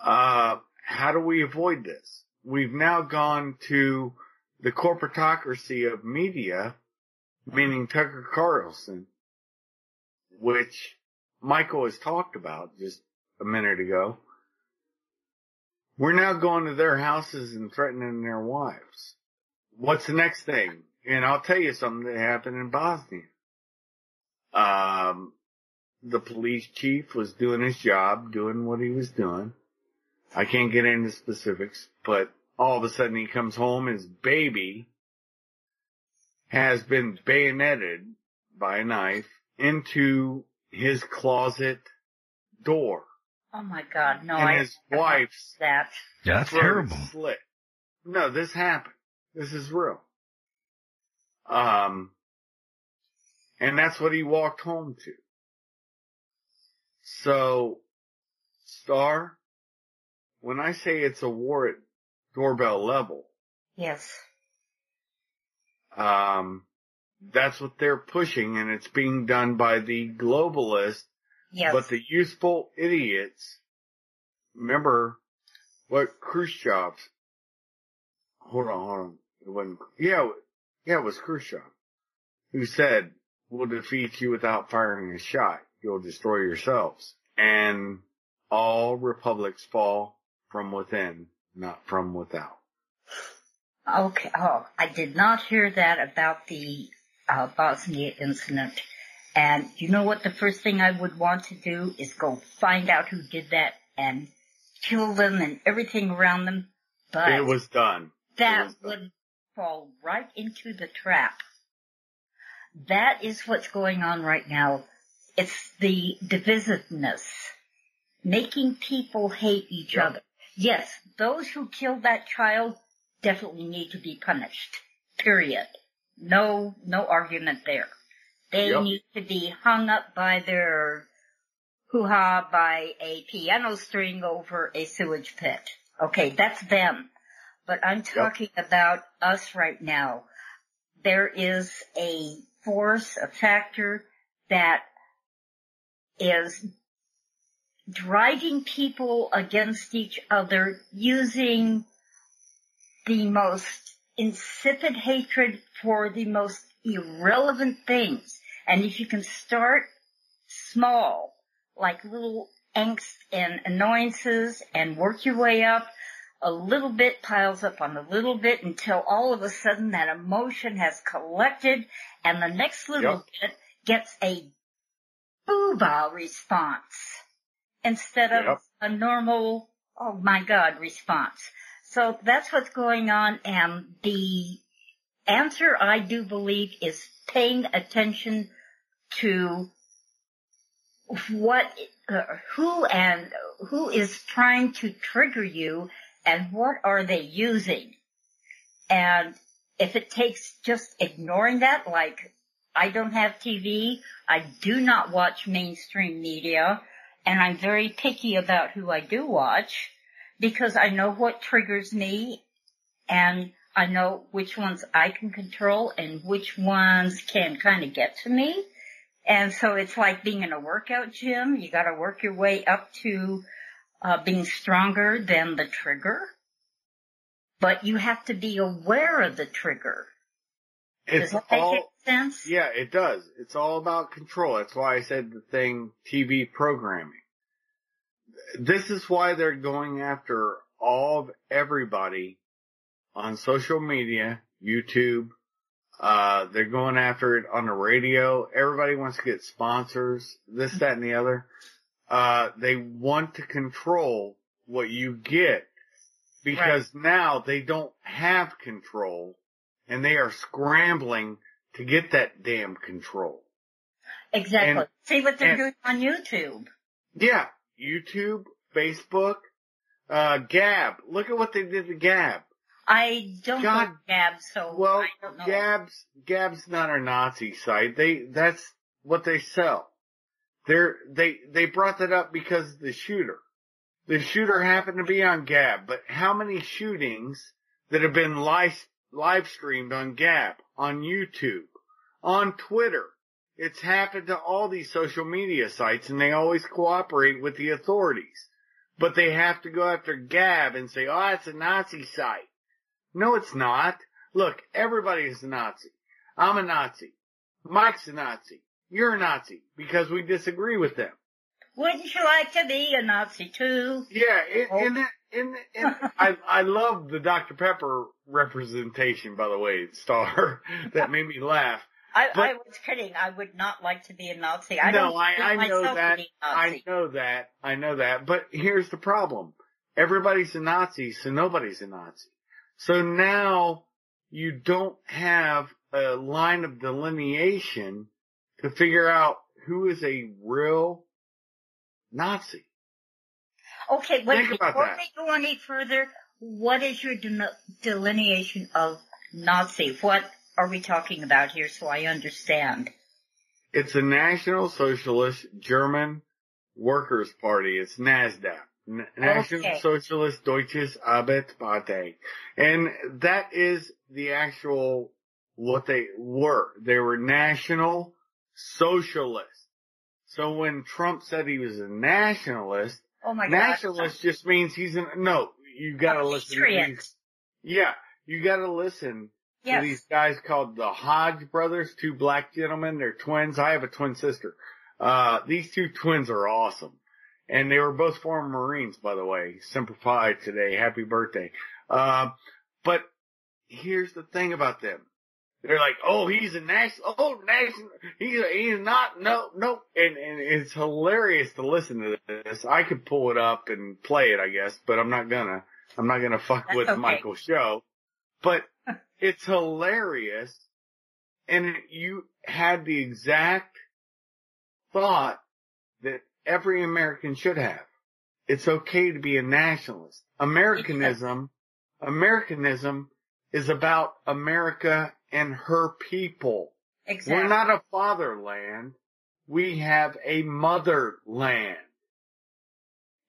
Uh, 0.00 0.58
how 0.86 1.12
do 1.12 1.18
we 1.18 1.42
avoid 1.42 1.84
this? 1.84 2.22
We've 2.44 2.72
now 2.72 3.02
gone 3.02 3.56
to 3.68 4.12
the 4.60 4.72
corporatocracy 4.72 5.92
of 5.92 6.04
media, 6.04 6.76
meaning 7.46 7.88
Tucker 7.88 8.26
Carlson 8.32 9.06
which 10.38 10.96
Michael 11.40 11.84
has 11.84 11.98
talked 11.98 12.36
about 12.36 12.78
just 12.78 13.00
a 13.40 13.44
minute 13.44 13.80
ago. 13.80 14.18
We're 15.98 16.12
now 16.12 16.34
going 16.34 16.66
to 16.66 16.74
their 16.74 16.96
houses 16.96 17.56
and 17.56 17.72
threatening 17.72 18.22
their 18.22 18.40
wives. 18.40 19.14
What's 19.76 20.06
the 20.06 20.12
next 20.12 20.42
thing? 20.42 20.82
And 21.08 21.24
I'll 21.24 21.40
tell 21.40 21.58
you 21.58 21.72
something 21.72 22.12
that 22.12 22.18
happened 22.18 22.56
in 22.56 22.70
Bosnia. 22.70 23.22
Um, 24.52 25.32
the 26.02 26.20
police 26.20 26.66
chief 26.74 27.14
was 27.14 27.32
doing 27.32 27.60
his 27.60 27.78
job, 27.78 28.32
doing 28.32 28.64
what 28.66 28.80
he 28.80 28.90
was 28.90 29.10
doing. 29.10 29.52
I 30.34 30.44
can't 30.44 30.72
get 30.72 30.84
into 30.84 31.10
specifics, 31.10 31.88
but 32.04 32.30
all 32.58 32.76
of 32.76 32.84
a 32.84 32.88
sudden 32.90 33.16
he 33.16 33.26
comes 33.26 33.56
home, 33.56 33.86
his 33.86 34.04
baby 34.04 34.88
has 36.48 36.82
been 36.82 37.18
bayoneted 37.24 38.06
by 38.56 38.78
a 38.78 38.84
knife 38.84 39.26
into 39.58 40.44
his 40.70 41.02
closet 41.04 41.80
door. 42.62 43.04
Oh 43.52 43.62
my 43.62 43.82
God, 43.92 44.24
no! 44.24 44.36
And 44.36 44.48
I 44.48 44.58
his 44.58 44.76
wife's 44.90 45.54
that. 45.58 45.90
Yeah, 46.24 46.38
that's 46.38 46.50
terrible. 46.50 46.96
Slit. 47.10 47.38
No, 48.04 48.30
this 48.30 48.52
happened. 48.52 48.94
This 49.34 49.52
is 49.52 49.70
real. 49.70 50.00
Um, 51.48 52.10
and 53.60 53.78
that's 53.78 53.98
what 54.00 54.12
he 54.12 54.22
walked 54.22 54.60
home 54.60 54.96
to. 55.04 55.12
So, 57.22 57.78
Star, 58.66 59.38
when 60.40 60.60
I 60.60 60.72
say 60.72 60.98
it's 61.00 61.22
a 61.22 61.28
war 61.28 61.68
at 61.68 61.76
doorbell 62.34 62.84
level, 62.84 63.24
Yes. 63.76 64.12
um, 65.96 66.64
that's 67.20 67.60
what 67.60 67.78
they're 67.78 67.96
pushing 67.96 68.56
and 68.56 68.70
it's 68.70 68.88
being 68.88 69.26
done 69.26 69.56
by 69.56 69.80
the 69.80 70.08
globalists. 70.08 71.04
Yes. 71.52 71.72
But 71.72 71.88
the 71.88 72.00
useful 72.08 72.70
idiots, 72.76 73.58
remember 74.54 75.18
what 75.88 76.20
Khrushchev, 76.20 76.92
hold 78.38 78.68
on, 78.68 78.72
hold 78.72 78.98
on. 78.98 79.14
It 79.46 79.50
wasn't, 79.50 79.78
yeah, 79.98 80.28
yeah, 80.84 80.98
it 80.98 81.04
was 81.04 81.18
Khrushchev 81.18 81.62
who 82.52 82.64
said, 82.64 83.12
we'll 83.50 83.66
defeat 83.66 84.20
you 84.20 84.30
without 84.30 84.70
firing 84.70 85.14
a 85.14 85.18
shot. 85.18 85.60
You'll 85.82 86.00
destroy 86.00 86.38
yourselves. 86.38 87.14
And 87.36 88.00
all 88.50 88.96
republics 88.96 89.64
fall 89.70 90.18
from 90.50 90.72
within, 90.72 91.26
not 91.54 91.80
from 91.86 92.14
without. 92.14 92.58
Okay. 93.96 94.30
Oh, 94.36 94.66
I 94.78 94.88
did 94.88 95.16
not 95.16 95.42
hear 95.44 95.70
that 95.70 95.98
about 95.98 96.46
the 96.48 96.90
uh, 97.28 97.48
Bosnia 97.56 98.12
incident. 98.20 98.80
And 99.36 99.68
you 99.76 99.88
know 99.88 100.02
what 100.02 100.22
the 100.22 100.30
first 100.30 100.62
thing 100.62 100.80
I 100.80 100.90
would 100.90 101.18
want 101.18 101.44
to 101.44 101.54
do 101.54 101.94
is 101.98 102.12
go 102.14 102.36
find 102.36 102.88
out 102.90 103.08
who 103.08 103.22
did 103.22 103.50
that 103.50 103.74
and 103.96 104.28
kill 104.82 105.14
them 105.14 105.40
and 105.40 105.60
everything 105.66 106.10
around 106.10 106.44
them. 106.46 106.68
But 107.12 107.32
It 107.32 107.44
was 107.44 107.68
done. 107.68 108.10
that 108.36 108.66
was 108.66 108.74
done. 108.76 108.90
would 108.90 109.10
fall 109.54 109.88
right 110.02 110.28
into 110.36 110.72
the 110.72 110.86
trap. 110.88 111.40
That 112.88 113.24
is 113.24 113.42
what's 113.46 113.68
going 113.68 114.02
on 114.02 114.22
right 114.22 114.48
now. 114.48 114.84
It's 115.36 115.72
the 115.80 116.16
divisiveness. 116.24 117.22
Making 118.24 118.74
people 118.76 119.28
hate 119.28 119.66
each 119.68 119.94
Yep. 119.94 120.04
other. 120.06 120.20
Yes, 120.56 120.90
those 121.16 121.48
who 121.48 121.68
killed 121.68 122.02
that 122.02 122.26
child 122.26 122.76
definitely 123.22 123.64
need 123.68 123.90
to 123.92 123.98
be 123.98 124.16
punished. 124.16 124.76
Period. 125.18 125.66
No, 126.20 126.74
no 126.84 127.06
argument 127.06 127.60
there. 127.66 127.88
They 128.50 128.70
Yep. 128.70 128.82
need 128.82 129.02
to 129.14 129.20
be 129.20 129.50
hung 129.62 129.88
up 129.88 130.14
by 130.14 130.40
their 130.40 131.06
hoo-ha 131.90 132.48
by 132.50 132.92
a 133.00 133.22
piano 133.30 133.76
string 133.76 134.24
over 134.24 134.70
a 134.74 134.84
sewage 134.84 135.36
pit. 135.36 135.60
Okay, 136.00 136.30
that's 136.30 136.60
them. 136.62 137.10
But 137.66 137.84
I'm 137.84 138.02
talking 138.02 138.48
about 138.56 139.04
us 139.20 139.54
right 139.54 139.80
now. 139.80 140.24
There 141.04 141.28
is 141.28 141.72
a 141.96 142.36
force, 142.62 143.16
a 143.16 143.28
factor 143.28 144.04
that 144.48 144.82
is 146.18 146.64
driving 147.90 148.64
people 148.64 149.30
against 149.32 149.94
each 149.94 150.20
other 150.30 150.80
using 150.92 151.84
the 153.06 153.28
most 153.28 153.87
insipid 154.18 154.96
hatred 154.96 155.62
for 155.82 156.10
the 156.10 156.26
most 156.26 156.60
irrelevant 156.84 157.78
things. 157.86 158.40
And 158.66 158.84
if 158.84 159.00
you 159.00 159.06
can 159.06 159.24
start 159.24 159.84
small, 160.48 161.34
like 161.76 162.04
little 162.04 162.50
angst 162.76 163.14
and 163.32 163.60
annoyances 163.66 164.62
and 164.74 164.96
work 164.98 165.24
your 165.24 165.38
way 165.38 165.64
up, 165.64 165.88
a 166.42 166.52
little 166.52 166.90
bit 166.90 167.22
piles 167.22 167.64
up 167.64 167.80
on 167.80 167.96
a 167.96 168.08
little 168.10 168.38
bit 168.38 168.62
until 168.64 169.04
all 169.08 169.34
of 169.34 169.42
a 169.42 169.50
sudden 169.50 169.92
that 169.92 170.08
emotion 170.08 170.76
has 170.76 171.02
collected 171.10 171.86
and 172.24 172.42
the 172.42 172.48
next 172.48 172.88
little 172.88 173.24
bit 173.40 173.52
gets 173.86 174.16
a 174.22 174.44
boo-bah 175.46 176.10
response 176.12 177.22
instead 177.84 178.32
of 178.32 178.44
Yep. 178.44 178.62
a 178.82 178.88
normal, 178.90 179.70
oh 179.98 180.14
my 180.14 180.42
god 180.44 180.78
response. 180.80 181.40
So 181.98 182.16
that's 182.22 182.52
what's 182.52 182.70
going 182.70 183.10
on 183.10 183.40
and 183.44 183.86
the 184.04 184.60
answer 185.26 185.76
I 185.80 185.98
do 185.98 186.22
believe 186.22 186.72
is 186.80 187.04
paying 187.26 187.64
attention 187.74 188.50
to 189.16 189.68
what, 191.28 191.66
uh, 192.08 192.20
who 192.54 192.84
and 192.84 193.32
who 193.70 193.90
is 193.90 194.22
trying 194.22 194.74
to 194.74 194.92
trigger 194.92 195.42
you 195.42 195.90
and 196.24 196.52
what 196.52 196.76
are 196.84 197.02
they 197.02 197.22
using. 197.22 197.94
And 198.88 199.34
if 199.80 199.96
it 199.96 200.08
takes 200.08 200.54
just 200.64 200.94
ignoring 201.00 201.58
that, 201.60 201.88
like 201.88 202.32
I 202.76 202.90
don't 202.90 203.12
have 203.12 203.40
TV, 203.40 204.02
I 204.28 204.44
do 204.60 204.80
not 204.80 205.10
watch 205.10 205.48
mainstream 205.48 206.20
media, 206.20 206.80
and 207.26 207.40
I'm 207.40 207.58
very 207.58 207.88
picky 207.88 208.36
about 208.36 208.70
who 208.70 208.88
I 208.88 209.00
do 209.00 209.26
watch 209.26 209.90
because 210.40 210.76
I 210.76 210.90
know 210.90 211.10
what 211.10 211.42
triggers 211.42 211.92
me 211.92 212.44
and 213.08 213.52
I 213.74 213.86
know 213.86 214.24
which 214.30 214.56
ones 214.56 214.84
I 214.92 215.10
can 215.10 215.30
control 215.30 215.92
and 215.96 216.22
which 216.24 216.58
ones 216.58 217.22
can 217.22 217.56
kind 217.56 217.84
of 217.84 217.94
get 217.94 218.16
to 218.24 218.28
me. 218.30 218.64
And 219.26 219.52
so 219.52 219.74
it's 219.74 219.96
like 219.96 220.24
being 220.24 220.42
in 220.42 220.52
a 220.52 220.60
workout 220.60 221.12
gym. 221.12 221.56
You 221.56 221.70
gotta 221.70 221.94
work 221.94 222.22
your 222.22 222.34
way 222.34 222.64
up 222.64 222.92
to 223.02 223.42
uh, 224.02 224.22
being 224.24 224.44
stronger 224.44 225.20
than 225.20 225.56
the 225.56 225.66
trigger. 225.66 226.20
But 227.60 227.84
you 227.84 227.96
have 227.96 228.24
to 228.26 228.34
be 228.34 228.58
aware 228.58 229.20
of 229.20 229.36
the 229.36 229.46
trigger. 229.46 230.06
Does 231.08 231.24
It's 231.24 231.32
that 231.32 231.44
make 231.50 231.60
all, 231.62 231.72
any 231.72 231.84
sense? 232.04 232.46
yeah, 232.48 232.68
it 232.74 232.90
does. 232.90 233.22
It's 233.38 233.56
all 233.56 233.78
about 233.78 234.12
control. 234.12 234.56
That's 234.56 234.74
why 234.74 234.96
I 234.96 235.02
said 235.02 235.30
the 235.30 235.40
thing 235.40 235.90
TV 236.10 236.50
programming. 236.50 237.12
This 238.58 238.90
is 238.90 239.08
why 239.08 239.34
they're 239.34 239.54
going 239.54 240.00
after 240.00 240.56
all 240.80 241.20
of 241.20 241.30
everybody 241.50 242.38
on 243.14 243.36
social 243.36 243.80
media, 243.80 244.40
YouTube. 244.64 245.28
Uh, 246.00 246.46
they're 246.52 246.66
going 246.66 246.96
after 246.96 247.36
it 247.38 247.46
on 247.52 247.66
the 247.66 247.72
radio. 247.72 248.48
Everybody 248.54 248.94
wants 248.94 249.16
to 249.16 249.24
get 249.24 249.42
sponsors, 249.42 250.38
this, 250.46 250.72
that, 250.78 250.92
and 250.92 251.02
the 251.02 251.14
other. 251.14 251.46
Uh, 252.08 252.50
they 252.60 252.76
want 252.76 253.34
to 253.34 253.42
control 253.42 254.36
what 254.66 254.88
you 254.88 255.14
get 255.16 255.66
because 256.44 256.88
now 256.94 257.42
they 257.44 257.60
don't 257.60 257.92
have 258.02 258.58
control 258.58 259.36
and 259.88 260.04
they 260.04 260.16
are 260.16 260.30
scrambling 260.30 261.38
to 261.74 261.84
get 261.84 262.12
that 262.12 262.42
damn 262.42 262.76
control. 262.76 263.42
Exactly. 264.32 264.82
And- 264.82 264.88
See 265.04 265.20
what 265.22 265.38
they're 265.38 265.50
and- 265.50 265.58
doing 265.58 265.74
on 265.84 266.00
YouTube. 266.00 266.66
Yeah, 267.14 267.46
YouTube, 267.80 268.44
Facebook, 268.74 269.36
uh, 270.10 270.38
Gab. 270.38 270.94
Look 271.08 271.30
at 271.30 271.38
what 271.38 271.52
they 271.52 271.64
did 271.64 271.86
to 271.86 271.94
Gab. 271.94 272.42
I 272.86 273.34
don't 273.42 273.62
God- 273.62 273.88
know 273.88 273.94
Gab, 274.08 274.40
so 274.52 274.74
Well, 274.76 275.00
I 275.00 275.08
don't 275.20 275.36
know. 275.38 275.44
Gab's 275.44 276.06
Gab's 276.24 276.66
not 276.68 276.90
a 276.90 276.98
Nazi 276.98 277.54
site. 277.54 277.96
They 277.96 278.22
that's 278.30 278.62
what 279.02 279.24
they 279.24 279.40
sell. 279.40 279.90
They're 280.66 280.96
they 281.10 281.38
they 281.50 281.66
brought 281.66 281.98
that 281.98 282.12
up 282.12 282.32
because 282.32 282.72
of 282.72 282.78
the 282.80 282.92
shooter. 282.92 283.38
The 284.06 284.20
shooter 284.20 284.62
happened 284.62 284.98
to 284.98 285.04
be 285.04 285.22
on 285.22 285.44
Gab, 285.44 285.86
but 285.86 286.00
how 286.08 286.32
many 286.32 286.60
shootings 286.60 287.52
that 287.90 288.02
have 288.02 288.14
been 288.14 288.36
live 288.36 288.74
live 289.12 289.48
streamed 289.48 289.92
on 289.92 290.14
Gab, 290.14 290.54
on 290.78 291.02
YouTube, 291.02 291.66
on 292.22 292.54
Twitter? 292.56 293.04
It's 293.58 293.80
happened 293.80 294.28
to 294.28 294.36
all 294.38 294.68
these 294.68 294.92
social 294.92 295.24
media 295.24 295.68
sites 295.68 296.08
and 296.08 296.20
they 296.20 296.30
always 296.30 296.64
cooperate 296.64 297.42
with 297.42 297.56
the 297.56 297.70
authorities. 297.70 298.46
But 298.98 299.14
they 299.16 299.32
have 299.32 299.60
to 299.62 299.70
go 299.70 299.82
after 299.82 300.14
Gab 300.16 300.74
and 300.76 300.88
say, 300.90 301.06
oh, 301.08 301.28
it's 301.34 301.46
a 301.48 301.52
Nazi 301.52 302.04
site. 302.04 302.48
No, 303.14 303.34
it's 303.34 303.54
not. 303.54 303.96
Look, 304.32 304.62
everybody 304.74 305.22
is 305.24 305.42
a 305.42 305.48
Nazi. 305.48 305.90
I'm 306.36 306.56
a 306.56 306.62
Nazi. 306.62 307.12
Mike's 307.64 308.06
a 308.06 308.12
Nazi. 308.12 308.62
You're 308.90 309.14
a 309.14 309.18
Nazi 309.18 309.62
because 309.76 310.08
we 310.08 310.22
disagree 310.22 310.76
with 310.76 310.96
them. 310.96 311.10
Wouldn't 311.76 312.12
you 312.12 312.24
like 312.24 312.52
to 312.52 312.64
be 312.66 312.94
a 312.98 313.02
Nazi 313.02 313.50
too? 313.56 314.04
Yeah, 314.10 314.40
in, 314.52 314.66
Oh. 314.70 314.86
in 314.86 314.94
that, 314.94 315.10
in, 315.30 315.54
in, 315.74 315.84
I, 316.18 316.36
I 316.46 316.62
love 316.62 317.08
the 317.08 317.20
Dr. 317.20 317.54
Pepper 317.54 318.06
representation, 318.26 319.36
by 319.36 319.48
the 319.48 319.58
way, 319.58 319.88
star. 319.92 320.60
that 320.94 321.10
made 321.10 321.26
me 321.26 321.40
laugh. 321.40 321.80
I, 322.14 322.28
But- 322.34 322.44
I 322.50 322.52
was 322.54 322.78
kidding. 322.84 323.12
I 323.14 323.30
would 323.30 323.54
not 323.54 323.82
like 323.82 324.04
to 324.04 324.14
be 324.14 324.28
a 324.28 324.36
Nazi. 324.36 324.80
I 324.80 324.90
no, 324.90 325.14
I, 325.14 325.34
I 325.38 325.68
know 325.68 325.82
that. 325.94 326.20
I 326.42 326.82
know 326.86 327.08
that. 327.08 327.50
I 327.62 327.74
know 327.74 327.96
that. 327.96 328.26
But 328.26 328.46
here's 328.50 328.88
the 328.88 328.96
problem. 328.96 329.54
Everybody's 329.96 330.54
a 330.54 330.60
Nazi, 330.60 331.12
so 331.12 331.30
nobody's 331.30 331.80
a 331.82 331.86
Nazi. 331.86 332.28
So 332.76 333.02
now 333.02 333.84
you 334.30 334.52
don't 334.52 334.96
have 335.06 335.68
a 335.92 336.14
line 336.16 336.64
of 336.64 336.80
delineation 336.80 338.06
to 338.60 338.70
figure 338.70 339.08
out 339.08 339.36
who 339.66 339.88
is 339.88 340.02
a 340.04 340.30
real 340.44 341.04
Nazi. 342.12 342.64
Okay, 343.90 344.22
wait, 344.24 344.46
Think 344.48 344.60
before 344.60 344.72
that. 344.86 344.98
we 344.98 345.08
go 345.16 345.32
any 345.32 345.56
further, 345.56 346.08
what 346.40 346.82
is 346.82 347.02
your 347.02 347.16
de- 347.16 347.50
delineation 347.82 348.68
of 348.74 348.98
Nazi? 349.32 349.96
What 350.00 350.24
are 350.58 350.68
we 350.68 350.80
talking 350.80 351.22
about 351.22 351.52
here 351.52 351.68
so 351.68 351.86
I 351.86 352.06
understand? 352.06 352.90
It's 353.72 353.94
a 353.94 354.02
National 354.02 354.68
Socialist 354.68 355.46
German 355.60 356.22
Workers' 356.76 357.32
Party. 357.40 357.78
It's 357.78 357.96
NASDAQ. 357.96 358.58
National 359.16 359.60
Okay. 359.60 359.78
Socialist 359.80 360.44
Deutsches 360.44 360.96
Arbeitspartei. 361.06 362.16
And 362.56 362.88
that 363.20 363.52
is 363.52 363.92
the 364.10 364.32
actual, 364.32 365.12
what 365.54 365.86
they 365.86 366.06
were. 366.18 366.72
They 366.80 366.96
were 366.96 367.18
National 367.18 368.14
Socialists. 368.54 369.66
So 370.26 370.54
when 370.54 370.82
Trump 370.82 371.22
said 371.22 371.46
he 371.46 371.58
was 371.58 371.78
a 371.78 371.86
nationalist, 371.86 373.00
Oh 373.24 373.34
my 373.34 373.46
nationalist 373.46 374.22
just 374.22 374.44
means 374.44 374.74
he's 374.74 374.96
an, 374.96 375.06
no, 375.18 375.50
you 375.76 375.96
gotta 375.96 376.22
A 376.22 376.28
listen 376.28 376.58
to 376.58 376.86
these. 376.86 377.14
Yeah, 377.62 377.92
you 378.26 378.42
gotta 378.42 378.70
listen 378.72 379.30
to 379.64 379.80
these 379.80 380.04
guys 380.10 380.36
called 380.46 380.76
the 380.76 380.88
Hodge 380.88 381.50
brothers, 381.50 381.94
two 382.00 382.14
black 382.14 382.54
gentlemen. 382.54 382.98
They're 382.98 383.12
twins. 383.12 383.58
I 383.58 383.72
have 383.72 383.82
a 383.82 383.88
twin 383.88 384.14
sister. 384.14 384.54
Uh, 385.00 385.40
these 385.46 385.70
two 385.72 385.88
twins 385.88 386.30
are 386.30 386.48
awesome. 386.48 386.92
And 387.48 387.70
they 387.70 387.78
were 387.78 387.92
both 387.92 388.18
former 388.18 388.48
Marines, 388.48 388.96
by 388.96 389.14
the 389.14 389.24
way. 389.24 389.56
Semper 389.70 389.96
Fi 390.02 390.34
today. 390.34 390.76
Happy 390.76 391.04
birthday. 391.04 391.50
Uh, 391.88 392.30
but 392.84 393.02
here's 393.68 394.12
the 394.12 394.22
thing 394.22 394.52
about 394.52 394.80
them. 394.82 395.00
They're 395.62 395.78
like, 395.78 395.96
oh, 396.06 396.28
he's 396.28 396.54
a 396.54 396.60
national, 396.60 397.14
oh, 397.18 397.40
national, 397.44 397.88
he's 398.18 398.40
a, 398.40 398.46
he's 398.52 398.78
not, 398.78 399.20
no, 399.20 399.50
no. 399.56 399.80
And, 399.96 400.16
and 400.16 400.40
it's 400.40 400.72
hilarious 400.72 401.52
to 401.54 401.66
listen 401.66 402.00
to 402.00 402.16
this. 402.28 402.64
I 402.64 402.84
could 402.84 403.04
pull 403.04 403.32
it 403.32 403.36
up 403.36 403.68
and 403.68 404.00
play 404.00 404.26
it, 404.26 404.38
I 404.38 404.50
guess, 404.50 404.78
but 404.86 405.00
I'm 405.00 405.10
not 405.10 405.28
gonna. 405.28 405.64
I'm 405.96 406.06
not 406.06 406.20
gonna 406.20 406.38
fuck 406.38 406.66
That's 406.68 406.76
with 406.76 406.88
okay. 406.88 407.00
Michael's 407.00 407.40
show. 407.40 407.82
But 408.40 408.62
it's 409.20 409.44
hilarious. 409.44 410.54
And 411.48 411.76
you 411.90 412.24
had 412.44 412.84
the 412.84 413.02
exact 413.02 413.76
thought 414.92 415.40
that 416.02 416.20
every 416.46 416.84
American 416.84 417.34
should 417.34 417.56
have. 417.56 417.80
It's 418.46 418.68
okay 418.68 419.12
to 419.12 419.18
be 419.18 419.36
a 419.36 419.42
nationalist. 419.42 420.22
Americanism, 420.38 421.50
Americanism 422.00 423.10
is 423.52 423.68
about 423.68 424.14
America 424.26 425.12
and 425.32 425.54
her 425.54 425.90
people. 426.10 426.72
Exactly. 427.06 427.34
We're 427.34 427.48
not 427.48 427.70
a 427.70 427.82
fatherland. 427.90 428.94
We 429.46 429.78
have 429.78 430.16
a 430.24 430.42
motherland. 430.42 431.76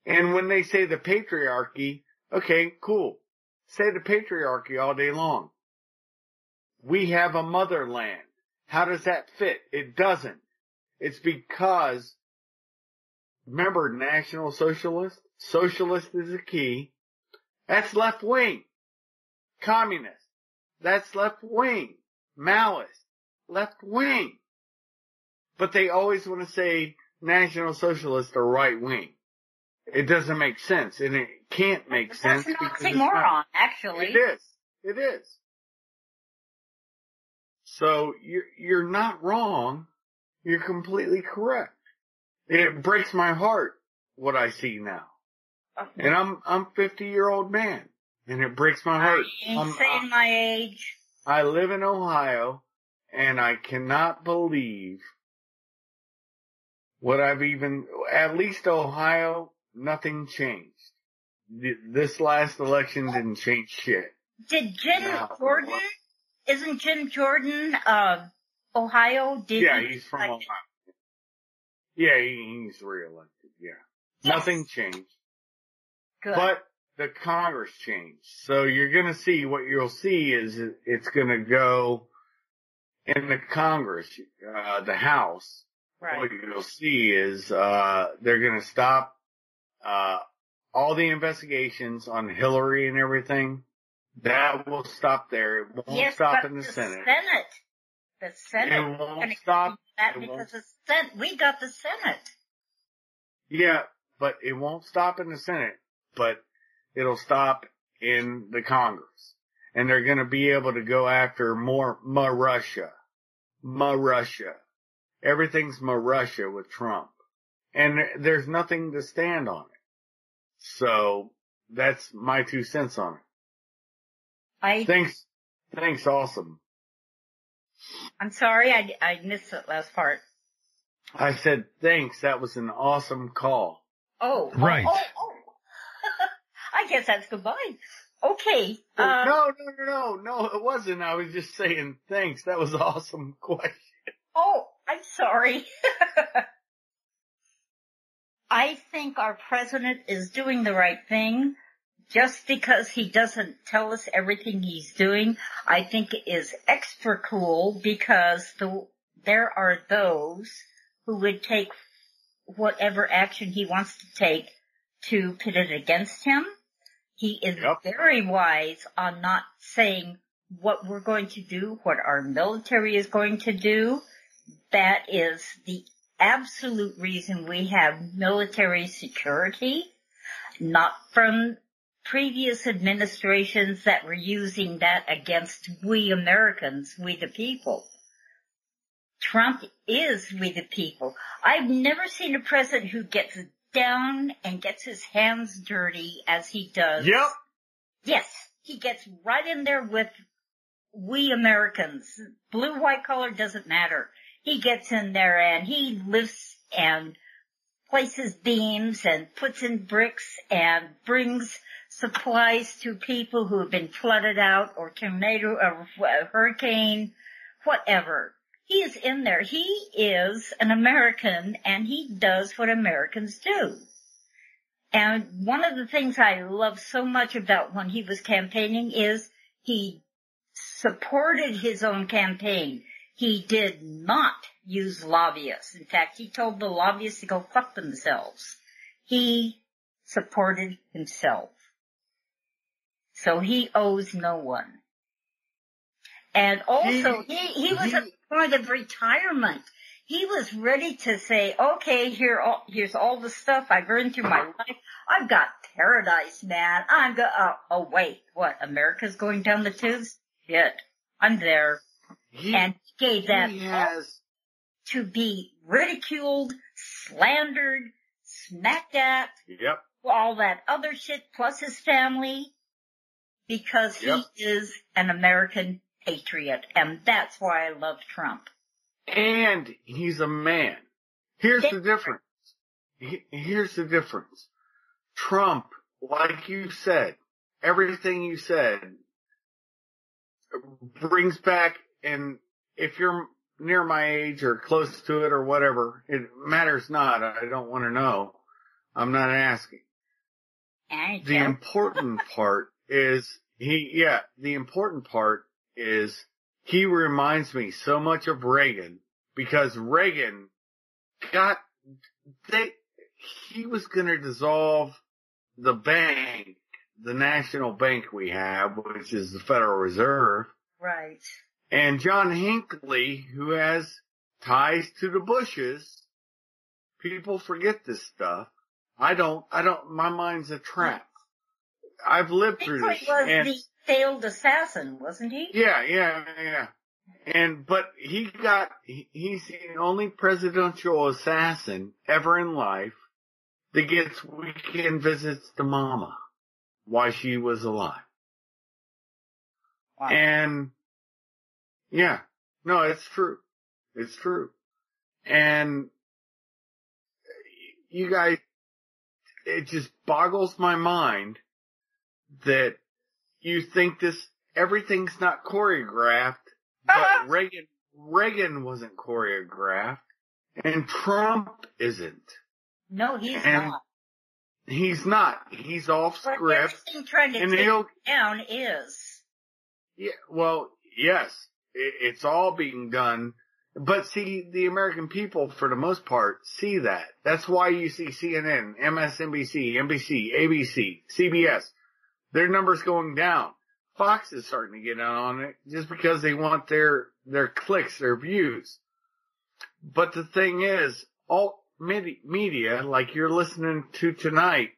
And 0.05 0.33
when 0.33 0.49
they 0.49 0.63
say 0.63 0.85
the 0.85 0.97
patriarchy, 0.97 2.03
okay, 2.33 2.73
cool. 2.81 3.19
Say 3.67 3.85
the 3.93 3.99
patriarchy 3.99 4.81
all 4.81 4.93
day 4.93 5.11
long. 5.11 5.49
We 6.83 7.07
have 7.11 7.35
a 7.35 7.43
motherland. 7.43 8.21
How 8.65 8.85
does 8.85 9.03
that 9.05 9.29
fit? 9.37 9.57
It 9.71 9.95
doesn't. 9.95 10.37
It's 10.99 11.19
because, 11.19 12.15
remember, 13.47 13.89
National 13.89 14.51
Socialist? 14.51 15.19
Socialist 15.37 16.09
is 16.13 16.31
the 16.31 16.39
key. 16.39 16.91
That's 17.67 17.93
left 17.93 18.23
wing. 18.23 18.63
Communist. 19.61 20.15
That's 20.81 21.15
left 21.15 21.37
wing. 21.41 21.95
Maoist. 22.37 22.85
Left 23.47 23.81
wing. 23.83 24.37
But 25.57 25.73
they 25.73 25.89
always 25.89 26.27
want 26.27 26.45
to 26.45 26.51
say 26.51 26.95
National 27.21 27.73
Socialist 27.73 28.35
or 28.35 28.45
right 28.45 28.79
wing. 28.79 29.09
It 29.85 30.03
doesn't 30.03 30.37
make 30.37 30.59
sense, 30.59 30.99
and 30.99 31.15
it 31.15 31.27
can't 31.49 31.89
make 31.89 32.09
That's 32.09 32.21
sense 32.21 32.45
an 32.45 32.55
because 32.59 32.81
it's 32.81 32.97
oxymoron, 32.97 33.43
actually. 33.53 34.07
It 34.07 34.15
is. 34.15 34.41
It 34.83 34.97
is. 34.97 35.25
So 37.79 38.13
you're 38.21 38.43
you're 38.59 38.89
not 38.89 39.23
wrong. 39.23 39.87
You're 40.43 40.61
completely 40.63 41.21
correct. 41.21 41.73
It 42.47 42.81
breaks 42.83 43.13
my 43.13 43.33
heart 43.33 43.73
what 44.15 44.35
I 44.35 44.49
see 44.49 44.79
now, 44.79 45.05
and 45.97 46.13
I'm 46.13 46.41
I'm 46.45 46.67
50 46.75 47.05
year 47.05 47.29
old 47.29 47.51
man, 47.51 47.87
and 48.27 48.41
it 48.43 48.55
breaks 48.55 48.85
my 48.85 48.97
I 48.97 49.01
heart. 49.01 49.25
ain't 49.47 49.59
I'm- 49.59 49.71
saying 49.77 50.09
my 50.09 50.27
age. 50.29 50.95
I 51.25 51.43
live 51.43 51.71
in 51.71 51.83
Ohio, 51.83 52.63
and 53.13 53.39
I 53.39 53.55
cannot 53.55 54.23
believe 54.23 54.99
what 56.99 57.21
I've 57.21 57.43
even. 57.43 57.85
At 58.11 58.35
least 58.35 58.67
Ohio, 58.67 59.53
nothing 59.73 60.27
changed. 60.27 60.73
This 61.91 62.19
last 62.19 62.59
election 62.59 63.07
didn't 63.07 63.35
change 63.35 63.69
shit. 63.69 64.11
Did 64.49 64.75
Jim 64.75 65.03
No. 65.03 65.29
Jordan? 65.37 65.79
Isn't 66.49 66.79
Jim 66.79 67.09
Jordan 67.09 67.75
uh 67.85 68.27
Ohio? 68.75 69.43
Did 69.47 69.63
Yeah, 69.63 69.81
he's 69.81 70.03
from 70.05 70.21
Ohio. 70.21 70.39
Yeah, 71.95 72.17
he, 72.17 72.65
he's 72.65 72.81
reelected. 72.81 73.49
Yeah, 73.59 73.71
Yes. 74.23 74.35
nothing 74.35 74.65
changed, 74.65 75.13
Good. 76.23 76.35
but 76.35 76.63
the 76.97 77.09
Congress 77.09 77.71
changed. 77.79 78.25
So 78.45 78.63
you're 78.63 78.91
gonna 78.91 79.13
see 79.13 79.45
what 79.45 79.61
you'll 79.67 79.89
see 79.89 80.31
is 80.33 80.59
it's 80.85 81.09
gonna 81.09 81.39
go 81.39 82.07
in 83.05 83.27
the 83.27 83.37
Congress, 83.37 84.07
uh, 84.47 84.81
the 84.81 84.95
House. 84.95 85.65
right. 86.01 86.19
What 86.19 86.31
you'll 86.31 86.61
see 86.63 87.11
is 87.11 87.51
uh, 87.51 88.09
they're 88.21 88.39
gonna 88.39 88.61
stop 88.61 89.15
uh, 89.83 90.19
all 90.73 90.95
the 90.95 91.09
investigations 91.09 92.07
on 92.07 92.29
Hillary 92.29 92.87
and 92.87 92.97
everything. 92.97 93.63
That 94.23 94.67
will 94.67 94.83
stop 94.83 95.29
there. 95.29 95.59
It 95.59 95.67
won't 95.75 95.99
yes, 95.99 96.15
stop 96.15 96.43
in 96.45 96.55
the, 96.57 96.63
Senate. 96.63 96.99
Senate. 97.05 97.45
The 98.21 98.31
Senate. 98.33 98.73
It 98.73 98.99
won't 98.99 99.19
gonna 99.21 99.35
stop. 99.35 99.79
That 99.97 100.15
It 100.15 100.21
because 100.21 100.29
won't- 100.37 100.51
the 100.51 100.63
Senate, 100.87 101.11
we 101.17 101.35
got 101.37 101.59
the 101.59 101.69
Senate. 101.69 102.29
Yeah, 103.49 103.83
but 104.19 104.35
it 104.43 104.53
won't 104.53 104.85
stop 104.85 105.19
in 105.19 105.29
the 105.29 105.37
Senate, 105.37 105.77
but 106.15 106.43
it'll 106.95 107.17
stop 107.17 107.65
in 108.01 108.49
the 108.51 108.61
Congress. 108.61 109.35
And 109.73 109.89
they're 109.89 110.03
gonna 110.03 110.25
be 110.25 110.49
able 110.49 110.73
to 110.73 110.81
go 110.83 111.07
after 111.07 111.55
more 111.55 111.99
ma 112.03 112.27
Russia. 112.27 112.91
Ma 113.61 113.91
Russia. 113.91 114.55
Everything's 115.23 115.81
ma 115.81 115.93
Russia 115.93 116.49
with 116.49 116.69
Trump. 116.69 117.09
And 117.73 117.99
there's 118.17 118.47
nothing 118.47 118.93
to 118.93 119.01
stand 119.01 119.47
on 119.47 119.61
it. 119.61 119.79
So 120.57 121.31
that's 121.69 122.13
my 122.13 122.43
two 122.43 122.63
cents 122.63 122.97
on 122.97 123.15
it. 123.15 123.19
I 124.61 124.83
Thanks. 124.85 125.25
Thanks. 125.75 126.05
Awesome. 126.07 126.59
I'm 128.19 128.31
sorry, 128.31 128.71
I 128.71 128.95
I 129.01 129.19
missed 129.23 129.51
that 129.51 129.69
last 129.69 129.93
part. 129.93 130.19
I 131.13 131.33
said 131.35 131.65
thanks. 131.81 132.21
That 132.21 132.41
was 132.41 132.57
an 132.57 132.69
awesome 132.69 133.29
call. 133.29 133.83
Oh, 134.21 134.51
oh, 134.53 134.59
Right. 134.59 134.85
Oh, 134.87 134.99
oh. 135.17 135.33
I 136.73 136.87
guess 136.87 137.07
that's 137.07 137.27
goodbye. 137.27 137.55
Okay. 138.21 138.77
Uh, 138.97 139.23
no, 139.25 139.53
no, 139.57 139.71
no, 139.77 139.85
no, 139.85 140.15
no, 140.21 140.45
it 140.47 140.61
wasn't. 140.61 141.01
I 141.01 141.15
was 141.15 141.31
just 141.31 141.55
saying 141.55 141.97
thanks. 142.09 142.43
That 142.43 142.59
was 142.59 142.73
an 142.73 142.81
awesome 142.81 143.37
question. 143.39 143.73
Oh, 144.35 144.67
I'm 144.87 144.99
sorry. 145.15 145.65
I 148.51 148.77
think 148.91 149.17
our 149.17 149.37
president 149.47 150.01
is 150.07 150.31
doing 150.31 150.63
the 150.63 150.73
right 150.73 150.99
thing. 151.07 151.55
Just 152.09 152.47
because 152.47 152.89
he 152.89 153.07
doesn't 153.07 153.57
tell 153.65 153.93
us 153.93 154.09
everything 154.13 154.63
he's 154.63 154.93
doing, 154.93 155.37
I 155.67 155.83
think 155.83 156.09
is 156.25 156.55
extra 156.67 157.19
cool 157.19 157.79
because 157.83 158.51
the, 158.57 158.87
there 159.25 159.51
are 159.55 159.79
those 159.89 160.51
who 161.05 161.17
would 161.17 161.43
take 161.43 161.69
whatever 162.45 163.09
action 163.11 163.49
he 163.49 163.67
wants 163.67 163.95
to 163.97 164.05
take 164.15 164.49
to 165.03 165.33
pit 165.33 165.55
it 165.55 165.71
against 165.71 166.25
him. 166.25 166.45
He 167.15 167.33
is 167.43 167.57
Yep. 167.57 167.83
very 167.83 168.25
wise 168.25 168.87
on 168.97 169.21
not 169.21 169.43
saying 169.59 170.17
what 170.59 170.87
we're 170.87 170.99
going 171.01 171.27
to 171.27 171.41
do, 171.41 171.79
what 171.83 171.97
our 172.03 172.23
military 172.23 172.95
is 172.95 173.05
going 173.05 173.39
to 173.41 173.53
do. 173.53 174.01
That 174.71 175.03
is 175.09 175.45
the 175.65 175.85
absolute 176.19 176.97
reason 176.97 177.45
we 177.45 177.67
have 177.67 178.15
military 178.15 178.87
security, 178.87 179.83
not 180.59 180.93
from 181.11 181.57
previous 182.09 182.65
administrations 182.65 183.83
that 183.83 184.03
were 184.03 184.13
using 184.13 184.79
that 184.79 185.05
against 185.07 185.69
we 185.83 186.11
Americans, 186.11 186.95
we 186.97 187.15
the 187.15 187.27
people. 187.27 187.85
Trump 189.21 189.63
is 189.87 190.31
we 190.31 190.51
the 190.51 190.63
people. 190.63 191.15
I've 191.43 191.69
never 191.69 192.07
seen 192.07 192.35
a 192.35 192.39
president 192.39 192.89
who 192.89 193.03
gets 193.03 193.37
down 193.73 194.31
and 194.43 194.61
gets 194.61 194.83
his 194.83 195.03
hands 195.03 195.59
dirty 195.59 196.21
as 196.27 196.47
he 196.47 196.71
does. 196.73 197.05
Yep. 197.05 197.27
Yes, 198.05 198.27
he 198.63 198.79
gets 198.79 199.07
right 199.23 199.45
in 199.45 199.63
there 199.63 199.83
with 199.83 200.09
we 200.93 201.31
Americans. 201.31 202.07
Blue, 202.51 202.81
white 202.81 203.03
collar 203.03 203.29
doesn't 203.29 203.67
matter. 203.67 204.09
He 204.41 204.59
gets 204.59 204.91
in 204.91 205.13
there 205.13 205.39
and 205.39 205.67
he 205.67 206.01
lifts 206.07 206.57
and 206.75 207.15
places 207.89 208.33
beams 208.35 209.05
and 209.05 209.27
puts 209.35 209.61
in 209.61 209.85
bricks 209.85 210.37
and 210.49 210.85
brings 211.05 211.59
supplies 211.99 212.79
to 212.79 212.95
people 212.95 213.45
who 213.45 213.59
have 213.59 213.69
been 213.69 213.89
flooded 213.89 214.39
out 214.39 214.73
or 214.77 214.89
tornado 214.89 215.57
or 215.61 215.87
hurricane, 216.31 217.11
whatever. 217.65 218.33
He 218.65 218.75
is 218.75 218.95
in 218.95 219.23
there. 219.23 219.41
He 219.41 219.65
is 219.93 220.53
an 220.59 220.71
American 220.71 221.57
and 221.65 221.85
he 221.85 222.07
does 222.07 222.57
what 222.57 222.69
Americans 222.69 223.39
do. 223.39 223.75
And 224.93 225.45
one 225.45 225.65
of 225.65 225.75
the 225.75 225.87
things 225.87 226.17
I 226.17 226.41
love 226.43 226.79
so 226.79 227.05
much 227.05 227.35
about 227.35 227.75
when 227.75 227.89
he 227.89 228.03
was 228.03 228.21
campaigning 228.21 228.91
is 228.91 229.29
he 229.61 230.01
supported 230.53 231.55
his 231.55 231.83
own 231.83 232.07
campaign. 232.07 232.83
He 233.15 233.45
did 233.47 233.83
not 233.83 234.35
use 234.65 235.03
lobbyists. 235.03 235.75
In 235.75 235.83
fact, 235.83 236.17
he 236.17 236.29
told 236.29 236.59
the 236.59 236.69
lobbyists 236.69 237.19
to 237.19 237.25
go 237.25 237.45
fuck 237.51 237.75
themselves. 237.75 238.55
He 239.05 239.61
supported 240.05 240.77
himself. 240.93 241.49
So 243.23 243.39
he 243.39 243.69
owes 243.75 244.13
no 244.13 244.37
one. 244.37 244.79
And 246.33 246.61
also, 246.67 247.23
he, 247.27 247.35
he, 247.35 247.73
was 247.73 247.93
at 247.93 248.05
the 248.05 248.11
point 248.31 248.53
of 248.53 248.69
retirement. 248.69 249.61
He 250.05 250.25
was 250.25 250.53
ready 250.53 250.95
to 250.97 251.17
say, 251.19 251.55
okay, 251.59 252.11
here, 252.11 252.39
all, 252.39 252.63
here's 252.69 252.95
all 252.95 253.19
the 253.19 253.29
stuff 253.29 253.67
I've 253.69 253.89
earned 253.89 254.15
through 254.15 254.29
my 254.29 254.43
life. 254.43 254.77
I've 255.07 255.27
got 255.27 255.47
paradise, 255.75 256.43
man. 256.43 256.83
I'm 256.89 257.15
go, 257.15 257.27
oh, 257.37 257.53
oh 257.69 257.89
wait, 257.91 258.21
what, 258.33 258.57
America's 258.61 259.15
going 259.15 259.41
down 259.41 259.63
the 259.63 259.71
tubes? 259.71 260.17
Shit. 260.47 260.73
I'm 261.19 261.39
there. 261.39 261.81
He, 262.29 262.55
And 262.55 262.73
he 262.73 263.05
gave 263.05 263.27
that 263.27 263.49
he 263.49 263.59
has, 263.59 264.19
to 264.91 265.03
be 265.03 265.51
ridiculed, 265.65 266.53
slandered, 266.75 267.83
smacked 268.23 268.95
at, 268.95 269.29
yep. 269.47 269.81
all 270.05 270.35
that 270.35 270.61
other 270.67 270.95
shit, 270.95 271.21
plus 271.35 271.59
his 271.59 271.77
family, 271.79 272.53
because 273.49 274.01
Yep. 274.01 274.25
he 274.35 274.43
is 274.45 274.73
an 274.95 275.09
American 275.09 275.81
patriot, 276.05 276.65
and 276.73 277.01
that's 277.03 277.35
why 277.41 277.67
I 277.67 277.71
love 277.71 277.97
Trump. 278.07 278.49
And 279.07 279.75
he's 279.83 280.21
a 280.21 280.27
man. 280.27 280.77
Here's 281.37 281.69
the 281.69 281.81
difference. 281.81 282.21
Here's 283.31 283.75
the 283.75 283.83
difference. 283.83 284.47
Trump, 285.15 285.65
like 286.01 286.47
you 286.47 286.71
said, 286.71 287.17
everything 287.61 288.23
you 288.23 288.37
said 288.37 288.79
brings 291.01 291.37
back 291.39 291.77
and 292.03 292.39
if 292.77 292.99
you're 292.99 293.27
near 293.59 293.83
my 293.83 294.05
age 294.09 294.43
or 294.43 294.55
close 294.55 295.01
to 295.01 295.25
it 295.25 295.31
or 295.33 295.43
whatever. 295.43 296.03
It 296.07 296.21
matters 296.45 296.89
not. 296.89 297.23
I 297.23 297.45
don't 297.49 297.69
want 297.69 297.83
to 297.83 297.91
know. 297.91 298.33
I'm 298.95 299.11
not 299.11 299.29
asking. 299.29 299.81
The 301.25 301.37
important 301.37 302.21
part 302.35 302.69
is 302.89 303.39
he, 303.57 303.91
yeah, 303.93 304.19
the 304.37 304.55
important 304.55 305.05
part 305.05 305.45
is 305.77 306.25
he 306.63 306.85
reminds 306.85 307.53
me 307.53 307.71
so 307.71 307.99
much 307.99 308.27
of 308.27 308.43
Reagan 308.43 308.99
because 309.35 309.77
Reagan 309.77 310.49
got, 311.31 311.57
they, 312.49 312.71
he 313.49 313.65
was 313.65 313.87
going 313.87 314.07
to 314.07 314.17
dissolve 314.17 314.91
the 315.57 315.73
bank, 315.73 316.57
the 317.01 317.13
national 317.13 317.73
bank 317.73 318.11
we 318.11 318.29
have, 318.29 318.77
which 318.77 319.13
is 319.13 319.31
the 319.31 319.39
Federal 319.39 319.77
Reserve. 319.77 320.45
right. 320.81 321.19
And 321.71 321.99
John 321.99 322.35
Hinckley, 322.35 323.17
who 323.17 323.51
has 323.51 324.01
ties 324.41 324.89
to 325.01 325.09
the 325.09 325.19
Bushes, 325.19 326.01
people 326.99 327.37
forget 327.37 327.85
this 327.85 328.03
stuff. 328.07 328.47
I 328.97 329.13
don't, 329.13 329.45
I 329.51 329.61
don't, 329.61 329.91
my 329.91 330.09
mind's 330.09 330.49
a 330.49 330.59
trap. 330.59 331.07
I've 332.07 332.31
lived 332.31 332.61
through 332.63 332.79
Hinckley 332.79 332.99
this. 332.99 333.07
was 333.07 333.29
and- 333.29 333.47
the 333.47 333.55
failed 333.85 334.23
assassin, 334.25 334.99
wasn't 334.99 335.31
he? 335.31 335.49
yeah, 335.53 335.81
yeah, 335.81 336.23
yeah. 336.41 336.67
And, 337.25 337.65
but 337.65 337.85
he 337.97 338.25
got, 338.25 338.69
he, 338.85 339.09
he's 339.11 339.47
the 339.47 339.79
only 339.79 340.09
presidential 340.09 341.07
assassin 341.07 341.93
ever 342.07 342.39
in 342.39 342.53
life 342.53 342.93
that 343.73 343.89
gets 343.89 344.23
weekend 344.23 345.01
visits 345.01 345.51
to 345.57 345.63
mama 345.63 346.15
while 346.85 347.11
she 347.11 347.37
was 347.37 347.63
alive. 347.63 348.01
Wow. 349.99 350.07
And 350.09 350.71
yeah, 351.91 352.19
no, 352.63 352.81
it's 352.83 353.03
true. 353.03 353.37
It's 353.95 354.15
true. 354.15 354.49
And 355.25 355.89
you 357.89 358.09
guys, 358.09 358.37
it 359.45 359.67
just 359.67 359.89
boggles 360.05 360.57
my 360.57 360.75
mind 360.75 361.39
that 362.45 362.75
you 363.41 363.61
think 363.61 363.99
this, 363.99 364.17
everything's 364.55 365.19
not 365.19 365.43
choreographed, 365.45 366.35
but 366.85 367.27
Reagan, 367.27 367.67
Reagan 367.97 368.63
wasn't 368.63 368.95
choreographed 368.97 369.97
and 370.63 370.87
Trump 370.87 371.49
isn't. 371.79 372.31
No, 372.89 373.17
he's 373.17 373.43
And- 373.43 373.67
not. 373.67 373.81
He's 374.67 375.03
not. 375.03 375.37
He's 375.49 375.89
off 375.89 376.21
But 376.23 376.35
script 376.35 376.63
everything 376.93 377.05
trying 377.07 377.33
to 377.33 377.39
and 377.39 377.51
take 377.51 377.61
he'll, 377.61 377.87
down 378.05 378.41
is. 378.47 379.21
Yeah, 379.97 380.11
well, 380.29 380.69
yes, 380.95 381.31
it, 381.73 381.93
it's 382.01 382.23
all 382.23 382.51
being 382.55 382.91
done. 382.91 383.33
But 383.75 384.05
see, 384.07 384.47
the 384.51 384.67
American 384.67 385.07
people, 385.07 385.49
for 385.49 385.69
the 385.69 385.75
most 385.75 386.05
part, 386.05 386.45
see 386.45 386.79
that. 386.79 387.05
That's 387.25 387.47
why 387.47 387.69
you 387.69 387.89
see 387.89 388.07
CNN, 388.09 388.73
MSNBC, 388.79 389.73
NBC, 389.73 390.35
ABC, 390.39 391.01
CBS, 391.17 391.63
their 392.31 392.47
numbers 392.47 392.81
going 392.83 393.15
down. 393.15 393.51
Fox 393.97 394.31
is 394.31 394.47
starting 394.47 394.79
to 394.79 394.85
get 394.85 394.97
in 394.97 395.01
on 395.01 395.41
it 395.41 395.55
just 395.67 395.89
because 395.89 396.21
they 396.21 396.33
want 396.33 396.67
their, 396.67 397.07
their 397.25 397.47
clicks, 397.47 397.99
their 397.99 398.15
views. 398.15 398.79
But 399.83 400.13
the 400.13 400.23
thing 400.23 400.61
is, 400.61 401.05
all 401.27 401.65
medi- 401.79 402.21
media, 402.23 402.81
like 402.83 403.15
you're 403.15 403.29
listening 403.29 403.85
to 403.93 404.13
tonight, 404.13 404.69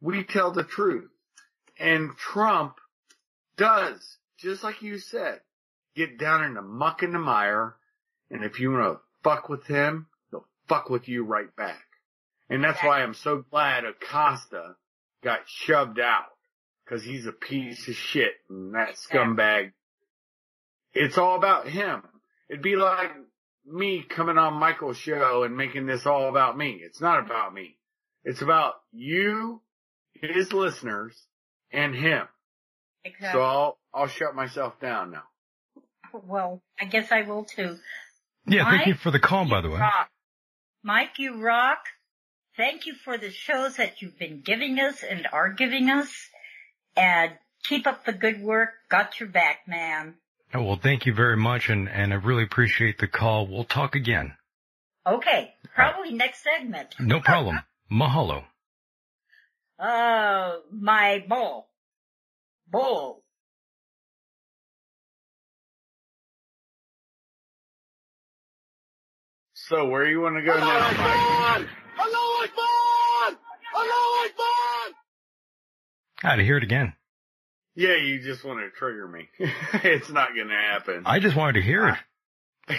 we 0.00 0.24
tell 0.24 0.52
the 0.52 0.64
truth. 0.64 1.10
And 1.78 2.16
Trump 2.16 2.76
does, 3.56 4.16
just 4.38 4.62
like 4.62 4.82
you 4.82 4.98
said, 4.98 5.40
get 5.94 6.18
down 6.18 6.44
in 6.44 6.54
the 6.54 6.62
muck 6.62 7.02
and 7.02 7.14
the 7.14 7.18
mire, 7.18 7.76
and 8.30 8.44
if 8.44 8.60
you 8.60 8.72
want 8.72 8.94
to 8.94 9.00
fuck 9.22 9.48
with 9.48 9.66
him, 9.66 10.06
he'll 10.30 10.46
fuck 10.68 10.88
with 10.90 11.08
you 11.08 11.24
right 11.24 11.54
back. 11.56 11.84
And 12.48 12.62
that's 12.62 12.82
why 12.82 13.02
I'm 13.02 13.14
so 13.14 13.44
glad 13.50 13.84
Acosta 13.84 14.76
got 15.22 15.40
shoved 15.46 16.00
out, 16.00 16.26
cause 16.92 17.02
he's 17.02 17.26
a 17.26 17.32
piece 17.32 17.88
of 17.88 17.94
shit, 17.94 18.32
and 18.50 18.74
that 18.74 18.96
scumbag. 18.96 19.72
It's 20.92 21.16
all 21.16 21.36
about 21.36 21.66
him. 21.68 22.02
It'd 22.50 22.62
be 22.62 22.76
like 22.76 23.10
me 23.64 24.04
coming 24.06 24.36
on 24.36 24.54
Michael's 24.54 24.98
show 24.98 25.42
and 25.44 25.56
making 25.56 25.86
this 25.86 26.04
all 26.04 26.28
about 26.28 26.56
me. 26.56 26.80
It's 26.84 27.00
not 27.00 27.24
about 27.24 27.54
me. 27.54 27.78
It's 28.24 28.42
about 28.42 28.74
you, 28.92 29.62
his 30.12 30.52
listeners, 30.52 31.16
and 31.72 31.94
him. 31.94 32.26
Exactly. 33.04 33.28
So 33.32 33.42
I'll, 33.42 33.78
I'll 33.94 34.06
shut 34.06 34.34
myself 34.34 34.78
down 34.80 35.12
now. 35.12 35.22
well, 36.12 36.62
I 36.78 36.84
guess 36.84 37.10
I 37.10 37.22
will 37.22 37.44
too. 37.44 37.78
Yeah, 38.46 38.68
thank 38.70 38.86
you 38.86 38.94
for 38.94 39.10
the 39.10 39.18
call, 39.18 39.48
by 39.48 39.62
the 39.62 39.70
way. 39.70 39.80
Rock. 39.80 40.10
Mike, 40.82 41.18
you 41.18 41.42
rock. 41.42 41.78
Thank 42.56 42.86
you 42.86 42.94
for 43.02 43.16
the 43.16 43.30
shows 43.30 43.76
that 43.76 44.02
you've 44.02 44.18
been 44.18 44.42
giving 44.44 44.78
us 44.78 45.02
and 45.02 45.26
are 45.32 45.52
giving 45.52 45.88
us. 45.88 46.10
And 46.96 47.32
keep 47.64 47.86
up 47.86 48.04
the 48.04 48.12
good 48.12 48.42
work. 48.42 48.70
Got 48.88 49.20
your 49.20 49.28
back, 49.28 49.66
man. 49.66 50.14
Oh, 50.54 50.62
well, 50.62 50.76
thank 50.82 51.06
you 51.06 51.14
very 51.14 51.36
much, 51.36 51.70
and, 51.70 51.88
and 51.88 52.12
I 52.12 52.16
really 52.16 52.42
appreciate 52.42 52.98
the 52.98 53.06
call. 53.06 53.46
We'll 53.46 53.64
talk 53.64 53.94
again. 53.94 54.34
Okay, 55.06 55.54
probably 55.74 56.12
next 56.12 56.42
segment. 56.44 56.94
No 57.00 57.20
problem. 57.20 57.58
Mahalo. 57.90 58.44
Uh, 59.78 60.56
my 60.70 61.24
bull. 61.28 61.66
Bull. 62.70 63.22
So 69.54 69.88
where 69.88 70.06
you 70.06 70.20
want 70.20 70.36
to 70.36 70.42
go 70.42 70.56
now, 70.58 71.58
Mike? 71.58 71.68
Ah, 76.24 76.36
to 76.36 76.44
hear 76.44 76.56
it 76.56 76.62
again. 76.62 76.92
Yeah, 77.74 77.96
you 77.96 78.20
just 78.20 78.44
want 78.44 78.60
to 78.60 78.70
trigger 78.70 79.08
me. 79.08 79.28
it's 79.38 80.10
not 80.10 80.36
gonna 80.36 80.54
happen. 80.54 81.02
I 81.06 81.20
just 81.20 81.36
wanted 81.36 81.54
to 81.54 81.62
hear 81.62 81.88
it. 82.68 82.78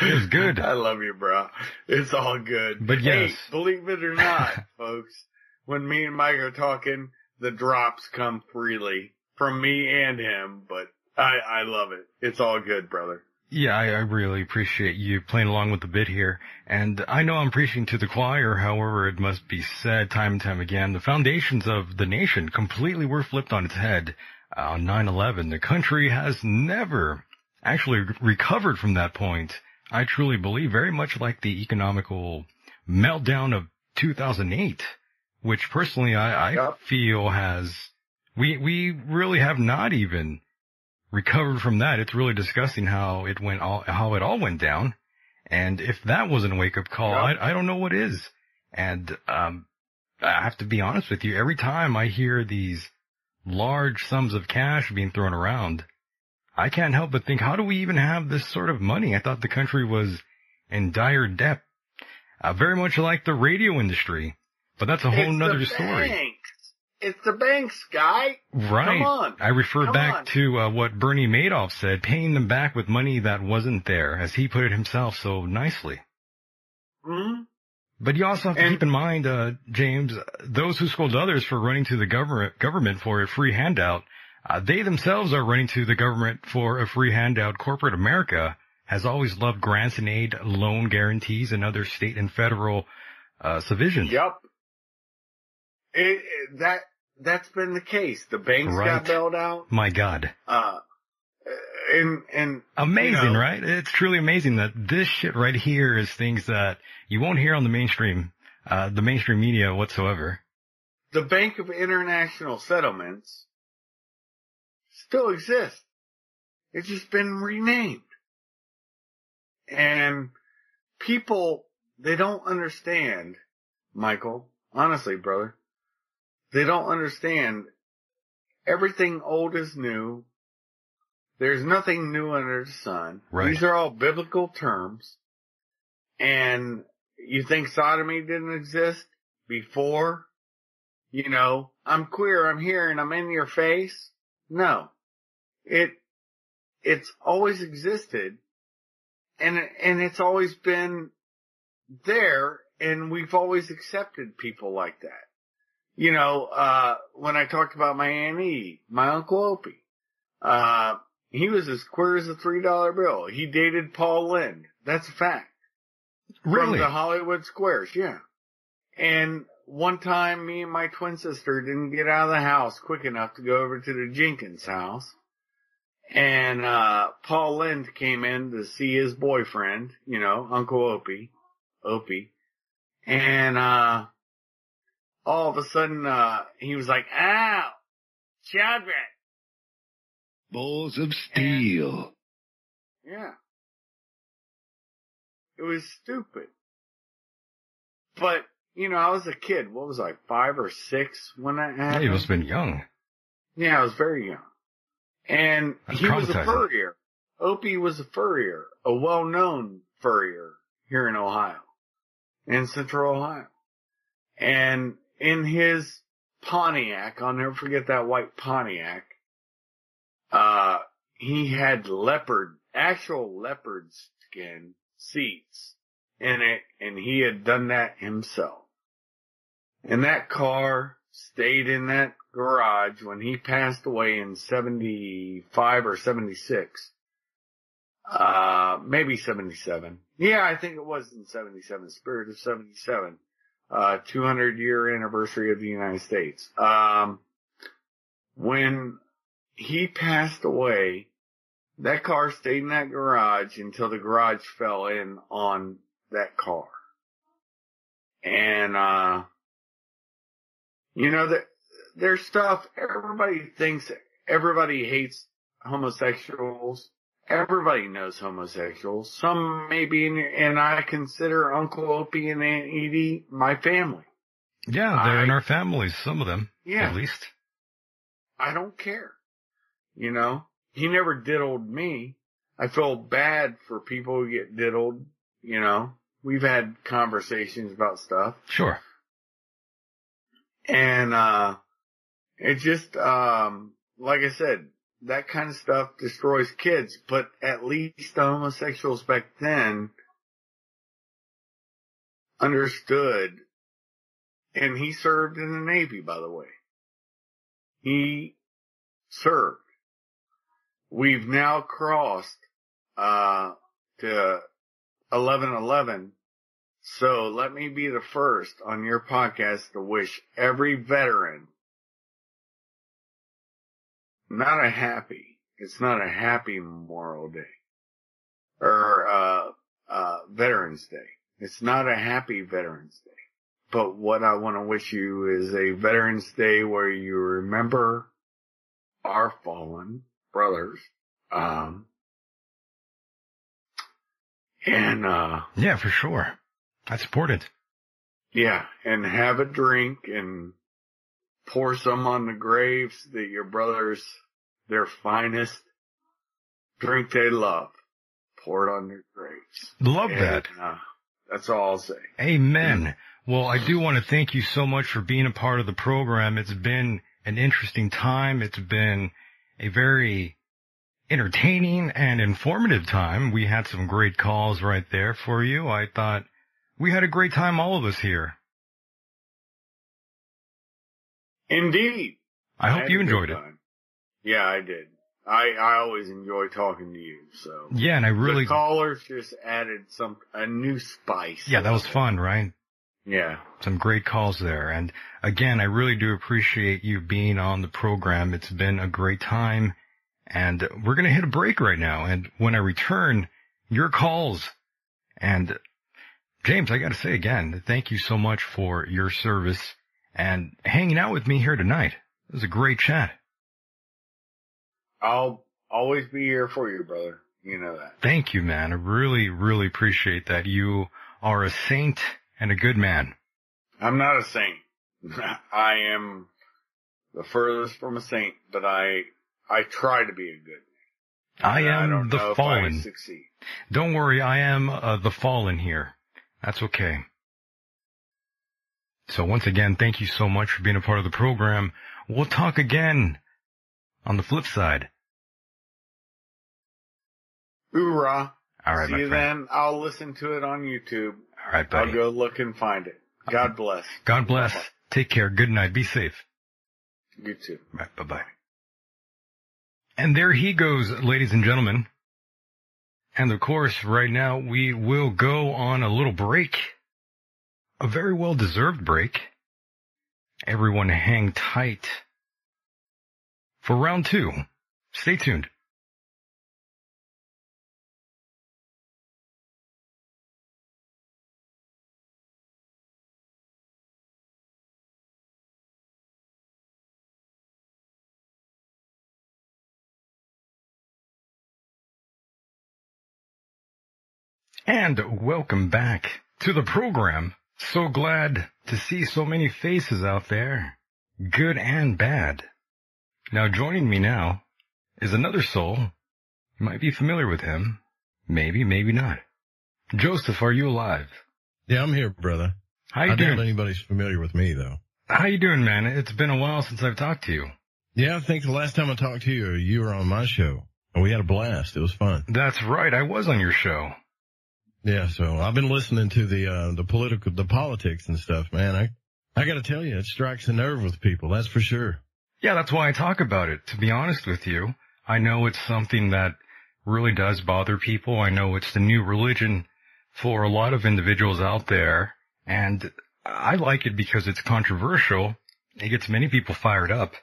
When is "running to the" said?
81.60-82.06, 85.44-85.94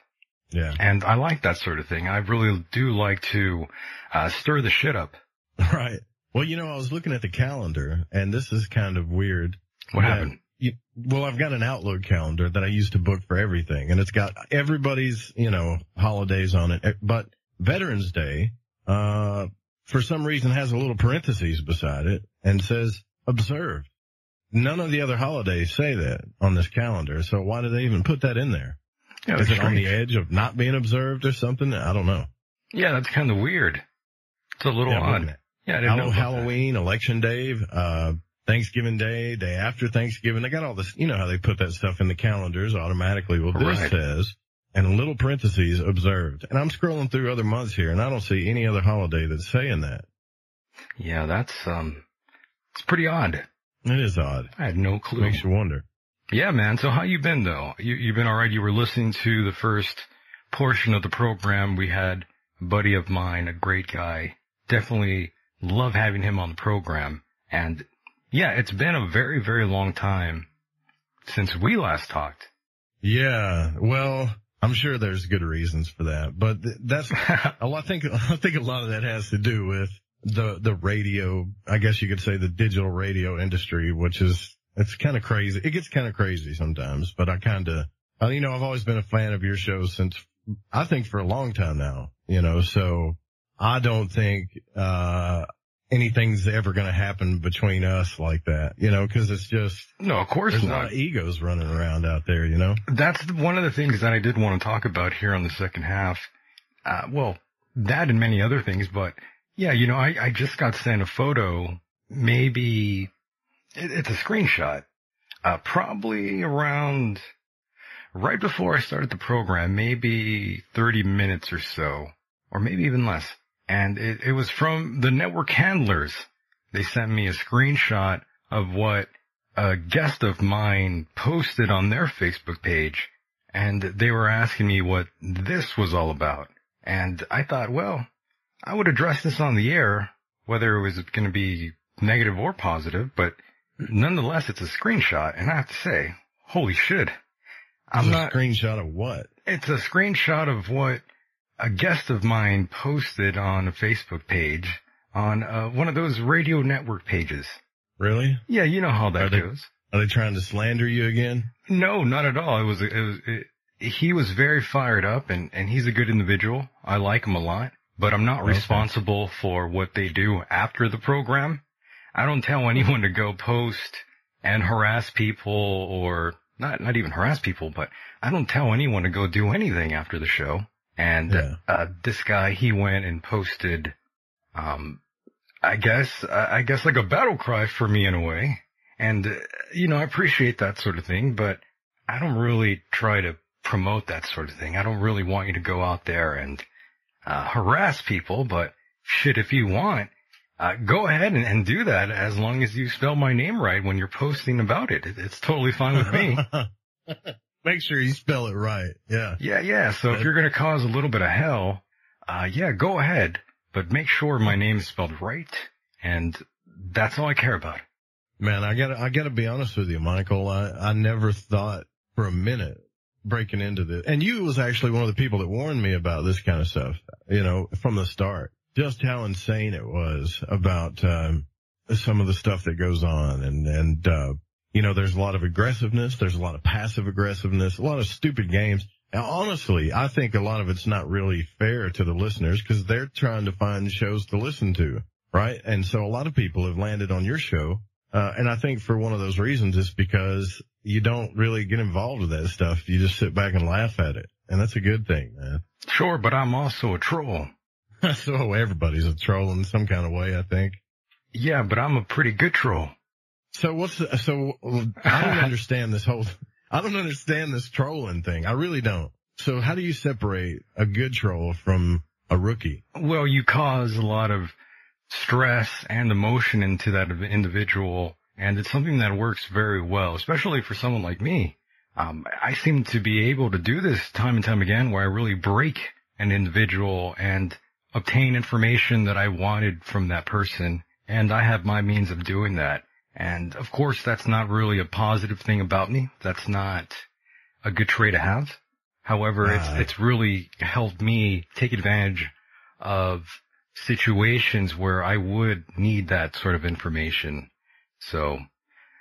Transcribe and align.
Yeah. 0.50 0.74
And 0.78 1.02
I 1.04 1.14
like 1.14 1.42
that 1.42 1.56
sort 1.56 1.78
of 1.78 1.86
thing. 1.86 2.08
I 2.08 2.18
really 2.18 2.64
do 2.72 2.90
like 2.90 3.22
to 3.32 3.66
uh, 4.12 4.28
stir 4.28 4.62
the 4.62 4.70
shit 4.70 4.96
up. 4.96 5.14
Right. 5.72 6.00
Well, 6.34 6.44
you 6.44 6.56
know, 6.56 6.66
I 6.66 6.76
was 6.76 6.92
looking 6.92 7.12
at 7.12 7.22
the 7.22 7.28
calendar 7.28 8.04
and 8.10 8.32
this 8.32 8.52
is 8.52 8.66
kind 8.66 8.96
of 8.96 9.10
weird. 9.10 9.56
What 9.92 10.04
happened? 10.04 10.38
You, 10.58 10.72
well, 10.96 11.24
I've 11.24 11.38
got 11.38 11.52
an 11.52 11.62
Outlook 11.62 12.04
calendar 12.04 12.48
that 12.48 12.62
I 12.62 12.68
use 12.68 12.90
to 12.90 12.98
book 12.98 13.20
for 13.26 13.36
everything 13.36 13.90
and 13.90 14.00
it's 14.00 14.12
got 14.12 14.34
everybody's, 14.50 15.32
you 15.36 15.50
know, 15.50 15.78
holidays 15.96 16.54
on 16.54 16.70
it. 16.72 16.96
But 17.02 17.26
Veterans 17.58 18.12
Day, 18.12 18.52
uh, 18.86 19.48
for 19.84 20.00
some 20.00 20.24
reason 20.24 20.50
has 20.52 20.72
a 20.72 20.76
little 20.78 20.96
parentheses 20.96 21.60
beside 21.60 22.06
it 22.06 22.24
and 22.42 22.62
says 22.62 23.02
observed. 23.26 23.88
None 24.52 24.80
of 24.80 24.90
the 24.90 25.00
other 25.00 25.16
holidays 25.16 25.74
say 25.74 25.94
that 25.94 26.20
on 26.40 26.54
this 26.54 26.68
calendar. 26.68 27.22
So 27.22 27.40
why 27.42 27.62
do 27.62 27.70
they 27.70 27.82
even 27.84 28.02
put 28.04 28.20
that 28.22 28.36
in 28.36 28.52
there? 28.52 28.78
Yeah, 29.26 29.38
Is 29.38 29.50
it 29.50 29.60
on 29.60 29.74
the 29.74 29.86
edge 29.86 30.16
of 30.16 30.30
not 30.32 30.56
being 30.56 30.74
observed 30.74 31.24
or 31.24 31.32
something? 31.32 31.72
I 31.72 31.92
don't 31.92 32.06
know. 32.06 32.24
Yeah, 32.72 32.92
that's 32.92 33.08
kind 33.08 33.30
of 33.30 33.36
weird. 33.38 33.82
It's 34.56 34.64
a 34.64 34.70
little 34.70 34.92
Yeah, 34.92 35.00
odd. 35.00 35.36
Yeah, 35.66 35.78
I 35.78 35.80
didn't 35.80 35.96
know 35.96 36.10
Hallow- 36.10 36.32
that. 36.36 36.36
Halloween, 36.40 36.76
election 36.76 37.20
day, 37.20 37.54
uh, 37.70 38.14
Thanksgiving 38.46 38.98
day, 38.98 39.36
day 39.36 39.54
after 39.54 39.86
Thanksgiving. 39.88 40.42
They 40.42 40.48
got 40.48 40.64
all 40.64 40.74
this, 40.74 40.96
you 40.96 41.06
know 41.06 41.16
how 41.16 41.26
they 41.26 41.38
put 41.38 41.58
that 41.58 41.72
stuff 41.72 42.00
in 42.00 42.08
the 42.08 42.14
calendars 42.16 42.74
automatically. 42.74 43.38
Well, 43.38 43.52
this 43.52 43.78
Right. 43.80 43.90
says, 43.90 44.34
and 44.74 44.96
little 44.96 45.14
parentheses 45.16 45.78
observed. 45.80 46.44
And 46.50 46.58
I'm 46.58 46.70
scrolling 46.70 47.10
through 47.10 47.30
other 47.30 47.44
months 47.44 47.74
here 47.74 47.90
and 47.92 48.02
I 48.02 48.08
don't 48.10 48.20
see 48.20 48.48
any 48.48 48.66
other 48.66 48.80
holiday 48.80 49.26
that's 49.26 49.46
saying 49.48 49.82
that. 49.82 50.04
Yeah, 50.98 51.26
that's, 51.26 51.54
um, 51.66 52.02
it's 52.72 52.82
pretty 52.82 53.06
odd. 53.06 53.44
It 53.84 54.00
is 54.00 54.18
odd. 54.18 54.48
I 54.58 54.64
had 54.66 54.76
no 54.76 54.98
clue. 54.98 55.20
Makes 55.20 55.44
you 55.44 55.50
wonder. 55.50 55.84
Yeah, 56.32 56.50
man. 56.50 56.78
So 56.78 56.90
how 56.90 57.02
you 57.02 57.18
been 57.20 57.42
though? 57.44 57.74
You 57.78 57.94
you've 57.94 58.14
been 58.16 58.26
all 58.26 58.36
right. 58.36 58.50
You 58.50 58.62
were 58.62 58.72
listening 58.72 59.12
to 59.12 59.44
the 59.44 59.52
first 59.52 59.98
portion 60.50 60.94
of 60.94 61.02
the 61.02 61.08
program. 61.10 61.76
We 61.76 61.88
had 61.88 62.24
a 62.60 62.64
buddy 62.64 62.94
of 62.94 63.08
mine, 63.10 63.48
a 63.48 63.52
great 63.52 63.88
guy. 63.88 64.36
Definitely 64.68 65.31
love 65.62 65.94
having 65.94 66.22
him 66.22 66.38
on 66.38 66.50
the 66.50 66.56
program. 66.56 67.22
And 67.50 67.84
yeah, 68.30 68.52
it's 68.52 68.72
been 68.72 68.94
a 68.94 69.08
very 69.08 69.42
very 69.42 69.66
long 69.66 69.92
time 69.92 70.46
since 71.26 71.56
we 71.56 71.76
last 71.76 72.10
talked. 72.10 72.48
Yeah. 73.00 73.72
Well, 73.80 74.34
I'm 74.62 74.74
sure 74.74 74.96
there's 74.96 75.26
good 75.26 75.42
reasons 75.42 75.88
for 75.88 76.04
that, 76.04 76.38
but 76.38 76.58
that's, 76.84 77.10
I 77.12 77.82
think, 77.84 78.04
I 78.12 78.36
think 78.36 78.56
a 78.56 78.60
lot 78.60 78.84
of 78.84 78.90
that 78.90 79.02
has 79.02 79.30
to 79.30 79.38
do 79.38 79.66
with 79.66 79.90
the, 80.22 80.58
the 80.60 80.74
radio, 80.74 81.46
I 81.66 81.78
guess 81.78 82.00
you 82.00 82.08
could 82.08 82.20
say 82.20 82.36
the 82.36 82.48
digital 82.48 82.88
radio 82.88 83.40
industry, 83.40 83.92
which 83.92 84.22
is, 84.22 84.56
it's 84.76 84.94
kind 84.94 85.16
of 85.16 85.22
crazy. 85.24 85.60
It 85.62 85.70
gets 85.70 85.88
kind 85.88 86.06
of 86.06 86.14
crazy 86.14 86.54
sometimes, 86.54 87.12
but 87.12 87.28
I 87.28 87.38
kind 87.38 87.68
of, 87.68 87.86
uh, 88.22 88.28
you 88.28 88.40
know, 88.40 88.52
I've 88.52 88.62
always 88.62 88.84
been 88.84 88.98
a 88.98 89.02
fan 89.02 89.32
of 89.32 89.42
your 89.42 89.56
show 89.56 89.84
since, 89.86 90.16
I 90.72 90.84
think 90.84 91.06
for 91.06 91.18
a 91.18 91.26
long 91.26 91.52
time 91.52 91.78
now, 91.78 92.12
you 92.28 92.40
know, 92.40 92.60
so 92.62 93.16
I 93.58 93.78
don't 93.78 94.08
think, 94.08 94.48
uh, 94.74 95.44
anything's 95.92 96.48
ever 96.48 96.72
going 96.72 96.86
to 96.86 96.92
happen 96.92 97.38
between 97.38 97.84
us 97.84 98.18
like 98.18 98.44
that, 98.46 98.72
you 98.78 98.90
know, 98.90 99.06
cause 99.06 99.30
it's 99.30 99.46
just, 99.46 99.84
no, 100.00 100.16
of 100.16 100.28
course 100.28 100.54
there's 100.54 100.64
a 100.64 100.66
lot 100.66 100.84
not. 100.84 100.86
of 100.86 100.92
egos 100.92 101.42
running 101.42 101.68
around 101.68 102.06
out 102.06 102.22
there, 102.26 102.46
you 102.46 102.56
know? 102.56 102.74
That's 102.88 103.30
one 103.30 103.58
of 103.58 103.64
the 103.64 103.70
things 103.70 104.00
that 104.00 104.12
I 104.12 104.18
did 104.18 104.38
want 104.38 104.60
to 104.60 104.64
talk 104.64 104.86
about 104.86 105.12
here 105.12 105.34
on 105.34 105.42
the 105.42 105.50
second 105.50 105.82
half. 105.82 106.18
Uh, 106.84 107.02
well, 107.12 107.36
that 107.76 108.08
and 108.08 108.18
many 108.18 108.40
other 108.40 108.62
things, 108.62 108.88
but 108.88 109.12
yeah, 109.54 109.72
you 109.72 109.86
know, 109.86 109.96
I, 109.96 110.14
I 110.18 110.30
just 110.30 110.56
got 110.56 110.74
sent 110.76 111.02
a 111.02 111.06
photo, 111.06 111.78
maybe 112.08 113.10
it, 113.74 113.90
it's 113.92 114.08
a 114.08 114.14
screenshot, 114.14 114.84
uh, 115.44 115.58
probably 115.58 116.42
around 116.42 117.20
right 118.14 118.40
before 118.40 118.76
I 118.76 118.80
started 118.80 119.10
the 119.10 119.16
program, 119.16 119.74
maybe 119.74 120.62
30 120.74 121.02
minutes 121.02 121.52
or 121.52 121.60
so, 121.60 122.06
or 122.50 122.60
maybe 122.60 122.84
even 122.84 123.04
less. 123.04 123.26
And 123.72 123.98
it, 123.98 124.20
it 124.22 124.32
was 124.32 124.50
from 124.50 125.00
the 125.00 125.10
network 125.10 125.50
handlers. 125.50 126.14
They 126.72 126.82
sent 126.82 127.10
me 127.10 127.26
a 127.28 127.32
screenshot 127.32 128.22
of 128.50 128.74
what 128.74 129.08
a 129.56 129.76
guest 129.76 130.22
of 130.22 130.42
mine 130.42 131.06
posted 131.16 131.70
on 131.70 131.88
their 131.90 132.06
Facebook 132.06 132.62
page 132.62 133.08
and 133.54 133.82
they 133.82 134.10
were 134.10 134.28
asking 134.28 134.66
me 134.66 134.80
what 134.80 135.06
this 135.20 135.76
was 135.76 135.92
all 135.94 136.10
about. 136.10 136.48
And 136.84 137.22
I 137.30 137.42
thought, 137.42 137.70
well, 137.70 138.06
I 138.64 138.74
would 138.74 138.88
address 138.88 139.22
this 139.22 139.40
on 139.40 139.54
the 139.54 139.70
air, 139.72 140.10
whether 140.46 140.76
it 140.76 140.82
was 140.82 140.98
going 140.98 141.26
to 141.26 141.32
be 141.32 141.72
negative 142.00 142.38
or 142.38 142.52
positive, 142.52 143.10
but 143.16 143.34
nonetheless, 143.78 144.48
it's 144.48 144.60
a 144.62 144.64
screenshot. 144.64 145.38
And 145.38 145.50
I 145.50 145.56
have 145.56 145.68
to 145.68 145.74
say, 145.74 146.14
holy 146.46 146.74
shit. 146.74 147.08
I'm 147.90 148.06
It's 148.06 148.08
a 148.08 148.10
not, 148.10 148.32
screenshot 148.32 148.80
of 148.80 148.86
what? 148.94 149.26
it's 149.46 149.68
a 149.68 149.76
screenshot 149.76 150.48
of 150.48 150.68
what 150.70 151.02
a 151.62 151.70
guest 151.70 152.10
of 152.10 152.24
mine 152.24 152.68
posted 152.68 153.36
on 153.38 153.68
a 153.68 153.72
Facebook 153.72 154.26
page 154.26 154.80
on 155.14 155.42
uh, 155.42 155.68
one 155.68 155.88
of 155.88 155.94
those 155.94 156.18
radio 156.20 156.60
network 156.62 157.04
pages. 157.06 157.46
Really? 157.98 158.38
Yeah, 158.48 158.64
you 158.64 158.80
know 158.80 158.90
how 158.90 159.10
that 159.10 159.22
Are 159.22 159.30
they- 159.30 159.40
goes. 159.40 159.64
Are 159.92 160.00
they 160.00 160.06
trying 160.06 160.34
to 160.34 160.40
slander 160.40 160.88
you 160.88 161.06
again? 161.06 161.50
No, 161.68 162.02
not 162.02 162.24
at 162.24 162.36
all. 162.38 162.58
It 162.60 162.64
was, 162.64 162.80
it 162.80 162.92
was, 162.94 163.18
it, 163.26 163.46
he 163.92 164.12
was 164.14 164.30
very 164.32 164.62
fired 164.62 165.04
up 165.04 165.28
and, 165.28 165.50
and 165.52 165.68
he's 165.68 165.86
a 165.86 165.92
good 165.92 166.08
individual. 166.08 166.66
I 166.82 166.96
like 166.96 167.26
him 167.26 167.34
a 167.36 167.40
lot, 167.40 167.72
but 167.98 168.14
I'm 168.14 168.24
not 168.24 168.40
Okay. 168.42 168.52
responsible 168.52 169.28
for 169.28 169.68
what 169.68 169.90
they 169.94 170.08
do 170.08 170.42
after 170.50 170.88
the 170.88 170.96
program. 170.98 171.60
I 172.14 172.24
don't 172.26 172.42
tell 172.42 172.70
anyone 172.70 173.02
to 173.02 173.10
go 173.10 173.34
post 173.34 173.96
and 174.42 174.62
harass 174.62 175.10
people 175.10 175.52
or 175.52 176.34
not, 176.58 176.80
not 176.80 176.96
even 176.96 177.10
harass 177.10 177.38
people, 177.38 177.70
but 177.70 177.90
I 178.22 178.30
don't 178.30 178.48
tell 178.48 178.72
anyone 178.72 179.02
to 179.02 179.10
go 179.10 179.26
do 179.26 179.50
anything 179.52 179.92
after 179.92 180.18
the 180.18 180.26
show. 180.26 180.60
And, 180.96 181.32
Yeah. 181.32 181.54
uh, 181.68 181.86
this 182.04 182.22
guy, 182.22 182.52
he 182.52 182.72
went 182.72 183.04
and 183.04 183.22
posted, 183.22 183.94
um, 184.54 185.00
I 185.62 185.76
guess, 185.76 186.24
I 186.24 186.62
guess 186.62 186.84
like 186.84 186.96
a 186.96 187.02
battle 187.02 187.36
cry 187.36 187.66
for 187.66 187.86
me 187.88 188.06
in 188.06 188.14
a 188.14 188.20
way. 188.20 188.60
And, 188.98 189.26
uh, 189.26 189.34
you 189.74 189.88
know, 189.88 189.96
I 189.96 190.02
appreciate 190.02 190.58
that 190.58 190.78
sort 190.78 190.98
of 190.98 191.04
thing, 191.06 191.34
but 191.34 191.60
I 192.08 192.18
don't 192.18 192.36
really 192.36 192.82
try 192.90 193.20
to 193.20 193.36
promote 193.64 194.08
that 194.08 194.26
sort 194.26 194.50
of 194.50 194.56
thing. 194.56 194.76
I 194.76 194.82
don't 194.82 195.00
really 195.00 195.22
want 195.22 195.46
you 195.48 195.54
to 195.54 195.60
go 195.60 195.82
out 195.82 196.04
there 196.04 196.34
and, 196.34 196.62
uh, 197.24 197.48
harass 197.48 198.02
people, 198.02 198.44
but 198.44 198.74
shit, 199.02 199.38
if 199.38 199.52
you 199.52 199.66
want, 199.68 200.10
uh, 200.58 200.74
go 200.76 201.06
ahead 201.06 201.32
and, 201.32 201.44
and 201.44 201.64
do 201.64 201.84
that 201.84 202.10
as 202.10 202.36
long 202.38 202.62
as 202.62 202.76
you 202.76 202.88
spell 202.88 203.14
my 203.16 203.32
name 203.32 203.60
right 203.60 203.82
when 203.82 203.96
you're 203.98 204.08
posting 204.08 204.60
about 204.60 204.90
it. 204.90 205.06
It- 205.06 205.18
It's 205.18 205.40
totally 205.40 205.72
fine 205.72 205.96
with 205.96 206.12
me. 206.12 206.38
Make 207.64 207.80
sure 207.80 207.98
you 207.98 208.12
spell 208.12 208.48
it 208.48 208.54
right. 208.54 208.94
Yeah. 209.08 209.36
yeah, 209.38 209.60
yeah. 209.60 209.92
So 209.92 210.14
if 210.14 210.22
you're 210.22 210.34
going 210.34 210.48
to 210.48 210.50
cause 210.50 210.84
a 210.84 210.88
little 210.88 211.10
bit 211.10 211.22
of 211.22 211.28
hell, 211.28 211.82
uh, 212.26 212.48
yeah, 212.50 212.72
go 212.72 212.98
ahead, 212.98 213.38
but 213.72 213.92
make 213.92 214.08
sure 214.08 214.38
my 214.38 214.56
name 214.56 214.78
is 214.78 214.86
spelled 214.88 215.20
right. 215.20 215.48
And 216.02 216.36
that's 216.90 217.18
all 217.18 217.26
I 217.26 217.34
care 217.34 217.54
about. 217.54 217.78
Man, 218.38 218.64
I 218.64 218.74
gotta, 218.74 218.98
I 218.98 219.08
gotta 219.08 219.30
be 219.30 219.46
honest 219.46 219.76
with 219.76 219.88
you, 219.88 220.00
Michael. 220.00 220.48
I, 220.48 220.70
I 220.70 220.92
never 220.94 221.32
thought 221.32 221.84
for 222.16 222.26
a 222.26 222.32
minute 222.32 222.78
breaking 223.24 223.60
into 223.60 223.84
this. 223.84 224.02
And 224.04 224.20
you 224.20 224.42
was 224.42 224.58
actually 224.58 224.90
one 224.90 225.02
of 225.02 225.08
the 225.08 225.14
people 225.14 225.38
that 225.38 225.48
warned 225.48 225.80
me 225.80 225.94
about 225.94 226.24
this 226.24 226.40
kind 226.40 226.60
of 226.60 226.66
stuff, 226.66 226.96
you 227.28 227.44
know, 227.44 227.68
from 227.80 227.94
the 227.94 228.04
start. 228.04 228.52
Just 228.74 229.00
how 229.02 229.24
insane 229.24 229.74
it 229.74 229.86
was 229.86 230.42
about, 230.48 231.04
um, 231.04 231.46
some 231.94 232.20
of 232.20 232.26
the 232.26 232.34
stuff 232.34 232.64
that 232.64 232.74
goes 232.74 233.04
on 233.04 233.44
and, 233.44 233.66
and, 233.68 234.08
uh, 234.08 234.32
you 234.72 234.82
know, 234.82 234.94
there's 234.94 235.14
a 235.14 235.20
lot 235.20 235.34
of 235.34 235.42
aggressiveness. 235.42 236.16
There's 236.16 236.34
a 236.34 236.40
lot 236.40 236.54
of 236.54 236.62
passive 236.62 237.06
aggressiveness, 237.06 237.78
a 237.78 237.82
lot 237.82 237.98
of 237.98 238.06
stupid 238.06 238.50
games. 238.50 238.86
Now, 239.12 239.24
honestly, 239.24 239.92
I 239.92 240.08
think 240.08 240.34
a 240.34 240.40
lot 240.40 240.60
of 240.60 240.68
it's 240.68 240.86
not 240.86 241.08
really 241.08 241.46
fair 241.58 241.90
to 241.90 242.04
the 242.04 242.14
listeners 242.14 242.62
because 242.62 242.84
they're 242.86 243.06
trying 243.06 243.44
to 243.44 243.52
find 243.52 243.90
shows 243.90 244.26
to 244.26 244.38
listen 244.38 244.74
to, 244.74 245.02
right? 245.34 245.60
And 245.64 245.84
so 245.84 246.04
a 246.04 246.08
lot 246.08 246.26
of 246.26 246.34
people 246.34 246.66
have 246.66 246.78
landed 246.78 247.10
on 247.10 247.24
your 247.24 247.38
show 247.38 247.80
uh, 248.12 248.32
and 248.36 248.48
I 248.48 248.56
think 248.56 248.80
for 248.80 248.96
one 248.96 249.12
of 249.12 249.20
those 249.20 249.38
reasons 249.38 249.76
is 249.76 249.90
because 249.90 250.62
you 250.82 251.00
don't 251.00 251.34
really 251.36 251.64
get 251.64 251.80
involved 251.80 252.20
with 252.20 252.30
that 252.30 252.48
stuff. 252.48 252.88
You 252.88 252.98
just 252.98 253.18
sit 253.18 253.34
back 253.34 253.54
and 253.54 253.66
laugh 253.66 253.98
at 253.98 254.16
it. 254.16 254.26
And 254.48 254.60
that's 254.60 254.76
a 254.76 254.80
good 254.80 255.06
thing, 255.06 255.34
man. 255.36 255.62
Sure, 255.88 256.18
but 256.18 256.34
I'm 256.34 256.54
also 256.54 256.94
a 256.94 256.98
troll. 256.98 257.46
so 258.16 258.52
everybody's 258.52 259.06
a 259.06 259.14
troll 259.14 259.52
in 259.52 259.64
some 259.64 259.86
kind 259.86 260.04
of 260.04 260.12
way, 260.12 260.36
I 260.36 260.42
think. 260.42 260.74
Yeah, 261.32 261.62
but 261.62 261.78
I'm 261.78 261.96
a 261.96 262.04
pretty 262.04 262.32
good 262.32 262.52
troll. 262.52 262.90
So 263.52 263.74
what's 263.74 263.98
the, 263.98 264.16
so 264.18 264.54
I 265.04 265.24
don't 265.24 265.38
understand 265.44 265.92
this 265.92 266.04
whole, 266.04 266.24
I 266.70 266.80
don't 266.80 266.96
understand 266.96 267.52
this 267.52 267.68
trolling 267.68 268.22
thing. 268.22 268.46
I 268.46 268.52
really 268.52 268.80
don't. 268.80 269.12
So 269.38 269.60
how 269.60 269.74
do 269.74 269.82
you 269.82 269.92
separate 269.92 270.62
a 270.76 270.86
good 270.86 271.12
troll 271.12 271.52
from 271.52 272.02
a 272.30 272.38
rookie? 272.38 272.84
Well, 272.98 273.26
you 273.26 273.44
cause 273.44 273.96
a 273.96 274.02
lot 274.02 274.30
of 274.30 274.52
stress 275.08 275.84
and 275.88 276.10
emotion 276.10 276.62
into 276.62 276.92
that 276.92 277.10
individual, 277.10 278.16
and 278.36 278.58
it's 278.58 278.70
something 278.70 278.98
that 278.98 279.16
works 279.16 279.46
very 279.46 279.82
well, 279.82 280.14
especially 280.14 280.62
for 280.62 280.74
someone 280.74 281.02
like 281.02 281.20
me. 281.20 281.56
Um, 281.96 282.24
I 282.40 282.54
seem 282.54 282.84
to 282.84 283.00
be 283.00 283.30
able 283.30 283.50
to 283.50 283.58
do 283.58 283.80
this 283.80 284.10
time 284.12 284.36
and 284.36 284.44
time 284.44 284.62
again 284.62 284.90
where 284.90 285.02
I 285.02 285.06
really 285.06 285.34
break 285.34 285.90
an 286.18 286.32
individual 286.32 287.14
and 287.18 287.56
obtain 287.94 288.34
information 288.34 289.04
that 289.04 289.18
I 289.18 289.28
wanted 289.28 289.84
from 289.84 290.08
that 290.08 290.24
person, 290.24 290.84
and 291.06 291.30
I 291.30 291.42
have 291.42 291.66
my 291.66 291.82
means 291.82 292.10
of 292.10 292.24
doing 292.24 292.54
that. 292.54 292.84
And 293.14 293.54
of 293.56 293.70
course, 293.70 294.02
that's 294.02 294.26
not 294.26 294.48
really 294.48 294.78
a 294.78 294.84
positive 294.84 295.40
thing 295.40 295.60
about 295.60 295.90
me. 295.90 296.08
That's 296.22 296.48
not 296.48 296.94
a 297.64 297.70
good 297.70 297.88
trait 297.88 298.12
to 298.14 298.18
have. 298.18 298.56
However, 299.02 299.46
Ah. 299.48 299.54
it's, 299.74 299.80
it's 299.90 299.98
really 299.98 300.50
helped 300.58 301.00
me 301.00 301.46
take 301.56 301.72
advantage 301.72 302.28
of 302.80 303.24
situations 303.74 304.76
where 304.76 305.02
I 305.02 305.16
would 305.16 305.64
need 305.76 306.08
that 306.08 306.36
sort 306.36 306.54
of 306.54 306.64
information. 306.64 307.50
So, 308.00 308.38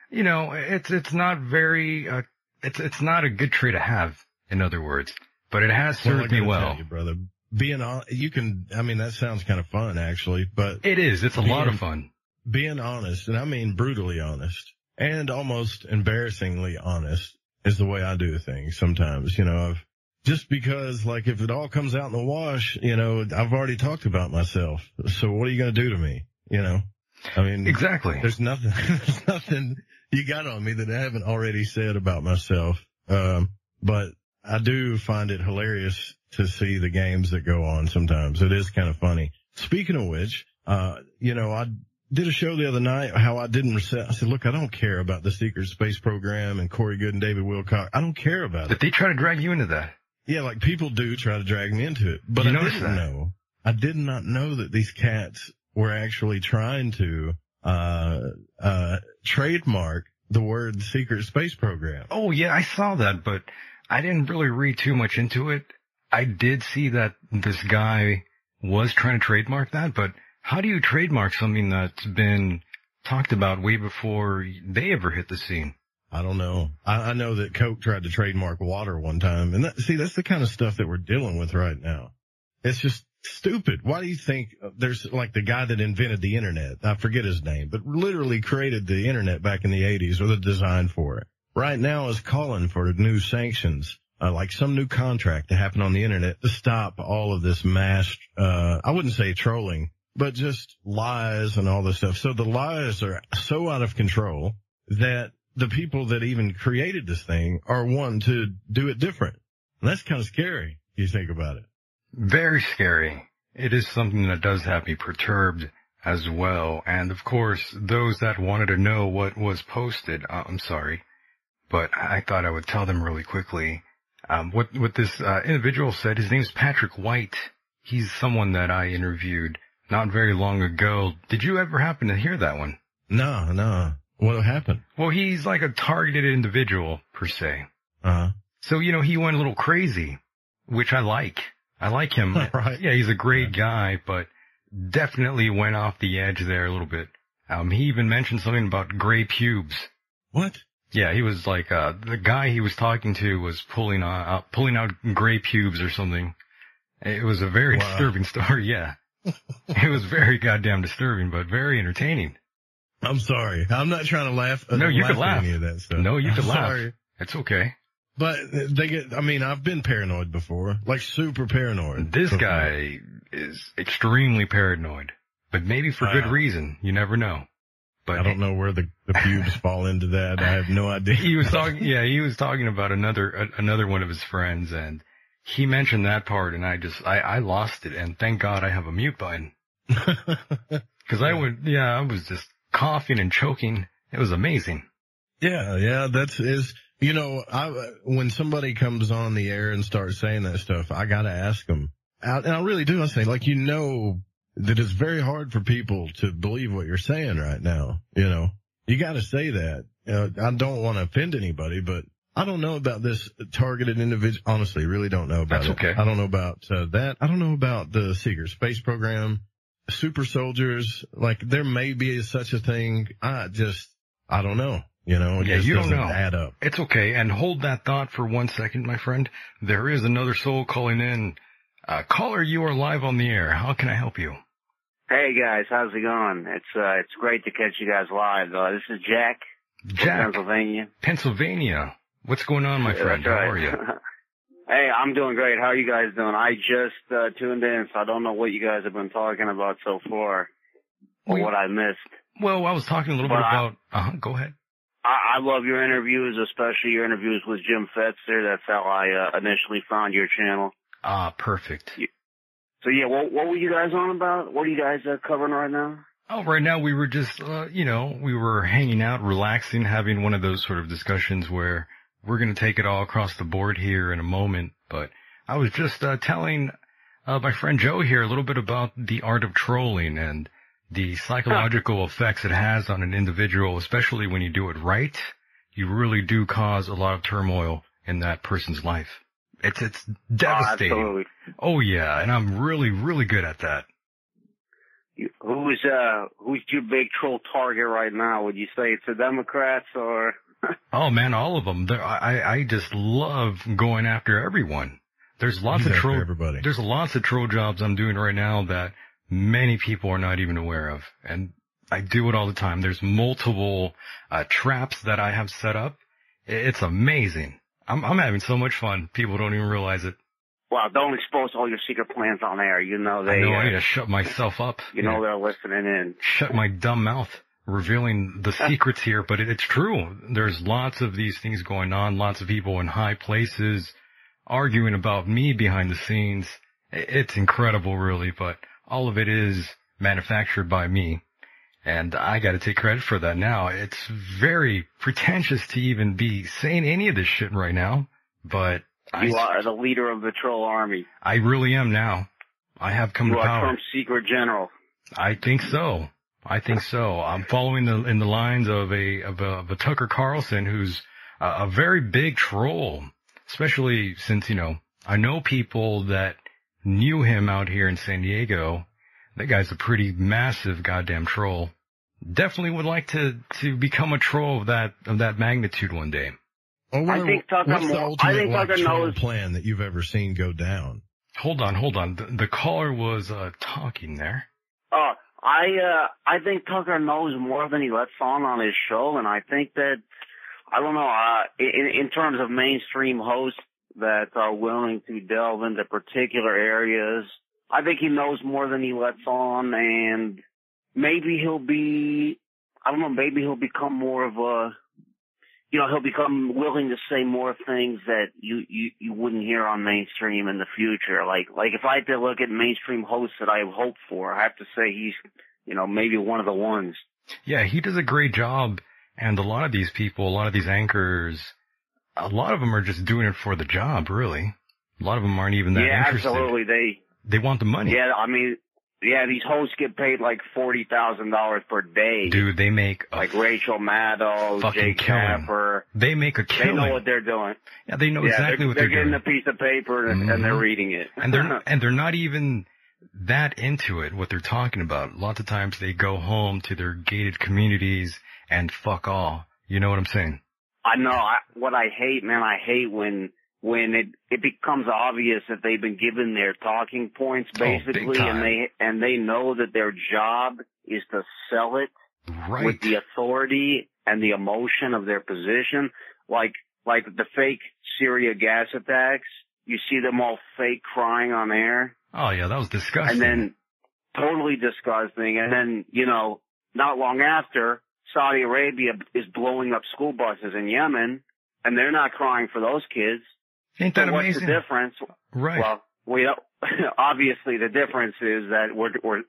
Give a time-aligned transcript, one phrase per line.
[0.10, 2.22] you know, it's, it's not very, uh,
[2.64, 4.18] it's, it's not a good trait to have,
[4.50, 5.14] in other words,
[5.50, 6.76] but it has Well, served me well.
[6.78, 7.16] you, brother,
[7.54, 11.24] being on, you can, I mean, that sounds kind of fun actually, but It is.
[11.24, 12.12] It's a lot of fun.
[12.50, 18.16] Being honest, and I mean brutally honest, and almost embarrassingly honest is the way I
[18.16, 19.86] do things sometimes, you know, I've,
[20.26, 23.78] just because like if it all comes out in the wash, you know, I've already
[23.78, 24.82] talked about myself.
[25.08, 26.26] So what are you going to do to me?
[26.50, 26.82] You know,
[27.36, 28.20] I mean, Exactly.
[28.22, 29.76] there's nothing, there's nothing
[30.12, 32.84] you got on me that I haven't already said about myself.
[33.08, 33.50] Um,
[33.82, 34.10] but
[34.44, 38.42] I do find it hilarious to see the games that go on sometimes.
[38.42, 39.32] It is kind of funny.
[39.56, 41.66] Speaking of which, uh, you know, I
[42.14, 44.10] did a show the other night how I didn't reset.
[44.10, 47.22] I said, look, I don't care about the secret space program and Corey Goode and
[47.22, 47.90] David Wilcock.
[47.94, 48.70] I don't care about it.
[48.70, 49.94] Did they try to drag you into that?
[50.28, 52.96] Yeah, like people do try to drag me into it, but You I didn't that?
[52.96, 53.32] know.
[53.64, 57.34] I did not know that these cats were actually trying to,
[57.64, 58.22] uh,
[58.60, 62.06] uh, trademark the word secret space program.
[62.12, 63.44] Oh yeah, I saw that, but
[63.90, 65.64] I didn't really read too much into it.
[66.12, 68.24] I did see that this guy
[68.64, 70.12] was trying to trademark that, but
[70.42, 72.62] how do you trademark something that's been
[73.06, 75.76] talked about way before they ever hit the scene?
[76.12, 76.72] I don't know.
[76.86, 80.16] I, I know that Coke tried to trademark water one time, and that, see, that's
[80.16, 82.12] the kind of stuff that we're dealing with right now.
[82.64, 83.82] It's just stupid.
[83.84, 86.78] Why do you think uh, there's like the guy that invented the internet?
[86.84, 90.38] I forget his name, but literally created the internet back in the 80s or the
[90.38, 91.28] design for it.
[91.56, 95.94] Right now is calling for new sanctions, uh, like some new contract to happen on
[95.94, 100.76] the internet to stop all of this mass, uh, I wouldn't say trolling, but just
[100.84, 102.18] lies and all this stuff.
[102.18, 104.54] So the lies are so out of control
[104.88, 109.36] that the people that even created this thing are wanting to do it different.
[109.82, 110.80] And that's kind of scary.
[110.96, 111.64] if You think about it.
[112.14, 113.24] Very scary.
[113.54, 115.70] It is something that does have me perturbed
[116.04, 116.82] as well.
[116.86, 121.04] And of course, those that wanted to know what was posted, uh, I'm sorry,
[121.70, 123.84] but I thought I would tell them really quickly.
[124.30, 127.36] Um, what, what this uh, individual said, his name is Patrick White.
[127.82, 129.58] He's someone that I interviewed
[129.92, 131.12] not very long ago.
[131.30, 132.78] Did you ever happen to hear that one?
[133.10, 133.94] No, no.
[134.18, 134.82] What happened?
[134.98, 137.66] Well, he's like a targeted individual per se.
[138.04, 138.30] Uh huh.
[138.62, 140.20] So, you know, he went a little crazy,
[140.68, 141.40] which I like.
[141.80, 142.36] I like him.
[142.54, 142.80] Right.
[142.80, 144.28] Yeah, he's a great guy, but
[144.90, 147.08] definitely went off the edge there a little bit.
[147.50, 149.76] Um, he even mentioned something about gray pubes.
[150.32, 150.58] What?
[150.94, 154.42] Yeah, he was like, uh, the guy he was talking to was pulling out, uh,
[154.54, 156.36] pulling out gray pubes or something.
[157.02, 157.90] It was a very Wow.
[157.90, 158.94] disturbing story, yeah.
[159.26, 162.36] It was very goddamn disturbing, but very entertaining.
[163.02, 163.66] I'm sorry.
[163.70, 164.66] I'm not trying to laugh.
[164.70, 165.44] uh, No, you can at laugh.
[165.44, 166.00] Any of that stuff.
[166.00, 166.68] No, you I'm can laugh.
[166.70, 166.94] Sorry.
[167.20, 167.74] It's okay.
[168.18, 172.12] But they get, I mean, I've been paranoid before, like super paranoid.
[172.12, 172.40] This before.
[172.48, 173.00] guy
[173.32, 175.12] is extremely paranoid,
[175.52, 176.32] but maybe for good Wow.
[176.32, 176.78] reason.
[176.82, 177.44] You never know.
[178.06, 180.40] But I don't know where the, the pubes fall into that.
[180.40, 181.16] I have no idea.
[181.16, 185.02] he was talking, yeah, he was talking about another, another one of his friends and
[185.44, 188.70] he mentioned that part and I just, I, I lost it and thank God I
[188.70, 189.52] have a mute button.
[189.90, 193.88] Cause I would, yeah, I was just coughing and choking.
[194.12, 194.84] It was amazing.
[195.42, 197.70] yeah, yeah, that's is, you know, I,
[198.06, 201.92] when somebody comes on the air and starts saying that stuff, I gotta ask them.
[202.22, 203.02] I, and I really do.
[203.02, 204.22] I say, like, you know,
[204.56, 208.02] that it's very hard for people to believe what you're saying right now.
[208.16, 208.50] You know,
[208.86, 209.86] you gotta say that.
[210.06, 212.06] You know, I don't want to offend anybody, but
[212.36, 214.42] I don't know about this targeted individual.
[214.46, 215.72] Honestly, really don't know about That's it.
[215.86, 215.94] okay.
[216.00, 217.18] I don't know about uh, that.
[217.20, 219.42] I don't know about the secret space program,
[219.90, 221.04] super soldiers.
[221.14, 223.10] Like there may be such a thing.
[223.22, 223.90] I just,
[224.30, 224.82] I don't know.
[225.04, 226.14] You know, it Yeah, just you don't doesn't know.
[226.14, 226.54] add up.
[226.62, 227.16] It's okay.
[227.16, 229.30] And hold that thought for one second, my friend.
[229.62, 231.36] There is another soul calling in.
[231.88, 233.52] Uh, caller, you are live on the air.
[233.52, 234.36] How can I help you?
[235.10, 236.46] Hey guys, how's it going?
[236.48, 238.54] It's uh, it's great to catch you guys live.
[238.56, 239.40] Uh, this is Jack,
[239.88, 240.88] Jack, Pennsylvania.
[241.02, 241.96] Pennsylvania.
[242.26, 243.24] What's going on, my friend?
[243.24, 243.70] that's How are you?
[244.68, 245.58] hey, I'm doing great.
[245.58, 246.36] How are you guys doing?
[246.36, 249.50] I just uh, tuned in, so I don't know what you guys have been talking
[249.50, 250.48] about so far,
[251.26, 251.98] or what I missed.
[252.42, 254.54] Well, I was talking a little bit Well, I- about, uh go ahead.
[255.04, 258.48] I, I love your interviews, especially your interviews with Jim Fetzer.
[258.52, 260.72] That's how I uh, initially found your channel.
[261.04, 261.92] Ah, perfect.
[262.84, 264.54] So yeah, what, what were you guys on about?
[264.54, 266.00] What are you guys uh, covering right now?
[266.30, 270.22] Oh, right now we were just, uh, you know, we were hanging out, relaxing, having
[270.22, 271.88] one of those sort of discussions where
[272.26, 274.74] we're going to take it all across the board here in a moment.
[274.90, 275.10] But
[275.48, 276.72] I was just uh, telling
[277.26, 280.50] uh, my friend Joe here a little bit about the art of trolling and
[280.90, 285.18] the psychological effects it has on an individual, especially when you do it right.
[285.74, 289.08] You really do cause a lot of turmoil in that person's life.
[289.64, 290.92] It's it's Oh, devastating.
[290.98, 291.26] absolutely.
[291.60, 293.86] Oh yeah, and I'm really really good at that.
[295.42, 298.46] Who's uh who's your big troll target right now?
[298.46, 300.34] Would you say it's the Democrats or?
[300.94, 301.86] Oh man, all of them.
[301.86, 305.00] There, I I just love going after everyone.
[305.40, 306.20] There's lots He's of troll.
[306.22, 306.60] everybody.
[306.62, 308.94] There's lots of troll jobs I'm doing right now that
[309.30, 311.54] many people are not even aware of, and
[311.92, 312.82] I do it all the time.
[312.82, 313.94] There's multiple
[314.30, 315.98] uh, traps that I have set up.
[316.46, 317.60] It's amazing.
[317.88, 319.10] I'm I'm having so much fun.
[319.14, 320.16] People don't even realize it.
[320.70, 322.80] Well, don't expose all your secret plans on air.
[322.80, 323.32] You know they.
[323.32, 323.42] I they.
[323.42, 324.82] know uh, I need to shut myself up.
[324.94, 325.22] you know Yeah.
[325.22, 326.16] they're listening in.
[326.22, 327.30] shut my dumb mouth
[327.66, 330.18] revealing the secrets here, but it, it's true.
[330.34, 333.92] There's lots of these things going on, lots of people in high places
[334.48, 336.48] arguing about me behind the scenes.
[336.92, 338.58] It's incredible really, but
[338.88, 339.70] all of it is
[340.00, 341.22] manufactured by me.
[341.86, 343.68] And I gotta take credit for that now.
[343.68, 343.98] It's
[344.40, 348.08] very pretentious to even be saying any of this shit right now,
[348.44, 348.82] but
[349.20, 351.06] You I, are the leader of the troll army.
[351.24, 352.30] I really am now.
[352.80, 353.66] I have come You to are power.
[353.68, 354.70] Trump's secret general.
[355.18, 356.08] I think so.
[356.46, 357.22] I think so.
[357.22, 361.02] I'm following the, in the lines of a, of a, of a Tucker Carlson who's
[361.40, 363.04] a, a very big troll,
[363.48, 366.36] especially since, you know, I know people that
[366.84, 368.86] knew him out here in San Diego.
[369.38, 371.70] That guy's a pretty massive goddamn troll.
[372.30, 376.32] Definitely would like to, to become a troll of that, of that magnitude one day.
[376.92, 379.64] Well, I think Tucker what's the Mo- I ultimate think Tucker troll knows- plan that
[379.64, 381.04] you've ever seen go down?
[381.38, 382.16] Hold on, hold on.
[382.16, 384.46] The, the caller was, uh, talking there.
[384.92, 385.14] Oh,
[385.44, 389.28] I uh I think Tucker knows more than he lets on on his show, and
[389.28, 390.02] I think that
[390.72, 391.02] I don't know.
[391.08, 393.60] Uh, in in terms of mainstream hosts
[394.00, 397.26] that are willing to delve into particular areas,
[397.70, 400.42] I think he knows more than he lets on, and
[400.96, 402.40] maybe he'll be.
[402.86, 403.10] I don't know.
[403.10, 404.76] Maybe he'll become more of a.
[405.72, 409.66] You know, he'll become willing to say more things that you, you, you wouldn't hear
[409.66, 411.26] on mainstream in the future.
[411.26, 414.34] Like, like if I had to look at mainstream hosts that I have hoped for,
[414.34, 415.14] I have to say he's,
[415.66, 416.96] you know, maybe one of the ones.
[417.46, 418.82] Yeah, he does a great job.
[419.18, 421.40] And a lot of these people, a lot of these anchors,
[422.18, 424.54] a lot of them are just doing it for the job, really.
[425.00, 426.30] A lot of them aren't even that yeah, interested.
[426.30, 426.64] absolutely.
[426.66, 427.94] They, They want the money.
[427.94, 428.58] yeah, I mean,
[429.02, 432.30] yeah, these hosts get paid like forty thousand dollars per day.
[432.30, 435.22] Dude, they make a like Rachel Maddow, Jake killing.
[435.22, 435.86] Tapper.
[435.96, 436.76] They make a killing.
[436.76, 437.56] They know what they're doing.
[437.88, 439.12] yeah, they know yeah, exactly they're, what they're, doing.
[439.12, 439.38] they're, getting doing.
[439.38, 440.60] a piece of paper and, and they're Mhm.
[440.62, 441.08] reading it.
[441.18, 442.66] and they're not, and they're not even
[443.14, 446.94] that into it what they're talking about lots of times they go home to their
[446.94, 448.20] gated communities
[448.50, 450.40] and fuck all you know what i'm saying
[450.86, 451.10] I know.
[451.12, 453.30] I, what I hate, man, I hate when
[453.62, 458.38] when it it becomes obvious that they've been given their talking points Oh, basically, time.
[458.38, 461.90] and they and they know that their job is to sell it
[462.50, 465.92] right with the authority and the emotion of their position,
[466.28, 466.54] like
[466.86, 467.60] like the fake
[468.00, 469.28] Syria gas attacks.
[469.68, 473.56] You see them all fake crying on air, oh yeah that was disgusting and then
[474.18, 475.38] totally disgusting.
[475.38, 476.42] And then you know,
[476.74, 477.82] not long after,
[478.12, 481.22] Saudi Arabia is blowing up school buses in Yemen,
[481.64, 483.22] and they're not crying for those kids.
[483.80, 484.96] Ain't So that what's amazing the difference?
[485.34, 486.40] right Well, we don't,
[486.98, 489.22] obviously the difference is that we're, we're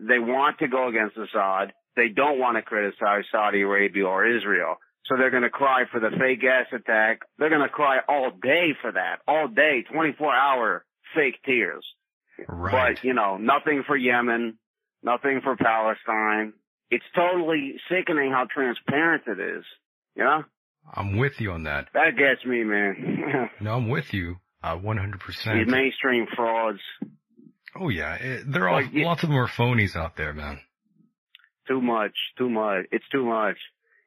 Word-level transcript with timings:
they 0.00 0.18
want 0.18 0.58
to 0.60 0.68
go 0.68 0.88
against 0.88 1.16
Assad. 1.16 1.72
They 1.96 2.08
don't 2.08 2.38
want 2.38 2.56
to 2.56 2.62
criticize 2.62 3.24
Saudi 3.30 3.62
Arabia 3.62 4.06
or 4.06 4.26
Israel. 4.26 4.76
So 5.06 5.16
they're 5.16 5.30
going 5.30 5.44
to 5.44 5.50
cry 5.50 5.84
for 5.90 6.00
the 6.00 6.10
fake 6.18 6.40
gas 6.40 6.66
attack. 6.72 7.20
They're 7.38 7.50
going 7.50 7.62
to 7.62 7.68
cry 7.68 7.98
all 8.08 8.30
day 8.30 8.70
for 8.80 8.92
that, 8.92 9.20
all 9.28 9.48
day, 9.48 9.84
24 9.92 10.34
hour 10.34 10.84
fake 11.14 11.36
tears. 11.44 11.84
right 12.48 12.96
But 12.96 13.04
you 13.04 13.14
know, 13.14 13.36
nothing 13.36 13.84
for 13.86 13.96
Yemen, 13.96 14.58
nothing 15.02 15.40
for 15.42 15.56
Palestine. 15.56 16.54
It's 16.90 17.04
totally 17.14 17.76
sickening 17.90 18.30
how 18.30 18.46
transparent 18.52 19.24
it 19.26 19.40
is. 19.40 19.64
You 20.16 20.24
know, 20.24 20.44
i'm 20.94 21.16
with 21.16 21.40
you 21.40 21.52
on 21.52 21.64
that 21.64 21.88
that 21.94 22.16
gets 22.16 22.44
me, 22.44 22.62
man. 22.64 23.50
no 23.60 23.74
i'm 23.76 23.88
with 23.88 24.12
you 24.12 24.36
uh 24.62 24.76
100% 24.76 25.18
These 25.64 25.72
mainstream 25.72 26.26
frauds. 26.34 26.80
oh 27.78 27.88
yeah 27.88 28.14
it, 28.14 28.50
they're 28.52 28.68
all 28.68 28.76
Like, 28.82 28.92
yeah. 28.92 29.06
lots 29.06 29.22
of 29.22 29.28
them 29.28 29.38
are 29.38 29.48
phonies 29.48 29.94
out 29.96 30.16
there 30.16 30.32
man 30.32 30.60
Too 31.68 31.80
much, 31.80 32.14
too 32.38 32.48
much. 32.48 32.86
It's 32.92 33.08
too 33.10 33.24
much. 33.24 33.56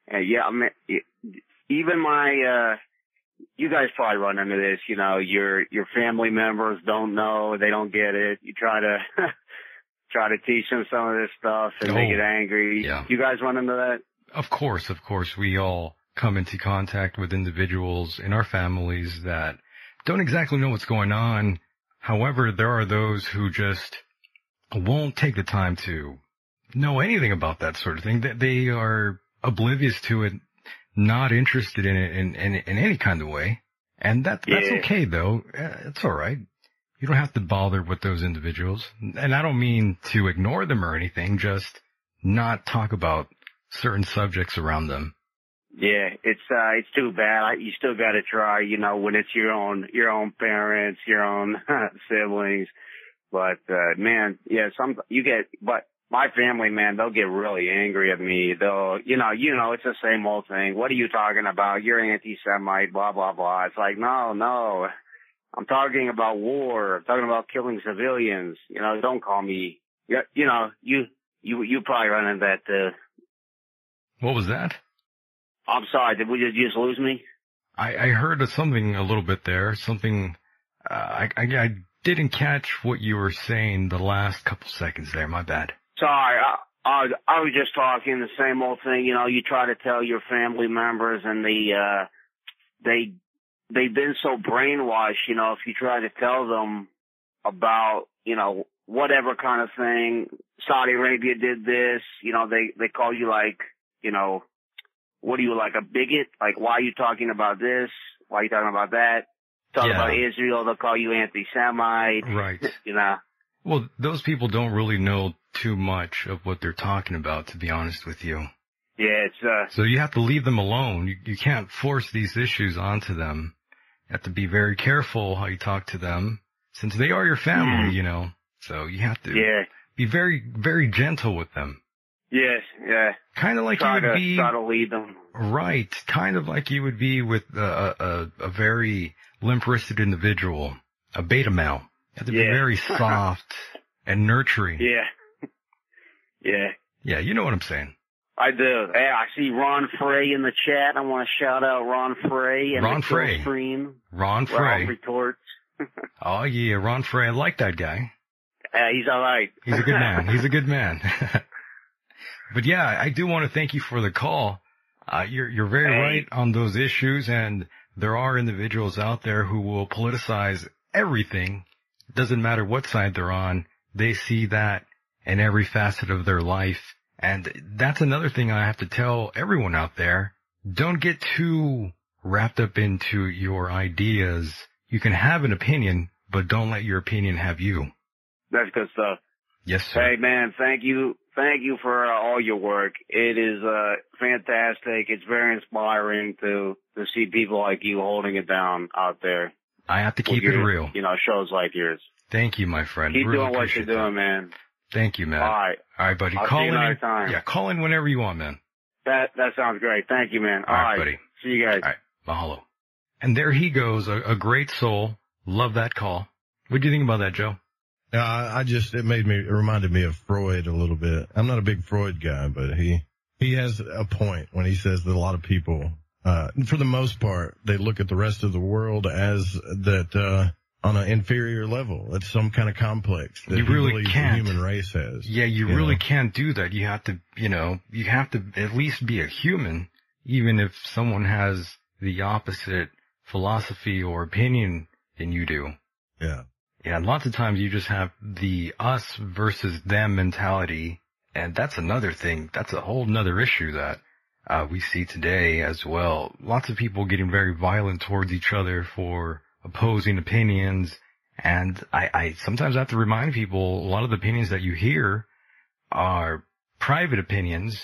And 0.08 0.26
yeah, 0.26 0.42
I 0.44 0.50
mean, 0.50 0.70
it- 0.88 1.04
even 1.68 2.00
my, 2.00 2.28
uh, 2.72 2.76
you 3.56 3.68
guys 3.70 3.88
probably 3.94 4.16
run 4.16 4.38
into 4.38 4.56
this, 4.56 4.80
you 4.88 4.96
know, 4.96 5.18
your, 5.18 5.66
your 5.70 5.86
family 5.94 6.30
members 6.30 6.80
don't 6.84 7.14
know, 7.14 7.56
they 7.58 7.68
don't 7.70 7.92
get 7.92 8.14
it. 8.14 8.38
You 8.42 8.54
try 8.54 8.80
to, 8.80 8.98
try 10.10 10.30
to 10.30 10.38
teach 10.38 10.64
them 10.70 10.84
some 10.90 11.06
of 11.08 11.14
this 11.20 11.30
stuff 11.38 11.72
and 11.82 11.94
they 11.96 12.06
Oh, 12.06 12.10
get 12.10 12.18
angry. 12.20 12.82
yeah. 12.84 13.04
You 13.08 13.18
guys 13.18 13.36
run 13.42 13.56
into 13.56 13.72
that? 13.74 13.98
Of 14.34 14.50
course, 14.50 14.90
of 14.90 15.02
course, 15.04 15.36
we 15.36 15.58
all 15.58 15.96
come 16.20 16.36
into 16.36 16.58
contact 16.58 17.18
with 17.18 17.32
individuals 17.32 18.18
in 18.18 18.32
our 18.32 18.44
families 18.44 19.22
that 19.24 19.56
don't 20.06 20.20
exactly 20.20 20.58
know 20.58 20.68
what's 20.70 20.84
going 20.84 21.12
on. 21.12 21.58
However, 21.98 22.52
there 22.52 22.72
are 22.78 22.84
those 22.84 23.26
who 23.26 23.50
just 23.50 23.96
won't 24.74 25.16
take 25.16 25.36
the 25.36 25.42
time 25.42 25.76
to 25.76 26.18
know 26.74 27.00
anything 27.00 27.32
about 27.32 27.60
that 27.60 27.76
sort 27.76 27.98
of 27.98 28.04
thing. 28.04 28.20
That 28.20 28.38
they 28.38 28.68
are 28.68 29.20
oblivious 29.42 30.00
to 30.02 30.24
it, 30.24 30.32
not 30.96 31.32
interested 31.32 31.86
in 31.86 31.96
it 31.96 32.16
in, 32.16 32.34
in, 32.34 32.54
in 32.54 32.78
any 32.78 32.96
kind 32.98 33.20
of 33.22 33.28
way. 33.28 33.60
And 33.98 34.24
that, 34.24 34.42
that's 34.46 34.70
Yeah. 34.70 34.78
okay 34.78 35.04
though. 35.06 35.42
Uh, 35.56 35.88
It's 35.88 36.04
alright. 36.04 36.38
You 37.00 37.08
don't 37.08 37.16
have 37.16 37.32
to 37.32 37.40
bother 37.40 37.82
with 37.82 38.02
those 38.02 38.22
individuals. 38.22 38.86
And 39.00 39.34
I 39.34 39.40
don't 39.40 39.58
mean 39.58 39.96
to 40.12 40.28
ignore 40.28 40.66
them 40.66 40.84
or 40.84 40.94
anything, 40.94 41.38
just 41.38 41.80
not 42.22 42.66
talk 42.66 42.92
about 42.92 43.28
certain 43.70 44.04
subjects 44.04 44.58
around 44.58 44.88
them. 44.88 45.14
Yeah, 45.80 46.10
it's 46.22 46.40
uh 46.50 46.76
it's 46.78 46.90
too 46.94 47.10
bad. 47.10 47.60
You 47.60 47.72
still 47.76 47.94
got 47.94 48.12
to 48.12 48.20
try, 48.22 48.60
you 48.60 48.76
know, 48.76 48.98
when 48.98 49.14
it's 49.14 49.34
your 49.34 49.50
own 49.50 49.88
your 49.94 50.10
own 50.10 50.32
parents, 50.38 51.00
your 51.06 51.24
own 51.24 51.56
siblings. 52.08 52.68
But 53.32 53.60
uh 53.68 53.96
man, 53.96 54.38
yeah, 54.48 54.68
some 54.76 55.00
you 55.08 55.22
get 55.22 55.48
but 55.62 55.86
my 56.10 56.26
family, 56.36 56.68
man, 56.68 56.96
they'll 56.96 57.10
get 57.10 57.22
really 57.22 57.70
angry 57.70 58.12
at 58.12 58.20
me. 58.20 58.54
They'll, 58.58 58.98
you 59.04 59.16
know, 59.16 59.30
you 59.30 59.56
know, 59.56 59.72
it's 59.72 59.84
the 59.84 59.94
same 60.02 60.26
old 60.26 60.46
thing. 60.48 60.74
What 60.74 60.90
are 60.90 60.94
you 60.94 61.08
talking 61.08 61.46
about? 61.50 61.82
You're 61.82 62.12
anti-Semite, 62.12 62.92
blah 62.92 63.12
blah 63.12 63.32
blah. 63.32 63.64
It's 63.64 63.78
like, 63.78 63.96
no, 63.96 64.34
no, 64.34 64.88
I'm 65.56 65.64
talking 65.64 66.10
about 66.12 66.36
war. 66.36 66.96
I'm 66.96 67.04
talking 67.04 67.24
about 67.24 67.48
killing 67.48 67.80
civilians. 67.86 68.58
You 68.68 68.82
know, 68.82 69.00
don't 69.00 69.22
call 69.22 69.40
me. 69.40 69.80
You, 70.08 70.20
you 70.34 70.44
know, 70.44 70.72
you 70.82 71.04
you 71.40 71.62
you 71.62 71.80
probably 71.80 72.08
run 72.08 72.26
into 72.26 72.44
that 72.44 72.66
too. 72.66 72.90
What 74.20 74.34
was 74.34 74.48
that? 74.48 74.74
I'm 75.70 75.86
sorry. 75.92 76.16
Did 76.16 76.28
we 76.28 76.38
just, 76.40 76.54
you 76.54 76.66
just 76.66 76.76
lose 76.76 76.98
me? 76.98 77.22
I, 77.76 77.96
I 77.96 78.08
heard 78.08 78.42
of 78.42 78.50
something 78.50 78.96
a 78.96 79.02
little 79.02 79.22
bit 79.22 79.44
there, 79.44 79.74
something, 79.74 80.36
uh, 80.90 80.94
I, 80.94 81.28
I, 81.36 81.42
I 81.42 81.68
didn't 82.04 82.30
catch 82.30 82.82
what 82.82 83.00
you 83.00 83.16
were 83.16 83.30
saying 83.30 83.88
the 83.88 83.98
last 83.98 84.44
couple 84.44 84.68
seconds 84.68 85.12
there, 85.12 85.28
my 85.28 85.42
bad. 85.42 85.72
Sorry, 85.98 86.38
I, 86.38 86.56
I, 86.84 87.06
I 87.28 87.40
was 87.40 87.52
just 87.54 87.74
talking 87.74 88.20
the 88.20 88.28
same 88.38 88.62
old 88.62 88.78
thing. 88.84 89.04
You 89.04 89.14
know, 89.14 89.26
you 89.26 89.42
try 89.42 89.66
to 89.66 89.74
tell 89.74 90.02
your 90.02 90.20
family 90.28 90.66
members, 90.66 91.22
and 91.24 91.44
the 91.44 91.74
uh, 91.74 92.06
they 92.84 93.12
they've 93.72 93.94
been 93.94 94.14
so 94.22 94.36
brainwashed. 94.36 95.28
You 95.28 95.34
know, 95.34 95.52
if 95.52 95.58
you 95.66 95.74
try 95.74 96.00
to 96.00 96.08
tell 96.08 96.48
them 96.48 96.88
about 97.44 98.04
you 98.24 98.34
know 98.34 98.66
whatever 98.86 99.34
kind 99.34 99.62
of 99.62 99.68
thing, 99.76 100.28
Saudi 100.66 100.92
Arabia 100.92 101.34
did 101.34 101.64
this. 101.66 102.02
You 102.22 102.32
know, 102.32 102.48
they 102.48 102.70
they 102.78 102.88
call 102.88 103.12
you 103.12 103.28
like 103.28 103.58
you 104.02 104.10
know, 104.10 104.42
what 105.20 105.38
are 105.38 105.42
you 105.42 105.56
like 105.56 105.74
a 105.76 105.82
bigot? 105.82 106.28
Like, 106.40 106.58
why 106.58 106.72
are 106.72 106.80
you 106.80 106.92
talking 106.94 107.30
about 107.30 107.58
this? 107.58 107.90
Why 108.28 108.40
are 108.40 108.42
you 108.44 108.48
talking 108.48 108.68
about 108.68 108.90
that? 108.92 109.26
Talk 109.74 109.86
Yeah. 109.86 109.92
about 110.04 110.14
Israel, 110.16 110.64
they'll 110.64 110.76
call 110.76 110.96
you 110.96 111.12
anti-Semite. 111.12 112.24
Right. 112.26 112.60
You 112.84 112.94
know. 112.94 113.16
Well, 113.64 113.88
those 113.98 114.22
people 114.22 114.48
don't 114.48 114.72
really 114.72 114.98
know 114.98 115.34
too 115.52 115.76
much 115.76 116.26
of 116.26 116.44
what 116.46 116.60
they're 116.60 116.72
talking 116.72 117.16
about, 117.16 117.48
to 117.48 117.56
be 117.58 117.70
honest 117.70 118.06
with 118.06 118.24
you. 118.24 118.46
Yeah, 118.98 119.26
it's 119.26 119.42
uh 119.42 119.68
So 119.70 119.82
you 119.82 119.98
have 119.98 120.12
to 120.12 120.20
leave 120.20 120.44
them 120.44 120.58
alone. 120.58 121.08
You, 121.08 121.16
you 121.24 121.36
can't 121.36 121.70
force 121.70 122.10
these 122.10 122.36
issues 122.36 122.76
onto 122.78 123.14
them. 123.14 123.54
You 124.08 124.12
have 124.14 124.22
to 124.22 124.30
be 124.30 124.46
very 124.46 124.76
careful 124.76 125.36
how 125.36 125.46
you 125.46 125.56
talk 125.56 125.86
to 125.88 125.98
them, 125.98 126.40
since 126.72 126.94
they 126.96 127.10
are 127.10 127.24
your 127.24 127.36
family, 127.36 127.90
Mhm. 127.90 127.94
you 127.94 128.02
know. 128.02 128.30
So 128.60 128.86
you 128.86 128.98
have 129.00 129.20
to 129.22 129.32
yeah. 129.34 129.62
be 129.96 130.04
very, 130.04 130.42
very 130.54 130.88
gentle 130.88 131.34
with 131.36 131.52
them. 131.54 131.80
Yes, 132.30 132.62
yeah. 132.86 133.14
Kind 133.34 133.58
of 133.58 133.64
like 133.64 133.78
try 133.80 133.96
you 133.98 134.02
would 134.02 134.08
to 134.08 134.14
be 134.14 134.36
try 134.36 134.50
to 134.52 134.60
lead 134.60 134.90
them. 134.90 135.16
Right, 135.34 135.90
kind 136.06 136.36
of 136.36 136.48
like 136.48 136.70
you 136.70 136.82
would 136.82 136.98
be 136.98 137.22
with 137.22 137.44
a, 137.56 138.30
a, 138.40 138.44
a- 138.44 138.48
very 138.48 139.14
limp-wristed 139.42 139.98
individual, 140.00 140.76
a 141.14 141.22
beta 141.22 141.50
male. 141.50 141.82
You 141.82 142.18
have 142.18 142.26
to 142.26 142.32
be 142.32 142.38
Yeah. 142.38 142.52
very 142.52 142.76
soft 142.98 143.54
and 144.06 144.26
nurturing. 144.26 144.80
Yeah, 144.80 145.04
yeah. 146.42 146.68
Yeah, 147.02 147.18
you 147.18 147.32
know 147.34 147.44
what 147.44 147.54
I'm 147.54 147.60
saying. 147.62 147.94
I 148.36 148.50
do. 148.52 148.88
Hey, 148.92 149.08
I 149.10 149.26
see 149.36 149.50
Ron 149.50 149.88
Frey 149.98 150.32
in 150.32 150.42
the 150.42 150.52
chat. 150.66 150.96
I 150.96 151.00
want 151.00 151.28
to 151.28 151.44
shout 151.44 151.62
out 151.64 151.82
Ron 151.84 152.14
Frey 152.28 152.74
and 152.74 152.84
Ron 152.84 153.00
the 153.00 153.06
Frey. 153.06 153.40
Stream. 153.40 153.96
Ron 154.12 154.46
Frey. 154.46 154.84
retorts. 154.86 155.38
Oh 156.22 156.42
yeah, 156.42 156.74
Ron 156.74 157.02
Frey. 157.02 157.28
I 157.28 157.30
like 157.30 157.58
that 157.58 157.74
guy. 157.76 158.12
Uh, 158.74 158.88
he's 158.92 159.08
all 159.10 159.20
right. 159.20 159.50
He's 159.64 159.78
a 159.78 159.82
good 159.82 159.94
man. 159.98 160.28
He's 160.32 160.44
a 160.44 160.50
good 160.50 160.68
man. 160.68 161.00
But 162.54 162.64
yeah, 162.64 162.86
I 162.86 163.10
do 163.10 163.26
want 163.26 163.44
to 163.44 163.52
thank 163.52 163.74
you 163.74 163.80
for 163.80 164.00
the 164.00 164.10
call. 164.10 164.60
Uh, 165.06 165.26
you're, 165.28 165.48
you're 165.48 165.66
very 165.66 165.92
Hey. 165.92 165.98
right 165.98 166.28
on 166.32 166.52
those 166.52 166.76
issues 166.76 167.28
and 167.28 167.66
there 167.96 168.16
are 168.16 168.38
individuals 168.38 168.98
out 168.98 169.22
there 169.22 169.44
who 169.44 169.60
will 169.60 169.86
politicize 169.86 170.66
everything. 170.94 171.64
Doesn't 172.14 172.40
matter 172.40 172.64
what 172.64 172.86
side 172.86 173.14
they're 173.14 173.32
on. 173.32 173.66
They 173.94 174.14
see 174.14 174.46
that 174.46 174.86
in 175.26 175.40
every 175.40 175.64
facet 175.64 176.10
of 176.10 176.24
their 176.24 176.40
life. 176.40 176.94
And 177.18 177.52
that's 177.76 178.00
another 178.00 178.30
thing 178.30 178.50
I 178.50 178.66
have 178.66 178.78
to 178.78 178.86
tell 178.86 179.32
everyone 179.34 179.74
out 179.74 179.96
there. 179.96 180.32
Don't 180.70 181.00
get 181.00 181.20
too 181.36 181.90
wrapped 182.22 182.60
up 182.60 182.78
into 182.78 183.26
your 183.26 183.70
ideas. 183.70 184.54
You 184.88 185.00
can 185.00 185.12
have 185.12 185.44
an 185.44 185.52
opinion, 185.52 186.10
but 186.30 186.48
don't 186.48 186.70
let 186.70 186.84
your 186.84 186.98
opinion 186.98 187.36
have 187.36 187.60
you. 187.60 187.86
That's 188.50 188.70
good 188.72 188.88
stuff. 188.92 189.18
Yes, 189.64 189.84
sir. 189.86 190.00
Hey, 190.10 190.16
man, 190.16 190.54
thank 190.58 190.82
you. 190.82 191.16
Thank 191.36 191.62
you 191.62 191.78
for 191.80 192.06
uh, 192.06 192.18
all 192.18 192.40
your 192.40 192.56
work. 192.56 192.94
It 193.08 193.38
is 193.38 193.62
uh, 193.62 193.94
fantastic. 194.18 195.06
It's 195.08 195.22
very 195.28 195.54
inspiring 195.56 196.36
to 196.40 196.76
to 196.96 197.04
see 197.14 197.26
people 197.26 197.60
like 197.60 197.80
you 197.82 198.00
holding 198.00 198.36
it 198.36 198.46
down 198.48 198.88
out 198.96 199.18
there. 199.22 199.52
I 199.88 200.00
have 200.00 200.16
to 200.16 200.22
keep 200.22 200.42
it 200.44 200.56
real. 200.56 200.90
You 200.94 201.02
know, 201.02 201.14
shows 201.24 201.50
like 201.52 201.74
yours. 201.74 202.00
Thank 202.30 202.58
you, 202.58 202.66
my 202.66 202.84
friend. 202.84 203.14
Keep 203.14 203.26
Really 203.26 203.38
doing 203.38 203.48
what 203.50 203.54
you're 203.54 203.62
appreciate 203.64 203.86
that. 203.86 203.92
doing, 203.94 204.14
man. 204.14 204.50
Thank 204.92 205.18
you, 205.18 205.26
man. 205.26 205.42
All 205.42 205.48
right. 205.48 205.78
All 205.98 206.06
right, 206.06 206.18
buddy. 206.18 206.36
I'll 206.36 206.46
call 206.46 206.66
in. 206.66 206.96
time. 206.98 207.30
Yeah, 207.30 207.40
call 207.40 207.70
in 207.70 207.80
whenever 207.80 208.08
you 208.08 208.18
want, 208.18 208.38
man. 208.38 208.58
That 209.06 209.30
that 209.36 209.52
sounds 209.56 209.78
great. 209.80 210.08
Thank 210.08 210.32
you, 210.32 210.40
man. 210.40 210.64
All 210.66 210.74
right, 210.74 210.98
buddy. 210.98 211.18
See 211.42 211.50
you 211.50 211.64
guys. 211.64 211.80
All 211.82 211.88
right. 211.90 211.96
Mahalo. 212.26 212.60
And 213.22 213.36
there 213.36 213.52
he 213.52 213.70
goes, 213.70 214.08
a, 214.08 214.20
a 214.26 214.36
great 214.36 214.70
soul. 214.70 215.16
Love 215.46 215.74
that 215.74 215.94
call. 215.94 216.26
What 216.68 216.80
do 216.80 216.88
you 216.88 216.94
think 216.94 217.04
about 217.04 217.18
that, 217.18 217.32
Joe? 217.34 217.56
Uh, 218.12 218.18
I 218.54 218.64
just, 218.64 218.94
it 218.94 219.04
made 219.04 219.26
me, 219.26 219.36
it 219.36 219.50
reminded 219.50 219.92
me 219.92 220.02
of 220.04 220.16
Freud 220.16 220.66
a 220.66 220.72
little 220.72 220.96
bit. 220.96 221.28
I'm 221.34 221.46
not 221.46 221.58
a 221.58 221.62
big 221.62 221.84
Freud 221.84 222.20
guy, 222.20 222.48
but 222.48 222.74
he, 222.74 223.02
he 223.38 223.54
has 223.54 223.80
a 223.80 224.04
point 224.04 224.48
when 224.52 224.66
he 224.66 224.74
says 224.74 225.04
that 225.04 225.14
a 225.14 225.18
lot 225.18 225.34
of 225.34 225.42
people, 225.42 225.92
uh, 226.24 226.48
for 226.66 226.76
the 226.76 226.84
most 226.84 227.20
part, 227.20 227.56
they 227.64 227.76
look 227.76 228.00
at 228.00 228.08
the 228.08 228.16
rest 228.16 228.42
of 228.42 228.52
the 228.52 228.60
world 228.60 229.06
as 229.06 229.52
that, 229.52 230.08
uh, 230.14 230.50
on 230.82 230.96
an 230.96 231.08
inferior 231.08 231.66
level. 231.66 232.14
It's 232.16 232.28
some 232.28 232.50
kind 232.50 232.68
of 232.68 232.74
complex 232.74 233.44
that 233.46 233.56
You 233.58 233.66
really 233.66 234.02
the 234.02 234.08
human 234.08 234.58
race 234.58 234.92
has. 234.94 235.28
Yeah, 235.28 235.44
you, 235.44 235.68
You 235.68 235.76
really 235.76 235.94
know? 235.94 236.00
can't 236.00 236.34
do 236.34 236.52
that. 236.54 236.72
You 236.72 236.86
have 236.86 237.04
to, 237.04 237.20
you 237.36 237.48
know, 237.50 237.80
you 237.90 238.04
have 238.04 238.30
to 238.30 238.42
at 238.56 238.74
least 238.74 239.04
be 239.04 239.20
a 239.20 239.26
human, 239.26 239.88
even 240.24 240.58
if 240.58 240.74
someone 240.86 241.26
has 241.26 241.68
the 242.00 242.22
opposite 242.22 242.88
philosophy 243.24 244.02
or 244.02 244.22
opinion 244.22 244.88
than 245.18 245.32
you 245.32 245.46
do. 245.46 245.72
Yeah. 246.20 246.44
Yeah, 246.84 246.98
lots 246.98 247.26
of 247.26 247.34
times 247.34 247.60
you 247.60 247.68
just 247.68 247.88
have 247.88 248.10
the 248.22 248.74
us 248.78 249.04
versus 249.16 249.82
them 249.82 250.16
mentality, 250.16 251.02
and 251.34 251.54
that's 251.54 251.76
another 251.76 252.12
thing. 252.12 252.48
That's 252.54 252.72
a 252.72 252.80
whole 252.80 253.04
nother 253.04 253.38
issue 253.38 253.72
that 253.72 254.00
uh, 254.46 254.66
we 254.70 254.80
see 254.80 255.04
today 255.04 255.60
as 255.60 255.84
well. 255.84 256.34
Lots 256.40 256.70
of 256.70 256.76
people 256.76 257.04
getting 257.04 257.30
very 257.30 257.54
violent 257.54 258.00
towards 258.00 258.32
each 258.32 258.54
other 258.54 258.82
for 258.82 259.42
opposing 259.62 260.16
opinions, 260.16 260.98
and 261.38 261.78
I, 261.92 262.10
I 262.14 262.32
sometimes 262.32 262.76
have 262.76 262.88
to 262.88 262.96
remind 262.96 263.34
people 263.34 263.86
a 263.86 263.88
lot 263.88 264.04
of 264.04 264.10
the 264.10 264.16
opinions 264.16 264.48
that 264.48 264.62
you 264.62 264.72
hear 264.72 265.26
are 265.92 266.44
private 266.78 267.18
opinions, 267.18 267.78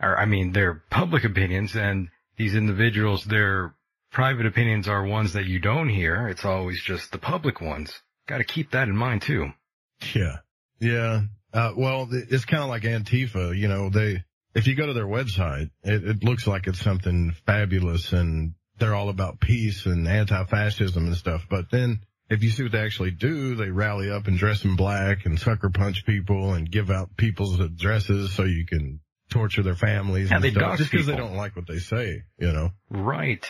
or 0.00 0.18
I 0.18 0.24
mean 0.24 0.50
they're 0.50 0.82
public 0.90 1.22
opinions, 1.22 1.76
and 1.76 2.08
these 2.36 2.56
individuals, 2.56 3.24
their 3.24 3.72
private 4.10 4.46
opinions 4.46 4.88
are 4.88 5.04
ones 5.04 5.34
that 5.34 5.46
you 5.46 5.60
don't 5.60 5.88
hear. 5.88 6.26
It's 6.26 6.44
always 6.44 6.82
just 6.82 7.12
the 7.12 7.18
public 7.18 7.60
ones. 7.60 8.02
Got 8.26 8.38
to 8.38 8.44
keep 8.44 8.72
that 8.72 8.88
in 8.88 8.96
mind 8.96 9.22
too. 9.22 9.48
Yeah. 10.14 10.36
Yeah. 10.80 11.22
Uh, 11.52 11.72
well, 11.76 12.08
it's 12.10 12.44
kind 12.44 12.62
of 12.62 12.68
like 12.68 12.82
Antifa, 12.82 13.56
you 13.56 13.68
know, 13.68 13.90
they, 13.90 14.24
if 14.54 14.66
you 14.66 14.74
go 14.74 14.86
to 14.86 14.92
their 14.92 15.06
website, 15.06 15.70
it, 15.82 16.04
it 16.04 16.24
looks 16.24 16.46
like 16.46 16.66
it's 16.66 16.80
something 16.80 17.34
fabulous 17.46 18.12
and 18.12 18.54
they're 18.78 18.94
all 18.94 19.10
about 19.10 19.38
peace 19.38 19.86
and 19.86 20.08
anti-fascism 20.08 21.06
and 21.06 21.16
stuff. 21.16 21.46
But 21.48 21.70
then 21.70 22.00
if 22.30 22.42
you 22.42 22.50
see 22.50 22.62
what 22.62 22.72
they 22.72 22.80
actually 22.80 23.10
do, 23.10 23.54
they 23.54 23.70
rally 23.70 24.10
up 24.10 24.26
and 24.26 24.38
dress 24.38 24.64
in 24.64 24.76
black 24.76 25.26
and 25.26 25.38
sucker 25.38 25.70
punch 25.70 26.06
people 26.06 26.54
and 26.54 26.70
give 26.70 26.90
out 26.90 27.16
people's 27.16 27.60
addresses 27.60 28.32
so 28.32 28.44
you 28.44 28.64
can 28.66 29.00
torture 29.30 29.62
their 29.62 29.76
families 29.76 30.30
Yeah, 30.30 30.36
and 30.36 30.44
they 30.44 30.50
stuff 30.50 30.78
just 30.78 30.90
because 30.90 31.06
they 31.06 31.16
don't 31.16 31.36
like 31.36 31.54
what 31.54 31.66
they 31.66 31.78
say, 31.78 32.22
you 32.38 32.52
know? 32.52 32.70
Right. 32.90 33.44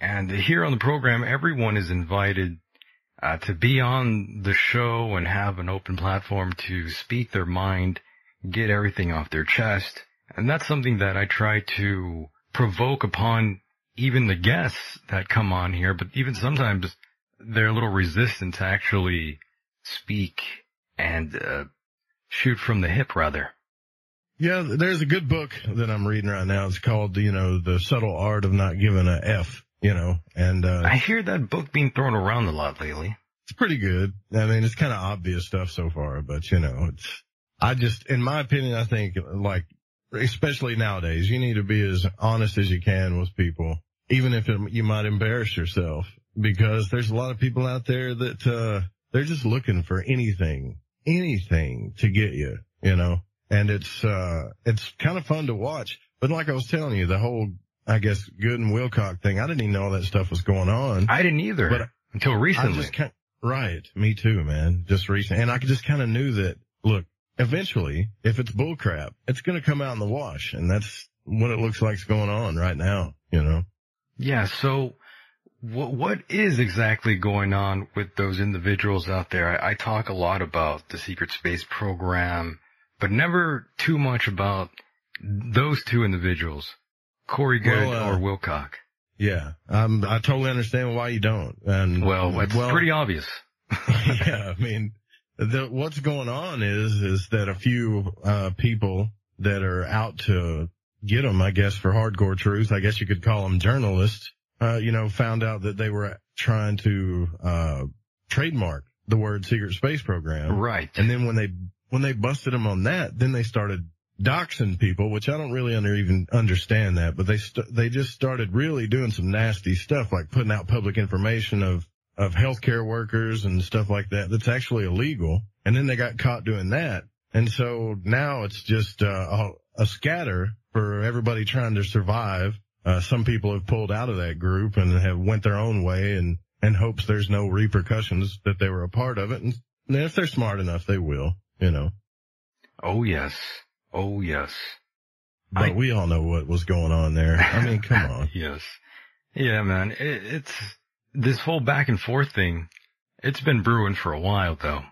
And 0.00 0.30
here 0.30 0.64
on 0.64 0.70
the 0.70 0.78
program, 0.78 1.24
everyone 1.24 1.76
is 1.76 1.90
invited 1.90 2.58
uh, 3.22 3.36
to 3.38 3.54
be 3.54 3.80
on 3.80 4.42
the 4.42 4.54
show 4.54 5.16
and 5.16 5.26
have 5.26 5.58
an 5.58 5.68
open 5.68 5.96
platform 5.96 6.52
to 6.52 6.88
speak 6.88 7.32
their 7.32 7.46
mind, 7.46 8.00
get 8.48 8.70
everything 8.70 9.12
off 9.12 9.30
their 9.30 9.44
chest. 9.44 10.04
And 10.36 10.48
that's 10.48 10.66
something 10.66 10.98
that 10.98 11.16
I 11.16 11.24
try 11.24 11.60
to 11.76 12.26
provoke 12.52 13.04
upon 13.04 13.60
even 13.96 14.28
the 14.28 14.36
guests 14.36 14.98
that 15.10 15.28
come 15.28 15.52
on 15.52 15.72
here, 15.72 15.94
but 15.94 16.08
even 16.14 16.34
sometimes 16.34 16.96
they're 17.40 17.68
a 17.68 17.72
little 17.72 17.88
resistant 17.88 18.54
to 18.54 18.64
actually 18.64 19.40
speak 19.82 20.42
and 20.96 21.34
uh, 21.36 21.64
shoot 22.28 22.58
from 22.58 22.80
the 22.80 22.88
hip 22.88 23.16
rather. 23.16 23.50
Yeah, 24.38 24.62
there's 24.62 25.00
a 25.00 25.06
good 25.06 25.28
book 25.28 25.50
that 25.66 25.90
I'm 25.90 26.06
reading 26.06 26.30
right 26.30 26.46
now. 26.46 26.66
It's 26.66 26.78
called, 26.78 27.16
you 27.16 27.32
know, 27.32 27.58
The 27.58 27.80
Subtle 27.80 28.16
Art 28.16 28.44
of 28.44 28.52
Not 28.52 28.78
Giving 28.78 29.08
a 29.08 29.20
F, 29.20 29.64
you 29.80 29.94
know, 29.94 30.16
and, 30.34 30.64
uh, 30.64 30.82
I 30.84 30.96
hear 30.96 31.22
that 31.22 31.48
book 31.50 31.72
being 31.72 31.90
thrown 31.92 32.14
around 32.14 32.46
a 32.46 32.52
lot 32.52 32.80
lately. 32.80 33.16
it's 33.44 33.52
pretty 33.52 33.78
good. 33.78 34.12
I 34.34 34.46
mean, 34.46 34.64
it's 34.64 34.74
kind 34.74 34.92
of 34.92 34.98
obvious 34.98 35.46
stuff 35.46 35.70
so 35.70 35.88
far, 35.90 36.20
but 36.22 36.50
you 36.50 36.58
know, 36.58 36.90
it's, 36.92 37.22
I 37.60 37.74
just, 37.74 38.06
in 38.06 38.22
my 38.22 38.40
opinion, 38.40 38.74
I 38.74 38.84
think 38.84 39.16
like, 39.34 39.64
especially 40.12 40.76
nowadays, 40.76 41.30
you 41.30 41.38
need 41.38 41.54
to 41.54 41.62
be 41.62 41.80
as 41.86 42.06
honest 42.18 42.58
as 42.58 42.70
you 42.70 42.80
can 42.80 43.18
with 43.18 43.34
people, 43.36 43.78
even 44.10 44.32
if 44.34 44.48
it, 44.48 44.58
you 44.70 44.82
might 44.82 45.06
embarrass 45.06 45.56
yourself 45.56 46.06
because 46.38 46.88
there's 46.88 47.10
a 47.10 47.14
lot 47.14 47.30
of 47.30 47.38
people 47.38 47.66
out 47.66 47.86
there 47.86 48.14
that, 48.14 48.46
uh, 48.46 48.86
they're 49.12 49.24
just 49.24 49.44
looking 49.44 49.82
for 49.82 50.02
anything, 50.02 50.78
anything 51.06 51.94
to 51.98 52.08
get 52.08 52.32
you, 52.32 52.58
you 52.82 52.96
know, 52.96 53.18
and 53.50 53.70
it's, 53.70 54.04
uh, 54.04 54.50
it's 54.66 54.92
kind 54.98 55.16
of 55.18 55.26
fun 55.26 55.46
to 55.46 55.54
watch. 55.54 55.98
But 56.20 56.30
like 56.30 56.48
I 56.48 56.52
was 56.52 56.66
telling 56.66 56.98
you, 56.98 57.06
the 57.06 57.18
whole, 57.18 57.48
I 57.88 57.98
guess, 57.98 58.22
Goode 58.24 58.60
and 58.60 58.72
Wilcock 58.72 59.22
thing, 59.22 59.40
I 59.40 59.46
didn't 59.46 59.62
even 59.62 59.72
know 59.72 59.84
all 59.84 59.90
that 59.90 60.04
stuff 60.04 60.30
was 60.30 60.42
going 60.42 60.68
on. 60.68 61.06
I 61.08 61.22
didn't 61.22 61.40
either 61.40 61.68
But 61.70 61.88
until 62.12 62.32
I 62.32 62.36
recently. 62.36 62.80
just 62.80 62.92
kind 62.92 63.10
right. 63.42 63.82
Me 63.94 64.14
too, 64.14 64.44
man. 64.44 64.84
Just 64.86 65.08
recent. 65.08 65.40
And 65.40 65.50
I 65.50 65.58
just 65.58 65.84
kind 65.84 66.02
of 66.02 66.08
knew 66.08 66.32
that, 66.32 66.58
look, 66.84 67.06
eventually, 67.38 68.08
if 68.22 68.38
it's 68.38 68.52
bullcrap, 68.52 69.10
it's 69.26 69.40
going 69.40 69.58
to 69.58 69.64
come 69.64 69.80
out 69.80 69.94
in 69.94 69.98
the 70.00 70.06
wash. 70.06 70.52
And 70.52 70.70
that's 70.70 71.08
what 71.24 71.50
it 71.50 71.58
looks 71.58 71.80
like's 71.80 72.04
going 72.04 72.28
on 72.28 72.56
right 72.56 72.76
now, 72.76 73.14
you 73.32 73.42
know? 73.42 73.62
Yeah. 74.18 74.46
So 74.46 74.94
what, 75.60 75.92
what 75.92 76.18
is 76.28 76.58
exactly 76.58 77.16
going 77.16 77.52
on 77.52 77.88
with 77.94 78.16
those 78.16 78.40
individuals 78.40 79.08
out 79.08 79.30
there? 79.30 79.62
I, 79.62 79.70
I 79.70 79.74
talk 79.74 80.08
a 80.08 80.14
lot 80.14 80.42
about 80.42 80.88
the 80.88 80.98
secret 80.98 81.30
space 81.30 81.64
program, 81.68 82.58
but 83.00 83.10
never 83.10 83.66
too 83.78 83.98
much 83.98 84.28
about 84.28 84.70
those 85.22 85.82
two 85.84 86.04
individuals, 86.04 86.74
Corey 87.28 87.60
Goode 87.60 87.88
Well, 87.88 87.92
uh, 87.92 88.16
or 88.16 88.18
Wilcock. 88.18 88.70
Yeah. 89.18 89.52
Um, 89.68 90.04
I 90.08 90.18
totally 90.18 90.50
understand 90.50 90.96
why 90.96 91.08
you 91.08 91.20
don't. 91.20 91.56
And 91.66 92.04
Well, 92.04 92.40
it's 92.40 92.54
pretty 92.54 92.90
obvious. 92.90 93.26
yeah, 93.88 94.54
I 94.56 94.60
mean, 94.60 94.92
the, 95.36 95.68
what's 95.70 96.00
going 96.00 96.28
on 96.28 96.62
is, 96.62 97.02
is 97.02 97.28
that 97.30 97.48
a 97.48 97.54
few, 97.54 98.12
uh, 98.24 98.50
people 98.56 99.10
that 99.40 99.62
are 99.62 99.84
out 99.84 100.18
to 100.20 100.68
get 101.04 101.22
them, 101.22 101.42
I 101.42 101.50
guess, 101.50 101.74
for 101.74 101.92
hardcore 101.92 102.36
truth, 102.36 102.72
I 102.72 102.80
guess 102.80 103.00
you 103.00 103.06
could 103.06 103.22
call 103.22 103.42
them 103.42 103.60
journalists, 103.60 104.32
uh, 104.60 104.76
you 104.76 104.90
know, 104.90 105.08
found 105.08 105.44
out 105.44 105.62
that 105.62 105.76
they 105.76 105.90
were 105.90 106.18
trying 106.36 106.78
to, 106.78 107.28
uh, 107.42 107.82
trademark 108.30 108.84
the 109.06 109.16
word 109.16 109.44
secret 109.44 109.74
space 109.74 110.02
program. 110.02 110.58
Right. 110.58 110.90
And 110.96 111.10
then 111.10 111.26
when 111.26 111.36
they, 111.36 111.52
when 111.90 112.02
they 112.02 112.12
busted 112.12 112.52
them 112.52 112.66
on 112.66 112.84
that, 112.84 113.18
then 113.18 113.32
they 113.32 113.42
started 113.42 113.88
doxing 114.20 114.78
people, 114.78 115.10
which 115.10 115.28
I 115.28 115.36
don't 115.36 115.52
really 115.52 115.74
under, 115.74 115.94
even 115.94 116.26
understand 116.32 116.98
that, 116.98 117.16
but 117.16 117.26
they, 117.26 117.36
st- 117.36 117.72
they 117.72 117.88
just 117.88 118.10
started 118.10 118.52
really 118.52 118.86
doing 118.86 119.10
some 119.10 119.30
nasty 119.30 119.74
stuff, 119.74 120.12
like 120.12 120.30
putting 120.30 120.50
out 120.50 120.68
public 120.68 120.98
information 120.98 121.62
of, 121.62 121.86
of 122.16 122.34
healthcare 122.34 122.84
workers 122.84 123.44
and 123.44 123.62
stuff 123.62 123.90
like 123.90 124.10
that. 124.10 124.30
That's 124.30 124.48
actually 124.48 124.84
illegal. 124.84 125.42
And 125.64 125.76
then 125.76 125.86
they 125.86 125.96
got 125.96 126.18
caught 126.18 126.44
doing 126.44 126.70
that. 126.70 127.04
And 127.32 127.50
so 127.50 127.96
now 128.04 128.44
it's 128.44 128.62
just, 128.62 129.02
uh, 129.02 129.06
a, 129.06 129.82
a 129.82 129.86
scatter 129.86 130.48
for 130.72 131.02
everybody 131.02 131.44
trying 131.44 131.76
to 131.76 131.84
survive. 131.84 132.58
Uh, 132.84 133.00
some 133.00 133.24
people 133.24 133.52
have 133.52 133.66
pulled 133.66 133.92
out 133.92 134.08
of 134.08 134.16
that 134.16 134.38
group 134.38 134.76
and 134.76 134.92
have 134.92 135.18
went 135.18 135.42
their 135.42 135.58
own 135.58 135.84
way 135.84 136.16
and, 136.16 136.38
and 136.62 136.74
hopes 136.74 137.06
there's 137.06 137.30
no 137.30 137.46
repercussions 137.46 138.40
that 138.44 138.58
they 138.58 138.68
were 138.68 138.82
a 138.82 138.88
part 138.88 139.18
of 139.18 139.30
it. 139.30 139.42
And 139.42 139.54
if 139.88 140.14
they're 140.14 140.26
smart 140.26 140.58
enough, 140.58 140.86
they 140.86 140.98
will, 140.98 141.34
you 141.60 141.70
know. 141.70 141.90
Oh 142.82 143.02
yes. 143.02 143.34
Oh 143.92 144.20
yes. 144.20 144.52
But 145.52 145.70
I- 145.70 145.72
we 145.72 145.90
all 145.92 146.06
know 146.06 146.22
what 146.22 146.46
was 146.46 146.64
going 146.64 146.92
on 146.92 147.14
there. 147.14 147.36
I 147.36 147.64
mean, 147.64 147.80
come 147.82 148.10
on. 148.10 148.30
yes. 148.34 148.60
Yeah, 149.34 149.62
man. 149.62 149.92
It, 149.92 149.98
it's 150.00 150.52
this 151.14 151.38
whole 151.38 151.60
back 151.60 151.88
and 151.88 151.98
forth 152.00 152.32
thing. 152.32 152.68
It's 153.22 153.40
been 153.40 153.62
brewing 153.62 153.94
for 153.94 154.12
a 154.12 154.20
while 154.20 154.56
though. 154.60 154.82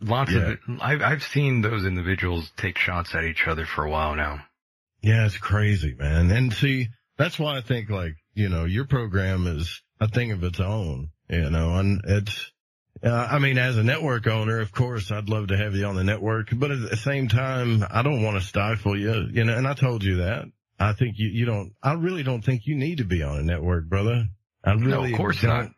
Lots 0.00 0.32
Yeah. 0.32 0.52
of. 0.52 0.58
I've, 0.80 1.02
I've 1.02 1.22
seen 1.22 1.60
those 1.60 1.84
individuals 1.84 2.50
take 2.56 2.78
shots 2.78 3.14
at 3.14 3.24
each 3.24 3.46
other 3.46 3.66
for 3.66 3.84
a 3.84 3.90
while 3.90 4.14
now. 4.16 4.42
Yeah, 5.02 5.26
it's 5.26 5.36
crazy, 5.38 5.94
man. 5.98 6.30
And 6.30 6.52
see, 6.52 6.88
that's 7.18 7.38
why 7.38 7.56
I 7.56 7.60
think 7.60 7.90
like, 7.90 8.14
you 8.34 8.48
know, 8.48 8.64
your 8.64 8.86
program 8.86 9.46
is 9.46 9.82
a 10.00 10.08
thing 10.08 10.32
of 10.32 10.42
its 10.44 10.60
own, 10.60 11.10
you 11.28 11.50
know, 11.50 11.76
and 11.76 12.00
it's, 12.06 12.50
uh, 13.02 13.08
I 13.30 13.38
mean, 13.38 13.56
as 13.58 13.76
a 13.76 13.82
network 13.82 14.26
owner, 14.26 14.60
of 14.60 14.72
course, 14.72 15.10
I'd 15.10 15.28
love 15.28 15.48
to 15.48 15.56
have 15.56 15.74
you 15.74 15.86
on 15.86 15.96
the 15.96 16.04
network, 16.04 16.48
but 16.52 16.70
at 16.70 16.80
the 16.90 16.96
same 16.96 17.28
time, 17.28 17.84
I 17.90 18.02
don't 18.02 18.22
want 18.22 18.36
to 18.40 18.46
stifle 18.46 18.98
you, 18.98 19.26
you 19.32 19.44
know, 19.44 19.56
and 19.56 19.66
I 19.66 19.74
told 19.74 20.02
you 20.04 20.16
that. 20.18 20.44
I 20.78 20.92
think 20.94 21.14
you, 21.18 21.28
you 21.28 21.44
don't, 21.46 21.72
I 21.82 21.92
really 21.94 22.22
don't 22.22 22.42
think 22.42 22.62
you 22.66 22.74
need 22.76 22.98
to 22.98 23.04
be 23.04 23.22
on 23.22 23.38
a 23.38 23.42
network, 23.42 23.88
brother. 23.88 24.24
I 24.64 24.72
really, 24.72 24.88
No, 24.88 25.04
of 25.04 25.12
course 25.16 25.40
don't, 25.40 25.74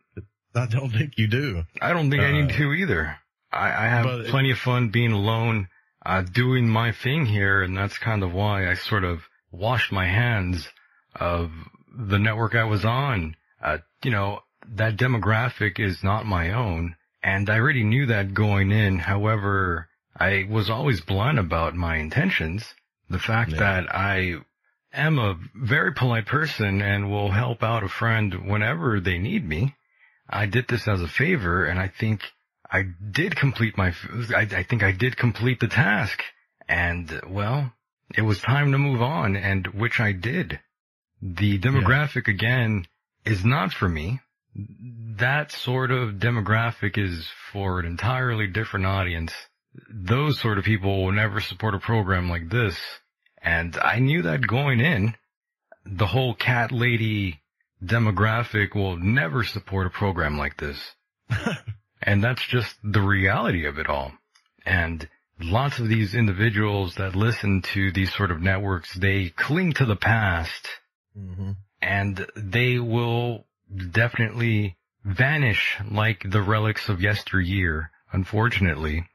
I 0.55 0.67
don't 0.67 0.91
think 0.91 1.13
you 1.17 1.27
do. 1.29 1.63
I 1.81 1.93
don't 1.93 2.11
think 2.11 2.23
I 2.23 2.33
need 2.33 2.51
Uh, 2.53 2.57
to 2.59 2.73
either. 2.73 3.17
I, 3.53 3.69
I 3.69 3.89
have 3.89 4.05
but- 4.05 4.27
plenty 4.27 4.51
of 4.51 4.59
fun 4.59 4.89
being 4.91 5.13
alone, 5.13 5.69
uh, 6.05 6.23
doing 6.23 6.69
my 6.69 6.93
thing 6.93 7.27
here, 7.27 7.63
and 7.63 7.77
that's 7.77 7.99
kind 7.99 8.23
of 8.23 8.33
why 8.33 8.69
I 8.71 8.75
sort 8.75 9.05
of 9.05 9.23
washed 9.51 9.93
my 9.93 10.07
hands 10.07 10.69
of 11.15 11.51
the 11.97 12.19
network 12.19 12.55
I 12.55 12.65
was 12.65 12.85
on. 12.85 13.37
Uh, 13.63 13.79
you 14.03 14.11
know, 14.11 14.41
that 14.75 14.97
demographic 14.97 15.79
is 15.79 16.03
not 16.03 16.27
my 16.27 16.53
own, 16.53 16.97
and 17.23 17.49
I 17.49 17.59
already 17.59 17.85
knew 17.85 18.07
that 18.07 18.35
going 18.35 18.71
in. 18.73 18.99
However, 18.99 19.89
I 20.19 20.47
was 20.49 20.69
always 20.71 21.01
blunt 21.01 21.39
about 21.39 21.75
my 21.75 21.97
intentions. 21.97 22.75
The 23.09 23.19
fact 23.19 23.53
Yeah. 23.53 23.59
that 23.59 23.95
I 23.95 24.37
am 24.93 25.19
a 25.19 25.39
very 25.55 25.93
polite 25.93 26.27
person 26.27 26.83
and 26.83 27.11
will 27.11 27.31
help 27.31 27.63
out 27.63 27.83
a 27.83 27.89
friend 27.89 28.47
whenever 28.47 29.01
they 29.01 29.19
need 29.19 29.47
me. 29.47 29.75
I 30.29 30.47
did 30.47 30.69
this 30.69 30.87
as 30.89 31.01
a 31.03 31.09
favor 31.09 31.65
and 31.65 31.79
I 31.79 31.89
think 31.89 32.23
I 32.71 32.85
did 33.11 33.37
complete 33.37 33.77
my, 33.77 33.95
I, 34.35 34.49
I 34.51 34.63
think 34.63 34.83
I 34.83 34.93
did 34.93 35.17
complete 35.17 35.61
the 35.61 35.69
task. 35.69 36.23
And 36.69 37.21
well, 37.29 37.73
it 38.15 38.23
was 38.23 38.41
time 38.41 38.73
to 38.73 38.79
move 38.79 39.03
on 39.03 39.37
and 39.37 39.67
which 39.69 40.01
I 40.01 40.13
did. 40.13 40.59
The 41.21 41.59
demographic 41.59 42.29
again 42.29 42.87
is 43.25 43.45
not 43.45 43.73
for 43.73 43.89
me. 43.89 44.21
That 44.55 45.53
sort 45.53 45.91
of 45.91 46.17
demographic 46.17 46.99
is 46.99 47.29
for 47.53 47.81
an 47.81 47.87
entirely 47.87 48.47
different 48.47 48.87
audience. 48.87 49.33
Those 49.89 50.39
sort 50.39 50.59
of 50.59 50.65
people 50.65 51.05
will 51.05 51.13
never 51.13 51.41
support 51.41 51.75
a 51.75 51.79
program 51.79 52.29
like 52.29 52.51
this. 52.51 52.79
And 53.41 53.77
I 53.77 53.99
knew 53.99 54.23
that 54.23 54.47
going 54.47 54.81
in, 54.81 55.15
the 55.85 56.07
whole 56.07 56.35
cat 56.35 56.71
lady 56.71 57.41
demographic 57.83 58.75
will 58.75 58.97
never 58.97 59.43
support 59.43 59.87
a 59.87 59.91
program 59.91 60.39
like 60.39 60.57
this. 60.57 60.79
and 62.03 62.23
that's 62.23 62.47
just 62.47 62.77
the 62.85 63.01
reality 63.01 63.67
of 63.67 63.79
it 63.79 63.89
all. 63.89 64.13
And 64.67 65.09
lots 65.41 65.79
of 65.79 65.89
these 65.89 66.15
individuals 66.15 66.97
that 66.97 67.17
listen 67.17 67.63
to 67.73 67.91
these 67.91 68.15
sort 68.15 68.31
of 68.31 68.41
networks, 68.41 68.95
they 68.95 69.31
cling 69.31 69.73
to 69.75 69.87
the 69.87 69.97
past 69.97 70.69
hmm 71.17 71.53
and 71.83 72.27
they 72.37 72.79
will 72.79 73.45
definitely 73.91 74.77
vanish 75.05 75.79
like 75.91 76.23
the 76.31 76.43
relics 76.43 76.89
of 76.89 77.01
yesteryear. 77.01 77.91
Unfortunately, 78.13 79.07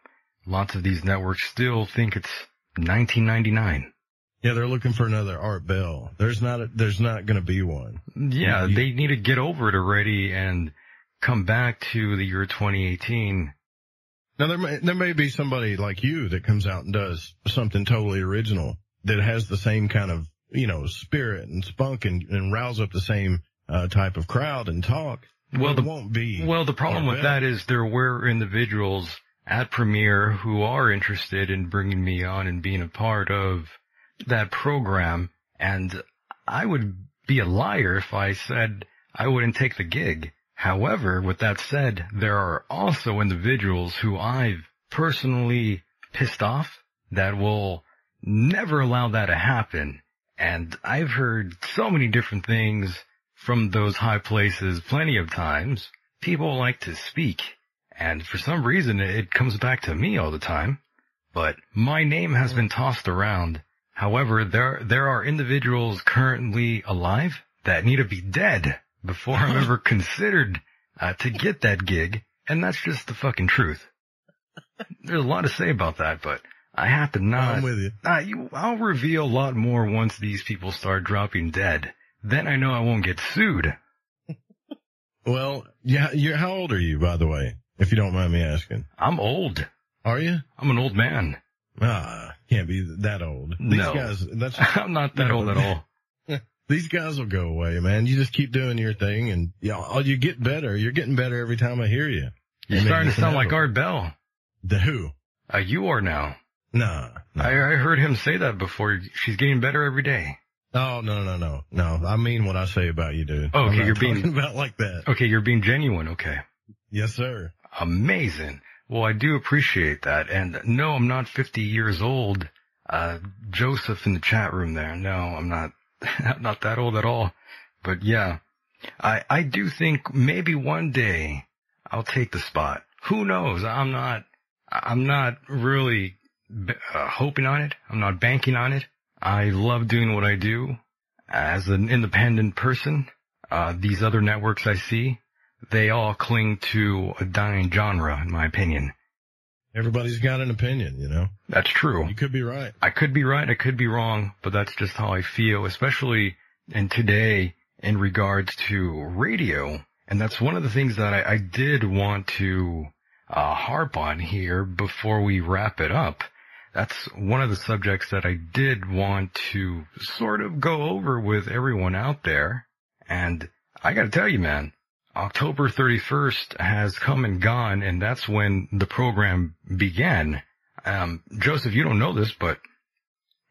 lots 0.46 0.76
of 0.76 0.84
these 0.84 1.04
networks 1.04 1.44
still 1.50 1.86
think 1.86 2.16
it's 2.16 2.30
1999. 2.78 3.94
Yeah, 4.44 4.54
they're 4.54 4.68
looking 4.68 4.94
for 4.94 5.06
another 5.06 5.38
Art 5.40 5.66
Bell. 5.66 6.12
There's 6.18 6.42
not 6.42 6.62
a, 6.62 6.70
there's 6.74 7.00
not 7.00 7.26
going 7.26 7.40
to 7.40 7.46
be 7.46 7.62
one. 7.62 8.02
Yeah, 8.16 8.66
You- 8.68 8.76
they 8.76 8.92
need 8.92 9.08
to 9.08 9.16
get 9.16 9.38
over 9.40 9.70
it 9.70 9.76
already 9.76 10.32
and 10.34 10.72
come 11.22 11.44
back 11.46 11.82
to 11.94 12.16
the 12.16 12.24
year 12.26 12.46
2018. 12.46 13.54
Now 14.40 14.48
there 14.48 14.58
may, 14.60 14.78
there 14.78 14.94
may 14.96 15.14
be 15.14 15.30
somebody 15.30 15.76
like 15.78 16.04
you 16.04 16.30
that 16.30 16.44
comes 16.44 16.68
out 16.68 16.84
and 16.86 16.94
does 16.94 17.34
something 17.48 17.86
totally 17.86 18.22
original 18.22 18.78
that 19.06 19.20
has 19.20 19.48
the 19.48 19.58
same 19.58 19.90
kind 19.90 20.12
of, 20.12 20.28
you 20.52 20.68
know, 20.68 20.86
spirit 20.86 21.50
and 21.50 21.66
spunk 21.66 22.06
and, 22.06 22.24
and 22.30 22.54
rouse 22.54 22.80
up 22.80 22.92
the 22.92 23.02
same 23.02 23.42
uh, 23.70 23.88
type 23.88 24.18
of 24.18 24.28
crowd 24.28 24.70
and 24.70 24.84
talk. 24.84 25.26
Well, 25.54 25.74
the- 25.74 25.82
won't 25.82 26.12
be. 26.12 26.44
Well, 26.46 26.66
the 26.66 26.74
problem 26.74 27.06
with 27.06 27.22
that 27.22 27.44
is 27.44 27.66
there 27.66 27.86
were 27.86 28.28
individuals 28.28 29.16
at 29.46 29.72
Premiere 29.72 30.32
who 30.32 30.62
are 30.62 30.92
interested 30.92 31.50
in 31.50 31.70
bringing 31.70 32.04
me 32.04 32.24
on 32.24 32.48
and 32.48 32.62
being 32.62 32.82
a 32.82 32.88
part 32.88 33.32
of 33.32 33.70
that 34.28 34.52
program. 34.52 35.30
And 35.60 36.04
I 36.46 36.66
would 36.66 36.96
be 37.28 37.40
a 37.40 37.46
liar 37.46 37.96
if 37.98 38.14
I 38.14 38.34
said 38.34 38.86
I 39.16 39.28
wouldn't 39.28 39.56
take 39.56 39.78
the 39.78 39.84
gig. 39.84 40.32
However, 40.54 41.22
with 41.22 41.40
that 41.40 41.60
said, 41.60 42.08
there 42.14 42.38
are 42.38 42.66
also 42.70 43.22
individuals 43.22 43.96
who 43.96 44.18
I've 44.18 44.68
personally 44.90 45.84
pissed 46.14 46.42
off 46.42 46.84
that 47.12 47.38
will 47.38 47.84
never 48.22 48.82
allow 48.82 49.10
that 49.10 49.28
to 49.28 49.36
happen. 49.36 50.02
And 50.38 50.76
I've 50.84 51.10
heard 51.10 51.54
so 51.76 51.90
many 51.90 52.08
different 52.08 52.46
things 52.46 52.98
from 53.48 53.72
those 53.72 53.96
high 53.96 54.20
places 54.20 54.82
plenty 54.82 55.16
of 55.16 55.32
times. 55.32 55.90
People 56.20 56.58
like 56.58 56.82
to 56.82 56.94
speak. 56.94 57.42
And 57.98 58.22
for 58.22 58.38
some 58.38 58.66
reason 58.66 59.00
it 59.00 59.32
comes 59.32 59.56
back 59.56 59.84
to 59.84 59.96
me 59.96 60.18
all 60.18 60.32
the 60.32 60.38
time. 60.38 60.80
But 61.34 61.56
my 61.74 62.04
name 62.04 62.34
has 62.34 62.52
been 62.52 62.68
tossed 62.68 63.08
around. 63.08 63.62
However, 63.94 64.44
there, 64.44 64.82
there 64.84 65.08
are 65.08 65.24
individuals 65.24 66.02
currently 66.02 66.84
alive 66.86 67.40
that 67.64 67.86
need 67.86 67.96
to 67.96 68.04
be 68.04 68.20
dead 68.20 68.82
before 69.06 69.36
I'm 69.36 69.56
ever 69.56 69.78
considered 69.94 70.60
uh, 71.00 71.14
to 71.14 71.30
get 71.30 71.62
that 71.62 71.86
gig. 71.86 72.24
And 72.50 72.62
that's 72.62 72.84
just 72.84 73.08
the 73.08 73.14
fucking 73.14 73.48
truth. 73.48 73.88
There's 75.04 75.24
a 75.24 75.28
lot 75.28 75.44
to 75.44 75.50
say 75.50 75.70
about 75.70 76.00
that, 76.00 76.22
but 76.22 76.42
I 76.76 76.88
have 76.88 77.14
to 77.14 77.20
not. 77.20 77.56
I'm 77.56 77.64
with 77.64 77.80
you. 77.80 77.92
Uh, 78.04 78.20
you, 78.20 78.50
I'll 78.52 78.76
reveal 78.76 79.24
a 79.24 79.26
lot 79.26 79.56
more 79.56 79.86
once 79.86 80.18
these 80.18 80.44
people 80.44 80.74
start 80.74 81.06
dropping 81.06 81.52
dead. 81.52 81.94
Then 82.24 82.48
I 82.48 82.56
know 82.56 82.72
I 82.72 82.80
won't 82.82 83.06
get 83.06 83.20
sued. 83.34 83.76
Well, 85.26 85.66
yeah, 85.84 86.12
you're, 86.14 86.38
how 86.38 86.54
old 86.54 86.72
are 86.72 86.80
you, 86.80 87.00
by 87.00 87.18
the 87.18 87.28
way? 87.28 87.56
If 87.78 87.92
you 87.92 87.98
don't 87.98 88.14
mind 88.14 88.32
me 88.32 88.42
asking. 88.42 88.86
I'm 88.98 89.20
old. 89.20 89.68
Are 90.06 90.20
you? 90.20 90.38
I'm 90.58 90.72
an 90.72 90.78
old 90.78 90.96
man. 90.96 91.36
Ah, 91.82 92.34
can't 92.50 92.66
be 92.68 92.82
that 93.00 93.22
old. 93.22 93.56
These 93.60 93.78
No. 93.80 93.94
guys, 93.94 94.26
that's, 94.26 94.56
I'm 94.78 94.94
not 94.94 95.18
that 95.18 95.30
old 95.32 95.50
at 95.50 95.58
all. 95.58 96.40
these 96.70 96.88
guys 96.88 97.20
will 97.20 97.26
go 97.26 97.50
away, 97.50 97.80
man. 97.82 98.06
You 98.06 98.16
just 98.16 98.32
keep 98.32 98.54
doing 98.54 98.78
your 98.78 98.94
thing 98.94 99.30
and 99.30 99.52
yeah, 99.60 100.00
you, 100.00 100.12
you 100.12 100.18
get 100.18 100.42
better. 100.42 100.78
You're 100.78 100.94
getting 100.94 101.18
better 101.18 101.38
every 101.42 101.58
time 101.58 101.82
I 101.82 101.88
hear 101.88 102.08
you. 102.08 102.30
You're 102.70 102.80
I 102.80 102.82
mean, 102.84 102.86
starting 102.88 103.12
to 103.12 103.20
sound 103.20 103.36
like. 103.36 103.52
Art 103.52 103.74
Bell. 103.74 104.14
The 104.64 104.80
who? 104.80 105.10
Uh, 105.54 105.58
you 105.58 105.88
are 105.88 106.00
now. 106.02 106.38
Nah. 106.72 107.10
nah. 107.36 107.44
I, 107.44 107.50
I 107.50 107.76
heard 107.76 108.00
him 108.00 108.16
say 108.16 108.38
that 108.38 108.58
before. 108.58 109.00
She's 109.14 109.36
getting 109.36 109.60
better 109.60 109.84
every 109.84 110.04
day. 110.04 110.38
Oh, 110.78 111.02
no, 111.02 111.24
no, 111.24 111.38
no, 111.38 111.64
no. 111.72 112.08
I 112.08 112.16
mean 112.18 112.46
what 112.46 112.56
I 112.56 112.66
say 112.66 112.88
about 112.88 113.16
you, 113.16 113.26
dude. 113.26 113.52
Oh, 113.54 113.66
okay, 113.66 113.86
you're 113.86 113.96
being- 113.96 114.28
about 114.38 114.56
like 114.56 114.78
that. 114.78 115.04
Okay, 115.08 115.26
you're 115.26 115.42
being 115.42 115.62
genuine. 115.62 116.10
Okay. 116.10 116.38
Yes, 116.92 117.14
sir. 117.14 117.54
Amazing. 117.80 118.62
Well, 118.90 119.04
I 119.04 119.14
do 119.14 119.36
appreciate 119.36 120.04
that. 120.04 120.30
And 120.30 120.60
no, 120.66 120.92
I'm 120.92 121.08
not 121.08 121.28
50 121.28 121.62
years 121.62 122.02
old. 122.02 122.48
Uh, 122.90 123.20
Joseph 123.50 124.06
in 124.06 124.14
the 124.14 124.20
chat 124.22 124.54
room 124.54 124.74
there. 124.74 124.96
No, 124.96 125.12
I'm 125.12 125.50
not, 125.50 125.72
not 126.42 126.62
that 126.62 126.78
old 126.78 126.96
at 126.96 127.04
all. 127.06 127.34
But 127.84 128.04
yeah, 128.04 128.40
I, 129.00 129.24
I 129.30 129.44
do 129.44 129.70
think 129.70 130.14
maybe 130.14 130.56
one 130.56 130.92
day 130.92 131.46
I'll 131.90 132.04
take 132.04 132.32
the 132.32 132.40
spot. 132.40 132.84
Who 133.10 133.26
knows? 133.26 133.64
I'm 133.64 133.92
not, 133.92 134.24
I'm 134.72 135.06
not 135.06 135.38
really 135.50 136.16
uh, 136.94 137.08
hoping 137.10 137.46
on 137.46 137.62
it. 137.62 137.76
I'm 137.90 138.00
not 138.00 138.20
banking 138.20 138.56
on 138.56 138.74
it. 138.74 138.86
I 139.22 139.46
love 139.46 139.88
doing 139.88 140.14
what 140.14 140.24
I 140.24 140.36
do 140.36 140.78
as 141.28 141.68
an 141.68 141.90
independent 141.90 142.56
person. 142.56 143.08
Uh, 143.50 143.74
these 143.78 144.04
other 144.04 144.22
networks 144.22 144.68
I 144.68 144.76
see, 144.76 145.20
they 145.72 145.90
all 145.90 146.14
cling 146.14 146.58
to 146.74 147.14
a 147.20 147.26
dying 147.26 147.72
genre, 147.72 148.22
in 148.22 148.32
my 148.32 148.46
opinion. 148.46 148.94
Everybody's 149.76 150.20
got 150.20 150.42
an 150.42 150.50
opinion, 150.50 151.00
you 151.00 151.08
know. 151.08 151.28
That's 151.50 151.70
true. 151.70 152.08
You 152.08 152.16
could 152.16 152.32
be 152.32 152.42
right. 152.42 152.74
I 152.82 152.90
could 152.90 153.14
be 153.14 153.24
right, 153.24 153.50
I 153.50 153.54
could 153.54 153.78
be 153.78 153.88
wrong, 153.88 154.34
but 154.42 154.54
that's 154.54 154.76
just 154.76 154.94
how 154.94 155.14
I 155.14 155.22
feel, 155.22 155.66
especially 155.66 156.36
in 156.70 156.90
today 156.90 157.56
in 157.80 157.98
regards 157.98 158.56
to 158.68 159.04
radio. 159.04 159.80
And 160.08 160.20
that's 160.20 160.42
one 160.42 160.56
of 160.56 160.64
the 160.64 160.70
things 160.70 160.96
that 160.96 161.14
I, 161.14 161.34
I 161.34 161.38
did 161.38 161.84
want 161.84 162.28
to 162.40 162.86
uh, 163.30 163.54
harp 163.54 163.98
on 163.98 164.20
here 164.20 164.64
before 164.64 165.22
we 165.22 165.42
wrap 165.42 165.80
it 165.80 165.92
up. 165.92 166.24
That's 166.78 167.06
one 167.16 167.42
of 167.42 167.50
the 167.50 167.56
subjects 167.56 168.12
that 168.12 168.24
I 168.24 168.36
did 168.36 168.88
want 168.88 169.34
to 169.52 169.88
sort 170.00 170.42
of 170.42 170.60
go 170.60 170.84
over 170.84 171.20
with 171.20 171.48
everyone 171.48 171.96
out 171.96 172.22
there. 172.22 172.68
And 173.10 173.50
I 173.82 173.94
gotta 173.94 174.10
tell 174.10 174.28
you, 174.28 174.38
man, 174.38 174.74
October 175.16 175.70
31st 175.70 176.62
has 176.62 177.00
come 177.00 177.26
and 177.26 177.42
gone, 177.42 177.82
and 177.82 178.00
that's 178.00 178.30
when 178.30 178.68
the 178.72 178.86
program 178.86 179.56
began. 179.76 180.44
Um, 180.86 181.24
Joseph, 181.40 181.74
you 181.74 181.82
don't 181.84 181.98
know 181.98 182.14
this, 182.14 182.32
but, 182.32 182.60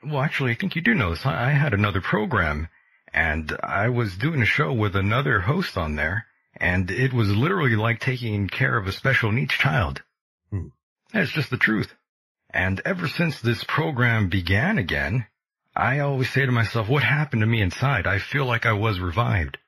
well, 0.05 0.23
actually, 0.23 0.53
I 0.53 0.55
think 0.55 0.77
you 0.77 0.83
do 0.83 0.95
know 0.95 1.11
this. 1.11 1.27
I, 1.27 1.49
I 1.49 1.51
had 1.51 1.75
another 1.75 2.01
program, 2.01 2.69
and 3.13 3.59
I 3.61 3.89
was 3.89 4.17
doing 4.17 4.41
a 4.41 4.47
show 4.47 4.73
with 4.73 4.95
another 4.95 5.41
host 5.41 5.77
on 5.77 5.97
there, 5.97 6.27
and 6.57 6.89
it 6.93 7.13
was 7.13 7.35
literally 7.35 7.75
like 7.75 7.99
taking 7.99 8.47
care 8.47 8.77
of 8.77 8.87
a 8.87 8.93
special 8.93 9.33
needs 9.33 9.55
child. 9.55 10.05
Hmm. 10.51 10.69
That's 11.13 11.33
just 11.33 11.51
the 11.51 11.57
truth. 11.57 11.93
And 12.57 12.81
ever 12.87 13.07
since 13.07 13.39
this 13.39 13.63
program 13.65 14.31
began 14.31 14.79
again, 14.79 15.27
I 15.77 15.99
always 15.99 16.31
say 16.31 16.47
to 16.47 16.51
myself, 16.51 16.89
what 16.89 17.03
happened 17.03 17.43
to 17.43 17.47
me 17.47 17.61
inside? 17.61 18.07
I 18.07 18.19
feel 18.19 18.47
like 18.47 18.65
I 18.65 18.73
was 18.73 18.99
revived. 18.99 19.59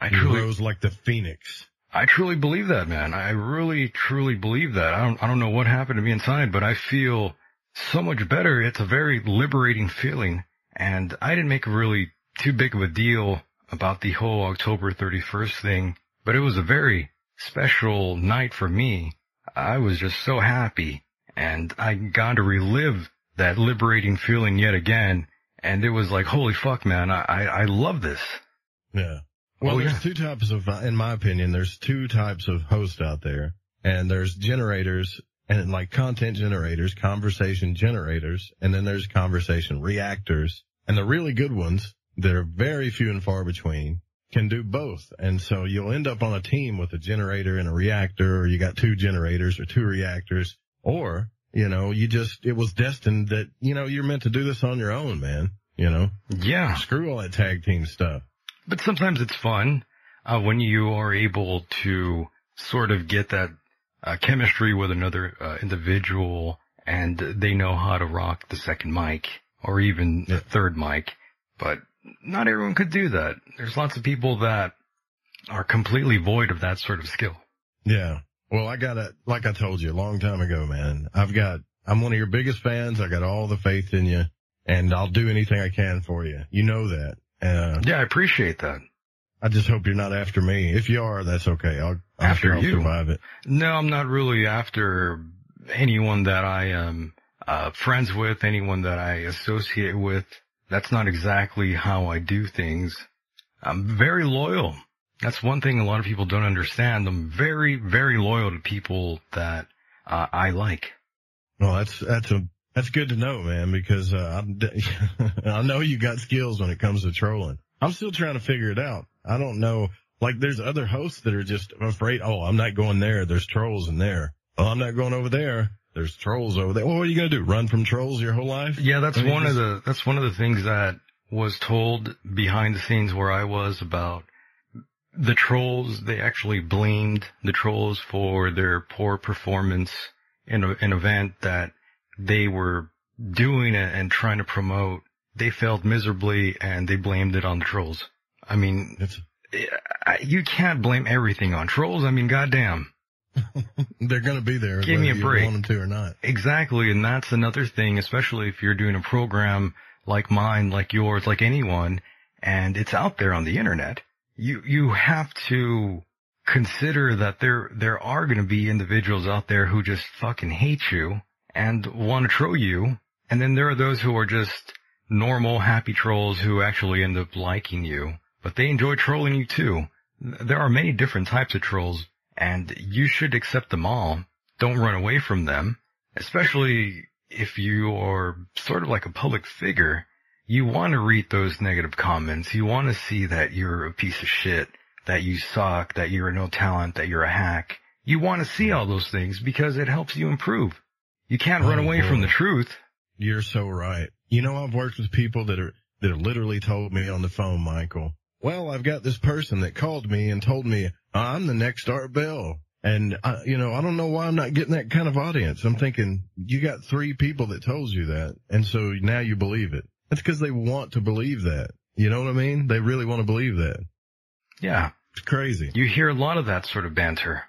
I 0.00 0.10
You 0.10 0.16
truly, 0.16 0.40
rose 0.42 0.60
like 0.60 0.80
the 0.80 0.92
phoenix. 0.92 1.66
I 1.92 2.06
truly 2.06 2.36
believe 2.36 2.68
that, 2.68 2.86
man. 2.86 3.14
I 3.14 3.30
really, 3.30 3.88
truly 3.88 4.36
believe 4.36 4.74
that. 4.74 4.94
I 4.94 5.04
don't, 5.04 5.20
I 5.20 5.26
don't 5.26 5.40
know 5.40 5.50
what 5.50 5.66
happened 5.66 5.96
to 5.96 6.02
me 6.02 6.12
inside, 6.12 6.52
but 6.52 6.62
I 6.62 6.74
feel 6.74 7.34
so 7.74 8.00
much 8.00 8.28
better. 8.28 8.62
It's 8.62 8.78
a 8.78 8.86
very 8.86 9.18
liberating 9.18 9.88
feeling. 9.88 10.44
And 10.76 11.16
I 11.20 11.30
didn't 11.30 11.48
make 11.48 11.66
a 11.66 11.70
really 11.70 12.12
too 12.38 12.52
big 12.52 12.76
of 12.76 12.82
a 12.82 12.86
deal 12.86 13.42
about 13.72 14.02
the 14.02 14.12
whole 14.12 14.44
October 14.44 14.92
31st 14.92 15.60
thing, 15.62 15.96
but 16.24 16.36
it 16.36 16.40
was 16.40 16.56
a 16.56 16.62
very 16.62 17.10
special 17.38 18.16
night 18.16 18.54
for 18.54 18.68
me. 18.68 19.14
I 19.56 19.78
was 19.78 19.98
just 19.98 20.20
so 20.20 20.38
happy 20.38 21.02
and 21.40 21.72
I 21.78 21.94
got 21.94 22.34
to 22.36 22.42
relive 22.42 23.10
that 23.36 23.56
liberating 23.58 24.16
feeling 24.16 24.58
yet 24.58 24.74
again. 24.74 25.26
And 25.62 25.84
it 25.84 25.90
was 25.90 26.10
like, 26.10 26.26
holy 26.26 26.54
fuck, 26.54 26.84
man. 26.86 27.10
I, 27.10 27.20
I, 27.22 27.42
I 27.44 27.64
love 27.64 28.00
this. 28.02 28.20
Yeah. 28.94 29.20
Oh, 29.62 29.66
well, 29.66 29.74
Oh, 29.76 29.78
there's 29.78 29.92
yeah. 29.92 29.98
two 29.98 30.14
types 30.14 30.50
of, 30.50 30.68
in 30.84 30.96
my 30.96 31.12
opinion, 31.12 31.52
there's 31.52 31.78
two 31.78 32.08
types 32.08 32.48
of 32.48 32.62
hosts 32.62 33.00
out 33.00 33.20
there, 33.22 33.54
and 33.84 34.10
there's 34.10 34.34
generators 34.34 35.20
and 35.48 35.70
like 35.70 35.90
content 35.90 36.36
generators, 36.36 36.94
conversation 36.94 37.74
generators, 37.74 38.52
and 38.60 38.72
then 38.72 38.84
there's 38.84 39.06
conversation 39.06 39.80
reactors. 39.82 40.62
And 40.86 40.96
the 40.96 41.04
really 41.04 41.32
good 41.34 41.52
ones, 41.52 41.94
that 42.16 42.34
are 42.34 42.44
very 42.44 42.90
few 42.90 43.10
and 43.10 43.22
far 43.22 43.44
between, 43.44 44.00
can 44.32 44.48
do 44.48 44.62
both. 44.62 45.10
And 45.18 45.40
so 45.40 45.64
you'll 45.64 45.92
end 45.92 46.06
up 46.06 46.22
on 46.22 46.34
a 46.34 46.42
team 46.42 46.76
with 46.78 46.92
a 46.92 46.98
generator 46.98 47.58
and 47.58 47.68
a 47.68 47.72
reactor, 47.72 48.40
or 48.40 48.46
you 48.46 48.58
got 48.58 48.76
two 48.76 48.94
generators 48.96 49.58
or 49.58 49.64
two 49.64 49.84
reactors, 49.84 50.56
or, 50.82 51.30
you 51.52 51.68
know, 51.68 51.90
you 51.90 52.08
just, 52.08 52.44
it 52.44 52.52
was 52.56 52.72
destined 52.72 53.28
that, 53.28 53.48
you 53.60 53.74
know, 53.74 53.86
you're 53.86 54.04
meant 54.04 54.22
to 54.22 54.30
do 54.30 54.44
this 54.44 54.62
on 54.64 54.78
your 54.78 54.92
own, 54.92 55.20
man. 55.20 55.50
You 55.76 55.90
know? 55.90 56.10
Yeah. 56.28 56.74
Screw 56.76 57.10
all 57.10 57.18
that 57.18 57.32
tag 57.32 57.64
team 57.64 57.86
stuff. 57.86 58.22
But 58.66 58.80
sometimes 58.80 59.20
it's 59.20 59.34
fun, 59.34 59.84
uh, 60.24 60.40
when 60.40 60.60
you 60.60 60.90
are 60.90 61.14
able 61.14 61.64
to 61.82 62.26
sort 62.56 62.90
of 62.90 63.08
get 63.08 63.30
that, 63.30 63.50
uh, 64.02 64.16
chemistry 64.20 64.74
with 64.74 64.90
another, 64.90 65.34
uh, 65.40 65.56
individual 65.62 66.58
and 66.86 67.18
they 67.18 67.54
know 67.54 67.74
how 67.76 67.98
to 67.98 68.04
rock 68.04 68.48
the 68.48 68.56
second 68.56 68.92
mic 68.92 69.28
or 69.62 69.80
even 69.80 70.24
the 70.28 70.40
third 70.40 70.76
mic. 70.76 71.12
But 71.58 71.78
not 72.22 72.48
everyone 72.48 72.74
could 72.74 72.90
do 72.90 73.10
that. 73.10 73.36
There's 73.56 73.76
lots 73.76 73.96
of 73.96 74.02
people 74.02 74.40
that 74.40 74.72
are 75.48 75.64
completely 75.64 76.18
void 76.18 76.50
of 76.50 76.60
that 76.60 76.78
sort 76.78 77.00
of 77.00 77.08
skill. 77.08 77.36
Yeah. 77.84 78.20
Well, 78.50 78.66
I 78.66 78.76
got 78.76 78.96
it, 78.96 79.12
like 79.26 79.46
I 79.46 79.52
told 79.52 79.80
you 79.80 79.92
a 79.92 79.94
long 79.94 80.18
time 80.18 80.40
ago, 80.40 80.66
man. 80.66 81.08
I've 81.14 81.32
got, 81.34 81.60
I'm 81.86 82.00
one 82.02 82.12
of 82.12 82.18
your 82.18 82.26
biggest 82.26 82.58
fans. 82.60 83.00
I 83.00 83.08
got 83.08 83.22
all 83.22 83.46
the 83.46 83.56
faith 83.56 83.94
in 83.94 84.06
you 84.06 84.24
and 84.66 84.92
I'll 84.92 85.06
do 85.08 85.28
anything 85.28 85.60
I 85.60 85.68
can 85.68 86.00
for 86.00 86.24
you. 86.24 86.42
You 86.50 86.64
know 86.64 86.88
that. 86.88 87.16
Uh, 87.42 87.80
Yeah, 87.84 87.98
I 87.98 88.02
appreciate 88.02 88.58
that. 88.60 88.80
I 89.42 89.48
just 89.48 89.68
hope 89.68 89.86
you're 89.86 89.94
not 89.94 90.12
after 90.12 90.42
me. 90.42 90.72
If 90.72 90.90
you 90.90 91.02
are, 91.02 91.24
that's 91.24 91.48
okay. 91.48 91.78
I'll, 91.80 92.00
I'm 92.18 92.30
After 92.30 92.54
I'll 92.54 92.62
you. 92.62 92.72
survive 92.72 93.08
it. 93.08 93.20
No, 93.46 93.72
I'm 93.72 93.88
not 93.88 94.06
really 94.06 94.46
after 94.46 95.20
anyone 95.72 96.24
that 96.24 96.44
I 96.44 96.66
am 96.72 97.14
uh, 97.46 97.70
friends 97.70 98.12
with, 98.12 98.44
anyone 98.44 98.82
that 98.82 98.98
I 98.98 99.14
associate 99.20 99.96
with. 99.96 100.26
That's 100.68 100.92
not 100.92 101.08
exactly 101.08 101.72
how 101.72 102.08
I 102.08 102.18
do 102.18 102.46
things. 102.46 102.96
I'm 103.62 103.96
very 103.96 104.24
loyal. 104.24 104.76
That's 105.22 105.42
one 105.42 105.60
thing 105.60 105.80
a 105.80 105.84
lot 105.84 106.00
of 106.00 106.06
people 106.06 106.24
don't 106.24 106.44
understand. 106.44 107.06
I'm 107.06 107.30
very, 107.30 107.76
very 107.76 108.18
loyal 108.18 108.50
to 108.50 108.58
people 108.58 109.20
that 109.32 109.66
uh, 110.06 110.26
I 110.32 110.50
like. 110.50 110.92
Well, 111.58 111.74
that's, 111.74 111.98
that's 112.00 112.30
a, 112.30 112.42
that's 112.74 112.90
good 112.90 113.10
to 113.10 113.16
know, 113.16 113.42
man, 113.42 113.70
because, 113.70 114.14
uh, 114.14 114.42
I'm, 114.42 114.58
I 115.44 115.62
know 115.62 115.80
you 115.80 115.98
got 115.98 116.18
skills 116.18 116.60
when 116.60 116.70
it 116.70 116.78
comes 116.78 117.02
to 117.02 117.12
trolling. 117.12 117.58
I'm 117.82 117.92
still 117.92 118.12
trying 118.12 118.34
to 118.34 118.40
figure 118.40 118.70
it 118.70 118.78
out. 118.78 119.06
I 119.24 119.38
don't 119.38 119.60
know. 119.60 119.88
Like 120.20 120.38
there's 120.38 120.60
other 120.60 120.86
hosts 120.86 121.22
that 121.22 121.34
are 121.34 121.42
just 121.42 121.72
afraid, 121.80 122.20
oh, 122.22 122.42
I'm 122.42 122.56
not 122.56 122.74
going 122.74 123.00
there. 123.00 123.24
There's 123.24 123.46
trolls 123.46 123.88
in 123.88 123.98
there. 123.98 124.34
Oh, 124.58 124.66
I'm 124.66 124.78
not 124.78 124.94
going 124.94 125.14
over 125.14 125.28
there. 125.28 125.70
There's 125.94 126.14
trolls 126.16 126.58
over 126.58 126.72
there. 126.72 126.86
Well, 126.86 126.96
what 126.96 127.02
are 127.02 127.10
you 127.10 127.16
going 127.16 127.30
to 127.30 127.38
do? 127.38 127.42
Run 127.42 127.68
from 127.68 127.84
trolls 127.84 128.20
your 128.20 128.32
whole 128.32 128.46
life? 128.46 128.78
Yeah, 128.78 129.00
that's 129.00 129.18
I 129.18 129.22
mean, 129.22 129.32
one 129.32 129.46
of 129.46 129.54
the 129.54 129.82
that's 129.84 130.06
one 130.06 130.18
of 130.18 130.24
the 130.24 130.32
things 130.32 130.64
that 130.64 130.96
was 131.32 131.58
told 131.58 132.16
behind 132.22 132.74
the 132.74 132.80
scenes 132.80 133.14
where 133.14 133.32
I 133.32 133.44
was 133.44 133.80
about 133.80 134.24
the 135.20 135.34
trolls. 135.34 136.00
They 136.00 136.20
actually 136.20 136.60
blamed 136.60 137.26
the 137.44 137.52
trolls 137.52 137.98
for 137.98 138.50
their 138.50 138.80
poor 138.80 139.18
performance 139.18 139.92
in 140.46 140.64
a, 140.64 140.76
an 140.80 140.92
event 140.92 141.34
that 141.42 141.72
they 142.18 142.48
were 142.48 142.90
doing 143.30 143.76
and 143.76 143.92
and 143.92 144.10
trying 144.10 144.38
to 144.38 144.44
promote. 144.44 145.02
They 145.36 145.50
failed 145.50 145.84
miserably 145.84 146.56
and 146.60 146.88
they 146.88 146.96
blamed 146.96 147.36
it 147.36 147.44
on 147.44 147.60
the 147.60 147.64
trolls. 147.64 148.04
I 148.48 148.56
mean, 148.56 148.96
It's, 148.98 149.20
you 150.22 150.42
can't 150.42 150.82
blame 150.82 151.06
everything 151.06 151.54
on 151.54 151.66
trolls. 151.66 152.04
I 152.04 152.10
mean, 152.10 152.26
goddamn. 152.26 152.92
they're 154.00 154.20
going 154.20 154.38
to 154.38 154.44
be 154.44 154.58
there. 154.58 154.80
Give 154.80 155.00
me 155.00 155.10
a 155.10 155.14
break. 155.14 155.44
Want 155.44 155.68
them 155.68 155.76
to 155.76 155.82
or 155.82 155.86
not. 155.86 156.14
Exactly, 156.22 156.90
and 156.90 157.04
that's 157.04 157.30
another 157.30 157.64
thing, 157.64 157.98
especially 157.98 158.48
if 158.48 158.60
you're 158.60 158.74
doing 158.74 158.96
a 158.96 159.00
program 159.00 159.74
like 160.04 160.30
mine, 160.32 160.70
like 160.70 160.92
yours, 160.92 161.26
like 161.28 161.42
anyone, 161.42 162.00
and 162.42 162.76
it's 162.76 162.92
out 162.92 163.18
there 163.18 163.32
on 163.32 163.44
the 163.44 163.58
internet. 163.58 164.00
You 164.40 164.62
you 164.66 164.90
have 164.92 165.32
to 165.48 166.02
consider 166.46 167.14
that 167.16 167.40
there 167.40 167.70
there 167.74 168.02
are 168.02 168.26
going 168.26 168.38
to 168.38 168.54
be 168.56 168.70
individuals 168.70 169.26
out 169.26 169.48
there 169.48 169.66
who 169.66 169.82
just 169.82 170.04
fucking 170.06 170.50
hate 170.50 170.90
you 170.90 171.20
and 171.54 171.84
want 171.86 172.24
to 172.24 172.28
troll 172.28 172.56
you, 172.56 172.98
and 173.28 173.40
then 173.40 173.54
there 173.54 173.68
are 173.68 173.74
those 173.74 174.00
who 174.00 174.16
are 174.16 174.26
just 174.26 174.72
normal, 175.08 175.58
happy 175.58 175.92
trolls 175.92 176.40
who 176.40 176.62
actually 176.62 177.04
end 177.04 177.18
up 177.18 177.36
liking 177.36 177.84
you, 177.84 178.14
but 178.42 178.56
they 178.56 178.70
enjoy 178.70 178.94
trolling 178.94 179.34
you 179.34 179.44
too. 179.46 179.88
There 180.20 180.58
are 180.58 180.68
many 180.68 180.92
different 180.92 181.28
types 181.28 181.54
of 181.54 181.60
trolls, 181.60 182.06
and 182.36 182.72
you 182.78 183.06
should 183.08 183.34
accept 183.34 183.70
them 183.70 183.84
all. 183.84 184.24
Don't 184.58 184.78
run 184.78 184.94
away 184.94 185.18
from 185.18 185.44
them 185.44 185.78
especially 186.16 187.08
if 187.28 187.58
you 187.58 187.94
are 187.94 188.36
sort 188.56 188.82
of 188.82 188.88
like 188.88 189.06
a 189.06 189.12
public 189.12 189.46
figure, 189.46 190.06
you 190.50 190.64
want 190.64 190.94
to 190.94 190.98
read 190.98 191.30
those 191.30 191.60
negative 191.60 191.96
comments. 191.96 192.52
You 192.52 192.64
want 192.64 192.88
to 192.88 192.94
see 192.94 193.26
that 193.26 193.52
you're 193.52 193.86
a 193.86 193.92
piece 193.92 194.20
of 194.20 194.26
shit, 194.26 194.66
that 195.06 195.22
you 195.22 195.38
suck, 195.38 195.94
that 195.94 196.10
you're 196.10 196.32
no 196.32 196.48
talent, 196.48 196.96
that 196.96 197.06
you're 197.06 197.22
a 197.22 197.30
hack. 197.30 197.78
You 198.02 198.18
want 198.18 198.42
to 198.42 198.52
see 198.56 198.72
all 198.72 198.84
those 198.84 199.06
things 199.12 199.38
because 199.38 199.76
it 199.76 199.86
helps 199.86 200.16
you 200.16 200.26
improve. 200.26 200.72
You 201.28 201.38
can't 201.38 201.62
run 201.62 201.78
Oh, 201.78 201.82
away 201.84 202.02
from 202.02 202.20
the 202.20 202.26
truth. 202.26 202.68
You're 203.16 203.42
so 203.42 203.68
right. 203.68 204.08
You 204.28 204.42
know, 204.42 204.56
I've 204.56 204.74
worked 204.74 204.98
with 204.98 205.12
people 205.12 205.44
that 205.44 205.60
are, 205.60 205.72
that 206.00 206.10
have 206.10 206.20
literally 206.20 206.58
told 206.58 206.92
me 206.92 207.08
on 207.08 207.22
the 207.22 207.28
phone, 207.28 207.60
Michael, 207.60 208.14
well, 208.42 208.72
I've 208.72 208.82
got 208.82 209.04
this 209.04 209.18
person 209.18 209.60
that 209.60 209.76
called 209.76 210.10
me 210.10 210.30
and 210.30 210.42
told 210.42 210.66
me 210.66 210.90
I'm 211.14 211.46
the 211.46 211.54
next 211.54 211.88
Art 211.88 212.12
Bell. 212.12 212.58
And 212.82 213.16
I, 213.22 213.44
you 213.44 213.56
know, 213.56 213.72
I 213.72 213.82
don't 213.82 213.96
know 213.96 214.08
why 214.08 214.26
I'm 214.26 214.34
not 214.34 214.54
getting 214.54 214.72
that 214.72 214.90
kind 214.90 215.06
of 215.06 215.16
audience. 215.16 215.62
I'm 215.64 215.76
thinking 215.76 216.24
you 216.34 216.60
got 216.60 216.82
three 216.82 217.14
people 217.14 217.46
that 217.48 217.62
told 217.62 217.90
you 217.90 218.06
that. 218.06 218.34
And 218.48 218.66
so 218.66 218.94
now 219.00 219.20
you 219.20 219.36
believe 219.36 219.74
it. 219.74 219.84
That's 220.10 220.20
because 220.20 220.40
they 220.40 220.50
want 220.50 220.92
to 220.92 221.00
believe 221.00 221.42
that. 221.42 221.70
You 221.94 222.10
know 222.10 222.20
what 222.20 222.30
I 222.30 222.32
mean? 222.32 222.66
They 222.66 222.80
really 222.80 223.04
want 223.04 223.20
to 223.20 223.26
believe 223.26 223.56
that. 223.56 223.78
Yeah. 224.60 224.90
It's 225.12 225.22
crazy. 225.22 225.70
You 225.74 225.86
hear 225.86 226.08
a 226.08 226.14
lot 226.14 226.38
of 226.38 226.46
that 226.46 226.66
sort 226.66 226.86
of 226.86 226.94
banter. 226.94 227.44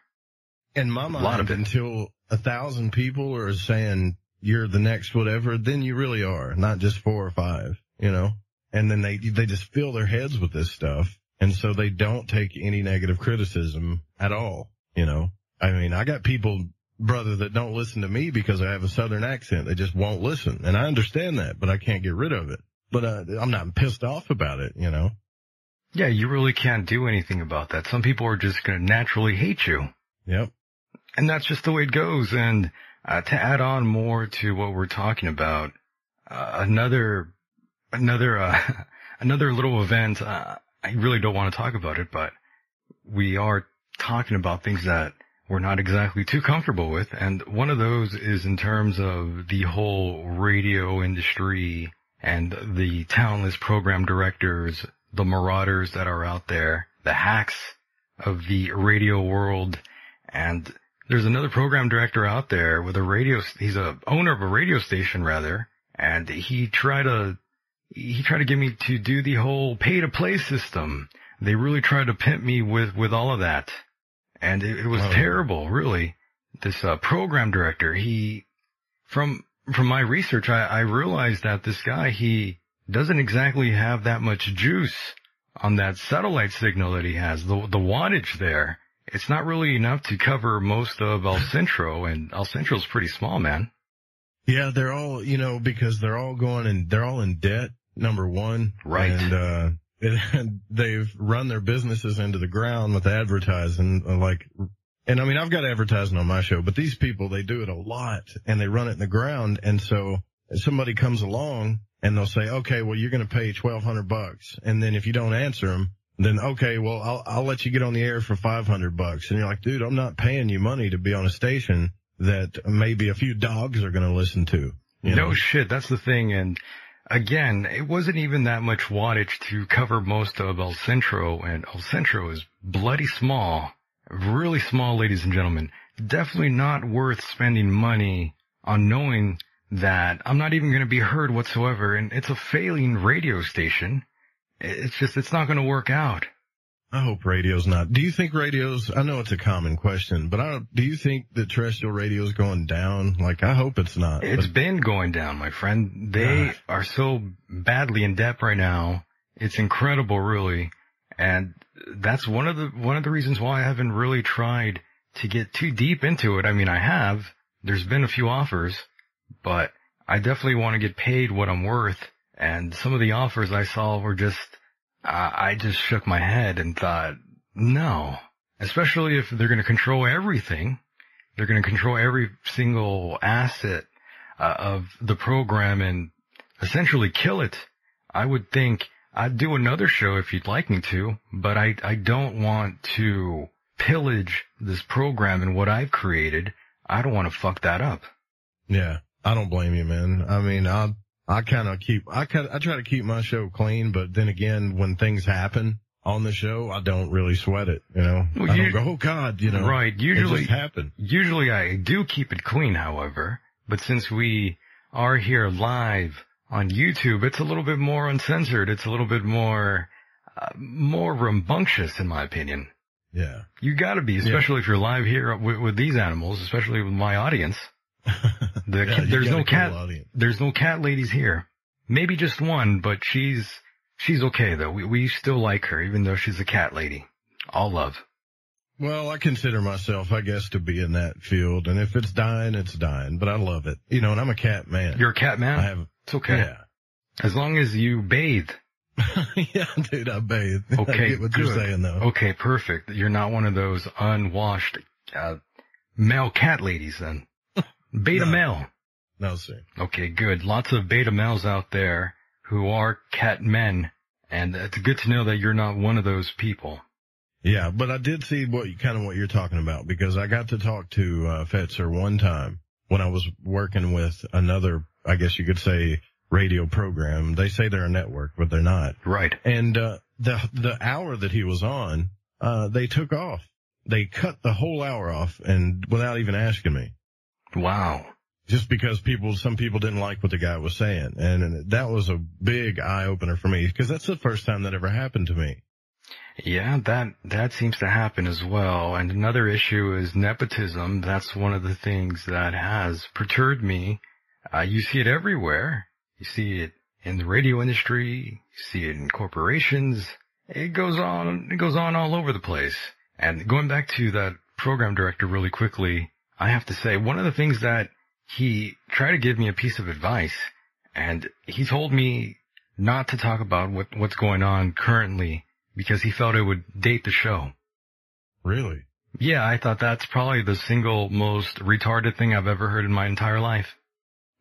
In 0.76 0.90
my 0.90 1.08
mind, 1.08 1.26
a 1.26 1.28
lot 1.28 1.40
of 1.40 1.52
it. 1.52 1.58
until 1.58 2.08
a 2.30 2.38
thousand 2.38 2.92
people 2.94 3.36
are 3.36 3.54
saying 3.54 4.16
you're 4.40 4.68
the 4.68 4.80
next 4.80 5.14
whatever, 5.14 5.58
then 5.58 5.82
you 5.82 5.96
really 5.96 6.24
are, 6.24 6.56
not 6.56 6.80
just 6.80 6.98
four 7.00 7.26
or 7.26 7.32
five, 7.32 7.80
you 8.00 8.12
know? 8.12 8.32
And 8.74 8.90
then 8.90 9.02
they, 9.02 9.18
they 9.18 9.46
just 9.46 9.66
fill 9.74 9.92
their 9.92 10.06
heads 10.06 10.40
with 10.40 10.54
this 10.54 10.72
stuff. 10.72 11.20
And 11.40 11.54
so 11.54 11.74
they 11.74 11.90
don't 11.90 12.28
take 12.28 12.58
any 12.60 12.82
negative 12.82 13.20
criticism 13.20 14.02
at 14.20 14.32
all, 14.32 14.72
you 14.96 15.06
know? 15.06 15.30
I 15.60 15.72
mean, 15.72 15.94
I 15.94 16.04
got 16.04 16.24
people, 16.24 16.64
brother, 17.02 17.36
that 17.38 17.54
don't 17.54 17.74
listen 17.74 18.04
to 18.04 18.08
me 18.08 18.32
because 18.32 18.62
I 18.62 18.72
have 18.72 18.84
a 18.84 18.90
southern 18.90 19.24
accent. 19.24 19.66
They 19.66 19.76
just 19.76 19.96
won't 19.96 20.22
listen. 20.22 20.62
And 20.64 20.78
I 20.78 20.86
understand 20.86 21.40
that, 21.40 21.60
but 21.60 21.70
I 21.70 21.78
can't 21.78 22.04
get 22.04 22.14
rid 22.14 22.32
of 22.32 22.50
it. 22.50 22.60
But, 22.92 23.06
uh, 23.06 23.24
I'm 23.40 23.52
not 23.52 23.74
pissed 23.76 24.04
off 24.04 24.30
about 24.30 24.60
it, 24.60 24.74
you 24.76 24.92
know? 24.92 25.12
Yeah, 25.94 26.08
you 26.08 26.28
really 26.28 26.54
can't 26.54 26.86
do 26.86 27.08
anything 27.08 27.42
about 27.42 27.70
that. 27.70 27.88
Some 27.88 28.02
people 28.02 28.28
are 28.28 28.38
just 28.38 28.64
going 28.64 28.80
to 28.80 28.86
naturally 28.86 29.36
hate 29.36 29.66
you. 29.66 29.90
Yep. 30.26 30.52
And 31.18 31.30
that's 31.30 31.46
just 31.46 31.64
the 31.64 31.72
way 31.72 31.84
it 31.84 31.92
goes. 31.92 32.34
And 32.34 32.72
uh, 33.04 33.22
to 33.22 33.36
add 33.36 33.60
on 33.60 33.86
more 33.86 34.28
to 34.28 34.56
what 34.56 34.74
we're 34.74 34.88
talking 34.88 35.28
about, 35.28 35.72
uh, 36.30 36.52
another, 36.60 37.34
another, 37.92 38.40
uh, 38.40 38.60
another 39.20 39.54
little 39.54 39.82
event. 39.84 40.22
Uh, 40.22 40.56
I 40.84 40.92
really 40.92 41.20
don't 41.20 41.36
want 41.36 41.54
to 41.54 41.58
talk 41.58 41.76
about 41.76 42.00
it, 42.00 42.08
but 42.12 42.32
we 43.06 43.38
are 43.38 43.66
talking 43.98 44.36
about 44.36 44.64
things 44.64 44.86
that 44.86 45.14
we're 45.52 45.60
not 45.60 45.82
exactly 45.82 46.24
too 46.24 46.40
comfortable 46.42 46.90
with. 46.90 47.10
And 47.12 47.46
one 47.46 47.70
of 47.70 47.78
those 47.78 48.14
is 48.14 48.46
in 48.46 48.56
terms 48.56 49.02
of 49.02 49.50
the 49.50 49.64
whole 49.64 50.24
radio 50.24 51.04
industry 51.04 51.92
and 52.24 52.56
the 52.74 53.04
talentless 53.04 53.58
program 53.60 54.06
directors, 54.06 54.86
the 55.12 55.26
marauders 55.26 55.92
that 55.92 56.08
are 56.08 56.24
out 56.24 56.48
there, 56.48 56.88
the 57.04 57.12
hacks 57.12 57.58
of 58.18 58.48
the 58.48 58.72
radio 58.72 59.22
world. 59.22 59.78
And 60.30 60.74
there's 61.10 61.26
another 61.26 61.50
program 61.50 61.90
director 61.90 62.26
out 62.26 62.50
there 62.50 62.82
with 62.82 62.96
a 62.96 63.04
radio, 63.04 63.42
he's 63.60 63.76
a 63.76 64.00
owner 64.08 64.32
of 64.32 64.42
a 64.42 64.48
radio 64.48 64.80
station 64.80 65.22
rather, 65.22 65.68
and 65.96 66.30
he 66.30 66.68
tried 66.68 67.04
to, 67.04 67.38
he 67.94 68.24
tried 68.24 68.38
to 68.38 68.46
get 68.46 68.58
me 68.58 68.78
to 68.88 68.98
do 68.98 69.22
the 69.22 69.36
whole 69.36 69.76
pay 69.76 70.00
to 70.00 70.08
play 70.08 70.38
system. 70.38 71.10
They 71.42 71.56
really 71.56 71.82
tried 71.82 72.08
to 72.08 72.14
pimp 72.14 72.42
me 72.42 72.62
with, 72.62 72.96
with 72.96 73.14
all 73.14 73.34
of 73.34 73.42
that. 73.42 73.70
And 74.42 74.64
it, 74.64 74.80
it 74.80 74.88
was 74.88 75.02
Oh. 75.04 75.12
terrible, 75.14 75.70
really. 75.70 76.16
This, 76.62 76.84
uh, 76.84 76.98
program 76.98 77.52
director, 77.52 77.94
he, 77.94 78.46
from, 79.06 79.44
from 79.74 79.88
my 79.88 80.00
research, 80.02 80.50
I, 80.50 80.66
I 80.66 80.80
realized 80.82 81.44
that 81.44 81.64
this 81.64 81.82
guy, 81.82 82.10
he 82.10 82.60
doesn't 82.90 83.20
exactly 83.20 83.72
have 83.72 84.04
that 84.06 84.22
much 84.22 84.46
juice 84.56 84.96
on 85.56 85.76
that 85.78 85.98
satellite 85.98 86.52
signal 86.52 86.94
that 86.94 87.06
he 87.06 87.14
has, 87.16 87.46
the, 87.46 87.56
the 87.68 87.78
wattage 87.78 88.38
there. 88.40 88.80
It's 89.08 89.30
not 89.30 89.46
really 89.46 89.76
enough 89.76 90.04
to 90.04 90.18
cover 90.18 90.60
most 90.60 91.02
of 91.02 91.26
El 91.26 91.40
Centro, 91.52 92.06
and 92.06 92.32
El 92.34 92.46
Centro's 92.46 92.86
pretty 92.86 93.08
small, 93.08 93.40
man. 93.40 93.72
Yeah, 94.48 94.72
they're 94.74 94.92
all, 94.92 95.24
you 95.24 95.38
know, 95.38 95.60
because 95.60 96.00
they're 96.00 96.18
all 96.18 96.36
going 96.36 96.66
and 96.68 96.90
they're 96.90 97.06
all 97.06 97.22
in 97.22 97.36
debt, 97.40 97.70
number 97.96 98.28
one. 98.28 98.74
Right. 98.84 99.12
And, 99.12 99.34
uh, 99.34 99.70
they've 100.70 101.14
run 101.18 101.48
their 101.48 101.62
businesses 101.62 102.20
into 102.20 102.40
the 102.40 102.48
ground 102.48 102.94
with 102.94 103.08
advertising, 103.08 104.04
uh, 104.08 104.18
like 104.18 104.48
And 105.08 105.20
I 105.20 105.26
mean, 105.26 105.38
I've 105.38 105.50
got 105.50 105.66
advertising 105.66 106.18
on 106.18 106.28
my 106.28 106.42
show, 106.42 106.62
but 106.62 106.76
these 106.76 106.96
people, 106.96 107.30
they 107.30 107.44
do 107.44 107.62
it 107.62 107.70
a 107.70 107.76
lot 107.76 108.24
and 108.46 108.60
they 108.60 108.68
run 108.68 108.88
it 108.88 108.94
in 108.94 109.00
the 109.00 109.08
ground. 109.08 109.60
And 109.64 109.82
so 109.82 110.18
somebody 110.54 110.94
comes 110.94 111.22
along 111.22 111.80
and 112.02 112.18
they'll 112.18 112.26
say, 112.26 112.50
okay, 112.50 112.82
well, 112.82 112.98
you're 112.98 113.12
going 113.12 113.28
to 113.28 113.34
pay 113.34 113.54
1200 113.54 114.08
bucks. 114.08 114.58
And 114.64 114.82
then 114.82 114.96
if 114.96 115.06
you 115.06 115.14
don't 115.14 115.34
answer 115.34 115.68
them, 115.68 115.92
then 116.18 116.40
okay, 116.40 116.78
well, 116.78 117.02
I'll, 117.02 117.24
I'll 117.26 117.44
let 117.44 117.66
you 117.66 117.72
get 117.72 117.84
on 117.84 117.94
the 117.94 118.04
air 118.04 118.22
for 118.22 118.36
500 118.36 118.98
bucks. 118.98 119.30
And 119.30 119.40
you're 119.40 119.48
like, 119.48 119.62
dude, 119.62 119.82
I'm 119.82 119.96
not 119.96 120.18
paying 120.18 120.50
you 120.50 120.60
money 120.60 120.90
to 120.90 120.98
be 120.98 121.14
on 121.14 121.26
a 121.26 121.30
station 121.30 121.92
that 122.20 122.60
maybe 122.66 123.10
a 123.10 123.16
few 123.16 123.34
dogs 123.34 123.84
are 123.84 123.92
going 123.92 124.08
to 124.08 124.14
listen 124.14 124.46
to. 124.48 124.72
You 125.04 125.16
no 125.16 125.30
know? 125.30 125.34
shit, 125.34 125.68
that's 125.70 125.90
the 125.90 125.98
thing. 125.98 126.34
And 126.34 126.60
again, 127.12 127.66
it 127.66 127.88
wasn't 127.88 128.18
even 128.18 128.46
that 128.46 128.64
much 128.64 128.86
wattage 128.86 129.38
to 129.50 129.66
cover 129.66 130.02
most 130.02 130.40
of 130.40 130.60
El 130.60 130.74
Centro, 130.74 131.42
and 131.42 131.66
El 131.74 131.82
Centro 131.82 132.30
is 132.30 132.46
bloody 132.64 133.06
small, 133.06 133.72
really 134.10 134.60
small, 134.60 134.98
ladies 134.98 135.24
and 135.24 135.34
gentlemen. 135.34 135.72
Definitely 136.06 136.50
not 136.50 136.86
worth 136.86 137.24
spending 137.24 137.70
money 137.70 138.36
on 138.64 138.88
knowing 138.88 139.38
that 139.72 140.22
I'm 140.26 140.38
not 140.38 140.54
even 140.54 140.70
going 140.70 140.82
to 140.82 140.88
be 140.88 141.00
heard 141.00 141.32
whatsoever, 141.32 141.96
and 141.96 142.12
it's 142.12 142.30
a 142.30 142.36
failing 142.36 142.96
radio 142.96 143.42
station. 143.42 144.04
It's 144.60 144.98
just, 144.98 145.18
it's 145.18 145.34
not 145.34 145.48
going 145.48 145.58
to 145.58 145.64
work 145.64 145.90
out. 145.90 146.26
I 146.94 147.04
hope 147.04 147.24
radio's 147.26 147.66
not. 147.66 147.94
Do 147.94 148.02
you 148.02 148.12
think 148.12 148.34
radio's, 148.34 148.92
I 148.94 149.04
know 149.04 149.22
it's 149.22 149.32
a 149.32 149.38
common 149.38 149.78
question, 149.78 150.28
but 150.28 150.42
I 150.42 150.52
don't, 150.52 150.76
do 150.76 150.84
you 150.84 150.98
think 150.98 151.28
that 151.34 151.50
terrestrial 151.50 151.94
radio's 151.94 152.34
going 152.34 152.66
down? 152.66 153.16
Like, 153.18 153.44
I 153.44 153.54
hope 153.54 153.80
it's 153.80 153.96
not. 153.96 154.26
It's 154.26 154.48
but- 154.48 154.54
been 154.54 154.78
going 154.78 155.14
down, 155.14 155.38
my 155.38 155.52
friend. 155.52 156.10
They 156.12 156.52
are 156.68 156.84
so 156.84 157.22
badly 157.50 158.04
in 158.04 158.16
debt 158.16 158.42
right 158.42 158.58
now. 158.58 159.06
It's 159.38 159.58
incredible, 159.58 160.20
really. 160.20 160.72
And 161.18 161.54
that's 161.96 162.28
one 162.28 162.48
of 162.48 162.58
the, 162.58 162.68
one 162.68 162.98
of 162.98 163.04
the 163.04 163.10
reasons 163.10 163.40
why 163.40 163.62
I 163.62 163.64
haven't 163.64 163.94
really 163.94 164.22
tried 164.22 164.82
to 165.16 165.28
get 165.30 165.54
too 165.54 165.72
deep 165.72 166.04
into 166.04 166.40
it. 166.40 166.46
I 166.46 166.52
mean, 166.52 166.68
I 166.68 166.80
have. 166.80 167.26
There's 167.64 167.86
been 167.86 168.04
a 168.04 168.10
few 168.10 168.28
offers, 168.28 168.78
but 169.44 169.72
I 170.08 170.18
definitely 170.18 170.56
want 170.56 170.74
to 170.74 170.88
get 170.88 170.98
paid 170.98 171.32
what 171.32 171.48
I'm 171.48 171.64
worth. 171.64 172.00
And 172.38 172.74
some 172.74 172.94
of 172.94 173.00
the 173.00 173.14
offers 173.14 173.52
I 173.52 173.64
saw 173.64 174.00
were 174.00 174.16
just, 174.16 174.40
I 175.04 175.56
just 175.56 175.80
shook 175.80 176.06
my 176.06 176.20
head 176.20 176.60
and 176.60 176.78
thought, 176.78 177.16
no. 177.56 178.18
Especially 178.60 179.18
if 179.18 179.30
they're 179.30 179.48
going 179.48 179.58
to 179.58 179.64
control 179.64 180.06
everything. 180.06 180.80
They're 181.36 181.48
going 181.48 181.62
to 181.62 181.68
control 181.68 181.98
every 181.98 182.30
single 182.44 183.18
asset 183.22 183.86
uh, 184.38 184.56
of 184.58 184.86
the 185.02 185.16
program 185.16 185.82
and 185.82 186.12
essentially 186.62 187.10
kill 187.10 187.42
it. 187.42 187.58
I 188.14 188.26
would 188.26 188.52
think 188.52 188.88
I'd 189.14 189.38
do 189.38 189.56
another 189.56 189.88
show 189.88 190.18
if 190.18 190.34
you'd 190.34 190.48
like 190.48 190.70
me 190.70 190.82
to, 190.82 191.18
but 191.34 191.58
I, 191.58 191.76
I 191.84 191.96
don't 191.96 192.42
want 192.42 192.84
to 192.96 193.48
pillage 193.78 194.46
this 194.60 194.82
program 194.82 195.42
and 195.42 195.56
what 195.56 195.70
I've 195.70 195.92
created. 195.92 196.54
I 196.86 197.02
don't 197.02 197.14
want 197.14 197.32
to 197.32 197.38
fuck 197.38 197.62
that 197.62 197.82
up. 197.82 198.02
Yeah, 198.68 199.00
I 199.24 199.34
don't 199.34 199.50
blame 199.50 199.74
you, 199.74 199.86
man. 199.86 200.26
I 200.28 200.40
mean, 200.40 200.68
I 200.68 200.94
I 201.32 201.42
kind 201.42 201.68
of 201.68 201.80
keep 201.80 202.04
I 202.12 202.26
kind 202.26 202.50
I 202.52 202.60
try 202.60 202.76
to 202.76 202.84
keep 202.84 203.04
my 203.06 203.22
show 203.22 203.50
clean, 203.50 203.92
but 203.92 204.14
then 204.14 204.28
again, 204.28 204.78
when 204.78 204.96
things 204.96 205.26
happen 205.26 205.80
on 206.04 206.24
the 206.24 206.32
show, 206.32 206.70
I 206.72 206.82
don't 206.82 207.12
really 207.12 207.36
sweat 207.36 207.70
it. 207.70 207.84
You 207.96 208.02
know, 208.02 208.28
Well, 208.36 208.52
I 208.52 208.56
you- 208.56 208.72
don't 208.72 208.84
go, 208.86 208.92
oh 208.92 208.98
God, 208.98 209.40
you 209.42 209.52
know, 209.52 209.68
Right, 209.68 209.96
usually- 209.98 210.40
just 210.42 210.50
happened. 210.50 210.92
Usually 210.98 211.52
I 211.52 211.76
do 211.78 212.04
keep 212.06 212.34
it 212.34 212.44
clean, 212.44 212.76
however, 212.76 213.40
but 213.68 213.80
since 213.82 214.10
we 214.12 214.58
are 214.92 215.18
here 215.18 215.48
live 215.50 216.26
on 216.50 216.70
YouTube, 216.70 217.24
it's 217.24 217.40
a 217.40 217.44
little 217.44 217.64
bit 217.64 217.78
more 217.80 218.10
uncensored. 218.10 218.68
It's 218.70 218.86
a 218.86 218.90
little 218.92 219.06
bit 219.06 219.24
more, 219.24 219.88
uh, 220.36 220.48
more 220.58 221.14
rambunctious 221.14 222.00
in 222.00 222.08
my 222.08 222.24
opinion. 222.24 222.68
Yeah, 223.14 223.42
You 223.60 223.76
gotta 223.76 224.02
be, 224.02 224.18
especially 224.18 224.62
if 224.62 224.68
you're 224.68 224.78
live 224.78 225.06
here 225.06 225.36
with, 225.36 225.58
with 225.60 225.76
these 225.76 225.96
animals, 225.98 226.42
especially 226.42 226.82
with 226.82 226.94
my 226.94 227.18
audience. 227.18 227.58
The, 228.68 228.86
Yeah, 228.86 229.06
there's 229.06 229.30
no 229.30 229.44
cat, 229.44 229.74
there's 230.14 230.40
no 230.40 230.52
cat 230.52 230.82
ladies 230.82 231.12
here. 231.12 231.48
Maybe 231.90 232.16
just 232.16 232.40
one, 232.40 232.80
but 232.80 233.04
she's, 233.04 233.52
she's 233.98 234.24
okay 234.24 234.56
though. 234.56 234.72
We, 234.72 234.86
we 234.86 235.08
still 235.10 235.40
like 235.40 235.66
her, 235.66 235.82
even 235.82 236.04
though 236.04 236.16
she's 236.16 236.40
a 236.40 236.46
cat 236.46 236.74
lady. 236.74 237.06
All 237.50 237.72
love. 237.72 238.02
Well, 238.80 239.10
I 239.10 239.18
consider 239.18 239.62
myself, 239.62 240.12
I 240.12 240.22
guess, 240.22 240.50
to 240.50 240.60
be 240.60 240.82
in 240.82 240.94
that 240.94 241.18
field, 241.22 241.68
and 241.68 241.80
if 241.80 241.96
it's 241.96 242.12
dying, 242.12 242.56
it's 242.56 242.74
dying. 242.74 243.18
But 243.20 243.30
I 243.30 243.36
love 243.36 243.68
it, 243.68 243.78
you 243.90 244.02
know. 244.02 244.12
And 244.12 244.20
I'm 244.20 244.30
a 244.30 244.36
cat 244.36 244.68
man. 244.68 244.98
You're 244.98 245.12
a 245.12 245.14
cat 245.14 245.38
man? 245.38 245.60
I 245.60 245.64
have, 245.64 245.88
it's 246.04 246.16
okay. 246.16 246.38
yeah, 246.38 246.58
As 247.22 247.36
long 247.36 247.58
as 247.58 247.76
you 247.76 248.02
bathe. 248.02 248.50
yeah, 249.36 249.66
dude. 249.92 250.10
I 250.10 250.20
bathe. 250.20 250.62
Okay, 250.80 250.94
I 250.94 251.08
get 251.10 251.22
what 251.22 251.38
you're 251.38 251.54
saying, 251.54 251.82
though. 251.82 252.00
Okay, 252.08 252.34
perfect. 252.34 252.90
You're 252.90 253.10
not 253.10 253.32
one 253.32 253.46
of 253.46 253.54
those 253.54 253.88
unwashed, 254.00 254.80
uh, 255.16 255.36
male 255.96 256.32
cat 256.32 256.62
ladies 256.62 256.98
then. 257.00 257.28
Beta 257.94 258.26
No. 258.26 258.32
male. 258.32 258.66
No, 259.20 259.36
sir. 259.36 259.62
Okay, 259.78 260.08
good. 260.10 260.44
Lots 260.44 260.72
of 260.74 260.88
beta 260.88 261.12
males 261.12 261.46
out 261.46 261.72
there 261.72 262.16
who 262.44 262.70
are 262.70 262.98
cat 263.12 263.42
men, 263.42 263.92
and 264.30 264.56
it's 264.56 264.78
good 264.80 264.98
to 265.00 265.10
know 265.10 265.26
that 265.26 265.38
you're 265.38 265.54
not 265.54 265.78
one 265.78 265.98
of 265.98 266.04
those 266.04 266.32
people. 266.38 266.80
Yeah, 267.44 267.72
but 267.72 267.90
I 267.92 267.98
did 267.98 268.24
see 268.24 268.46
what 268.46 268.68
you 268.68 268.78
kind 268.78 268.98
of 268.98 269.04
what 269.04 269.16
you're 269.16 269.28
talking 269.28 269.60
about 269.60 269.88
because 269.88 270.18
I 270.18 270.28
got 270.28 270.50
to 270.50 270.58
talk 270.58 270.90
to 270.92 271.28
uh, 271.28 271.46
Fetzer 271.46 271.90
one 271.90 272.18
time 272.18 272.60
when 272.88 273.02
I 273.02 273.10
was 273.10 273.28
working 273.44 273.94
with 273.94 274.24
another, 274.34 274.84
I 275.06 275.16
guess 275.16 275.38
you 275.40 275.46
could 275.46 275.60
say, 275.60 276.02
radio 276.30 276.66
program. 276.68 277.34
They 277.36 277.50
say 277.50 277.68
they're 277.68 277.86
a 277.86 277.90
network, 277.90 278.32
but 278.38 278.50
they're 278.50 278.62
not. 278.62 278.96
Right. 279.06 279.34
And 279.44 279.78
uh, 279.78 280.00
the 280.20 280.40
the 280.54 280.78
hour 280.82 281.16
that 281.16 281.32
he 281.32 281.44
was 281.44 281.64
on, 281.64 282.10
uh, 282.40 282.68
they 282.70 282.88
took 282.88 283.12
off. 283.14 283.42
They 283.88 284.06
cut 284.06 284.38
the 284.44 284.54
whole 284.54 284.84
hour 284.84 285.10
off, 285.10 285.40
and 285.44 285.84
without 285.90 286.20
even 286.20 286.36
asking 286.36 286.74
me, 286.74 286.94
Wow. 287.56 288.06
just 288.48 288.68
because 288.70 289.00
people, 289.00 289.36
some 289.36 289.56
people 289.56 289.80
didn't 289.80 290.00
like 290.00 290.22
what 290.22 290.32
the 290.32 290.38
guy 290.38 290.58
was 290.58 290.76
saying, 290.76 291.14
and 291.18 291.70
that 291.72 291.90
was 291.90 292.10
a 292.10 292.18
big 292.18 292.80
eye 292.80 293.06
opener 293.06 293.38
for 293.38 293.48
me 293.48 293.66
because 293.68 293.88
that's 293.88 294.08
the 294.08 294.18
first 294.18 294.46
time 294.46 294.64
that 294.64 294.74
ever 294.74 294.90
happened 294.90 295.28
to 295.28 295.34
me. 295.34 295.58
Yeah, 296.44 296.80
that, 296.86 297.08
that 297.26 297.54
seems 297.54 297.78
to 297.80 297.88
happen 297.88 298.26
as 298.28 298.44
well. 298.44 298.96
And 298.96 299.12
another 299.12 299.48
issue 299.48 299.96
is 299.96 300.16
nepotism. 300.16 301.02
That's 301.02 301.36
one 301.36 301.54
of 301.54 301.64
the 301.64 301.76
things 301.76 302.26
that 302.26 302.54
has 302.54 303.06
perturbed 303.14 303.62
me. 303.64 304.00
Uh, 304.54 304.62
you 304.62 304.82
see 304.82 305.00
it 305.00 305.08
everywhere. 305.08 305.88
You 306.18 306.26
see 306.26 306.60
it 306.60 306.72
in 307.04 307.18
the 307.18 307.26
radio 307.26 307.62
industry. 307.62 308.42
You 308.58 308.64
see 308.72 308.84
it 308.86 308.96
in 308.96 309.10
corporations. 309.10 310.06
It 310.48 310.74
goes 310.74 310.98
on, 311.00 311.50
it 311.52 311.58
goes 311.58 311.76
on 311.76 311.96
all 311.96 312.16
over 312.16 312.34
the 312.34 312.40
place. 312.40 312.78
And 313.20 313.48
going 313.48 313.68
back 313.68 313.90
to 313.98 314.12
that 314.12 314.34
program 314.58 314.96
director 314.96 315.28
really 315.28 315.50
quickly, 315.50 316.12
I 316.42 316.50
have 316.50 316.66
to 316.66 316.74
say 316.74 316.98
one 316.98 317.20
of 317.20 317.26
the 317.26 317.32
things 317.32 317.62
that 317.62 317.90
he 318.36 318.74
tried 318.90 319.12
to 319.12 319.18
give 319.20 319.38
me 319.38 319.48
a 319.48 319.54
piece 319.54 319.78
of 319.80 319.88
advice 319.88 320.34
and 320.96 321.30
he 321.46 321.66
told 321.66 321.94
me 321.94 322.38
not 322.78 323.10
to 323.10 323.18
talk 323.18 323.42
about 323.42 323.70
what, 323.70 323.88
what's 323.96 324.16
going 324.16 324.42
on 324.42 324.72
currently 324.74 325.46
because 325.76 326.02
he 326.02 326.10
felt 326.12 326.36
it 326.36 326.42
would 326.42 326.64
date 326.80 327.04
the 327.04 327.12
show. 327.12 327.52
Really? 328.44 328.82
Yeah, 329.20 329.46
I 329.46 329.58
thought 329.58 329.80
that's 329.80 330.06
probably 330.08 330.42
the 330.42 330.56
single 330.56 331.10
most 331.10 331.58
retarded 331.58 332.18
thing 332.18 332.34
I've 332.34 332.48
ever 332.48 332.70
heard 332.70 332.86
in 332.86 332.92
my 332.92 333.06
entire 333.06 333.40
life. 333.40 333.68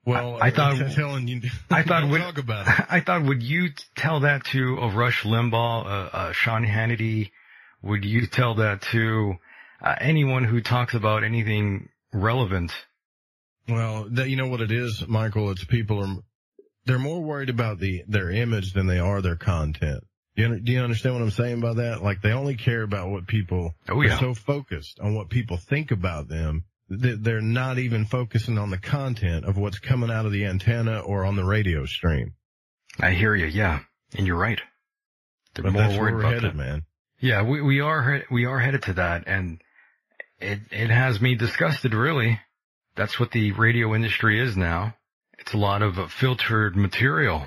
Well, 0.07 0.39
I- 0.41 0.47
I 0.47 0.51
thought- 0.51 0.93
telling 0.95 1.29
you, 1.29 1.43
I 1.71 1.83
thought 1.83 2.09
don't 2.09 2.19
talk 2.19 2.39
about 2.39 2.67
it. 2.79 2.87
I 2.89 3.01
thought, 3.01 3.25
would 3.25 3.43
you 3.43 3.69
tell 3.97 4.21
that 4.21 4.45
to 4.53 4.79
a 4.79 4.89
Rush 4.89 5.25
Limbaugh, 5.25 5.85
uh, 5.85 5.89
uh, 6.17 6.33
Sean 6.33 6.65
Hannity? 6.65 7.31
Would 7.83 8.05
you 8.07 8.27
tell 8.27 8.55
that 8.57 8.81
to 8.93 9.35
uh, 9.83 9.95
anyone 10.01 10.45
who 10.45 10.61
talks 10.61 10.95
about 10.95 11.25
anything 11.25 11.89
relevant? 12.13 12.73
Well, 13.69 14.09
that, 14.13 14.29
you 14.29 14.37
know 14.37 14.49
what 14.49 14.61
it 14.61 14.73
is, 14.73 15.05
Michael? 15.07 15.51
It's 15.51 15.65
people 15.65 16.05
are, 16.05 16.17
they're 16.87 16.99
more 16.99 17.23
worried 17.23 17.51
about 17.51 17.79
the, 17.79 18.03
their 18.09 18.31
image 18.31 18.73
than 18.73 18.87
they 18.87 18.99
are 18.99 19.21
their 19.23 19.37
content. 19.37 20.05
Do 20.37 20.43
you, 20.43 20.61
do 20.61 20.73
you 20.73 20.81
understand 20.81 21.15
what 21.17 21.23
I'm 21.23 21.31
saying 21.31 21.61
by 21.61 21.75
that? 21.75 22.03
Like 22.03 22.23
they 22.23 22.33
only 22.33 22.57
care 22.57 22.83
about 22.83 23.11
what 23.11 23.27
people 23.27 23.75
Oh 23.89 24.01
are 24.01 24.05
yeah. 24.07 24.19
so 24.19 24.35
focused 24.35 24.99
on 25.01 25.15
what 25.15 25.29
people 25.29 25.57
think 25.57 25.91
about 25.91 26.29
them 26.29 26.65
that 26.89 27.23
they're 27.23 27.41
not 27.41 27.79
even 27.79 28.05
focusing 28.05 28.59
on 28.59 28.71
the 28.71 28.79
content 28.79 29.45
of 29.45 29.57
what's 29.57 29.79
coming 29.79 30.11
out 30.11 30.27
of 30.27 30.33
the 30.33 30.47
antenna 30.47 31.01
or 31.01 31.25
on 31.25 31.37
the 31.37 31.45
radio 31.45 31.85
stream. 31.87 32.35
I 32.99 33.11
hear 33.13 33.35
you. 33.35 33.47
Yeah. 33.47 33.81
And 34.17 34.27
you're 34.27 34.37
right. 34.39 34.61
They're 35.55 35.65
But 35.65 35.73
more 35.73 35.83
that's 35.83 35.97
worried 35.99 36.15
where 36.15 36.15
we're 36.15 36.21
about 36.21 36.35
headed, 36.35 36.51
that. 36.53 36.57
man. 36.57 36.83
Yeah, 37.21 37.43
we, 37.43 37.61
we 37.61 37.81
are, 37.81 38.23
we 38.31 38.47
are 38.47 38.59
headed 38.59 38.83
to 38.85 38.95
that 38.95 39.25
and 39.27 39.61
it, 40.41 40.61
it 40.71 40.91
has 40.91 41.21
me 41.21 41.35
disgusted 41.35 41.95
really. 41.95 42.41
That's 42.97 43.19
what 43.21 43.31
the 43.31 43.53
radio 43.53 43.95
industry 43.95 44.41
is 44.41 44.57
now. 44.57 44.95
It's 45.39 45.55
a 45.55 45.59
lot 45.59 45.83
of 45.83 45.99
uh, 45.99 46.09
filtered 46.09 46.77
material. 46.77 47.47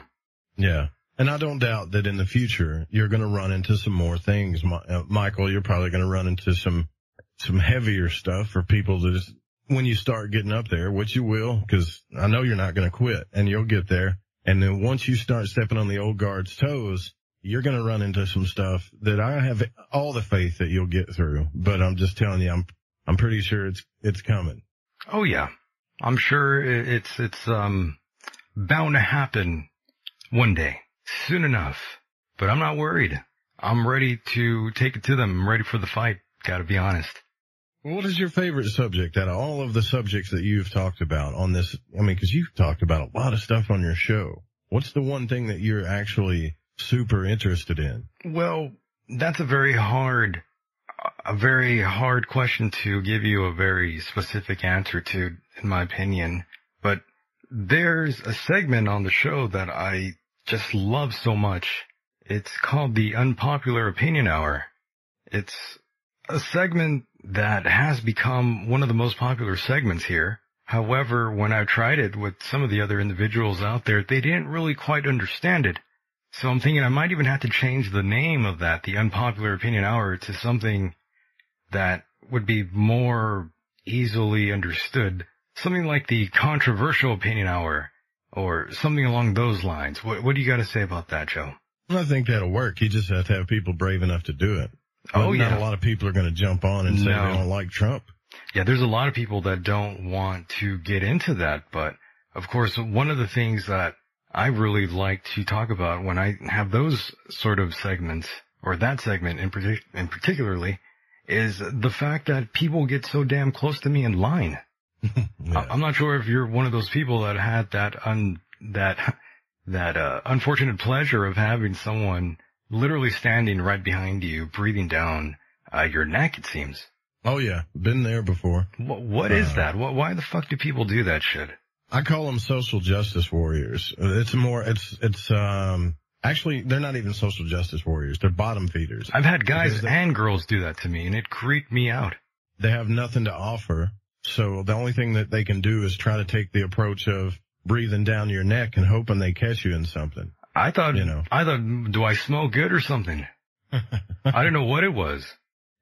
Yeah. 0.57 0.87
And 1.17 1.29
I 1.29 1.37
don't 1.37 1.59
doubt 1.59 1.91
that 1.91 2.07
in 2.07 2.17
the 2.17 2.25
future 2.25 2.87
you're 2.89 3.07
going 3.07 3.21
to 3.21 3.27
run 3.27 3.51
into 3.51 3.77
some 3.77 3.93
more 3.93 4.17
things, 4.17 4.63
uh, 4.63 5.03
Michael. 5.07 5.51
You're 5.51 5.61
probably 5.61 5.91
going 5.91 6.03
to 6.03 6.09
run 6.09 6.27
into 6.27 6.53
some 6.53 6.89
some 7.37 7.59
heavier 7.59 8.09
stuff 8.09 8.47
for 8.47 8.63
people 8.63 9.01
to 9.01 9.11
just 9.13 9.33
when 9.67 9.85
you 9.85 9.95
start 9.95 10.31
getting 10.31 10.51
up 10.51 10.67
there, 10.67 10.91
which 10.91 11.15
you 11.15 11.23
will, 11.23 11.57
because 11.57 12.01
I 12.17 12.27
know 12.27 12.43
you're 12.43 12.55
not 12.55 12.73
going 12.73 12.89
to 12.89 12.95
quit, 12.95 13.27
and 13.33 13.47
you'll 13.47 13.65
get 13.65 13.87
there. 13.87 14.17
And 14.45 14.61
then 14.61 14.81
once 14.81 15.07
you 15.07 15.15
start 15.15 15.47
stepping 15.47 15.77
on 15.77 15.87
the 15.87 15.99
old 15.99 16.17
guard's 16.17 16.55
toes, 16.55 17.13
you're 17.41 17.61
going 17.61 17.77
to 17.77 17.83
run 17.83 18.01
into 18.01 18.25
some 18.27 18.45
stuff 18.45 18.89
that 19.01 19.19
I 19.19 19.39
have 19.39 19.63
all 19.91 20.13
the 20.13 20.21
faith 20.21 20.57
that 20.57 20.69
you'll 20.69 20.87
get 20.87 21.13
through. 21.13 21.47
But 21.53 21.81
I'm 21.81 21.95
just 21.95 22.17
telling 22.17 22.41
you, 22.41 22.51
I'm 22.51 22.65
I'm 23.07 23.17
pretty 23.17 23.41
sure 23.41 23.67
it's, 23.67 23.83
it's 24.01 24.21
coming. 24.21 24.61
Oh 25.11 25.23
yeah. 25.23 25.49
I'm 26.01 26.17
sure 26.17 26.63
it's, 26.63 27.19
it's, 27.19 27.47
um, 27.47 27.97
bound 28.55 28.95
to 28.95 28.99
happen 28.99 29.69
one 30.31 30.53
day, 30.53 30.77
soon 31.27 31.43
enough. 31.43 31.77
But 32.37 32.49
I'm 32.49 32.59
not 32.59 32.77
worried. 32.77 33.19
I'm 33.59 33.87
ready 33.87 34.19
to 34.33 34.71
take 34.71 34.95
it 34.95 35.03
to 35.03 35.15
them. 35.15 35.41
I'm 35.41 35.49
ready 35.49 35.63
for 35.63 35.77
the 35.77 35.87
fight. 35.87 36.17
Gotta 36.43 36.63
be 36.63 36.77
honest. 36.77 37.11
What 37.83 38.05
is 38.05 38.17
your 38.17 38.29
favorite 38.29 38.69
subject 38.69 39.17
out 39.17 39.27
of 39.27 39.37
all 39.37 39.61
of 39.61 39.73
the 39.73 39.81
subjects 39.81 40.31
that 40.31 40.43
you've 40.43 40.71
talked 40.71 41.01
about 41.01 41.35
on 41.35 41.51
this? 41.51 41.75
I 41.97 42.01
mean, 42.01 42.15
cause 42.15 42.31
you've 42.31 42.55
talked 42.55 42.81
about 42.81 43.09
a 43.13 43.17
lot 43.17 43.33
of 43.33 43.39
stuff 43.39 43.69
on 43.69 43.81
your 43.81 43.95
show. 43.95 44.43
What's 44.69 44.93
the 44.93 45.01
one 45.01 45.27
thing 45.27 45.47
that 45.47 45.59
you're 45.59 45.85
actually 45.85 46.55
super 46.77 47.25
interested 47.25 47.79
in? 47.79 48.05
Well, 48.25 48.71
that's 49.09 49.39
a 49.39 49.45
very 49.45 49.73
hard, 49.73 50.41
a 51.25 51.35
very 51.35 51.81
hard 51.81 52.27
question 52.27 52.71
to 52.83 53.01
give 53.01 53.23
you 53.23 53.45
a 53.45 53.53
very 53.53 53.99
specific 53.99 54.63
answer 54.63 55.01
to, 55.01 55.37
in 55.61 55.69
my 55.69 55.83
opinion. 55.83 56.45
But 56.81 57.01
there's 57.49 58.19
a 58.21 58.33
segment 58.33 58.87
on 58.87 59.03
the 59.03 59.11
show 59.11 59.47
that 59.47 59.69
I 59.69 60.13
just 60.45 60.73
love 60.73 61.13
so 61.13 61.35
much. 61.35 61.83
It's 62.25 62.55
called 62.57 62.95
the 62.95 63.15
Unpopular 63.15 63.87
Opinion 63.87 64.27
Hour. 64.27 64.65
It's 65.31 65.55
a 66.29 66.39
segment 66.39 67.05
that 67.23 67.65
has 67.65 67.99
become 67.99 68.69
one 68.69 68.81
of 68.81 68.87
the 68.87 68.93
most 68.93 69.17
popular 69.17 69.57
segments 69.57 70.05
here. 70.05 70.39
However, 70.65 71.31
when 71.31 71.51
I 71.51 71.65
tried 71.65 71.99
it 71.99 72.15
with 72.15 72.41
some 72.43 72.63
of 72.63 72.69
the 72.69 72.81
other 72.81 72.99
individuals 72.99 73.61
out 73.61 73.85
there, 73.85 74.03
they 74.03 74.21
didn't 74.21 74.47
really 74.47 74.73
quite 74.73 75.07
understand 75.07 75.65
it. 75.65 75.79
So 76.33 76.49
I'm 76.49 76.59
thinking 76.59 76.83
I 76.83 76.89
might 76.89 77.11
even 77.11 77.25
have 77.25 77.41
to 77.41 77.49
change 77.49 77.91
the 77.91 78.03
name 78.03 78.45
of 78.45 78.59
that, 78.59 78.83
the 78.83 78.97
Unpopular 78.97 79.53
Opinion 79.53 79.83
Hour, 79.83 80.17
to 80.17 80.33
something 80.33 80.95
that 81.71 82.03
would 82.31 82.45
be 82.45 82.63
more 82.63 83.51
easily 83.85 84.51
understood. 84.51 85.25
Something 85.55 85.85
like 85.85 86.07
the 86.07 86.27
Controversial 86.29 87.13
Opinion 87.13 87.47
Hour, 87.47 87.91
or 88.31 88.71
something 88.71 89.05
along 89.05 89.35
those 89.35 89.63
lines. 89.63 90.03
What, 90.03 90.23
what 90.23 90.33
do 90.35 90.41
you 90.41 90.47
got 90.47 90.57
to 90.57 90.65
say 90.65 90.81
about 90.81 91.09
that, 91.09 91.27
Joe? 91.27 91.51
I 91.89 92.03
think 92.05 92.27
that'll 92.27 92.49
work. 92.49 92.81
You 92.81 92.89
just 92.89 93.11
have 93.11 93.27
to 93.27 93.33
have 93.33 93.47
people 93.47 93.73
brave 93.73 94.01
enough 94.01 94.23
to 94.23 94.33
do 94.33 94.59
it. 94.61 94.71
Oh, 95.13 95.19
but 95.19 95.25
Oh, 95.27 95.31
yeah. 95.33 95.49
Not 95.49 95.59
a 95.59 95.61
lot 95.61 95.73
of 95.75 95.81
people 95.81 96.07
are 96.07 96.13
going 96.13 96.25
to 96.25 96.31
jump 96.31 96.63
on 96.65 96.87
and 96.87 96.97
say 96.97 97.05
No. 97.05 97.27
they 97.27 97.33
don't 97.37 97.49
like 97.49 97.69
Trump. 97.69 98.03
Yeah, 98.55 98.63
there's 98.63 98.81
a 98.81 98.87
lot 98.87 99.07
of 99.07 99.13
people 99.13 99.41
that 99.41 99.61
don't 99.61 100.09
want 100.09 100.49
to 100.61 100.79
get 100.79 101.03
into 101.03 101.35
that, 101.35 101.65
but 101.71 101.93
of 102.33 102.47
course, 102.47 102.75
one 102.77 103.11
of 103.11 103.17
the 103.19 103.27
things 103.27 103.67
that 103.67 103.93
I 104.33 104.47
really 104.47 104.87
like 104.87 105.23
to 105.35 105.43
talk 105.43 105.69
about 105.69 106.03
when 106.03 106.17
I 106.17 106.37
have 106.49 106.71
those 106.71 107.13
sort 107.29 107.59
of 107.59 107.73
segments, 107.75 108.27
or 108.63 108.75
that 108.77 108.99
segment 109.01 109.39
in, 109.39 109.51
partic- 109.51 109.81
in 109.93 110.07
particularly, 110.07 110.79
is 111.27 111.59
the 111.59 111.89
fact 111.91 112.27
that 112.27 112.51
people 112.53 112.85
get 112.85 113.05
so 113.05 113.23
damn 113.23 113.51
close 113.51 113.79
to 113.81 113.89
me 113.89 114.03
in 114.05 114.19
line. 114.19 114.57
Yeah. 115.45 115.65
I'm 115.69 115.81
not 115.81 115.95
sure 115.95 116.15
if 116.15 116.25
you're 116.27 116.47
one 116.47 116.65
of 116.65 116.71
those 116.71 116.89
people 116.89 117.23
that 117.23 117.35
had 117.35 117.71
that 117.71 118.07
un, 118.07 118.39
that, 118.71 118.97
that, 119.67 119.97
uh, 119.97 120.21
unfortunate 120.25 120.79
pleasure 120.79 121.25
of 121.25 121.35
having 121.35 121.73
someone 121.73 122.37
literally 122.69 123.09
standing 123.09 123.61
right 123.61 123.83
behind 123.83 124.23
you, 124.23 124.45
breathing 124.45 124.87
down, 124.87 125.35
uh, 125.75 125.81
your 125.81 126.05
neck, 126.05 126.37
it 126.37 126.45
seems. 126.45 126.87
Oh 127.25 127.39
yeah, 127.39 127.63
been 127.75 128.03
there 128.03 128.21
before. 128.21 128.67
What, 128.77 129.01
what 129.01 129.31
is 129.33 129.49
Uh, 129.51 129.55
that? 129.55 129.75
What, 129.75 129.93
why 129.95 130.13
the 130.13 130.21
fuck 130.21 130.47
do 130.47 130.55
people 130.55 130.85
do 130.85 131.03
that 131.03 131.21
shit? 131.23 131.49
I 131.93 132.01
call 132.01 132.25
them 132.25 132.39
social 132.39 132.79
justice 132.79 133.31
warriors. 133.31 133.93
It's 133.97 134.33
more, 134.33 134.63
it's, 134.63 134.97
it's, 135.01 135.29
um, 135.29 135.95
actually, 136.23 136.61
they're 136.61 136.79
not 136.79 136.95
even 136.95 137.13
social 137.13 137.45
justice 137.45 137.85
warriors. 137.85 138.17
They're 138.19 138.31
bottom 138.31 138.67
feeders. 138.67 139.11
I've 139.13 139.25
had 139.25 139.45
guys 139.45 139.81
they- 139.81 139.87
and 139.87 140.15
girls 140.15 140.47
do 140.47 140.61
that 140.61 140.77
to 140.77 140.89
me 140.89 141.05
and 141.05 141.15
it 141.15 141.29
creeped 141.29 141.71
me 141.71 141.91
out. 141.91 142.15
They 142.59 142.71
have 142.71 142.89
nothing 142.89 143.25
to 143.25 143.33
offer. 143.33 143.91
So 144.23 144.63
the 144.63 144.73
only 144.73 144.93
thing 144.93 145.13
that 145.13 145.29
they 145.29 145.43
can 145.43 145.61
do 145.61 145.83
is 145.83 145.95
try 145.95 146.17
to 146.17 146.25
take 146.25 146.51
the 146.51 146.61
approach 146.63 147.07
of 147.07 147.39
breathing 147.65 148.03
down 148.03 148.29
your 148.29 148.43
neck 148.43 148.75
and 148.77 148.85
hoping 148.85 149.19
they 149.19 149.33
catch 149.33 149.63
you 149.63 149.75
in 149.75 149.85
something. 149.85 150.31
I 150.55 150.71
thought, 150.71 150.95
You 150.95 151.05
know. 151.05 151.23
I 151.31 151.43
thought, 151.43 151.91
do 151.91 152.03
I 152.03 152.15
smell 152.15 152.47
good 152.47 152.71
or 152.73 152.79
something? 152.79 153.25
I 153.71 154.43
don't 154.43 154.53
know 154.53 154.65
what 154.65 154.83
it 154.83 154.93
was. 154.93 155.25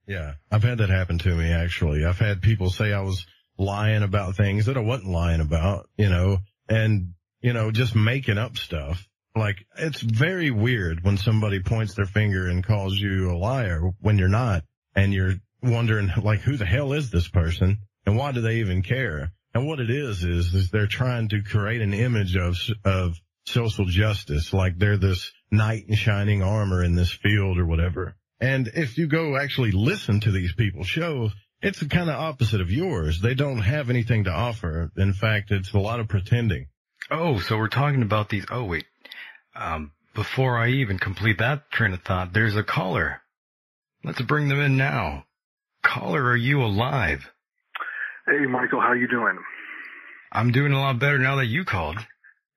Yeah, 0.08 0.34
I've 0.52 0.64
had 0.64 0.80
that 0.80 0.90
happen 0.90 1.20
to 1.20 1.30
me 1.36 1.52
actually. 1.54 2.04
I've 2.06 2.20
had 2.20 2.42
people 2.42 2.70
say 2.70 2.92
I 2.92 3.02
was 3.02 3.26
lying 3.62 4.04
about 4.04 4.36
things 4.36 4.66
that 4.66 4.78
I 4.78 4.82
wasn't 4.82 5.12
lying 5.12 5.42
about, 5.42 5.90
you 5.98 6.10
know, 6.10 6.40
and, 6.68 7.14
you 7.42 7.54
know, 7.54 7.72
just 7.72 7.96
making 7.96 8.38
up 8.38 8.58
stuff. 8.58 9.08
Like, 9.36 9.66
it's 9.78 10.02
very 10.02 10.52
weird 10.52 11.04
when 11.04 11.18
somebody 11.18 11.62
points 11.62 11.94
their 11.94 12.06
finger 12.06 12.48
and 12.48 12.66
calls 12.66 12.98
you 12.98 13.32
a 13.32 13.38
liar 13.38 13.92
when 14.02 14.18
you're 14.18 14.28
not, 14.28 14.64
and 14.96 15.14
you're 15.14 15.36
wondering, 15.64 16.12
like, 16.22 16.42
who 16.42 16.58
the 16.58 16.66
hell 16.66 16.92
is 16.94 17.12
this 17.12 17.28
person? 17.28 17.78
And 18.06 18.18
why 18.18 18.32
do 18.32 18.42
they 18.42 18.58
even 18.58 18.82
care? 18.82 19.32
And 19.54 19.68
what 19.68 19.80
it 19.80 19.90
is, 19.90 20.24
is, 20.24 20.54
is 20.54 20.70
they're 20.70 20.88
trying 20.88 21.30
to 21.30 21.44
create 21.44 21.82
an 21.82 21.94
image 21.94 22.36
of, 22.36 22.58
of 22.84 23.16
social 23.46 23.86
justice, 23.86 24.54
like 24.54 24.78
they're 24.78 24.98
this 24.98 25.32
knight 25.52 25.86
in 25.88 25.96
shining 25.96 26.42
armor 26.42 26.84
in 26.84 26.96
this 26.96 27.12
field 27.12 27.58
or 27.58 27.66
whatever. 27.66 28.16
And 28.40 28.70
if 28.74 28.98
you 28.98 29.08
go 29.08 29.38
actually 29.38 29.72
listen 29.72 30.20
to 30.22 30.32
these 30.32 30.54
people's 30.54 30.88
shows, 30.88 31.32
it's 31.62 31.80
the 31.80 31.88
kind 31.88 32.10
of 32.10 32.16
opposite 32.20 32.62
of 32.62 32.72
yours. 32.72 33.22
They 33.22 33.34
don't 33.34 33.60
have 33.60 33.90
anything 33.90 34.26
to 34.26 34.32
offer. 34.32 34.92
In 34.98 35.14
fact, 35.14 35.52
it's 35.52 35.74
a 35.74 35.80
lot 35.80 36.00
of 36.00 36.08
pretending. 36.08 36.68
Oh, 37.10 37.40
so 37.40 37.58
we're 37.58 37.68
talking 37.68 38.02
about 38.04 38.30
these. 38.30 38.46
Oh, 38.50 38.64
wait. 38.64 38.86
Um, 39.56 39.92
before 40.16 40.58
I 40.58 40.70
even 40.70 40.98
complete 40.98 41.38
that 41.40 41.70
train 41.72 41.94
of 41.94 42.02
thought, 42.04 42.34
there's 42.34 42.56
a 42.56 42.64
caller. 42.64 43.22
Let's 44.04 44.22
bring 44.22 44.48
them 44.50 44.60
in 44.60 44.78
now. 44.78 45.26
Caller, 45.84 46.24
are 46.24 46.36
you 46.38 46.62
alive? 46.64 47.30
Hey, 48.28 48.46
Michael, 48.46 48.80
how 48.82 48.94
you 48.94 49.08
doing? 49.08 49.38
I'm 50.32 50.52
doing 50.52 50.72
a 50.74 50.80
lot 50.80 51.00
better 51.00 51.18
now 51.18 51.36
that 51.38 51.48
you 51.48 51.66
called. 51.66 51.98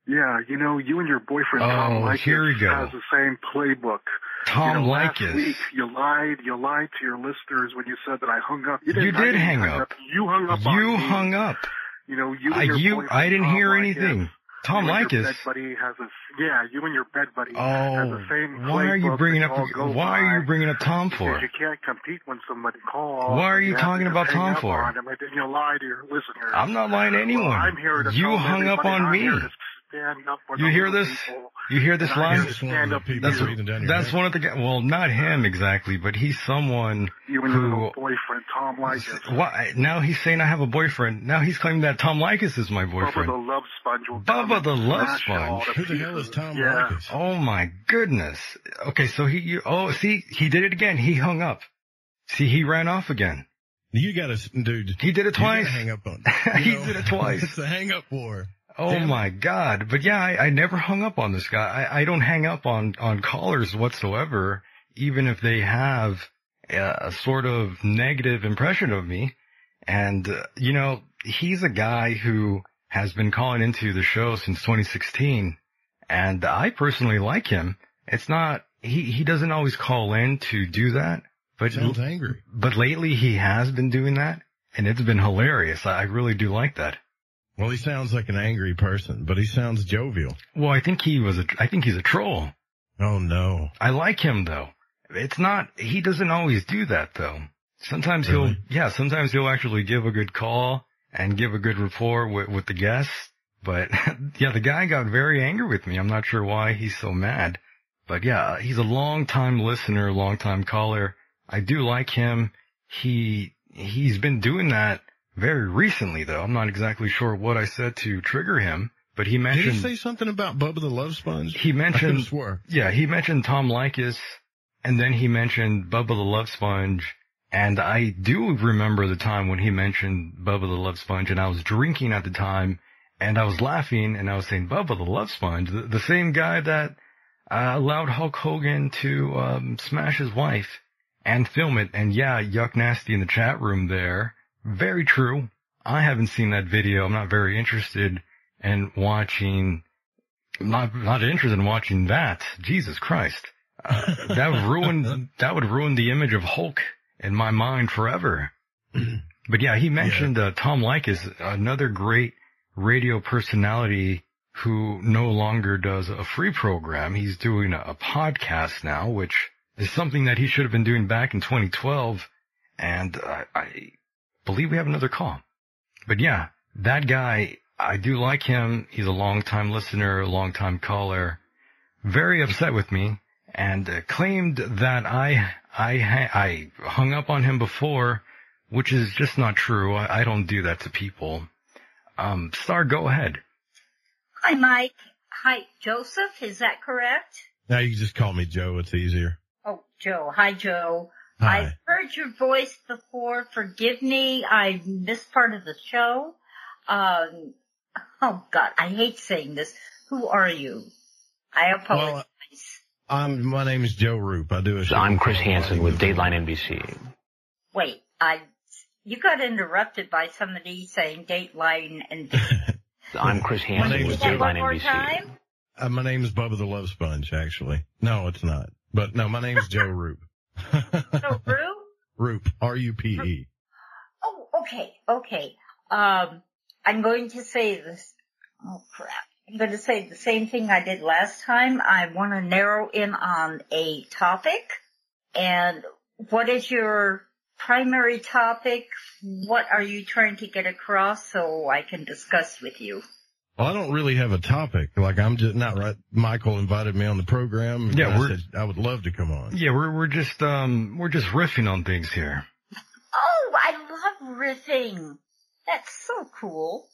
Yeah, 0.07 0.39
you 0.49 0.59
know, 0.59 0.79
you 0.79 1.01
and 1.01 1.09
your 1.09 1.21
boyfriend 1.21 1.61
Tom 1.61 1.93
Oh, 1.97 2.01
Likus 2.07 2.19
here 2.19 2.45
we 2.45 2.59
go. 2.61 2.69
has 2.75 2.91
the 2.93 3.01
same 3.13 3.39
playbook. 3.55 4.01
Tom 4.47 4.83
you 4.83 4.87
know, 4.89 4.93
Likus. 4.95 5.35
week 5.35 5.57
you 5.73 5.93
lied, 5.93 6.37
you 6.45 6.57
lied 6.61 6.89
to 7.01 7.07
your 7.07 7.17
listeners 7.17 7.73
when 7.75 7.87
you 7.87 7.97
said 8.07 8.21
that 8.21 8.29
I 8.31 8.39
hung 8.41 8.65
up. 8.67 8.81
You, 8.85 8.93
didn't, 8.93 9.05
You 9.07 9.13
did 9.13 9.19
didn't 9.25 9.41
hang 9.41 9.63
up. 9.63 9.93
You 10.13 10.27
hung 10.29 10.49
up 10.51 10.61
You 10.65 10.89
me. 10.93 10.97
hung 10.97 11.35
up. 11.35 11.57
You 12.07 12.17
know, 12.17 12.33
you 12.35 12.53
I, 12.53 12.63
you, 12.65 13.07
I 13.11 13.29
didn't 13.31 13.45
Tom 13.47 13.55
hear 13.55 13.71
Likus, 13.71 13.79
anything. 13.79 14.31
Tom 14.65 14.87
you 14.87 14.93
Likus. 14.93 15.25
bed 15.25 15.35
buddy 15.45 15.75
has 15.75 15.95
a 16.01 16.09
yeah. 16.41 16.65
You 16.73 16.85
and 16.85 16.95
your 16.95 17.05
bed 17.13 17.29
buddy 17.37 17.53
oh, 17.55 17.59
has 17.61 18.09
Oh, 18.09 18.17
the 18.19 18.25
same 18.31 18.67
why 18.69 18.87
are 18.87 18.97
you 18.97 19.17
bringing 19.17 19.43
up? 19.43 19.53
Why 19.77 20.21
are 20.21 20.41
you 20.41 20.47
bringing 20.47 20.69
up 20.69 20.79
Tom 20.81 21.11
for? 21.11 21.39
You 21.41 21.49
can't 21.59 21.81
compete 21.83 22.21
when 22.27 22.41
somebody 22.49 22.79
calls. 22.91 23.31
Why 23.31 23.51
are 23.53 23.57
and 23.59 23.67
you 23.67 23.75
talking 23.77 24.07
about 24.07 24.29
Tom 24.31 24.57
for? 24.61 24.83
and 24.85 24.97
then 24.97 25.05
lie 25.51 25.77
to 25.81 25.87
your 25.87 26.03
listeners. 26.05 26.53
I'm 26.55 26.73
not 26.73 26.91
lying 26.91 27.13
to 27.13 27.21
anyone. 27.23 27.49
Well, 27.49 27.53
I'm 27.59 27.77
here 27.77 28.03
to 28.03 28.13
You 28.13 28.37
hung 28.37 28.67
up 28.69 28.85
on 28.85 29.11
me. 29.11 29.29
Here 29.95 30.07
to 30.07 30.21
stand 30.21 30.29
up 30.29 30.39
for 30.47 30.59
You 30.59 30.65
the 30.67 30.71
hear 30.73 30.91
this? 30.91 31.09
people. 31.27 31.51
You 31.71 31.81
hear 31.81 31.97
this 31.97 32.11
And 32.11 32.21
I'm 32.23 32.39
line? 32.45 32.53
stand 32.53 32.93
up 32.93 33.05
to 33.05 33.21
That's 33.21 33.41
you. 33.41 33.47
down 33.57 33.67
your 33.83 33.87
that's 33.89 34.07
neck. 34.09 34.15
one 34.15 34.27
of 34.27 34.33
the 34.33 34.39
guys. 34.41 34.57
Well, 34.59 34.81
not 34.83 35.11
him 35.11 35.45
exactly, 35.47 35.97
but 35.97 36.15
he's 36.17 36.39
someone 36.41 37.11
You 37.29 37.43
and 37.43 37.53
your 37.55 37.63
who. 37.63 37.69
little 37.75 37.93
boyfriend, 37.95 38.43
Tom 38.53 38.77
Likus. 38.77 39.37
Why, 39.37 39.73
now 39.77 40.01
he's 40.01 40.21
saying 40.21 40.41
I 40.41 40.47
have 40.47 40.61
a 40.61 40.67
boyfriend. 40.67 41.27
Now 41.27 41.41
he's 41.41 41.57
claiming 41.59 41.83
that 41.83 41.99
Tom 41.99 42.19
Likus 42.19 42.59
is 42.59 42.71
my 42.71 42.85
boyfriend. 42.85 43.15
Bubba 43.15 43.15
boyfriend. 43.15 43.29
the 43.47 43.53
Love 43.53 43.63
Sponge 43.81 44.03
will 44.11 44.21
Bubba 44.21 44.63
the 44.63 44.77
Love 44.77 45.07
smash 45.09 45.29
you 45.29 45.35
all 45.35 45.61
Sponge? 45.63 45.77
to 45.77 45.83
Who 45.85 45.95
the 45.95 46.05
hell 46.05 46.19
is. 46.19 46.29
Tom 46.31 46.57
yeah. 46.57 46.89
Likus? 46.91 47.05
Oh 47.13 47.37
my 47.37 47.71
goodness. 47.87 48.39
Okay, 48.89 49.07
so 49.07 49.27
he. 49.27 49.39
You, 49.39 49.63
oh, 49.65 49.93
see, 49.93 50.23
he 50.29 50.49
did 50.49 50.65
it 50.65 50.73
again. 50.73 50.97
He 50.99 51.15
hung 51.15 51.41
up. 51.41 51.61
See, 52.29 52.49
he 52.49 52.65
ran 52.65 52.89
off 52.89 53.11
again. 53.11 53.47
You 53.93 54.13
gotta, 54.13 54.37
dude. 54.51 54.91
He 55.01 55.13
did 55.13 55.27
it 55.27 55.37
you 55.39 55.45
twice. 55.45 55.69
hang 55.69 55.89
up 55.91 56.01
on. 56.07 56.25
He 56.59 56.71
you 56.73 56.79
know, 56.81 56.87
did 56.87 56.97
it 56.97 57.07
twice. 57.07 57.43
It's 57.45 57.59
a 57.59 57.67
hang 57.67 57.93
up 57.93 58.05
war. 58.11 58.47
Oh 58.77 58.91
Damn 58.91 59.09
my 59.09 59.29
god. 59.29 59.89
But 59.89 60.03
yeah, 60.03 60.21
I, 60.21 60.47
I 60.47 60.51
never 60.51 60.77
hung 60.77 61.03
up 61.03 61.19
on 61.19 61.33
this 61.33 61.49
guy. 61.49 61.87
I, 61.91 62.01
I 62.01 62.05
don't 62.05 62.21
hang 62.21 62.47
up 62.47 62.67
on, 62.67 62.95
on 62.99 63.21
callers 63.21 63.75
whatsoever, 63.75 64.63
even 64.97 65.27
if 65.27 65.41
they 65.41 65.61
have 65.61 66.29
a, 66.69 67.09
a 67.09 67.13
sort 67.13 67.47
of 67.47 67.85
negative 67.85 68.45
impression 68.45 68.93
of 68.93 69.07
me. 69.07 69.35
And, 69.87 70.29
uh, 70.29 70.45
you 70.57 70.73
know, 70.73 71.03
he's 71.25 71.63
a 71.63 71.69
guy 71.69 72.15
who 72.15 72.63
has 72.89 73.13
been 73.13 73.31
calling 73.31 73.63
into 73.63 73.93
the 73.93 74.03
show 74.03 74.37
since 74.37 74.61
2016 74.61 75.57
and 76.09 76.45
I 76.45 76.71
personally 76.71 77.19
like 77.19 77.47
him. 77.47 77.77
It's 78.07 78.29
not, 78.29 78.65
he, 78.83 79.03
he 79.03 79.25
doesn't 79.25 79.53
always 79.53 79.77
call 79.77 80.15
in 80.15 80.39
to 80.51 80.67
do 80.67 80.93
that, 80.93 81.23
but, 81.59 81.73
Sounds 81.73 81.99
angry. 81.99 82.43
but 82.53 82.77
lately 82.77 83.15
he 83.15 83.37
has 83.37 83.71
been 83.71 83.91
doing 83.91 84.15
that 84.15 84.43
and 84.77 84.87
it's 84.87 85.01
been 85.01 85.19
hilarious. 85.19 85.87
I 85.87 86.03
really 86.03 86.35
do 86.35 86.51
like 86.53 86.77
that. 86.77 86.99
Well, 87.57 87.71
he 87.71 87.77
sounds 87.77 88.13
like 88.13 88.29
an 88.29 88.37
angry 88.37 88.75
person, 88.75 89.25
but 89.25 89.39
he 89.39 89.45
sounds 89.45 89.85
jovial. 89.85 90.37
Well, 90.57 90.71
I 90.71 90.81
think 90.81 91.03
he 91.03 91.21
was 91.21 91.39
a, 91.39 91.45
I 91.59 91.67
think 91.69 91.85
he's 91.85 91.97
a 91.97 92.03
troll. 92.03 92.49
Oh 93.01 93.19
no. 93.19 93.69
I 93.81 93.91
like 93.91 94.21
him 94.21 94.45
though. 94.45 94.69
It's 95.11 95.39
not, 95.39 95.69
he 95.79 96.01
doesn't 96.01 96.31
always 96.31 96.65
do 96.65 96.87
that 96.87 97.11
though. 97.15 97.39
Sometimes 97.79 98.29
Really? 98.29 98.49
he'll, 98.69 98.77
yeah, 98.77 98.89
sometimes 98.91 99.31
he'll 99.33 99.49
actually 99.49 99.85
give 99.85 100.07
a 100.07 100.11
good 100.11 100.33
call 100.33 100.87
and 101.13 101.37
give 101.37 101.55
a 101.55 101.59
good 101.59 101.79
rapport 101.79 102.29
with, 102.29 102.49
with 102.49 102.67
the 102.67 102.75
guests. 102.75 103.13
But 103.63 103.91
yeah, 104.39 104.53
the 104.53 104.61
guy 104.61 104.87
got 104.87 105.07
very 105.07 105.43
angry 105.43 105.67
with 105.69 105.87
me. 105.87 105.97
I'm 105.97 106.09
not 106.09 106.27
sure 106.27 106.43
why 106.43 106.73
he's 106.73 106.97
so 106.97 107.13
mad. 107.13 107.59
But 108.07 108.25
yeah, 108.25 108.59
he's 108.59 108.79
a 108.79 108.83
long 108.83 109.27
time 109.27 109.61
listener, 109.61 110.13
long 110.13 110.39
time 110.39 110.65
caller. 110.65 111.15
I 111.49 111.61
do 111.61 111.81
like 111.81 112.11
him. 112.11 112.53
He, 112.89 113.55
he's 113.73 114.19
been 114.19 114.41
doing 114.41 114.69
that 114.71 115.01
very 115.37 115.69
recently 115.69 116.25
though. 116.25 116.43
I'm 116.43 116.53
not 116.53 116.69
exactly 116.69 117.09
sure 117.09 117.35
what 117.35 117.57
I 117.57 117.65
said 117.65 117.97
to 117.97 118.21
trigger 118.21 118.59
him, 118.59 118.91
but 119.17 119.27
he 119.27 119.39
mentioned. 119.39 119.65
Did 119.67 119.75
he 119.75 119.81
say 119.81 119.97
something 119.97 120.29
about 120.29 120.59
Bubba 120.59 120.81
the 120.81 120.91
Love 120.91 121.17
Sponge? 121.17 121.57
he 121.59 121.71
I 121.71 121.73
mentioned 121.73 122.13
could've 122.13 122.29
swore. 122.29 122.61
yeah, 122.69 122.91
he 122.91 123.07
mentioned 123.07 123.45
Tom 123.45 123.69
Likus 123.69 124.19
and 124.85 125.01
then 125.01 125.13
he 125.13 125.29
mentioned 125.29 125.91
Bubba 125.91 126.09
the 126.09 126.15
Love 126.15 126.49
Sponge. 126.49 127.15
And 127.51 127.79
I 127.79 128.11
do 128.11 128.57
remember 128.57 129.07
the 129.07 129.17
time 129.17 129.49
when 129.49 129.61
he 129.61 129.71
mentioned 129.71 130.35
Bubba 130.43 130.63
the 130.63 130.67
Love 130.67 130.99
Sponge 130.99 131.31
and 131.31 131.39
I 131.41 131.47
was 131.49 131.63
drinking 131.63 132.13
at 132.13 132.25
the 132.25 132.31
time 132.31 132.81
and 133.21 133.39
I 133.39 133.45
was 133.45 133.61
laughing 133.61 134.17
and 134.17 134.29
I 134.29 134.37
was 134.37 134.47
saying 134.49 134.69
Bubba 134.69 134.97
the 134.97 135.05
Love 135.05 135.31
Sponge, 135.31 135.71
the, 135.71 135.83
the 135.83 136.01
same 136.01 136.33
guy 136.33 136.61
that 136.61 136.97
uh, 137.51 137.73
allowed 137.77 138.09
Hulk 138.09 138.35
Hogan 138.37 138.91
to 139.03 139.35
um, 139.37 139.79
smash 139.79 140.19
his 140.19 140.35
wife 140.35 140.81
and 141.25 141.49
film 141.49 141.79
it. 141.79 141.91
And 141.95 142.13
yeah, 142.13 142.43
Yuck 142.43 142.75
Nasty 142.75 143.15
in 143.15 143.21
the 143.21 143.27
chat 143.27 143.61
room 143.61 143.87
there. 143.87 144.35
Very 144.65 145.05
true. 145.05 145.49
I 145.85 146.01
haven't 146.01 146.29
seen 146.29 146.51
that 146.51 146.65
video. 146.65 147.05
I'm 147.05 147.13
not 147.13 147.29
very 147.29 147.59
interested 147.59 148.23
in 148.63 148.93
watching, 148.97 149.83
not, 150.59 150.95
not 150.95 151.23
interested 151.23 151.59
in 151.59 151.65
watching 151.65 152.07
that. 152.07 152.43
Jesus 152.61 152.99
Christ. 152.99 153.47
Uh, 153.85 154.35
that 154.35 154.51
would 154.51 154.63
ruin, 154.69 155.29
that 155.39 155.55
would 155.55 155.67
ruin 155.67 155.95
the 155.95 156.11
image 156.11 156.33
of 156.33 156.43
Hulk 156.43 156.81
in 157.21 157.35
my 157.35 157.51
mind 157.51 157.91
forever. 157.91 158.53
but 159.49 159.61
yeah, 159.61 159.77
he 159.77 159.91
mentioned 159.91 160.39
uh, 160.39 160.53
Tom 160.53 160.81
Likus, 160.81 161.31
another 161.39 161.89
great 161.89 162.33
radio 162.77 163.21
personality 163.21 164.25
who 164.59 165.03
no 165.03 165.31
longer 165.31 165.77
does 165.77 166.09
a 166.09 166.25
free 166.25 166.53
program. 166.53 167.15
He's 167.15 167.37
doing 167.37 167.73
a, 167.73 167.81
a 167.81 167.95
podcast 167.95 168.85
now, 168.85 169.11
which 169.11 169.51
is 169.77 169.91
something 169.91 170.27
that 170.27 170.39
he 170.39 170.47
should 170.47 170.65
have 170.65 170.73
been 170.73 170.85
doing 170.85 171.07
back 171.07 171.35
in 171.35 171.41
2012. 171.41 172.29
And 172.79 173.17
I, 173.17 173.45
I 173.55 173.93
believe 174.45 174.71
we 174.71 174.77
have 174.77 174.87
another 174.87 175.09
call. 175.09 175.41
But 176.07 176.21
yeah, 176.21 176.49
that 176.77 177.07
guy, 177.07 177.59
I 177.79 177.97
do 177.97 178.19
like 178.19 178.43
him. 178.43 178.87
He's 178.91 179.07
a 179.07 179.13
long 179.13 179.43
time 179.43 179.71
listener, 179.71 180.21
a 180.21 180.27
long 180.29 180.53
time 180.53 180.79
caller. 180.79 181.39
Very 182.03 182.43
upset 182.43 182.75
with 182.75 182.93
me 182.93 183.19
and 183.55 183.89
uh, 183.89 184.01
claimed 184.07 184.57
that 184.57 185.07
I, 185.07 185.53
I, 185.77 186.31
I 186.35 186.71
hung 186.79 187.15
up 187.15 187.31
on 187.31 187.45
him 187.45 187.59
before, 187.59 188.23
which 188.69 188.93
is 188.93 189.13
just 189.15 189.39
not 189.39 189.57
true. 189.57 189.95
I, 189.95 190.21
I 190.21 190.25
don't 190.25 190.47
do 190.47 190.63
that 190.63 190.81
to 190.81 190.91
people. 190.91 191.43
Um, 192.19 192.51
Star, 192.55 192.85
go 192.85 193.09
ahead. 193.09 193.39
Hi, 194.43 194.55
Mike. 194.55 194.95
Hi, 195.43 195.61
Joseph. 195.81 196.43
Is 196.43 196.59
that 196.59 196.83
correct? 196.83 197.35
Now 197.69 197.79
you 197.79 197.91
can 197.91 197.99
just 197.99 198.15
call 198.15 198.33
me 198.33 198.45
Joe. 198.45 198.79
It's 198.79 198.95
easier. 198.95 199.39
Oh, 199.65 199.83
Joe. 199.99 200.31
Hi, 200.35 200.53
Joe. 200.53 201.11
Hi. 201.45 201.59
I've 201.61 201.73
heard 201.87 202.17
your 202.17 202.31
voice 202.31 202.77
before. 202.89 203.45
Forgive 203.53 204.03
me. 204.03 204.45
I 204.45 204.81
missed 204.85 205.33
part 205.33 205.55
of 205.55 205.65
the 205.65 205.75
show. 205.85 206.35
Um, 206.89 207.55
oh 208.23 208.43
God, 208.51 208.71
I 208.79 208.89
hate 208.89 209.19
saying 209.19 209.55
this. 209.55 209.75
Who 210.09 210.29
are 210.29 210.49
you? 210.49 210.85
I 211.53 211.71
apologize. 211.71 212.25
I'm, 213.09 213.45
my 213.45 213.65
name 213.65 213.85
is 213.85 213.95
Joe 213.95 214.17
Rupe. 214.17 214.51
I 214.53 214.61
do 214.61 214.79
a 214.79 214.85
show. 214.85 214.97
I'm 214.97 215.19
Chris 215.19 215.37
called 215.37 215.47
Hansen 215.47 215.83
with 215.83 215.99
Dateline 215.99 216.47
NBC. 216.47 216.97
Wait, 217.75 218.03
I, 218.21 218.41
you 219.05 219.19
got 219.19 219.41
interrupted 219.41 220.09
by 220.11 220.29
somebody 220.39 220.87
saying 220.87 221.27
Dateline 221.27 222.03
and 222.11 222.33
I'm 223.19 223.41
Chris 223.41 223.63
My 223.69 223.77
Hansen 223.77 223.99
name 223.99 224.07
with 224.07 224.17
is 224.17 224.23
one 224.23 224.39
Dateline 224.39 224.57
more 224.59 224.73
NBC. 224.75 224.81
time. 224.81 225.31
Uh, 225.77 225.89
my 225.89 226.03
name 226.03 226.25
is 226.25 226.31
Bubba 226.31 226.57
the 226.57 226.67
Love 226.67 226.89
Sponge, 226.89 227.33
actually. 227.33 227.85
No, 228.01 228.29
it's 228.29 228.45
not. 228.45 228.71
But 228.93 229.15
no, 229.15 229.29
my 229.29 229.41
name's 229.41 229.69
Joe 229.69 229.85
Rupe. 229.87 230.24
So, 231.21 231.41
Rue? 231.47 231.75
Rupe. 232.17 232.49
R-U-P-E. 232.61 233.47
Oh, 234.23 234.49
okay, 234.61 234.95
okay. 235.09 235.55
Um, 235.91 236.43
I'm 236.85 237.03
going 237.03 237.31
to 237.31 237.43
say 237.43 237.77
this. 237.77 238.15
Oh 238.65 238.83
crap. 238.95 239.11
I'm 239.49 239.59
going 239.59 239.73
to 239.73 239.79
say 239.79 240.09
the 240.09 240.17
same 240.17 240.47
thing 240.47 240.71
I 240.71 240.83
did 240.83 241.03
last 241.03 241.45
time. 241.45 241.81
I 241.81 242.09
want 242.15 242.33
to 242.33 242.41
narrow 242.41 242.89
in 242.89 243.15
on 243.15 243.61
a 243.71 244.05
topic. 244.05 244.73
And 245.35 245.85
what 246.31 246.49
is 246.49 246.71
your 246.71 247.27
primary 247.59 248.21
topic? 248.21 248.87
What 249.23 249.67
are 249.71 249.83
you 249.83 250.05
trying 250.05 250.37
to 250.37 250.47
get 250.47 250.67
across 250.67 251.31
so 251.31 251.69
I 251.69 251.83
can 251.83 252.05
discuss 252.05 252.61
with 252.63 252.81
you? 252.81 253.03
Well, 253.59 253.69
I 253.69 253.73
don't 253.73 253.93
really 253.93 254.17
have 254.17 254.33
a 254.33 254.39
topic. 254.39 254.91
Like 254.97 255.19
I'm 255.19 255.37
just 255.37 255.55
not 255.55 255.79
right. 255.79 255.97
Michael 256.11 256.59
invited 256.59 256.95
me 256.95 257.07
on 257.07 257.17
the 257.19 257.23
program. 257.25 257.91
and 257.91 257.99
Yeah, 257.99 258.09
I 258.09 258.19
we're- 258.19 258.37
said 258.37 258.59
I 258.59 258.65
would 258.65 258.79
love 258.79 259.05
to 259.05 259.13
come 259.13 259.31
on. 259.31 259.57
Yeah, 259.57 259.71
we're, 259.71 259.93
we're 259.95 260.07
just, 260.09 260.43
um, 260.43 260.97
we're 260.99 261.09
just 261.09 261.27
riffing 261.29 261.71
on 261.71 261.85
things 261.85 262.11
here. 262.11 262.45
Oh, 263.15 263.53
I 263.55 263.73
love 263.73 264.37
riffing. 264.37 265.19
That's 265.67 266.07
so 266.07 266.27
cool. 266.41 266.89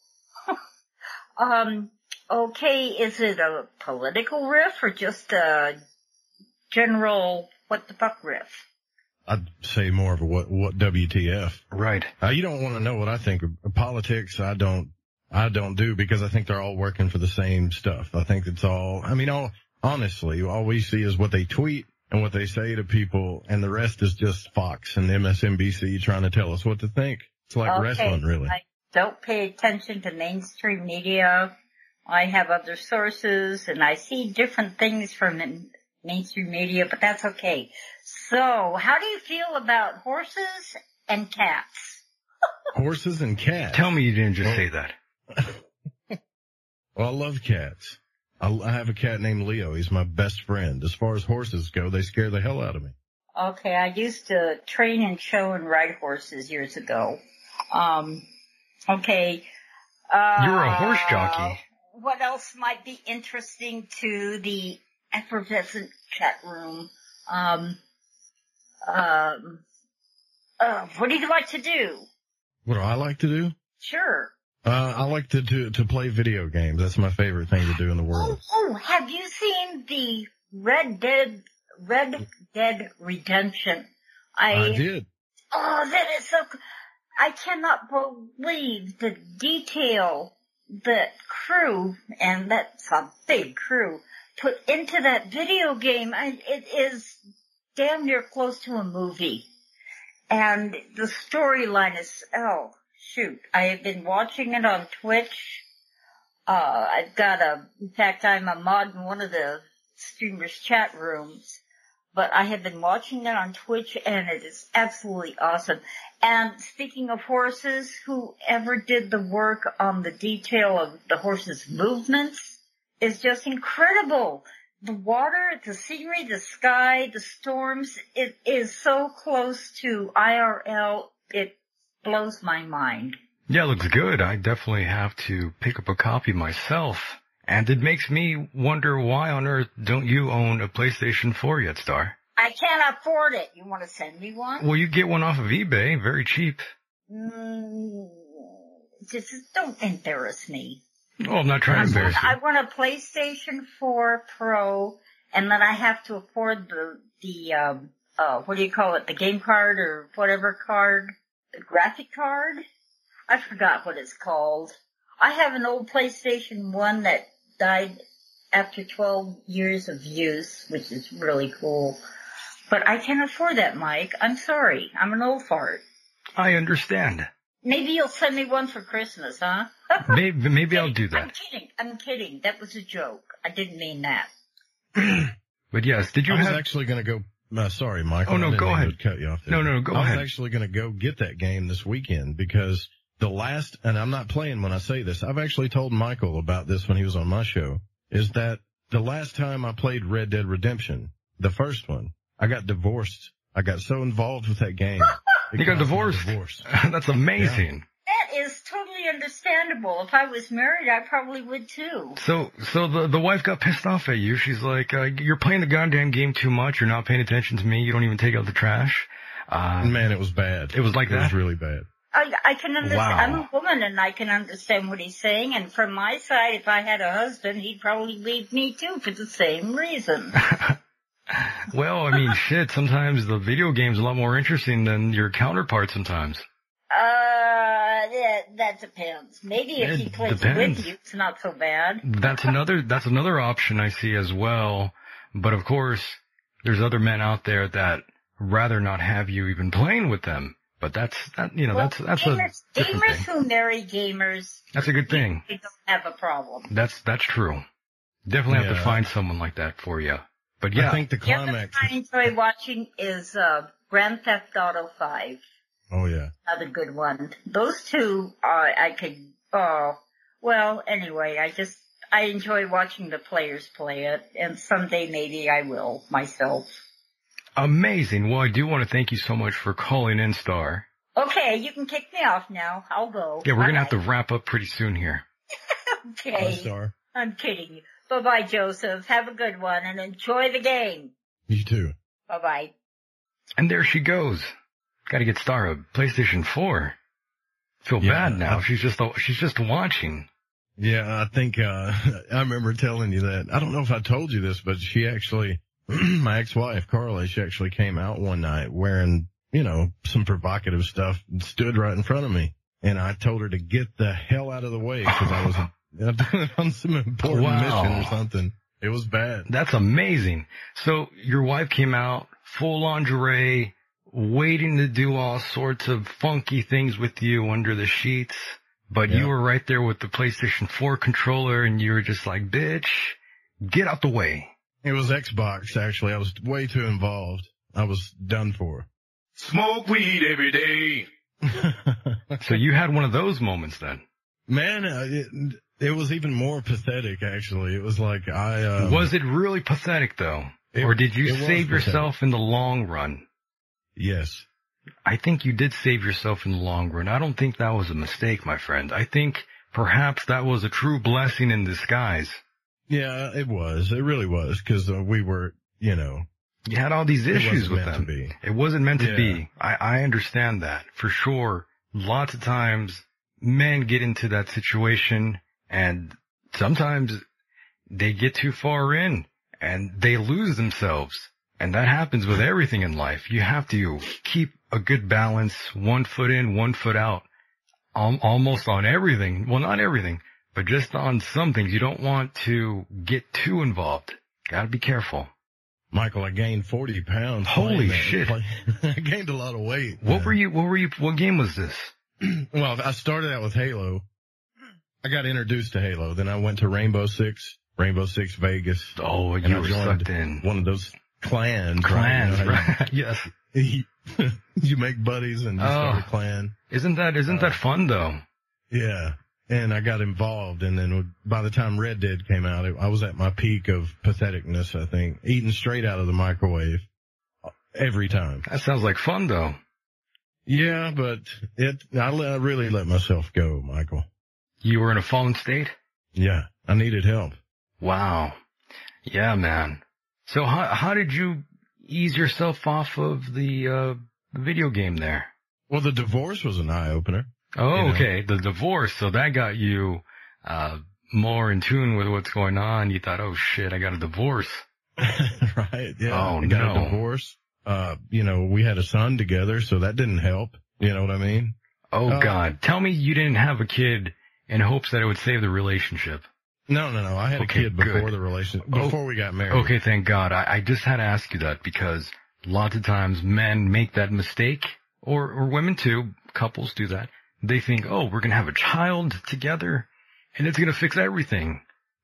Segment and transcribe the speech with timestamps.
[1.38, 1.90] um,
[2.30, 5.76] okay, is it a political riff or just a
[6.70, 8.66] general what the fuck riff?
[9.26, 11.52] I'd say more of a what, what WTF.
[11.70, 12.04] Right.
[12.22, 14.40] Uh, you don't want to know what I think of of politics.
[14.40, 14.90] I don't,
[15.30, 18.14] I don't do because I think they're all working for the same stuff.
[18.14, 19.52] I think it's all, I mean, all,
[19.82, 23.62] honestly, all we see is what they tweet and what they say to people and
[23.62, 27.20] the rest is just Fox and MSNBC trying to tell us what to think.
[27.46, 28.48] It's like okay, wrestling really.
[28.48, 31.56] I don't pay attention to mainstream media.
[32.06, 35.70] I have other sources and I see different things from
[36.02, 37.70] mainstream media, but that's okay.
[38.04, 40.76] So, how do you feel about horses
[41.08, 42.02] and cats?
[42.74, 43.76] Horses and cats.
[43.76, 44.94] Tell me you didn't just Well- say that.
[47.00, 47.98] Well, I love cats.
[48.40, 49.72] I, I have a cat named Leo.
[49.72, 50.84] He's my best friend.
[50.84, 52.90] As far as horses go, they scare the hell out of me.
[53.40, 57.18] Okay, I used to train and show and ride horses years ago.
[57.72, 58.22] Um,
[58.86, 59.44] okay.
[60.12, 61.60] Uh, You're a horse jockey.
[61.94, 64.78] What else might be interesting to the
[65.12, 66.90] effervescent chat room?
[67.30, 67.78] Um,
[68.86, 69.60] um,
[70.58, 71.98] uh, what do you like to do?
[72.64, 73.52] What do I like to do?
[73.78, 74.30] Sure.
[74.64, 76.78] Uh, I like to, to, to play video games.
[76.80, 78.40] That's my favorite thing to do in the Oh, world.
[78.52, 81.42] oh, have you seen the Red Dead,
[81.80, 83.86] Red Dead Redemption?
[84.36, 85.06] I did.
[85.52, 86.38] Oh, that is so.
[87.18, 87.90] I cannot
[88.38, 90.34] believe the detail
[90.84, 94.00] that crew, and that's a big crew,
[94.40, 96.12] put into that video game.
[96.14, 97.16] I, it is
[97.76, 99.44] damn near close to a movie.
[100.30, 102.70] And the storyline is, oh,
[103.14, 103.40] shoot.
[103.52, 105.62] I have been watching it on Twitch.
[106.46, 109.60] Uh, I've got a, in fact, I'm a mod in one of the
[109.96, 111.60] streamers chat rooms
[112.14, 115.80] but I have been watching it on Twitch and it is absolutely awesome.
[116.22, 122.58] And speaking of horses, whoever did the work on the detail of the horses' movements
[123.00, 124.44] is just incredible.
[124.82, 131.56] The water, the scenery, the sky, the storms, it is so close to IRL, it
[132.04, 133.16] blows my mind.
[133.48, 134.20] Yeah, it looks good.
[134.20, 136.98] I definitely have to pick up a copy myself.
[137.44, 141.78] And it makes me wonder why on earth don't you own a PlayStation 4 yet,
[141.78, 142.16] Star?
[142.38, 143.50] I can't afford it.
[143.54, 144.64] You want to send me one?
[144.66, 146.60] Well, you get one off of eBay, very cheap.
[147.12, 148.08] Mm,
[149.10, 150.82] just don't embarrass me.
[151.28, 152.28] Oh, I'm not trying to embarrass you.
[152.28, 154.98] I want a PlayStation 4 Pro,
[155.34, 159.06] and then I have to afford the the um uh what do you call it?
[159.06, 161.10] The game card or whatever card,
[161.58, 162.56] graphic card.
[163.28, 164.72] I forgot what it's called.
[165.20, 167.26] I have an old PlayStation 1 that
[167.58, 167.98] died
[168.52, 171.98] after 12 years of use, which is really cool.
[172.70, 174.14] But I can't afford that, Mike.
[174.20, 174.90] I'm sorry.
[174.98, 175.80] I'm an old fart.
[176.36, 177.26] I understand.
[177.62, 179.66] Maybe you'll send me one for Christmas, huh?
[180.08, 181.20] Maybe, maybe I'll do that.
[181.20, 181.68] I'm kidding.
[181.78, 182.40] I'm kidding.
[182.44, 183.34] That was a joke.
[183.44, 184.28] I didn't mean that.
[185.72, 186.56] But yes, did you I was have?
[186.56, 187.22] actually going to go.
[187.56, 188.34] Uh, sorry, Michael.
[188.34, 188.98] Oh, no, go ahead.
[188.98, 189.40] Cut you off.
[189.44, 189.62] There.
[189.62, 190.18] No, no, go I ahead.
[190.18, 192.88] was actually going to go get that game this weekend because
[193.18, 195.22] the last, and I'm not playing when I say this.
[195.22, 197.78] I've actually told Michael about this when he was on my show.
[198.10, 202.66] Is that the last time I played Red Dead Redemption, the first one, I got
[202.66, 203.30] divorced.
[203.54, 205.02] I got so involved with that game.
[205.52, 206.62] You got me divorced.
[206.92, 207.82] That's amazing.
[209.12, 210.02] That is totally understandable.
[210.06, 212.14] If I was married, I probably would too.
[212.18, 214.36] So, so the the wife got pissed off at you.
[214.36, 216.80] She's like, uh, "You're playing the goddamn game too much.
[216.80, 217.82] You're not paying attention to me.
[217.82, 219.08] You don't even take out the trash."
[219.48, 220.74] Uh, Man, it was bad.
[220.74, 221.36] It was like It was that?
[221.36, 221.80] really bad.
[222.12, 222.98] I, I can understand.
[222.98, 223.16] Wow.
[223.18, 225.54] I'm a woman and I can understand what he's saying.
[225.54, 229.10] And from my side, if I had a husband, he'd probably leave me too for
[229.12, 230.32] the same reason.
[231.74, 232.70] well, I mean, shit.
[232.72, 235.90] Sometimes the video game's a lot more interesting than your counterpart.
[235.90, 236.40] Sometimes.
[236.90, 237.29] Uh,
[238.48, 239.40] that, that depends.
[239.42, 240.78] Maybe if It he plays depends.
[240.78, 242.00] with you, it's not so bad.
[242.04, 242.82] That's another.
[242.82, 244.92] That's another option I see as well.
[245.34, 246.02] But of course,
[246.64, 248.00] there's other men out there that
[248.38, 250.56] rather not have you even playing with them.
[250.80, 251.56] But that's that.
[251.56, 253.34] You know, Well, that's that's gamers, a different gamers thing.
[253.42, 255.42] who marry gamers, That's a good thing.
[255.48, 256.62] they don't have a problem.
[256.70, 257.62] That's that's true.
[258.26, 260.16] Definitely have to find someone like that for you.
[260.60, 261.76] But yeah, I yeah, think the The other climax.
[261.82, 265.38] I enjoy watching is uh, Grand Theft Auto 5.
[265.90, 266.28] Oh yeah.
[266.46, 267.30] Another good one.
[267.46, 269.16] Those two, uh, I could,
[269.52, 269.98] oh,
[270.40, 271.76] well, anyway, I just,
[272.12, 276.66] I enjoy watching the players play it, and someday maybe I will myself.
[277.56, 278.30] amazing.
[278.30, 280.86] Well, I do want to thank you so much for calling in, Star.
[281.16, 282.84] Okay, you can kick me off now.
[282.90, 283.42] I'll go.
[283.44, 285.22] Yeah, we're gonna have to wrap up pretty soon here.
[286.24, 286.52] Bye, Okay.
[286.56, 286.94] Star.
[287.14, 287.82] I'm kidding you.
[288.08, 289.06] Bye bye, Joseph.
[289.06, 291.10] Have a good one and enjoy the game.
[291.48, 291.92] You too.
[292.28, 292.70] Bye bye.
[293.58, 294.40] And there she goes.
[295.10, 296.94] Got to get Star a PlayStation 4.
[297.80, 298.58] Feel Yeah, bad now.
[298.58, 300.28] I- she's just she's just watching.
[300.76, 301.92] Yeah, I think, uh,
[302.32, 303.46] I remember telling you that.
[303.52, 307.42] I don't know if I told you this, but she actually, my ex-wife, Carla, she
[307.42, 312.02] actually came out one night wearing, you know, some provocative stuff and stood right in
[312.02, 312.54] front of me.
[312.82, 316.50] And I told her to get the hell out of the way because I was
[316.58, 317.60] on some important Wow.
[317.82, 318.52] mission or something.
[318.80, 319.44] It was bad.
[319.50, 320.46] That's amazing.
[320.76, 323.74] So your wife came out full lingerie,
[324.12, 328.36] waiting to do all sorts of funky things with you under the sheets.
[328.90, 329.18] But Yeah.
[329.20, 332.88] you were right there with the PlayStation 4 controller and you were just like, bitch,
[333.64, 334.48] get out the way.
[334.82, 336.12] It was Xbox, actually.
[336.12, 337.46] I was way too involved.
[337.74, 338.86] I was done for.
[339.34, 341.06] Smoke weed every day.
[342.42, 344.00] So you had one of those moments then.
[344.46, 345.26] Man, uh, it,
[345.80, 347.74] it was even more pathetic, actually.
[347.74, 350.44] It was like I, uh, was it really pathetic though?
[350.72, 351.86] It- or did you it was save pathetic.
[351.86, 353.26] yourself in the long run?
[353.96, 354.44] Yes.
[355.04, 357.06] I think you did save yourself in the long run.
[357.08, 358.92] I don't think that was a mistake, my friend.
[358.92, 362.30] I think perhaps that was a true blessing in disguise.
[362.88, 363.92] Yeah, it was.
[363.92, 366.22] It really was because uh, we were, you know,
[366.68, 368.06] You had all these issues with them.
[368.06, 368.30] to.
[368.42, 369.16] It wasn't meant to Yeah.
[369.16, 369.48] be.
[369.60, 371.66] I, I understand that for sure.
[371.92, 373.04] Lots of times
[373.40, 375.38] men get into that situation
[375.68, 376.16] and
[376.54, 377.12] sometimes
[377.90, 379.26] they get too far in
[379.60, 381.29] and they lose themselves.
[381.60, 383.30] And that happens with everything in life.
[383.30, 387.22] You have to keep a good balance, one foot in, one foot out,
[387.94, 389.46] al- almost on everything.
[389.46, 390.22] Well, not everything,
[390.54, 391.70] but just on some things.
[391.70, 394.14] You don't want to get too involved.
[394.48, 395.28] Gotta be careful.
[395.92, 397.46] Michael, I gained 40 pounds.
[397.46, 398.30] Holy shit.
[398.82, 399.98] I gained a lot of weight.
[400.02, 400.24] What man.
[400.24, 401.76] were you, what were you, what game was this?
[402.52, 404.02] Well, I started out with Halo.
[405.04, 406.12] I got introduced to Halo.
[406.14, 408.84] Then I went to Rainbow Six, Rainbow Six Vegas.
[408.98, 410.40] Oh, you were sucked in.
[410.42, 410.92] One of those
[411.22, 411.84] clans.
[411.84, 412.40] Clans, right?
[412.40, 412.92] You know right?
[412.92, 413.28] yes.
[413.54, 413.84] You,
[414.62, 415.98] you make buddies and you start Oh.
[415.98, 416.52] a clan.
[416.70, 418.18] Isn't that, isn't Uh, that fun though?
[418.70, 419.12] Yeah.
[419.48, 422.86] And I got involved and then by the time Red Dead came out, it, I
[422.88, 425.18] was at my peak of patheticness, I think.
[425.24, 426.78] Eating straight out of the microwave.
[427.74, 428.42] Every time.
[428.50, 429.54] That sounds like fun though.
[430.46, 431.18] Yeah, but
[431.56, 434.04] it, I, I really let myself go, Michael.
[434.62, 435.68] You were in a fallen state?
[436.12, 436.42] Yeah.
[436.66, 437.32] I needed help.
[437.80, 438.32] Wow.
[439.04, 439.82] Yeah, man.
[440.32, 441.42] So how, how did you
[441.86, 443.94] ease yourself off of the, uh,
[444.32, 445.26] video game there?
[445.68, 447.26] Well, the divorce was an eye opener.
[447.56, 447.94] Oh, You know.
[447.94, 448.22] okay.
[448.22, 448.92] The divorce.
[448.94, 450.00] So that got you,
[450.44, 450.78] uh,
[451.12, 452.90] more in tune with what's going on.
[452.90, 454.48] You thought, oh shit, I got a divorce.
[454.98, 455.94] right?
[455.98, 456.10] Yeah.
[456.12, 456.80] Oh, I got no.
[456.80, 457.36] a divorce.
[457.66, 460.56] Uh, you know, we had a son together, so that didn't help.
[460.78, 461.54] You know what I mean?
[461.92, 462.62] Oh Uh, God.
[462.62, 464.14] Tell me you didn't have a kid
[464.48, 466.22] in hopes that it would save the relationship.
[466.70, 467.16] No, no, no.
[467.16, 468.12] I had Okay, a kid before good.
[468.12, 469.58] the relationship, Oh, before we got married.
[469.64, 470.32] Okay, thank God.
[470.32, 472.10] I, I just had to ask you that because
[472.46, 474.64] lots of times men make that mistake,
[475.02, 477.08] or, or women too, couples do that.
[477.42, 479.88] They think, oh, we're gonna have a child together,
[480.38, 481.60] and it's gonna fix everything.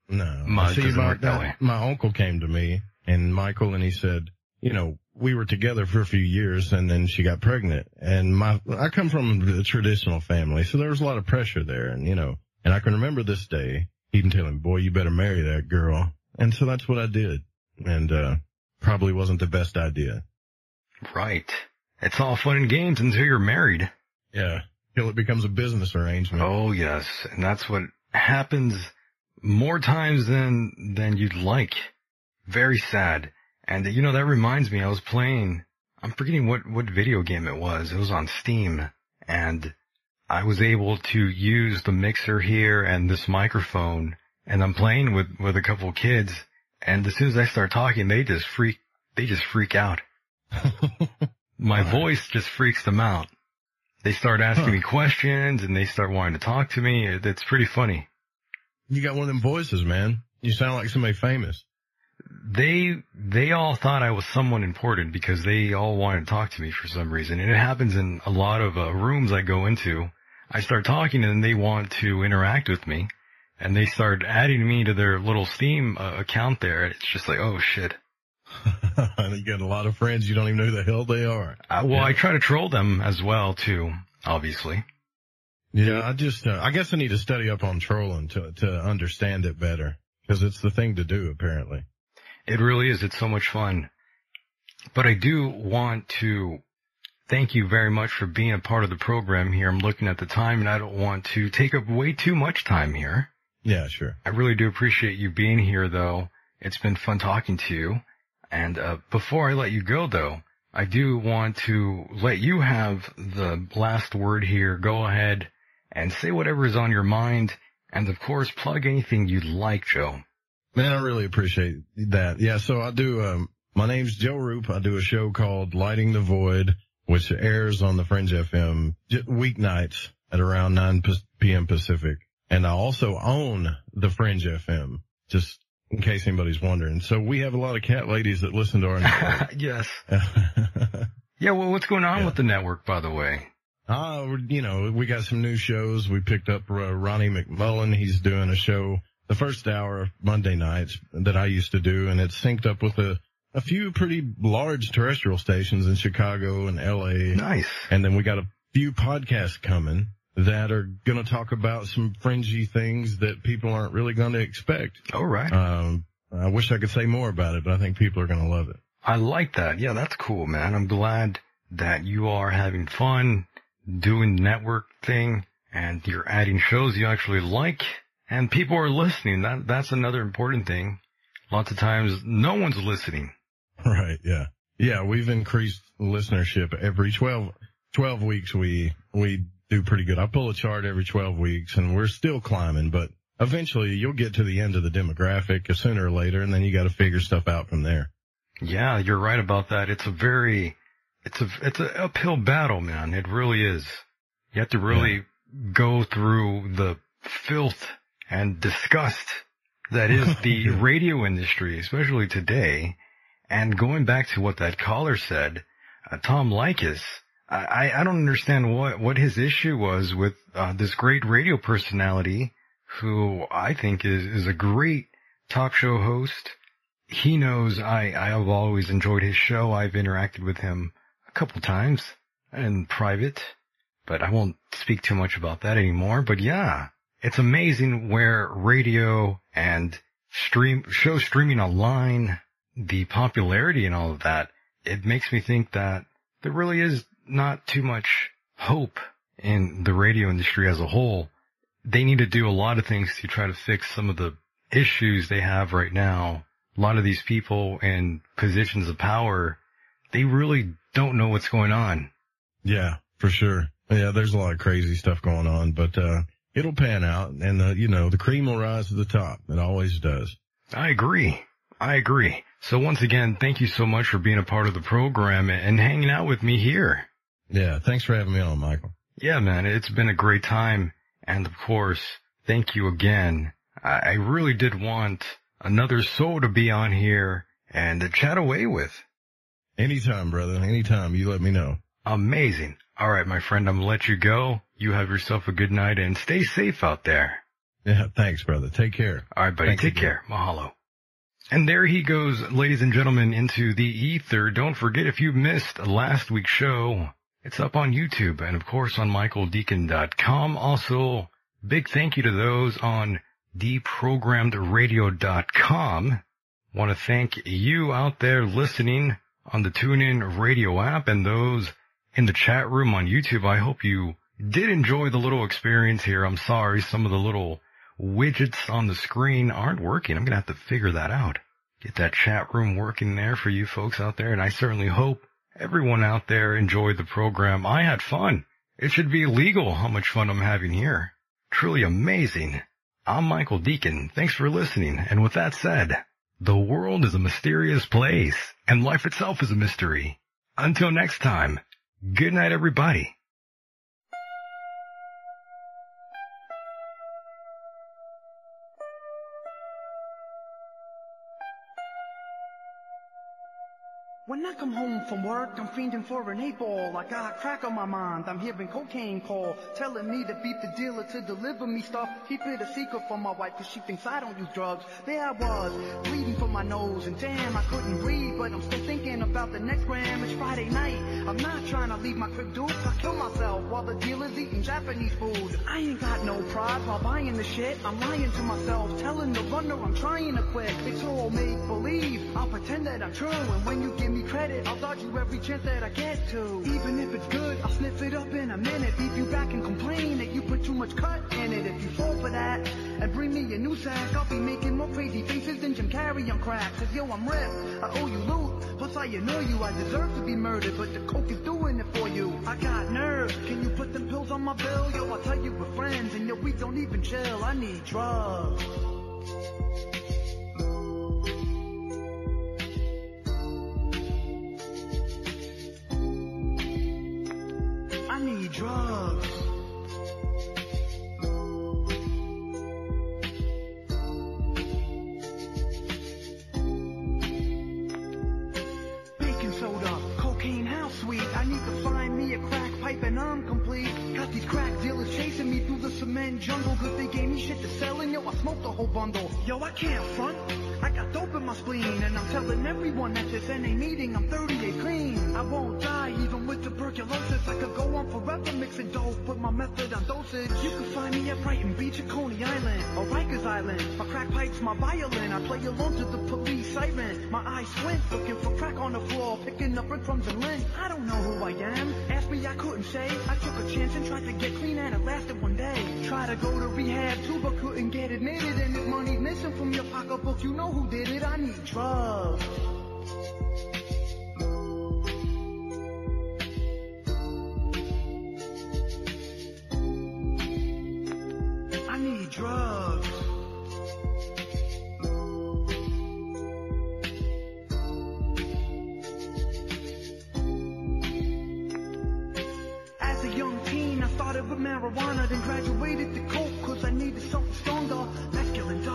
[0.09, 0.45] No.
[0.47, 4.31] My- See, my, that my uncle came to me and Michael and he said,
[4.61, 8.37] you know, we were together for a few years and then she got pregnant and
[8.37, 11.87] my, I come from a traditional family, so there was a lot of pressure there
[11.89, 15.43] and you know, and I can remember this day, even telling, boy, you better marry
[15.43, 16.13] that girl.
[16.39, 17.41] And so that's what I did.
[17.85, 18.37] And, uh,
[18.81, 20.25] probably wasn't the best idea.
[21.15, 21.51] Right.
[22.01, 23.91] It's all fun and games until you're married.
[24.33, 24.63] Yeah.
[24.95, 26.43] Till it becomes a business arrangement.
[26.43, 28.75] Oh yes, and that's what happens
[29.43, 31.75] more times than than you'd like.
[32.47, 33.33] Very sad.
[33.65, 35.65] And you know that reminds me, I was playing.
[36.03, 37.93] I'm forgetting what what video game it was.
[37.93, 38.89] It was on Steam,
[39.27, 39.75] and
[40.29, 45.27] I was able to use the mixer here and this microphone, and I'm playing with
[45.39, 46.33] with a couple kids.
[46.83, 48.79] And as soon as I start talking, they just freak.
[49.15, 50.01] They just freak out.
[51.59, 53.29] My voice just freaks them out.
[54.05, 54.71] They start asking Huh.
[54.73, 57.07] me questions and they start wanting to talk to me.
[57.07, 58.09] It- It's pretty funny.
[58.89, 60.23] You got one of them voices, man.
[60.43, 61.65] You sound like somebody famous.
[62.49, 66.63] They, they all thought I was someone important because they all wanted to talk to
[66.63, 67.41] me for some reason.
[67.41, 70.11] And it happens in a lot of uh, rooms I go into.
[70.51, 73.09] I start talking and they want to interact with me
[73.59, 76.87] and they start adding me to their little Steam uh, account there.
[76.87, 77.95] It's just like, oh shit.
[78.99, 80.29] you got a lot of friends.
[80.29, 81.57] You don't even know who the hell they are.
[81.69, 83.93] Uh, well, I try to troll them as well too,
[84.25, 84.85] obviously.
[85.73, 88.81] Yeah, I just, uh, I guess I need to study up on trolling to, to
[88.81, 89.97] understand it better.
[90.29, 91.85] Cause it's the thing to do, apparently.
[92.47, 93.03] It really is.
[93.03, 93.91] It's so much fun.
[94.95, 96.59] But I do want to
[97.29, 99.69] thank you very much for being a part of the program here.
[99.69, 102.65] I'm looking at the time and I don't want to take up way too much
[102.65, 103.29] time here.
[103.63, 104.17] Yeah, sure.
[104.25, 106.29] I really do appreciate you being here though.
[106.61, 108.01] It's been fun talking to you.
[108.51, 110.41] And, uh, before I let you go though,
[110.73, 114.77] I do want to let you have the last word here.
[114.77, 115.49] Go ahead
[115.91, 117.53] and say whatever is on your mind.
[117.93, 120.21] And of course, plug anything you'd like, Joe.
[120.75, 122.39] Man, I really appreciate that.
[122.41, 124.69] Yeah, so I do, um, my name's Joe Rupe.
[124.69, 130.09] I do a show called Lighting the Void, which airs on the Fringe FM weeknights
[130.31, 131.03] at around 9
[131.41, 131.67] p.m.
[131.67, 132.19] Pacific.
[132.51, 135.59] And I also own the Fringe FM, just
[135.91, 137.01] in case anybody's wondering.
[137.01, 139.55] So we have a lot of cat ladies that listen to our network.
[139.57, 139.89] yes.
[141.39, 143.47] Yeah, well, what's going on with the network, by the way?
[143.87, 146.09] Uh, you know, we got some new shows.
[146.09, 147.95] We picked up uh, Ronnie McMullen.
[147.95, 152.09] He's doing a show the first hour of Monday nights that I used to do,
[152.09, 153.19] and it's synced up with a,
[153.57, 157.35] a few pretty large terrestrial stations in Chicago and LA.
[157.35, 157.67] Nice.
[157.91, 162.15] And then we got a few podcasts coming that are going to talk about some
[162.21, 164.99] fringy things that people aren't really going to expect.
[165.15, 165.51] All right.
[165.51, 168.43] Um, I wish I could say more about it, but I think people are going
[168.43, 168.77] to love it.
[169.03, 169.79] I like that.
[169.79, 170.75] Yeah, that's cool, man.
[170.75, 171.39] I'm glad
[171.71, 173.47] that you are having fun
[173.89, 177.85] doing the network thing and you're adding shows you actually like
[178.29, 179.43] and people are listening.
[179.43, 180.99] That, that's another important thing.
[181.51, 183.33] Lots of times no one's listening.
[183.85, 184.19] Right.
[184.25, 184.47] Yeah.
[184.79, 185.05] Yeah.
[185.05, 187.53] We've increased listenership every 12,
[187.93, 188.55] 12 weeks.
[188.55, 190.19] We, we do pretty good.
[190.19, 194.35] I pull a chart every 12 weeks and we're still climbing, but eventually you'll get
[194.35, 197.21] to the end of the demographic sooner or later and then you got to figure
[197.21, 198.11] stuff out from there.
[198.61, 199.91] Yeah, you're right about that.
[199.91, 200.77] It's a very,
[201.25, 203.15] it's a, it's an uphill battle, man.
[203.15, 203.87] It really is.
[204.53, 205.25] You have to really
[205.73, 207.87] go through the filth
[208.31, 209.29] and disgust
[209.91, 212.97] that is the radio industry, especially today.
[213.49, 215.65] And going back to what that caller said,
[216.11, 217.03] uh, Tom Likus,
[217.49, 222.53] I, I don't understand what, what his issue was with, uh, this great radio personality
[223.01, 225.07] who I think is, is a great
[225.49, 226.51] talk show host.
[227.07, 229.73] He knows I, I have always enjoyed his show.
[229.73, 230.93] I've interacted with him
[231.29, 232.03] a couple times
[232.53, 233.41] in private,
[234.07, 236.23] but I won't speak too much about that anymore.
[236.23, 236.89] But yeah,
[237.23, 239.97] it's amazing where radio and
[240.31, 242.41] stream, show streaming online,
[242.77, 244.51] the popularity and all of that,
[244.85, 246.05] it makes me think that
[246.43, 249.01] there really is not too much hope
[249.39, 251.29] in the radio industry as a whole.
[251.85, 254.37] They need to do a lot of things to try to fix some of the
[254.73, 256.45] issues they have right now.
[256.77, 259.59] A lot of these people in positions of power
[260.13, 262.11] they really don't know what's going on.
[262.65, 263.69] Yeah, for sure.
[263.91, 266.23] Yeah, there's a lot of crazy stuff going on, but, uh,
[266.55, 269.41] it'll pan out and, uh, you know, the cream will rise to the top.
[269.49, 270.35] It always does.
[270.73, 271.45] I agree.
[271.81, 272.45] I agree.
[272.61, 275.79] So once again, thank you so much for being a part of the program and
[275.79, 277.07] hanging out with me here.
[277.49, 278.93] Yeah, thanks for having me on, Michael.
[279.21, 280.93] Yeah, man, it's been a great time.
[281.23, 282.01] And of course,
[282.47, 283.53] thank you again.
[283.83, 285.25] I really did want
[285.61, 288.93] another soul to be on here and to chat away with.
[289.79, 290.55] Anytime, brother.
[290.55, 291.15] Anytime.
[291.15, 291.77] You let me know.
[292.05, 292.77] Amazing.
[292.99, 294.63] All right, my friend, I'm gonna let you go.
[294.77, 297.45] You have yourself a good night and stay safe out there.
[297.85, 298.71] Yeah, thanks, brother.
[298.71, 299.25] Take care.
[299.37, 299.71] All right, buddy.
[299.71, 300.03] Thanks Take again.
[300.03, 300.25] care.
[300.29, 300.73] Mahalo.
[301.51, 304.51] And there he goes, ladies and gentlemen, into the ether.
[304.51, 307.11] Don't forget if you missed last week's show,
[307.45, 310.57] it's up on YouTube and of course on michaeldecon.com.
[310.57, 311.31] Also,
[311.65, 313.21] big thank you to those on
[313.57, 316.21] deprogrammedradio.com.
[316.75, 319.17] Want to thank you out there listening
[319.53, 321.71] on the TuneIn radio app and those
[322.17, 323.47] in the chat room on YouTube.
[323.47, 324.17] I hope you
[324.51, 326.25] did enjoy the little experience here.
[326.25, 327.61] I'm sorry some of the little
[328.01, 330.17] widgets on the screen aren't working.
[330.17, 331.39] I'm going to have to figure that out.
[331.81, 334.33] Get that chat room working there for you folks out there.
[334.33, 335.27] And I certainly hope
[335.59, 337.67] everyone out there enjoyed the program.
[337.67, 338.45] I had fun.
[338.79, 341.13] It should be illegal how much fun I'm having here.
[341.51, 342.61] Truly amazing.
[343.07, 344.11] I'm Michael Deacon.
[344.15, 344.99] Thanks for listening.
[344.99, 346.05] And with that said,
[346.41, 348.37] the world is a mysterious place
[348.69, 350.21] and life itself is a mystery.
[350.59, 351.61] Until next time,
[352.15, 353.16] good night everybody.
[364.59, 366.97] Come home from work, I'm fiending for an eight ball.
[366.97, 368.25] I got crack on my mind.
[368.27, 372.09] I'm hearing cocaine call, telling me to beat the dealer to deliver me stuff.
[372.29, 374.85] Keep it a secret from my wife, cause she thinks I don't use drugs.
[375.05, 375.73] There I was,
[376.05, 379.61] bleeding from my nose, and damn, I couldn't breathe, but I'm still thinking about the
[379.61, 380.25] next gram.
[380.25, 380.99] It's Friday night.
[381.27, 382.71] I'm not trying to leave my crib, dude.
[382.71, 385.61] I kill myself while the dealer's eating Japanese food.
[385.69, 387.79] I ain't got no pride while buying the shit.
[387.85, 390.73] I'm lying to myself, telling the runner I'm trying to quit.
[390.87, 392.37] It's all make believe.
[392.37, 395.39] I'll pretend that I'm true, and when you give me credit, I'll dodge you every
[395.41, 396.63] chance that I get to.
[396.67, 398.99] Even if it's good, I'll sniff it up in a minute.
[398.99, 401.67] Leave you back and complain that you put too much cut in it.
[401.67, 402.69] If you fall for that,
[403.01, 406.31] and bring me a new sack, I'll be making more crazy faces than Jim Carrey
[406.31, 406.73] on crack.
[406.77, 408.79] Cause yo, I'm ripped, I owe you loot.
[408.79, 411.87] Plus I know you, I deserve to be murdered, but the coke is doing it
[411.95, 412.39] for you.
[412.47, 414.93] I got nerves, can you put them pills on my bill?
[414.95, 417.45] Yo, I'll tell you we're friends, and yo, we don't even chill.
[417.45, 418.86] I need drugs.
[428.27, 429.29] Need drugs.
[439.19, 441.23] Baking soda, cocaine, how sweet.
[441.37, 443.89] I need to find me a crack pipe and I'm complete.
[444.17, 446.75] Got these crack dealers chasing me through the cement jungle.
[446.81, 449.31] Cause they gave me shit to sell and yo, I smoked the whole bundle.
[449.47, 450.37] Yo, I can't front.
[450.83, 454.29] I got dope in my spleen and I'm telling everyone at this NA meeting I'm
[454.29, 455.37] 30 days clean.
[455.37, 456.36] I won't die even
[456.91, 457.49] tuberculosis.
[457.49, 460.51] I could go on forever mixing dope, put my method on dosage.
[460.63, 463.99] You can find me at Brighton Beach or Coney Island or Rikers Island.
[463.99, 465.33] My crack pipe's my violin.
[465.33, 467.31] I play alone to the police siren.
[467.31, 470.65] My eyes squint, looking for crack on the floor, picking up breadcrumbs and lint.
[470.79, 471.95] I don't know who I am.
[472.11, 473.09] Ask me, I couldn't say.
[473.29, 476.05] I took a chance and tried to get clean and it lasted one day.
[476.07, 478.57] Tried to go to rehab too, but couldn't get admitted.
[478.59, 481.25] And if money's missing from your pocketbook, you know who did it.
[481.25, 482.45] I need drugs.
[492.37, 493.09] Drugs.
[503.01, 507.23] As a young teen, I started with marijuana, then graduated to coke, cause I needed
[507.23, 508.07] something stronger.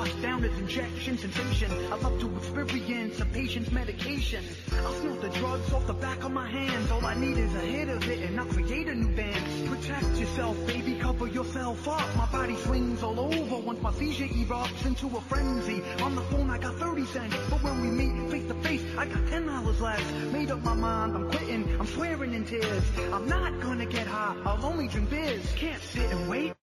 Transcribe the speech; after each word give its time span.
Dust, 0.01 0.17
downers, 0.17 0.57
injection, 0.57 1.15
sensation. 1.15 1.71
I 1.91 1.95
love 1.97 2.19
to 2.21 2.35
experience 2.35 3.19
a 3.19 3.25
patient's 3.25 3.71
medication. 3.71 4.43
I'll 4.83 4.93
snort 4.95 5.21
the 5.21 5.30
drugs 5.30 5.71
off 5.73 5.85
the 5.85 5.93
back 5.93 6.23
of 6.23 6.31
my 6.31 6.47
hands. 6.49 6.89
All 6.89 7.05
I 7.05 7.13
need 7.13 7.38
is 7.38 7.53
a 7.53 7.59
hit 7.59 7.88
of 7.88 8.09
it, 8.09 8.27
and 8.27 8.39
I'll 8.39 8.47
create 8.47 8.88
a 8.88 8.95
new 8.95 9.15
band. 9.15 9.69
Protect 9.69 10.17
yourself, 10.17 10.57
baby, 10.65 10.95
cover 10.95 11.27
yourself 11.27 11.88
up. 11.88 12.15
My 12.15 12.25
body 12.31 12.55
swings 12.55 13.03
all 13.03 13.19
over 13.19 13.57
once 13.57 13.80
my 13.83 13.93
seizure 13.93 14.25
erupts 14.25 14.88
into 14.88 15.05
a 15.15 15.21
frenzy. 15.21 15.83
On 16.01 16.15
the 16.15 16.21
phone, 16.21 16.49
I 16.49 16.57
got 16.57 16.77
30 16.77 17.05
cents, 17.05 17.35
but 17.51 17.61
when 17.61 17.81
we 17.81 17.89
meet 17.91 18.31
face 18.31 18.47
to 18.47 18.55
face, 18.55 18.83
I 18.97 19.05
got 19.05 19.23
$10 19.27 19.81
left. 19.81 20.13
Made 20.33 20.49
up 20.49 20.63
my 20.63 20.73
mind, 20.73 21.15
I'm 21.15 21.30
quitting, 21.30 21.80
I'm 21.80 21.85
swearing 21.85 22.33
in 22.33 22.43
tears. 22.43 22.83
I'm 23.13 23.27
not 23.27 23.61
gonna 23.61 23.85
get 23.85 24.07
high, 24.07 24.35
I'll 24.45 24.65
only 24.65 24.88
drink 24.88 25.11
beers. 25.11 25.45
Can't 25.57 25.83
sit 25.83 26.09
and 26.09 26.27
wait. 26.27 26.53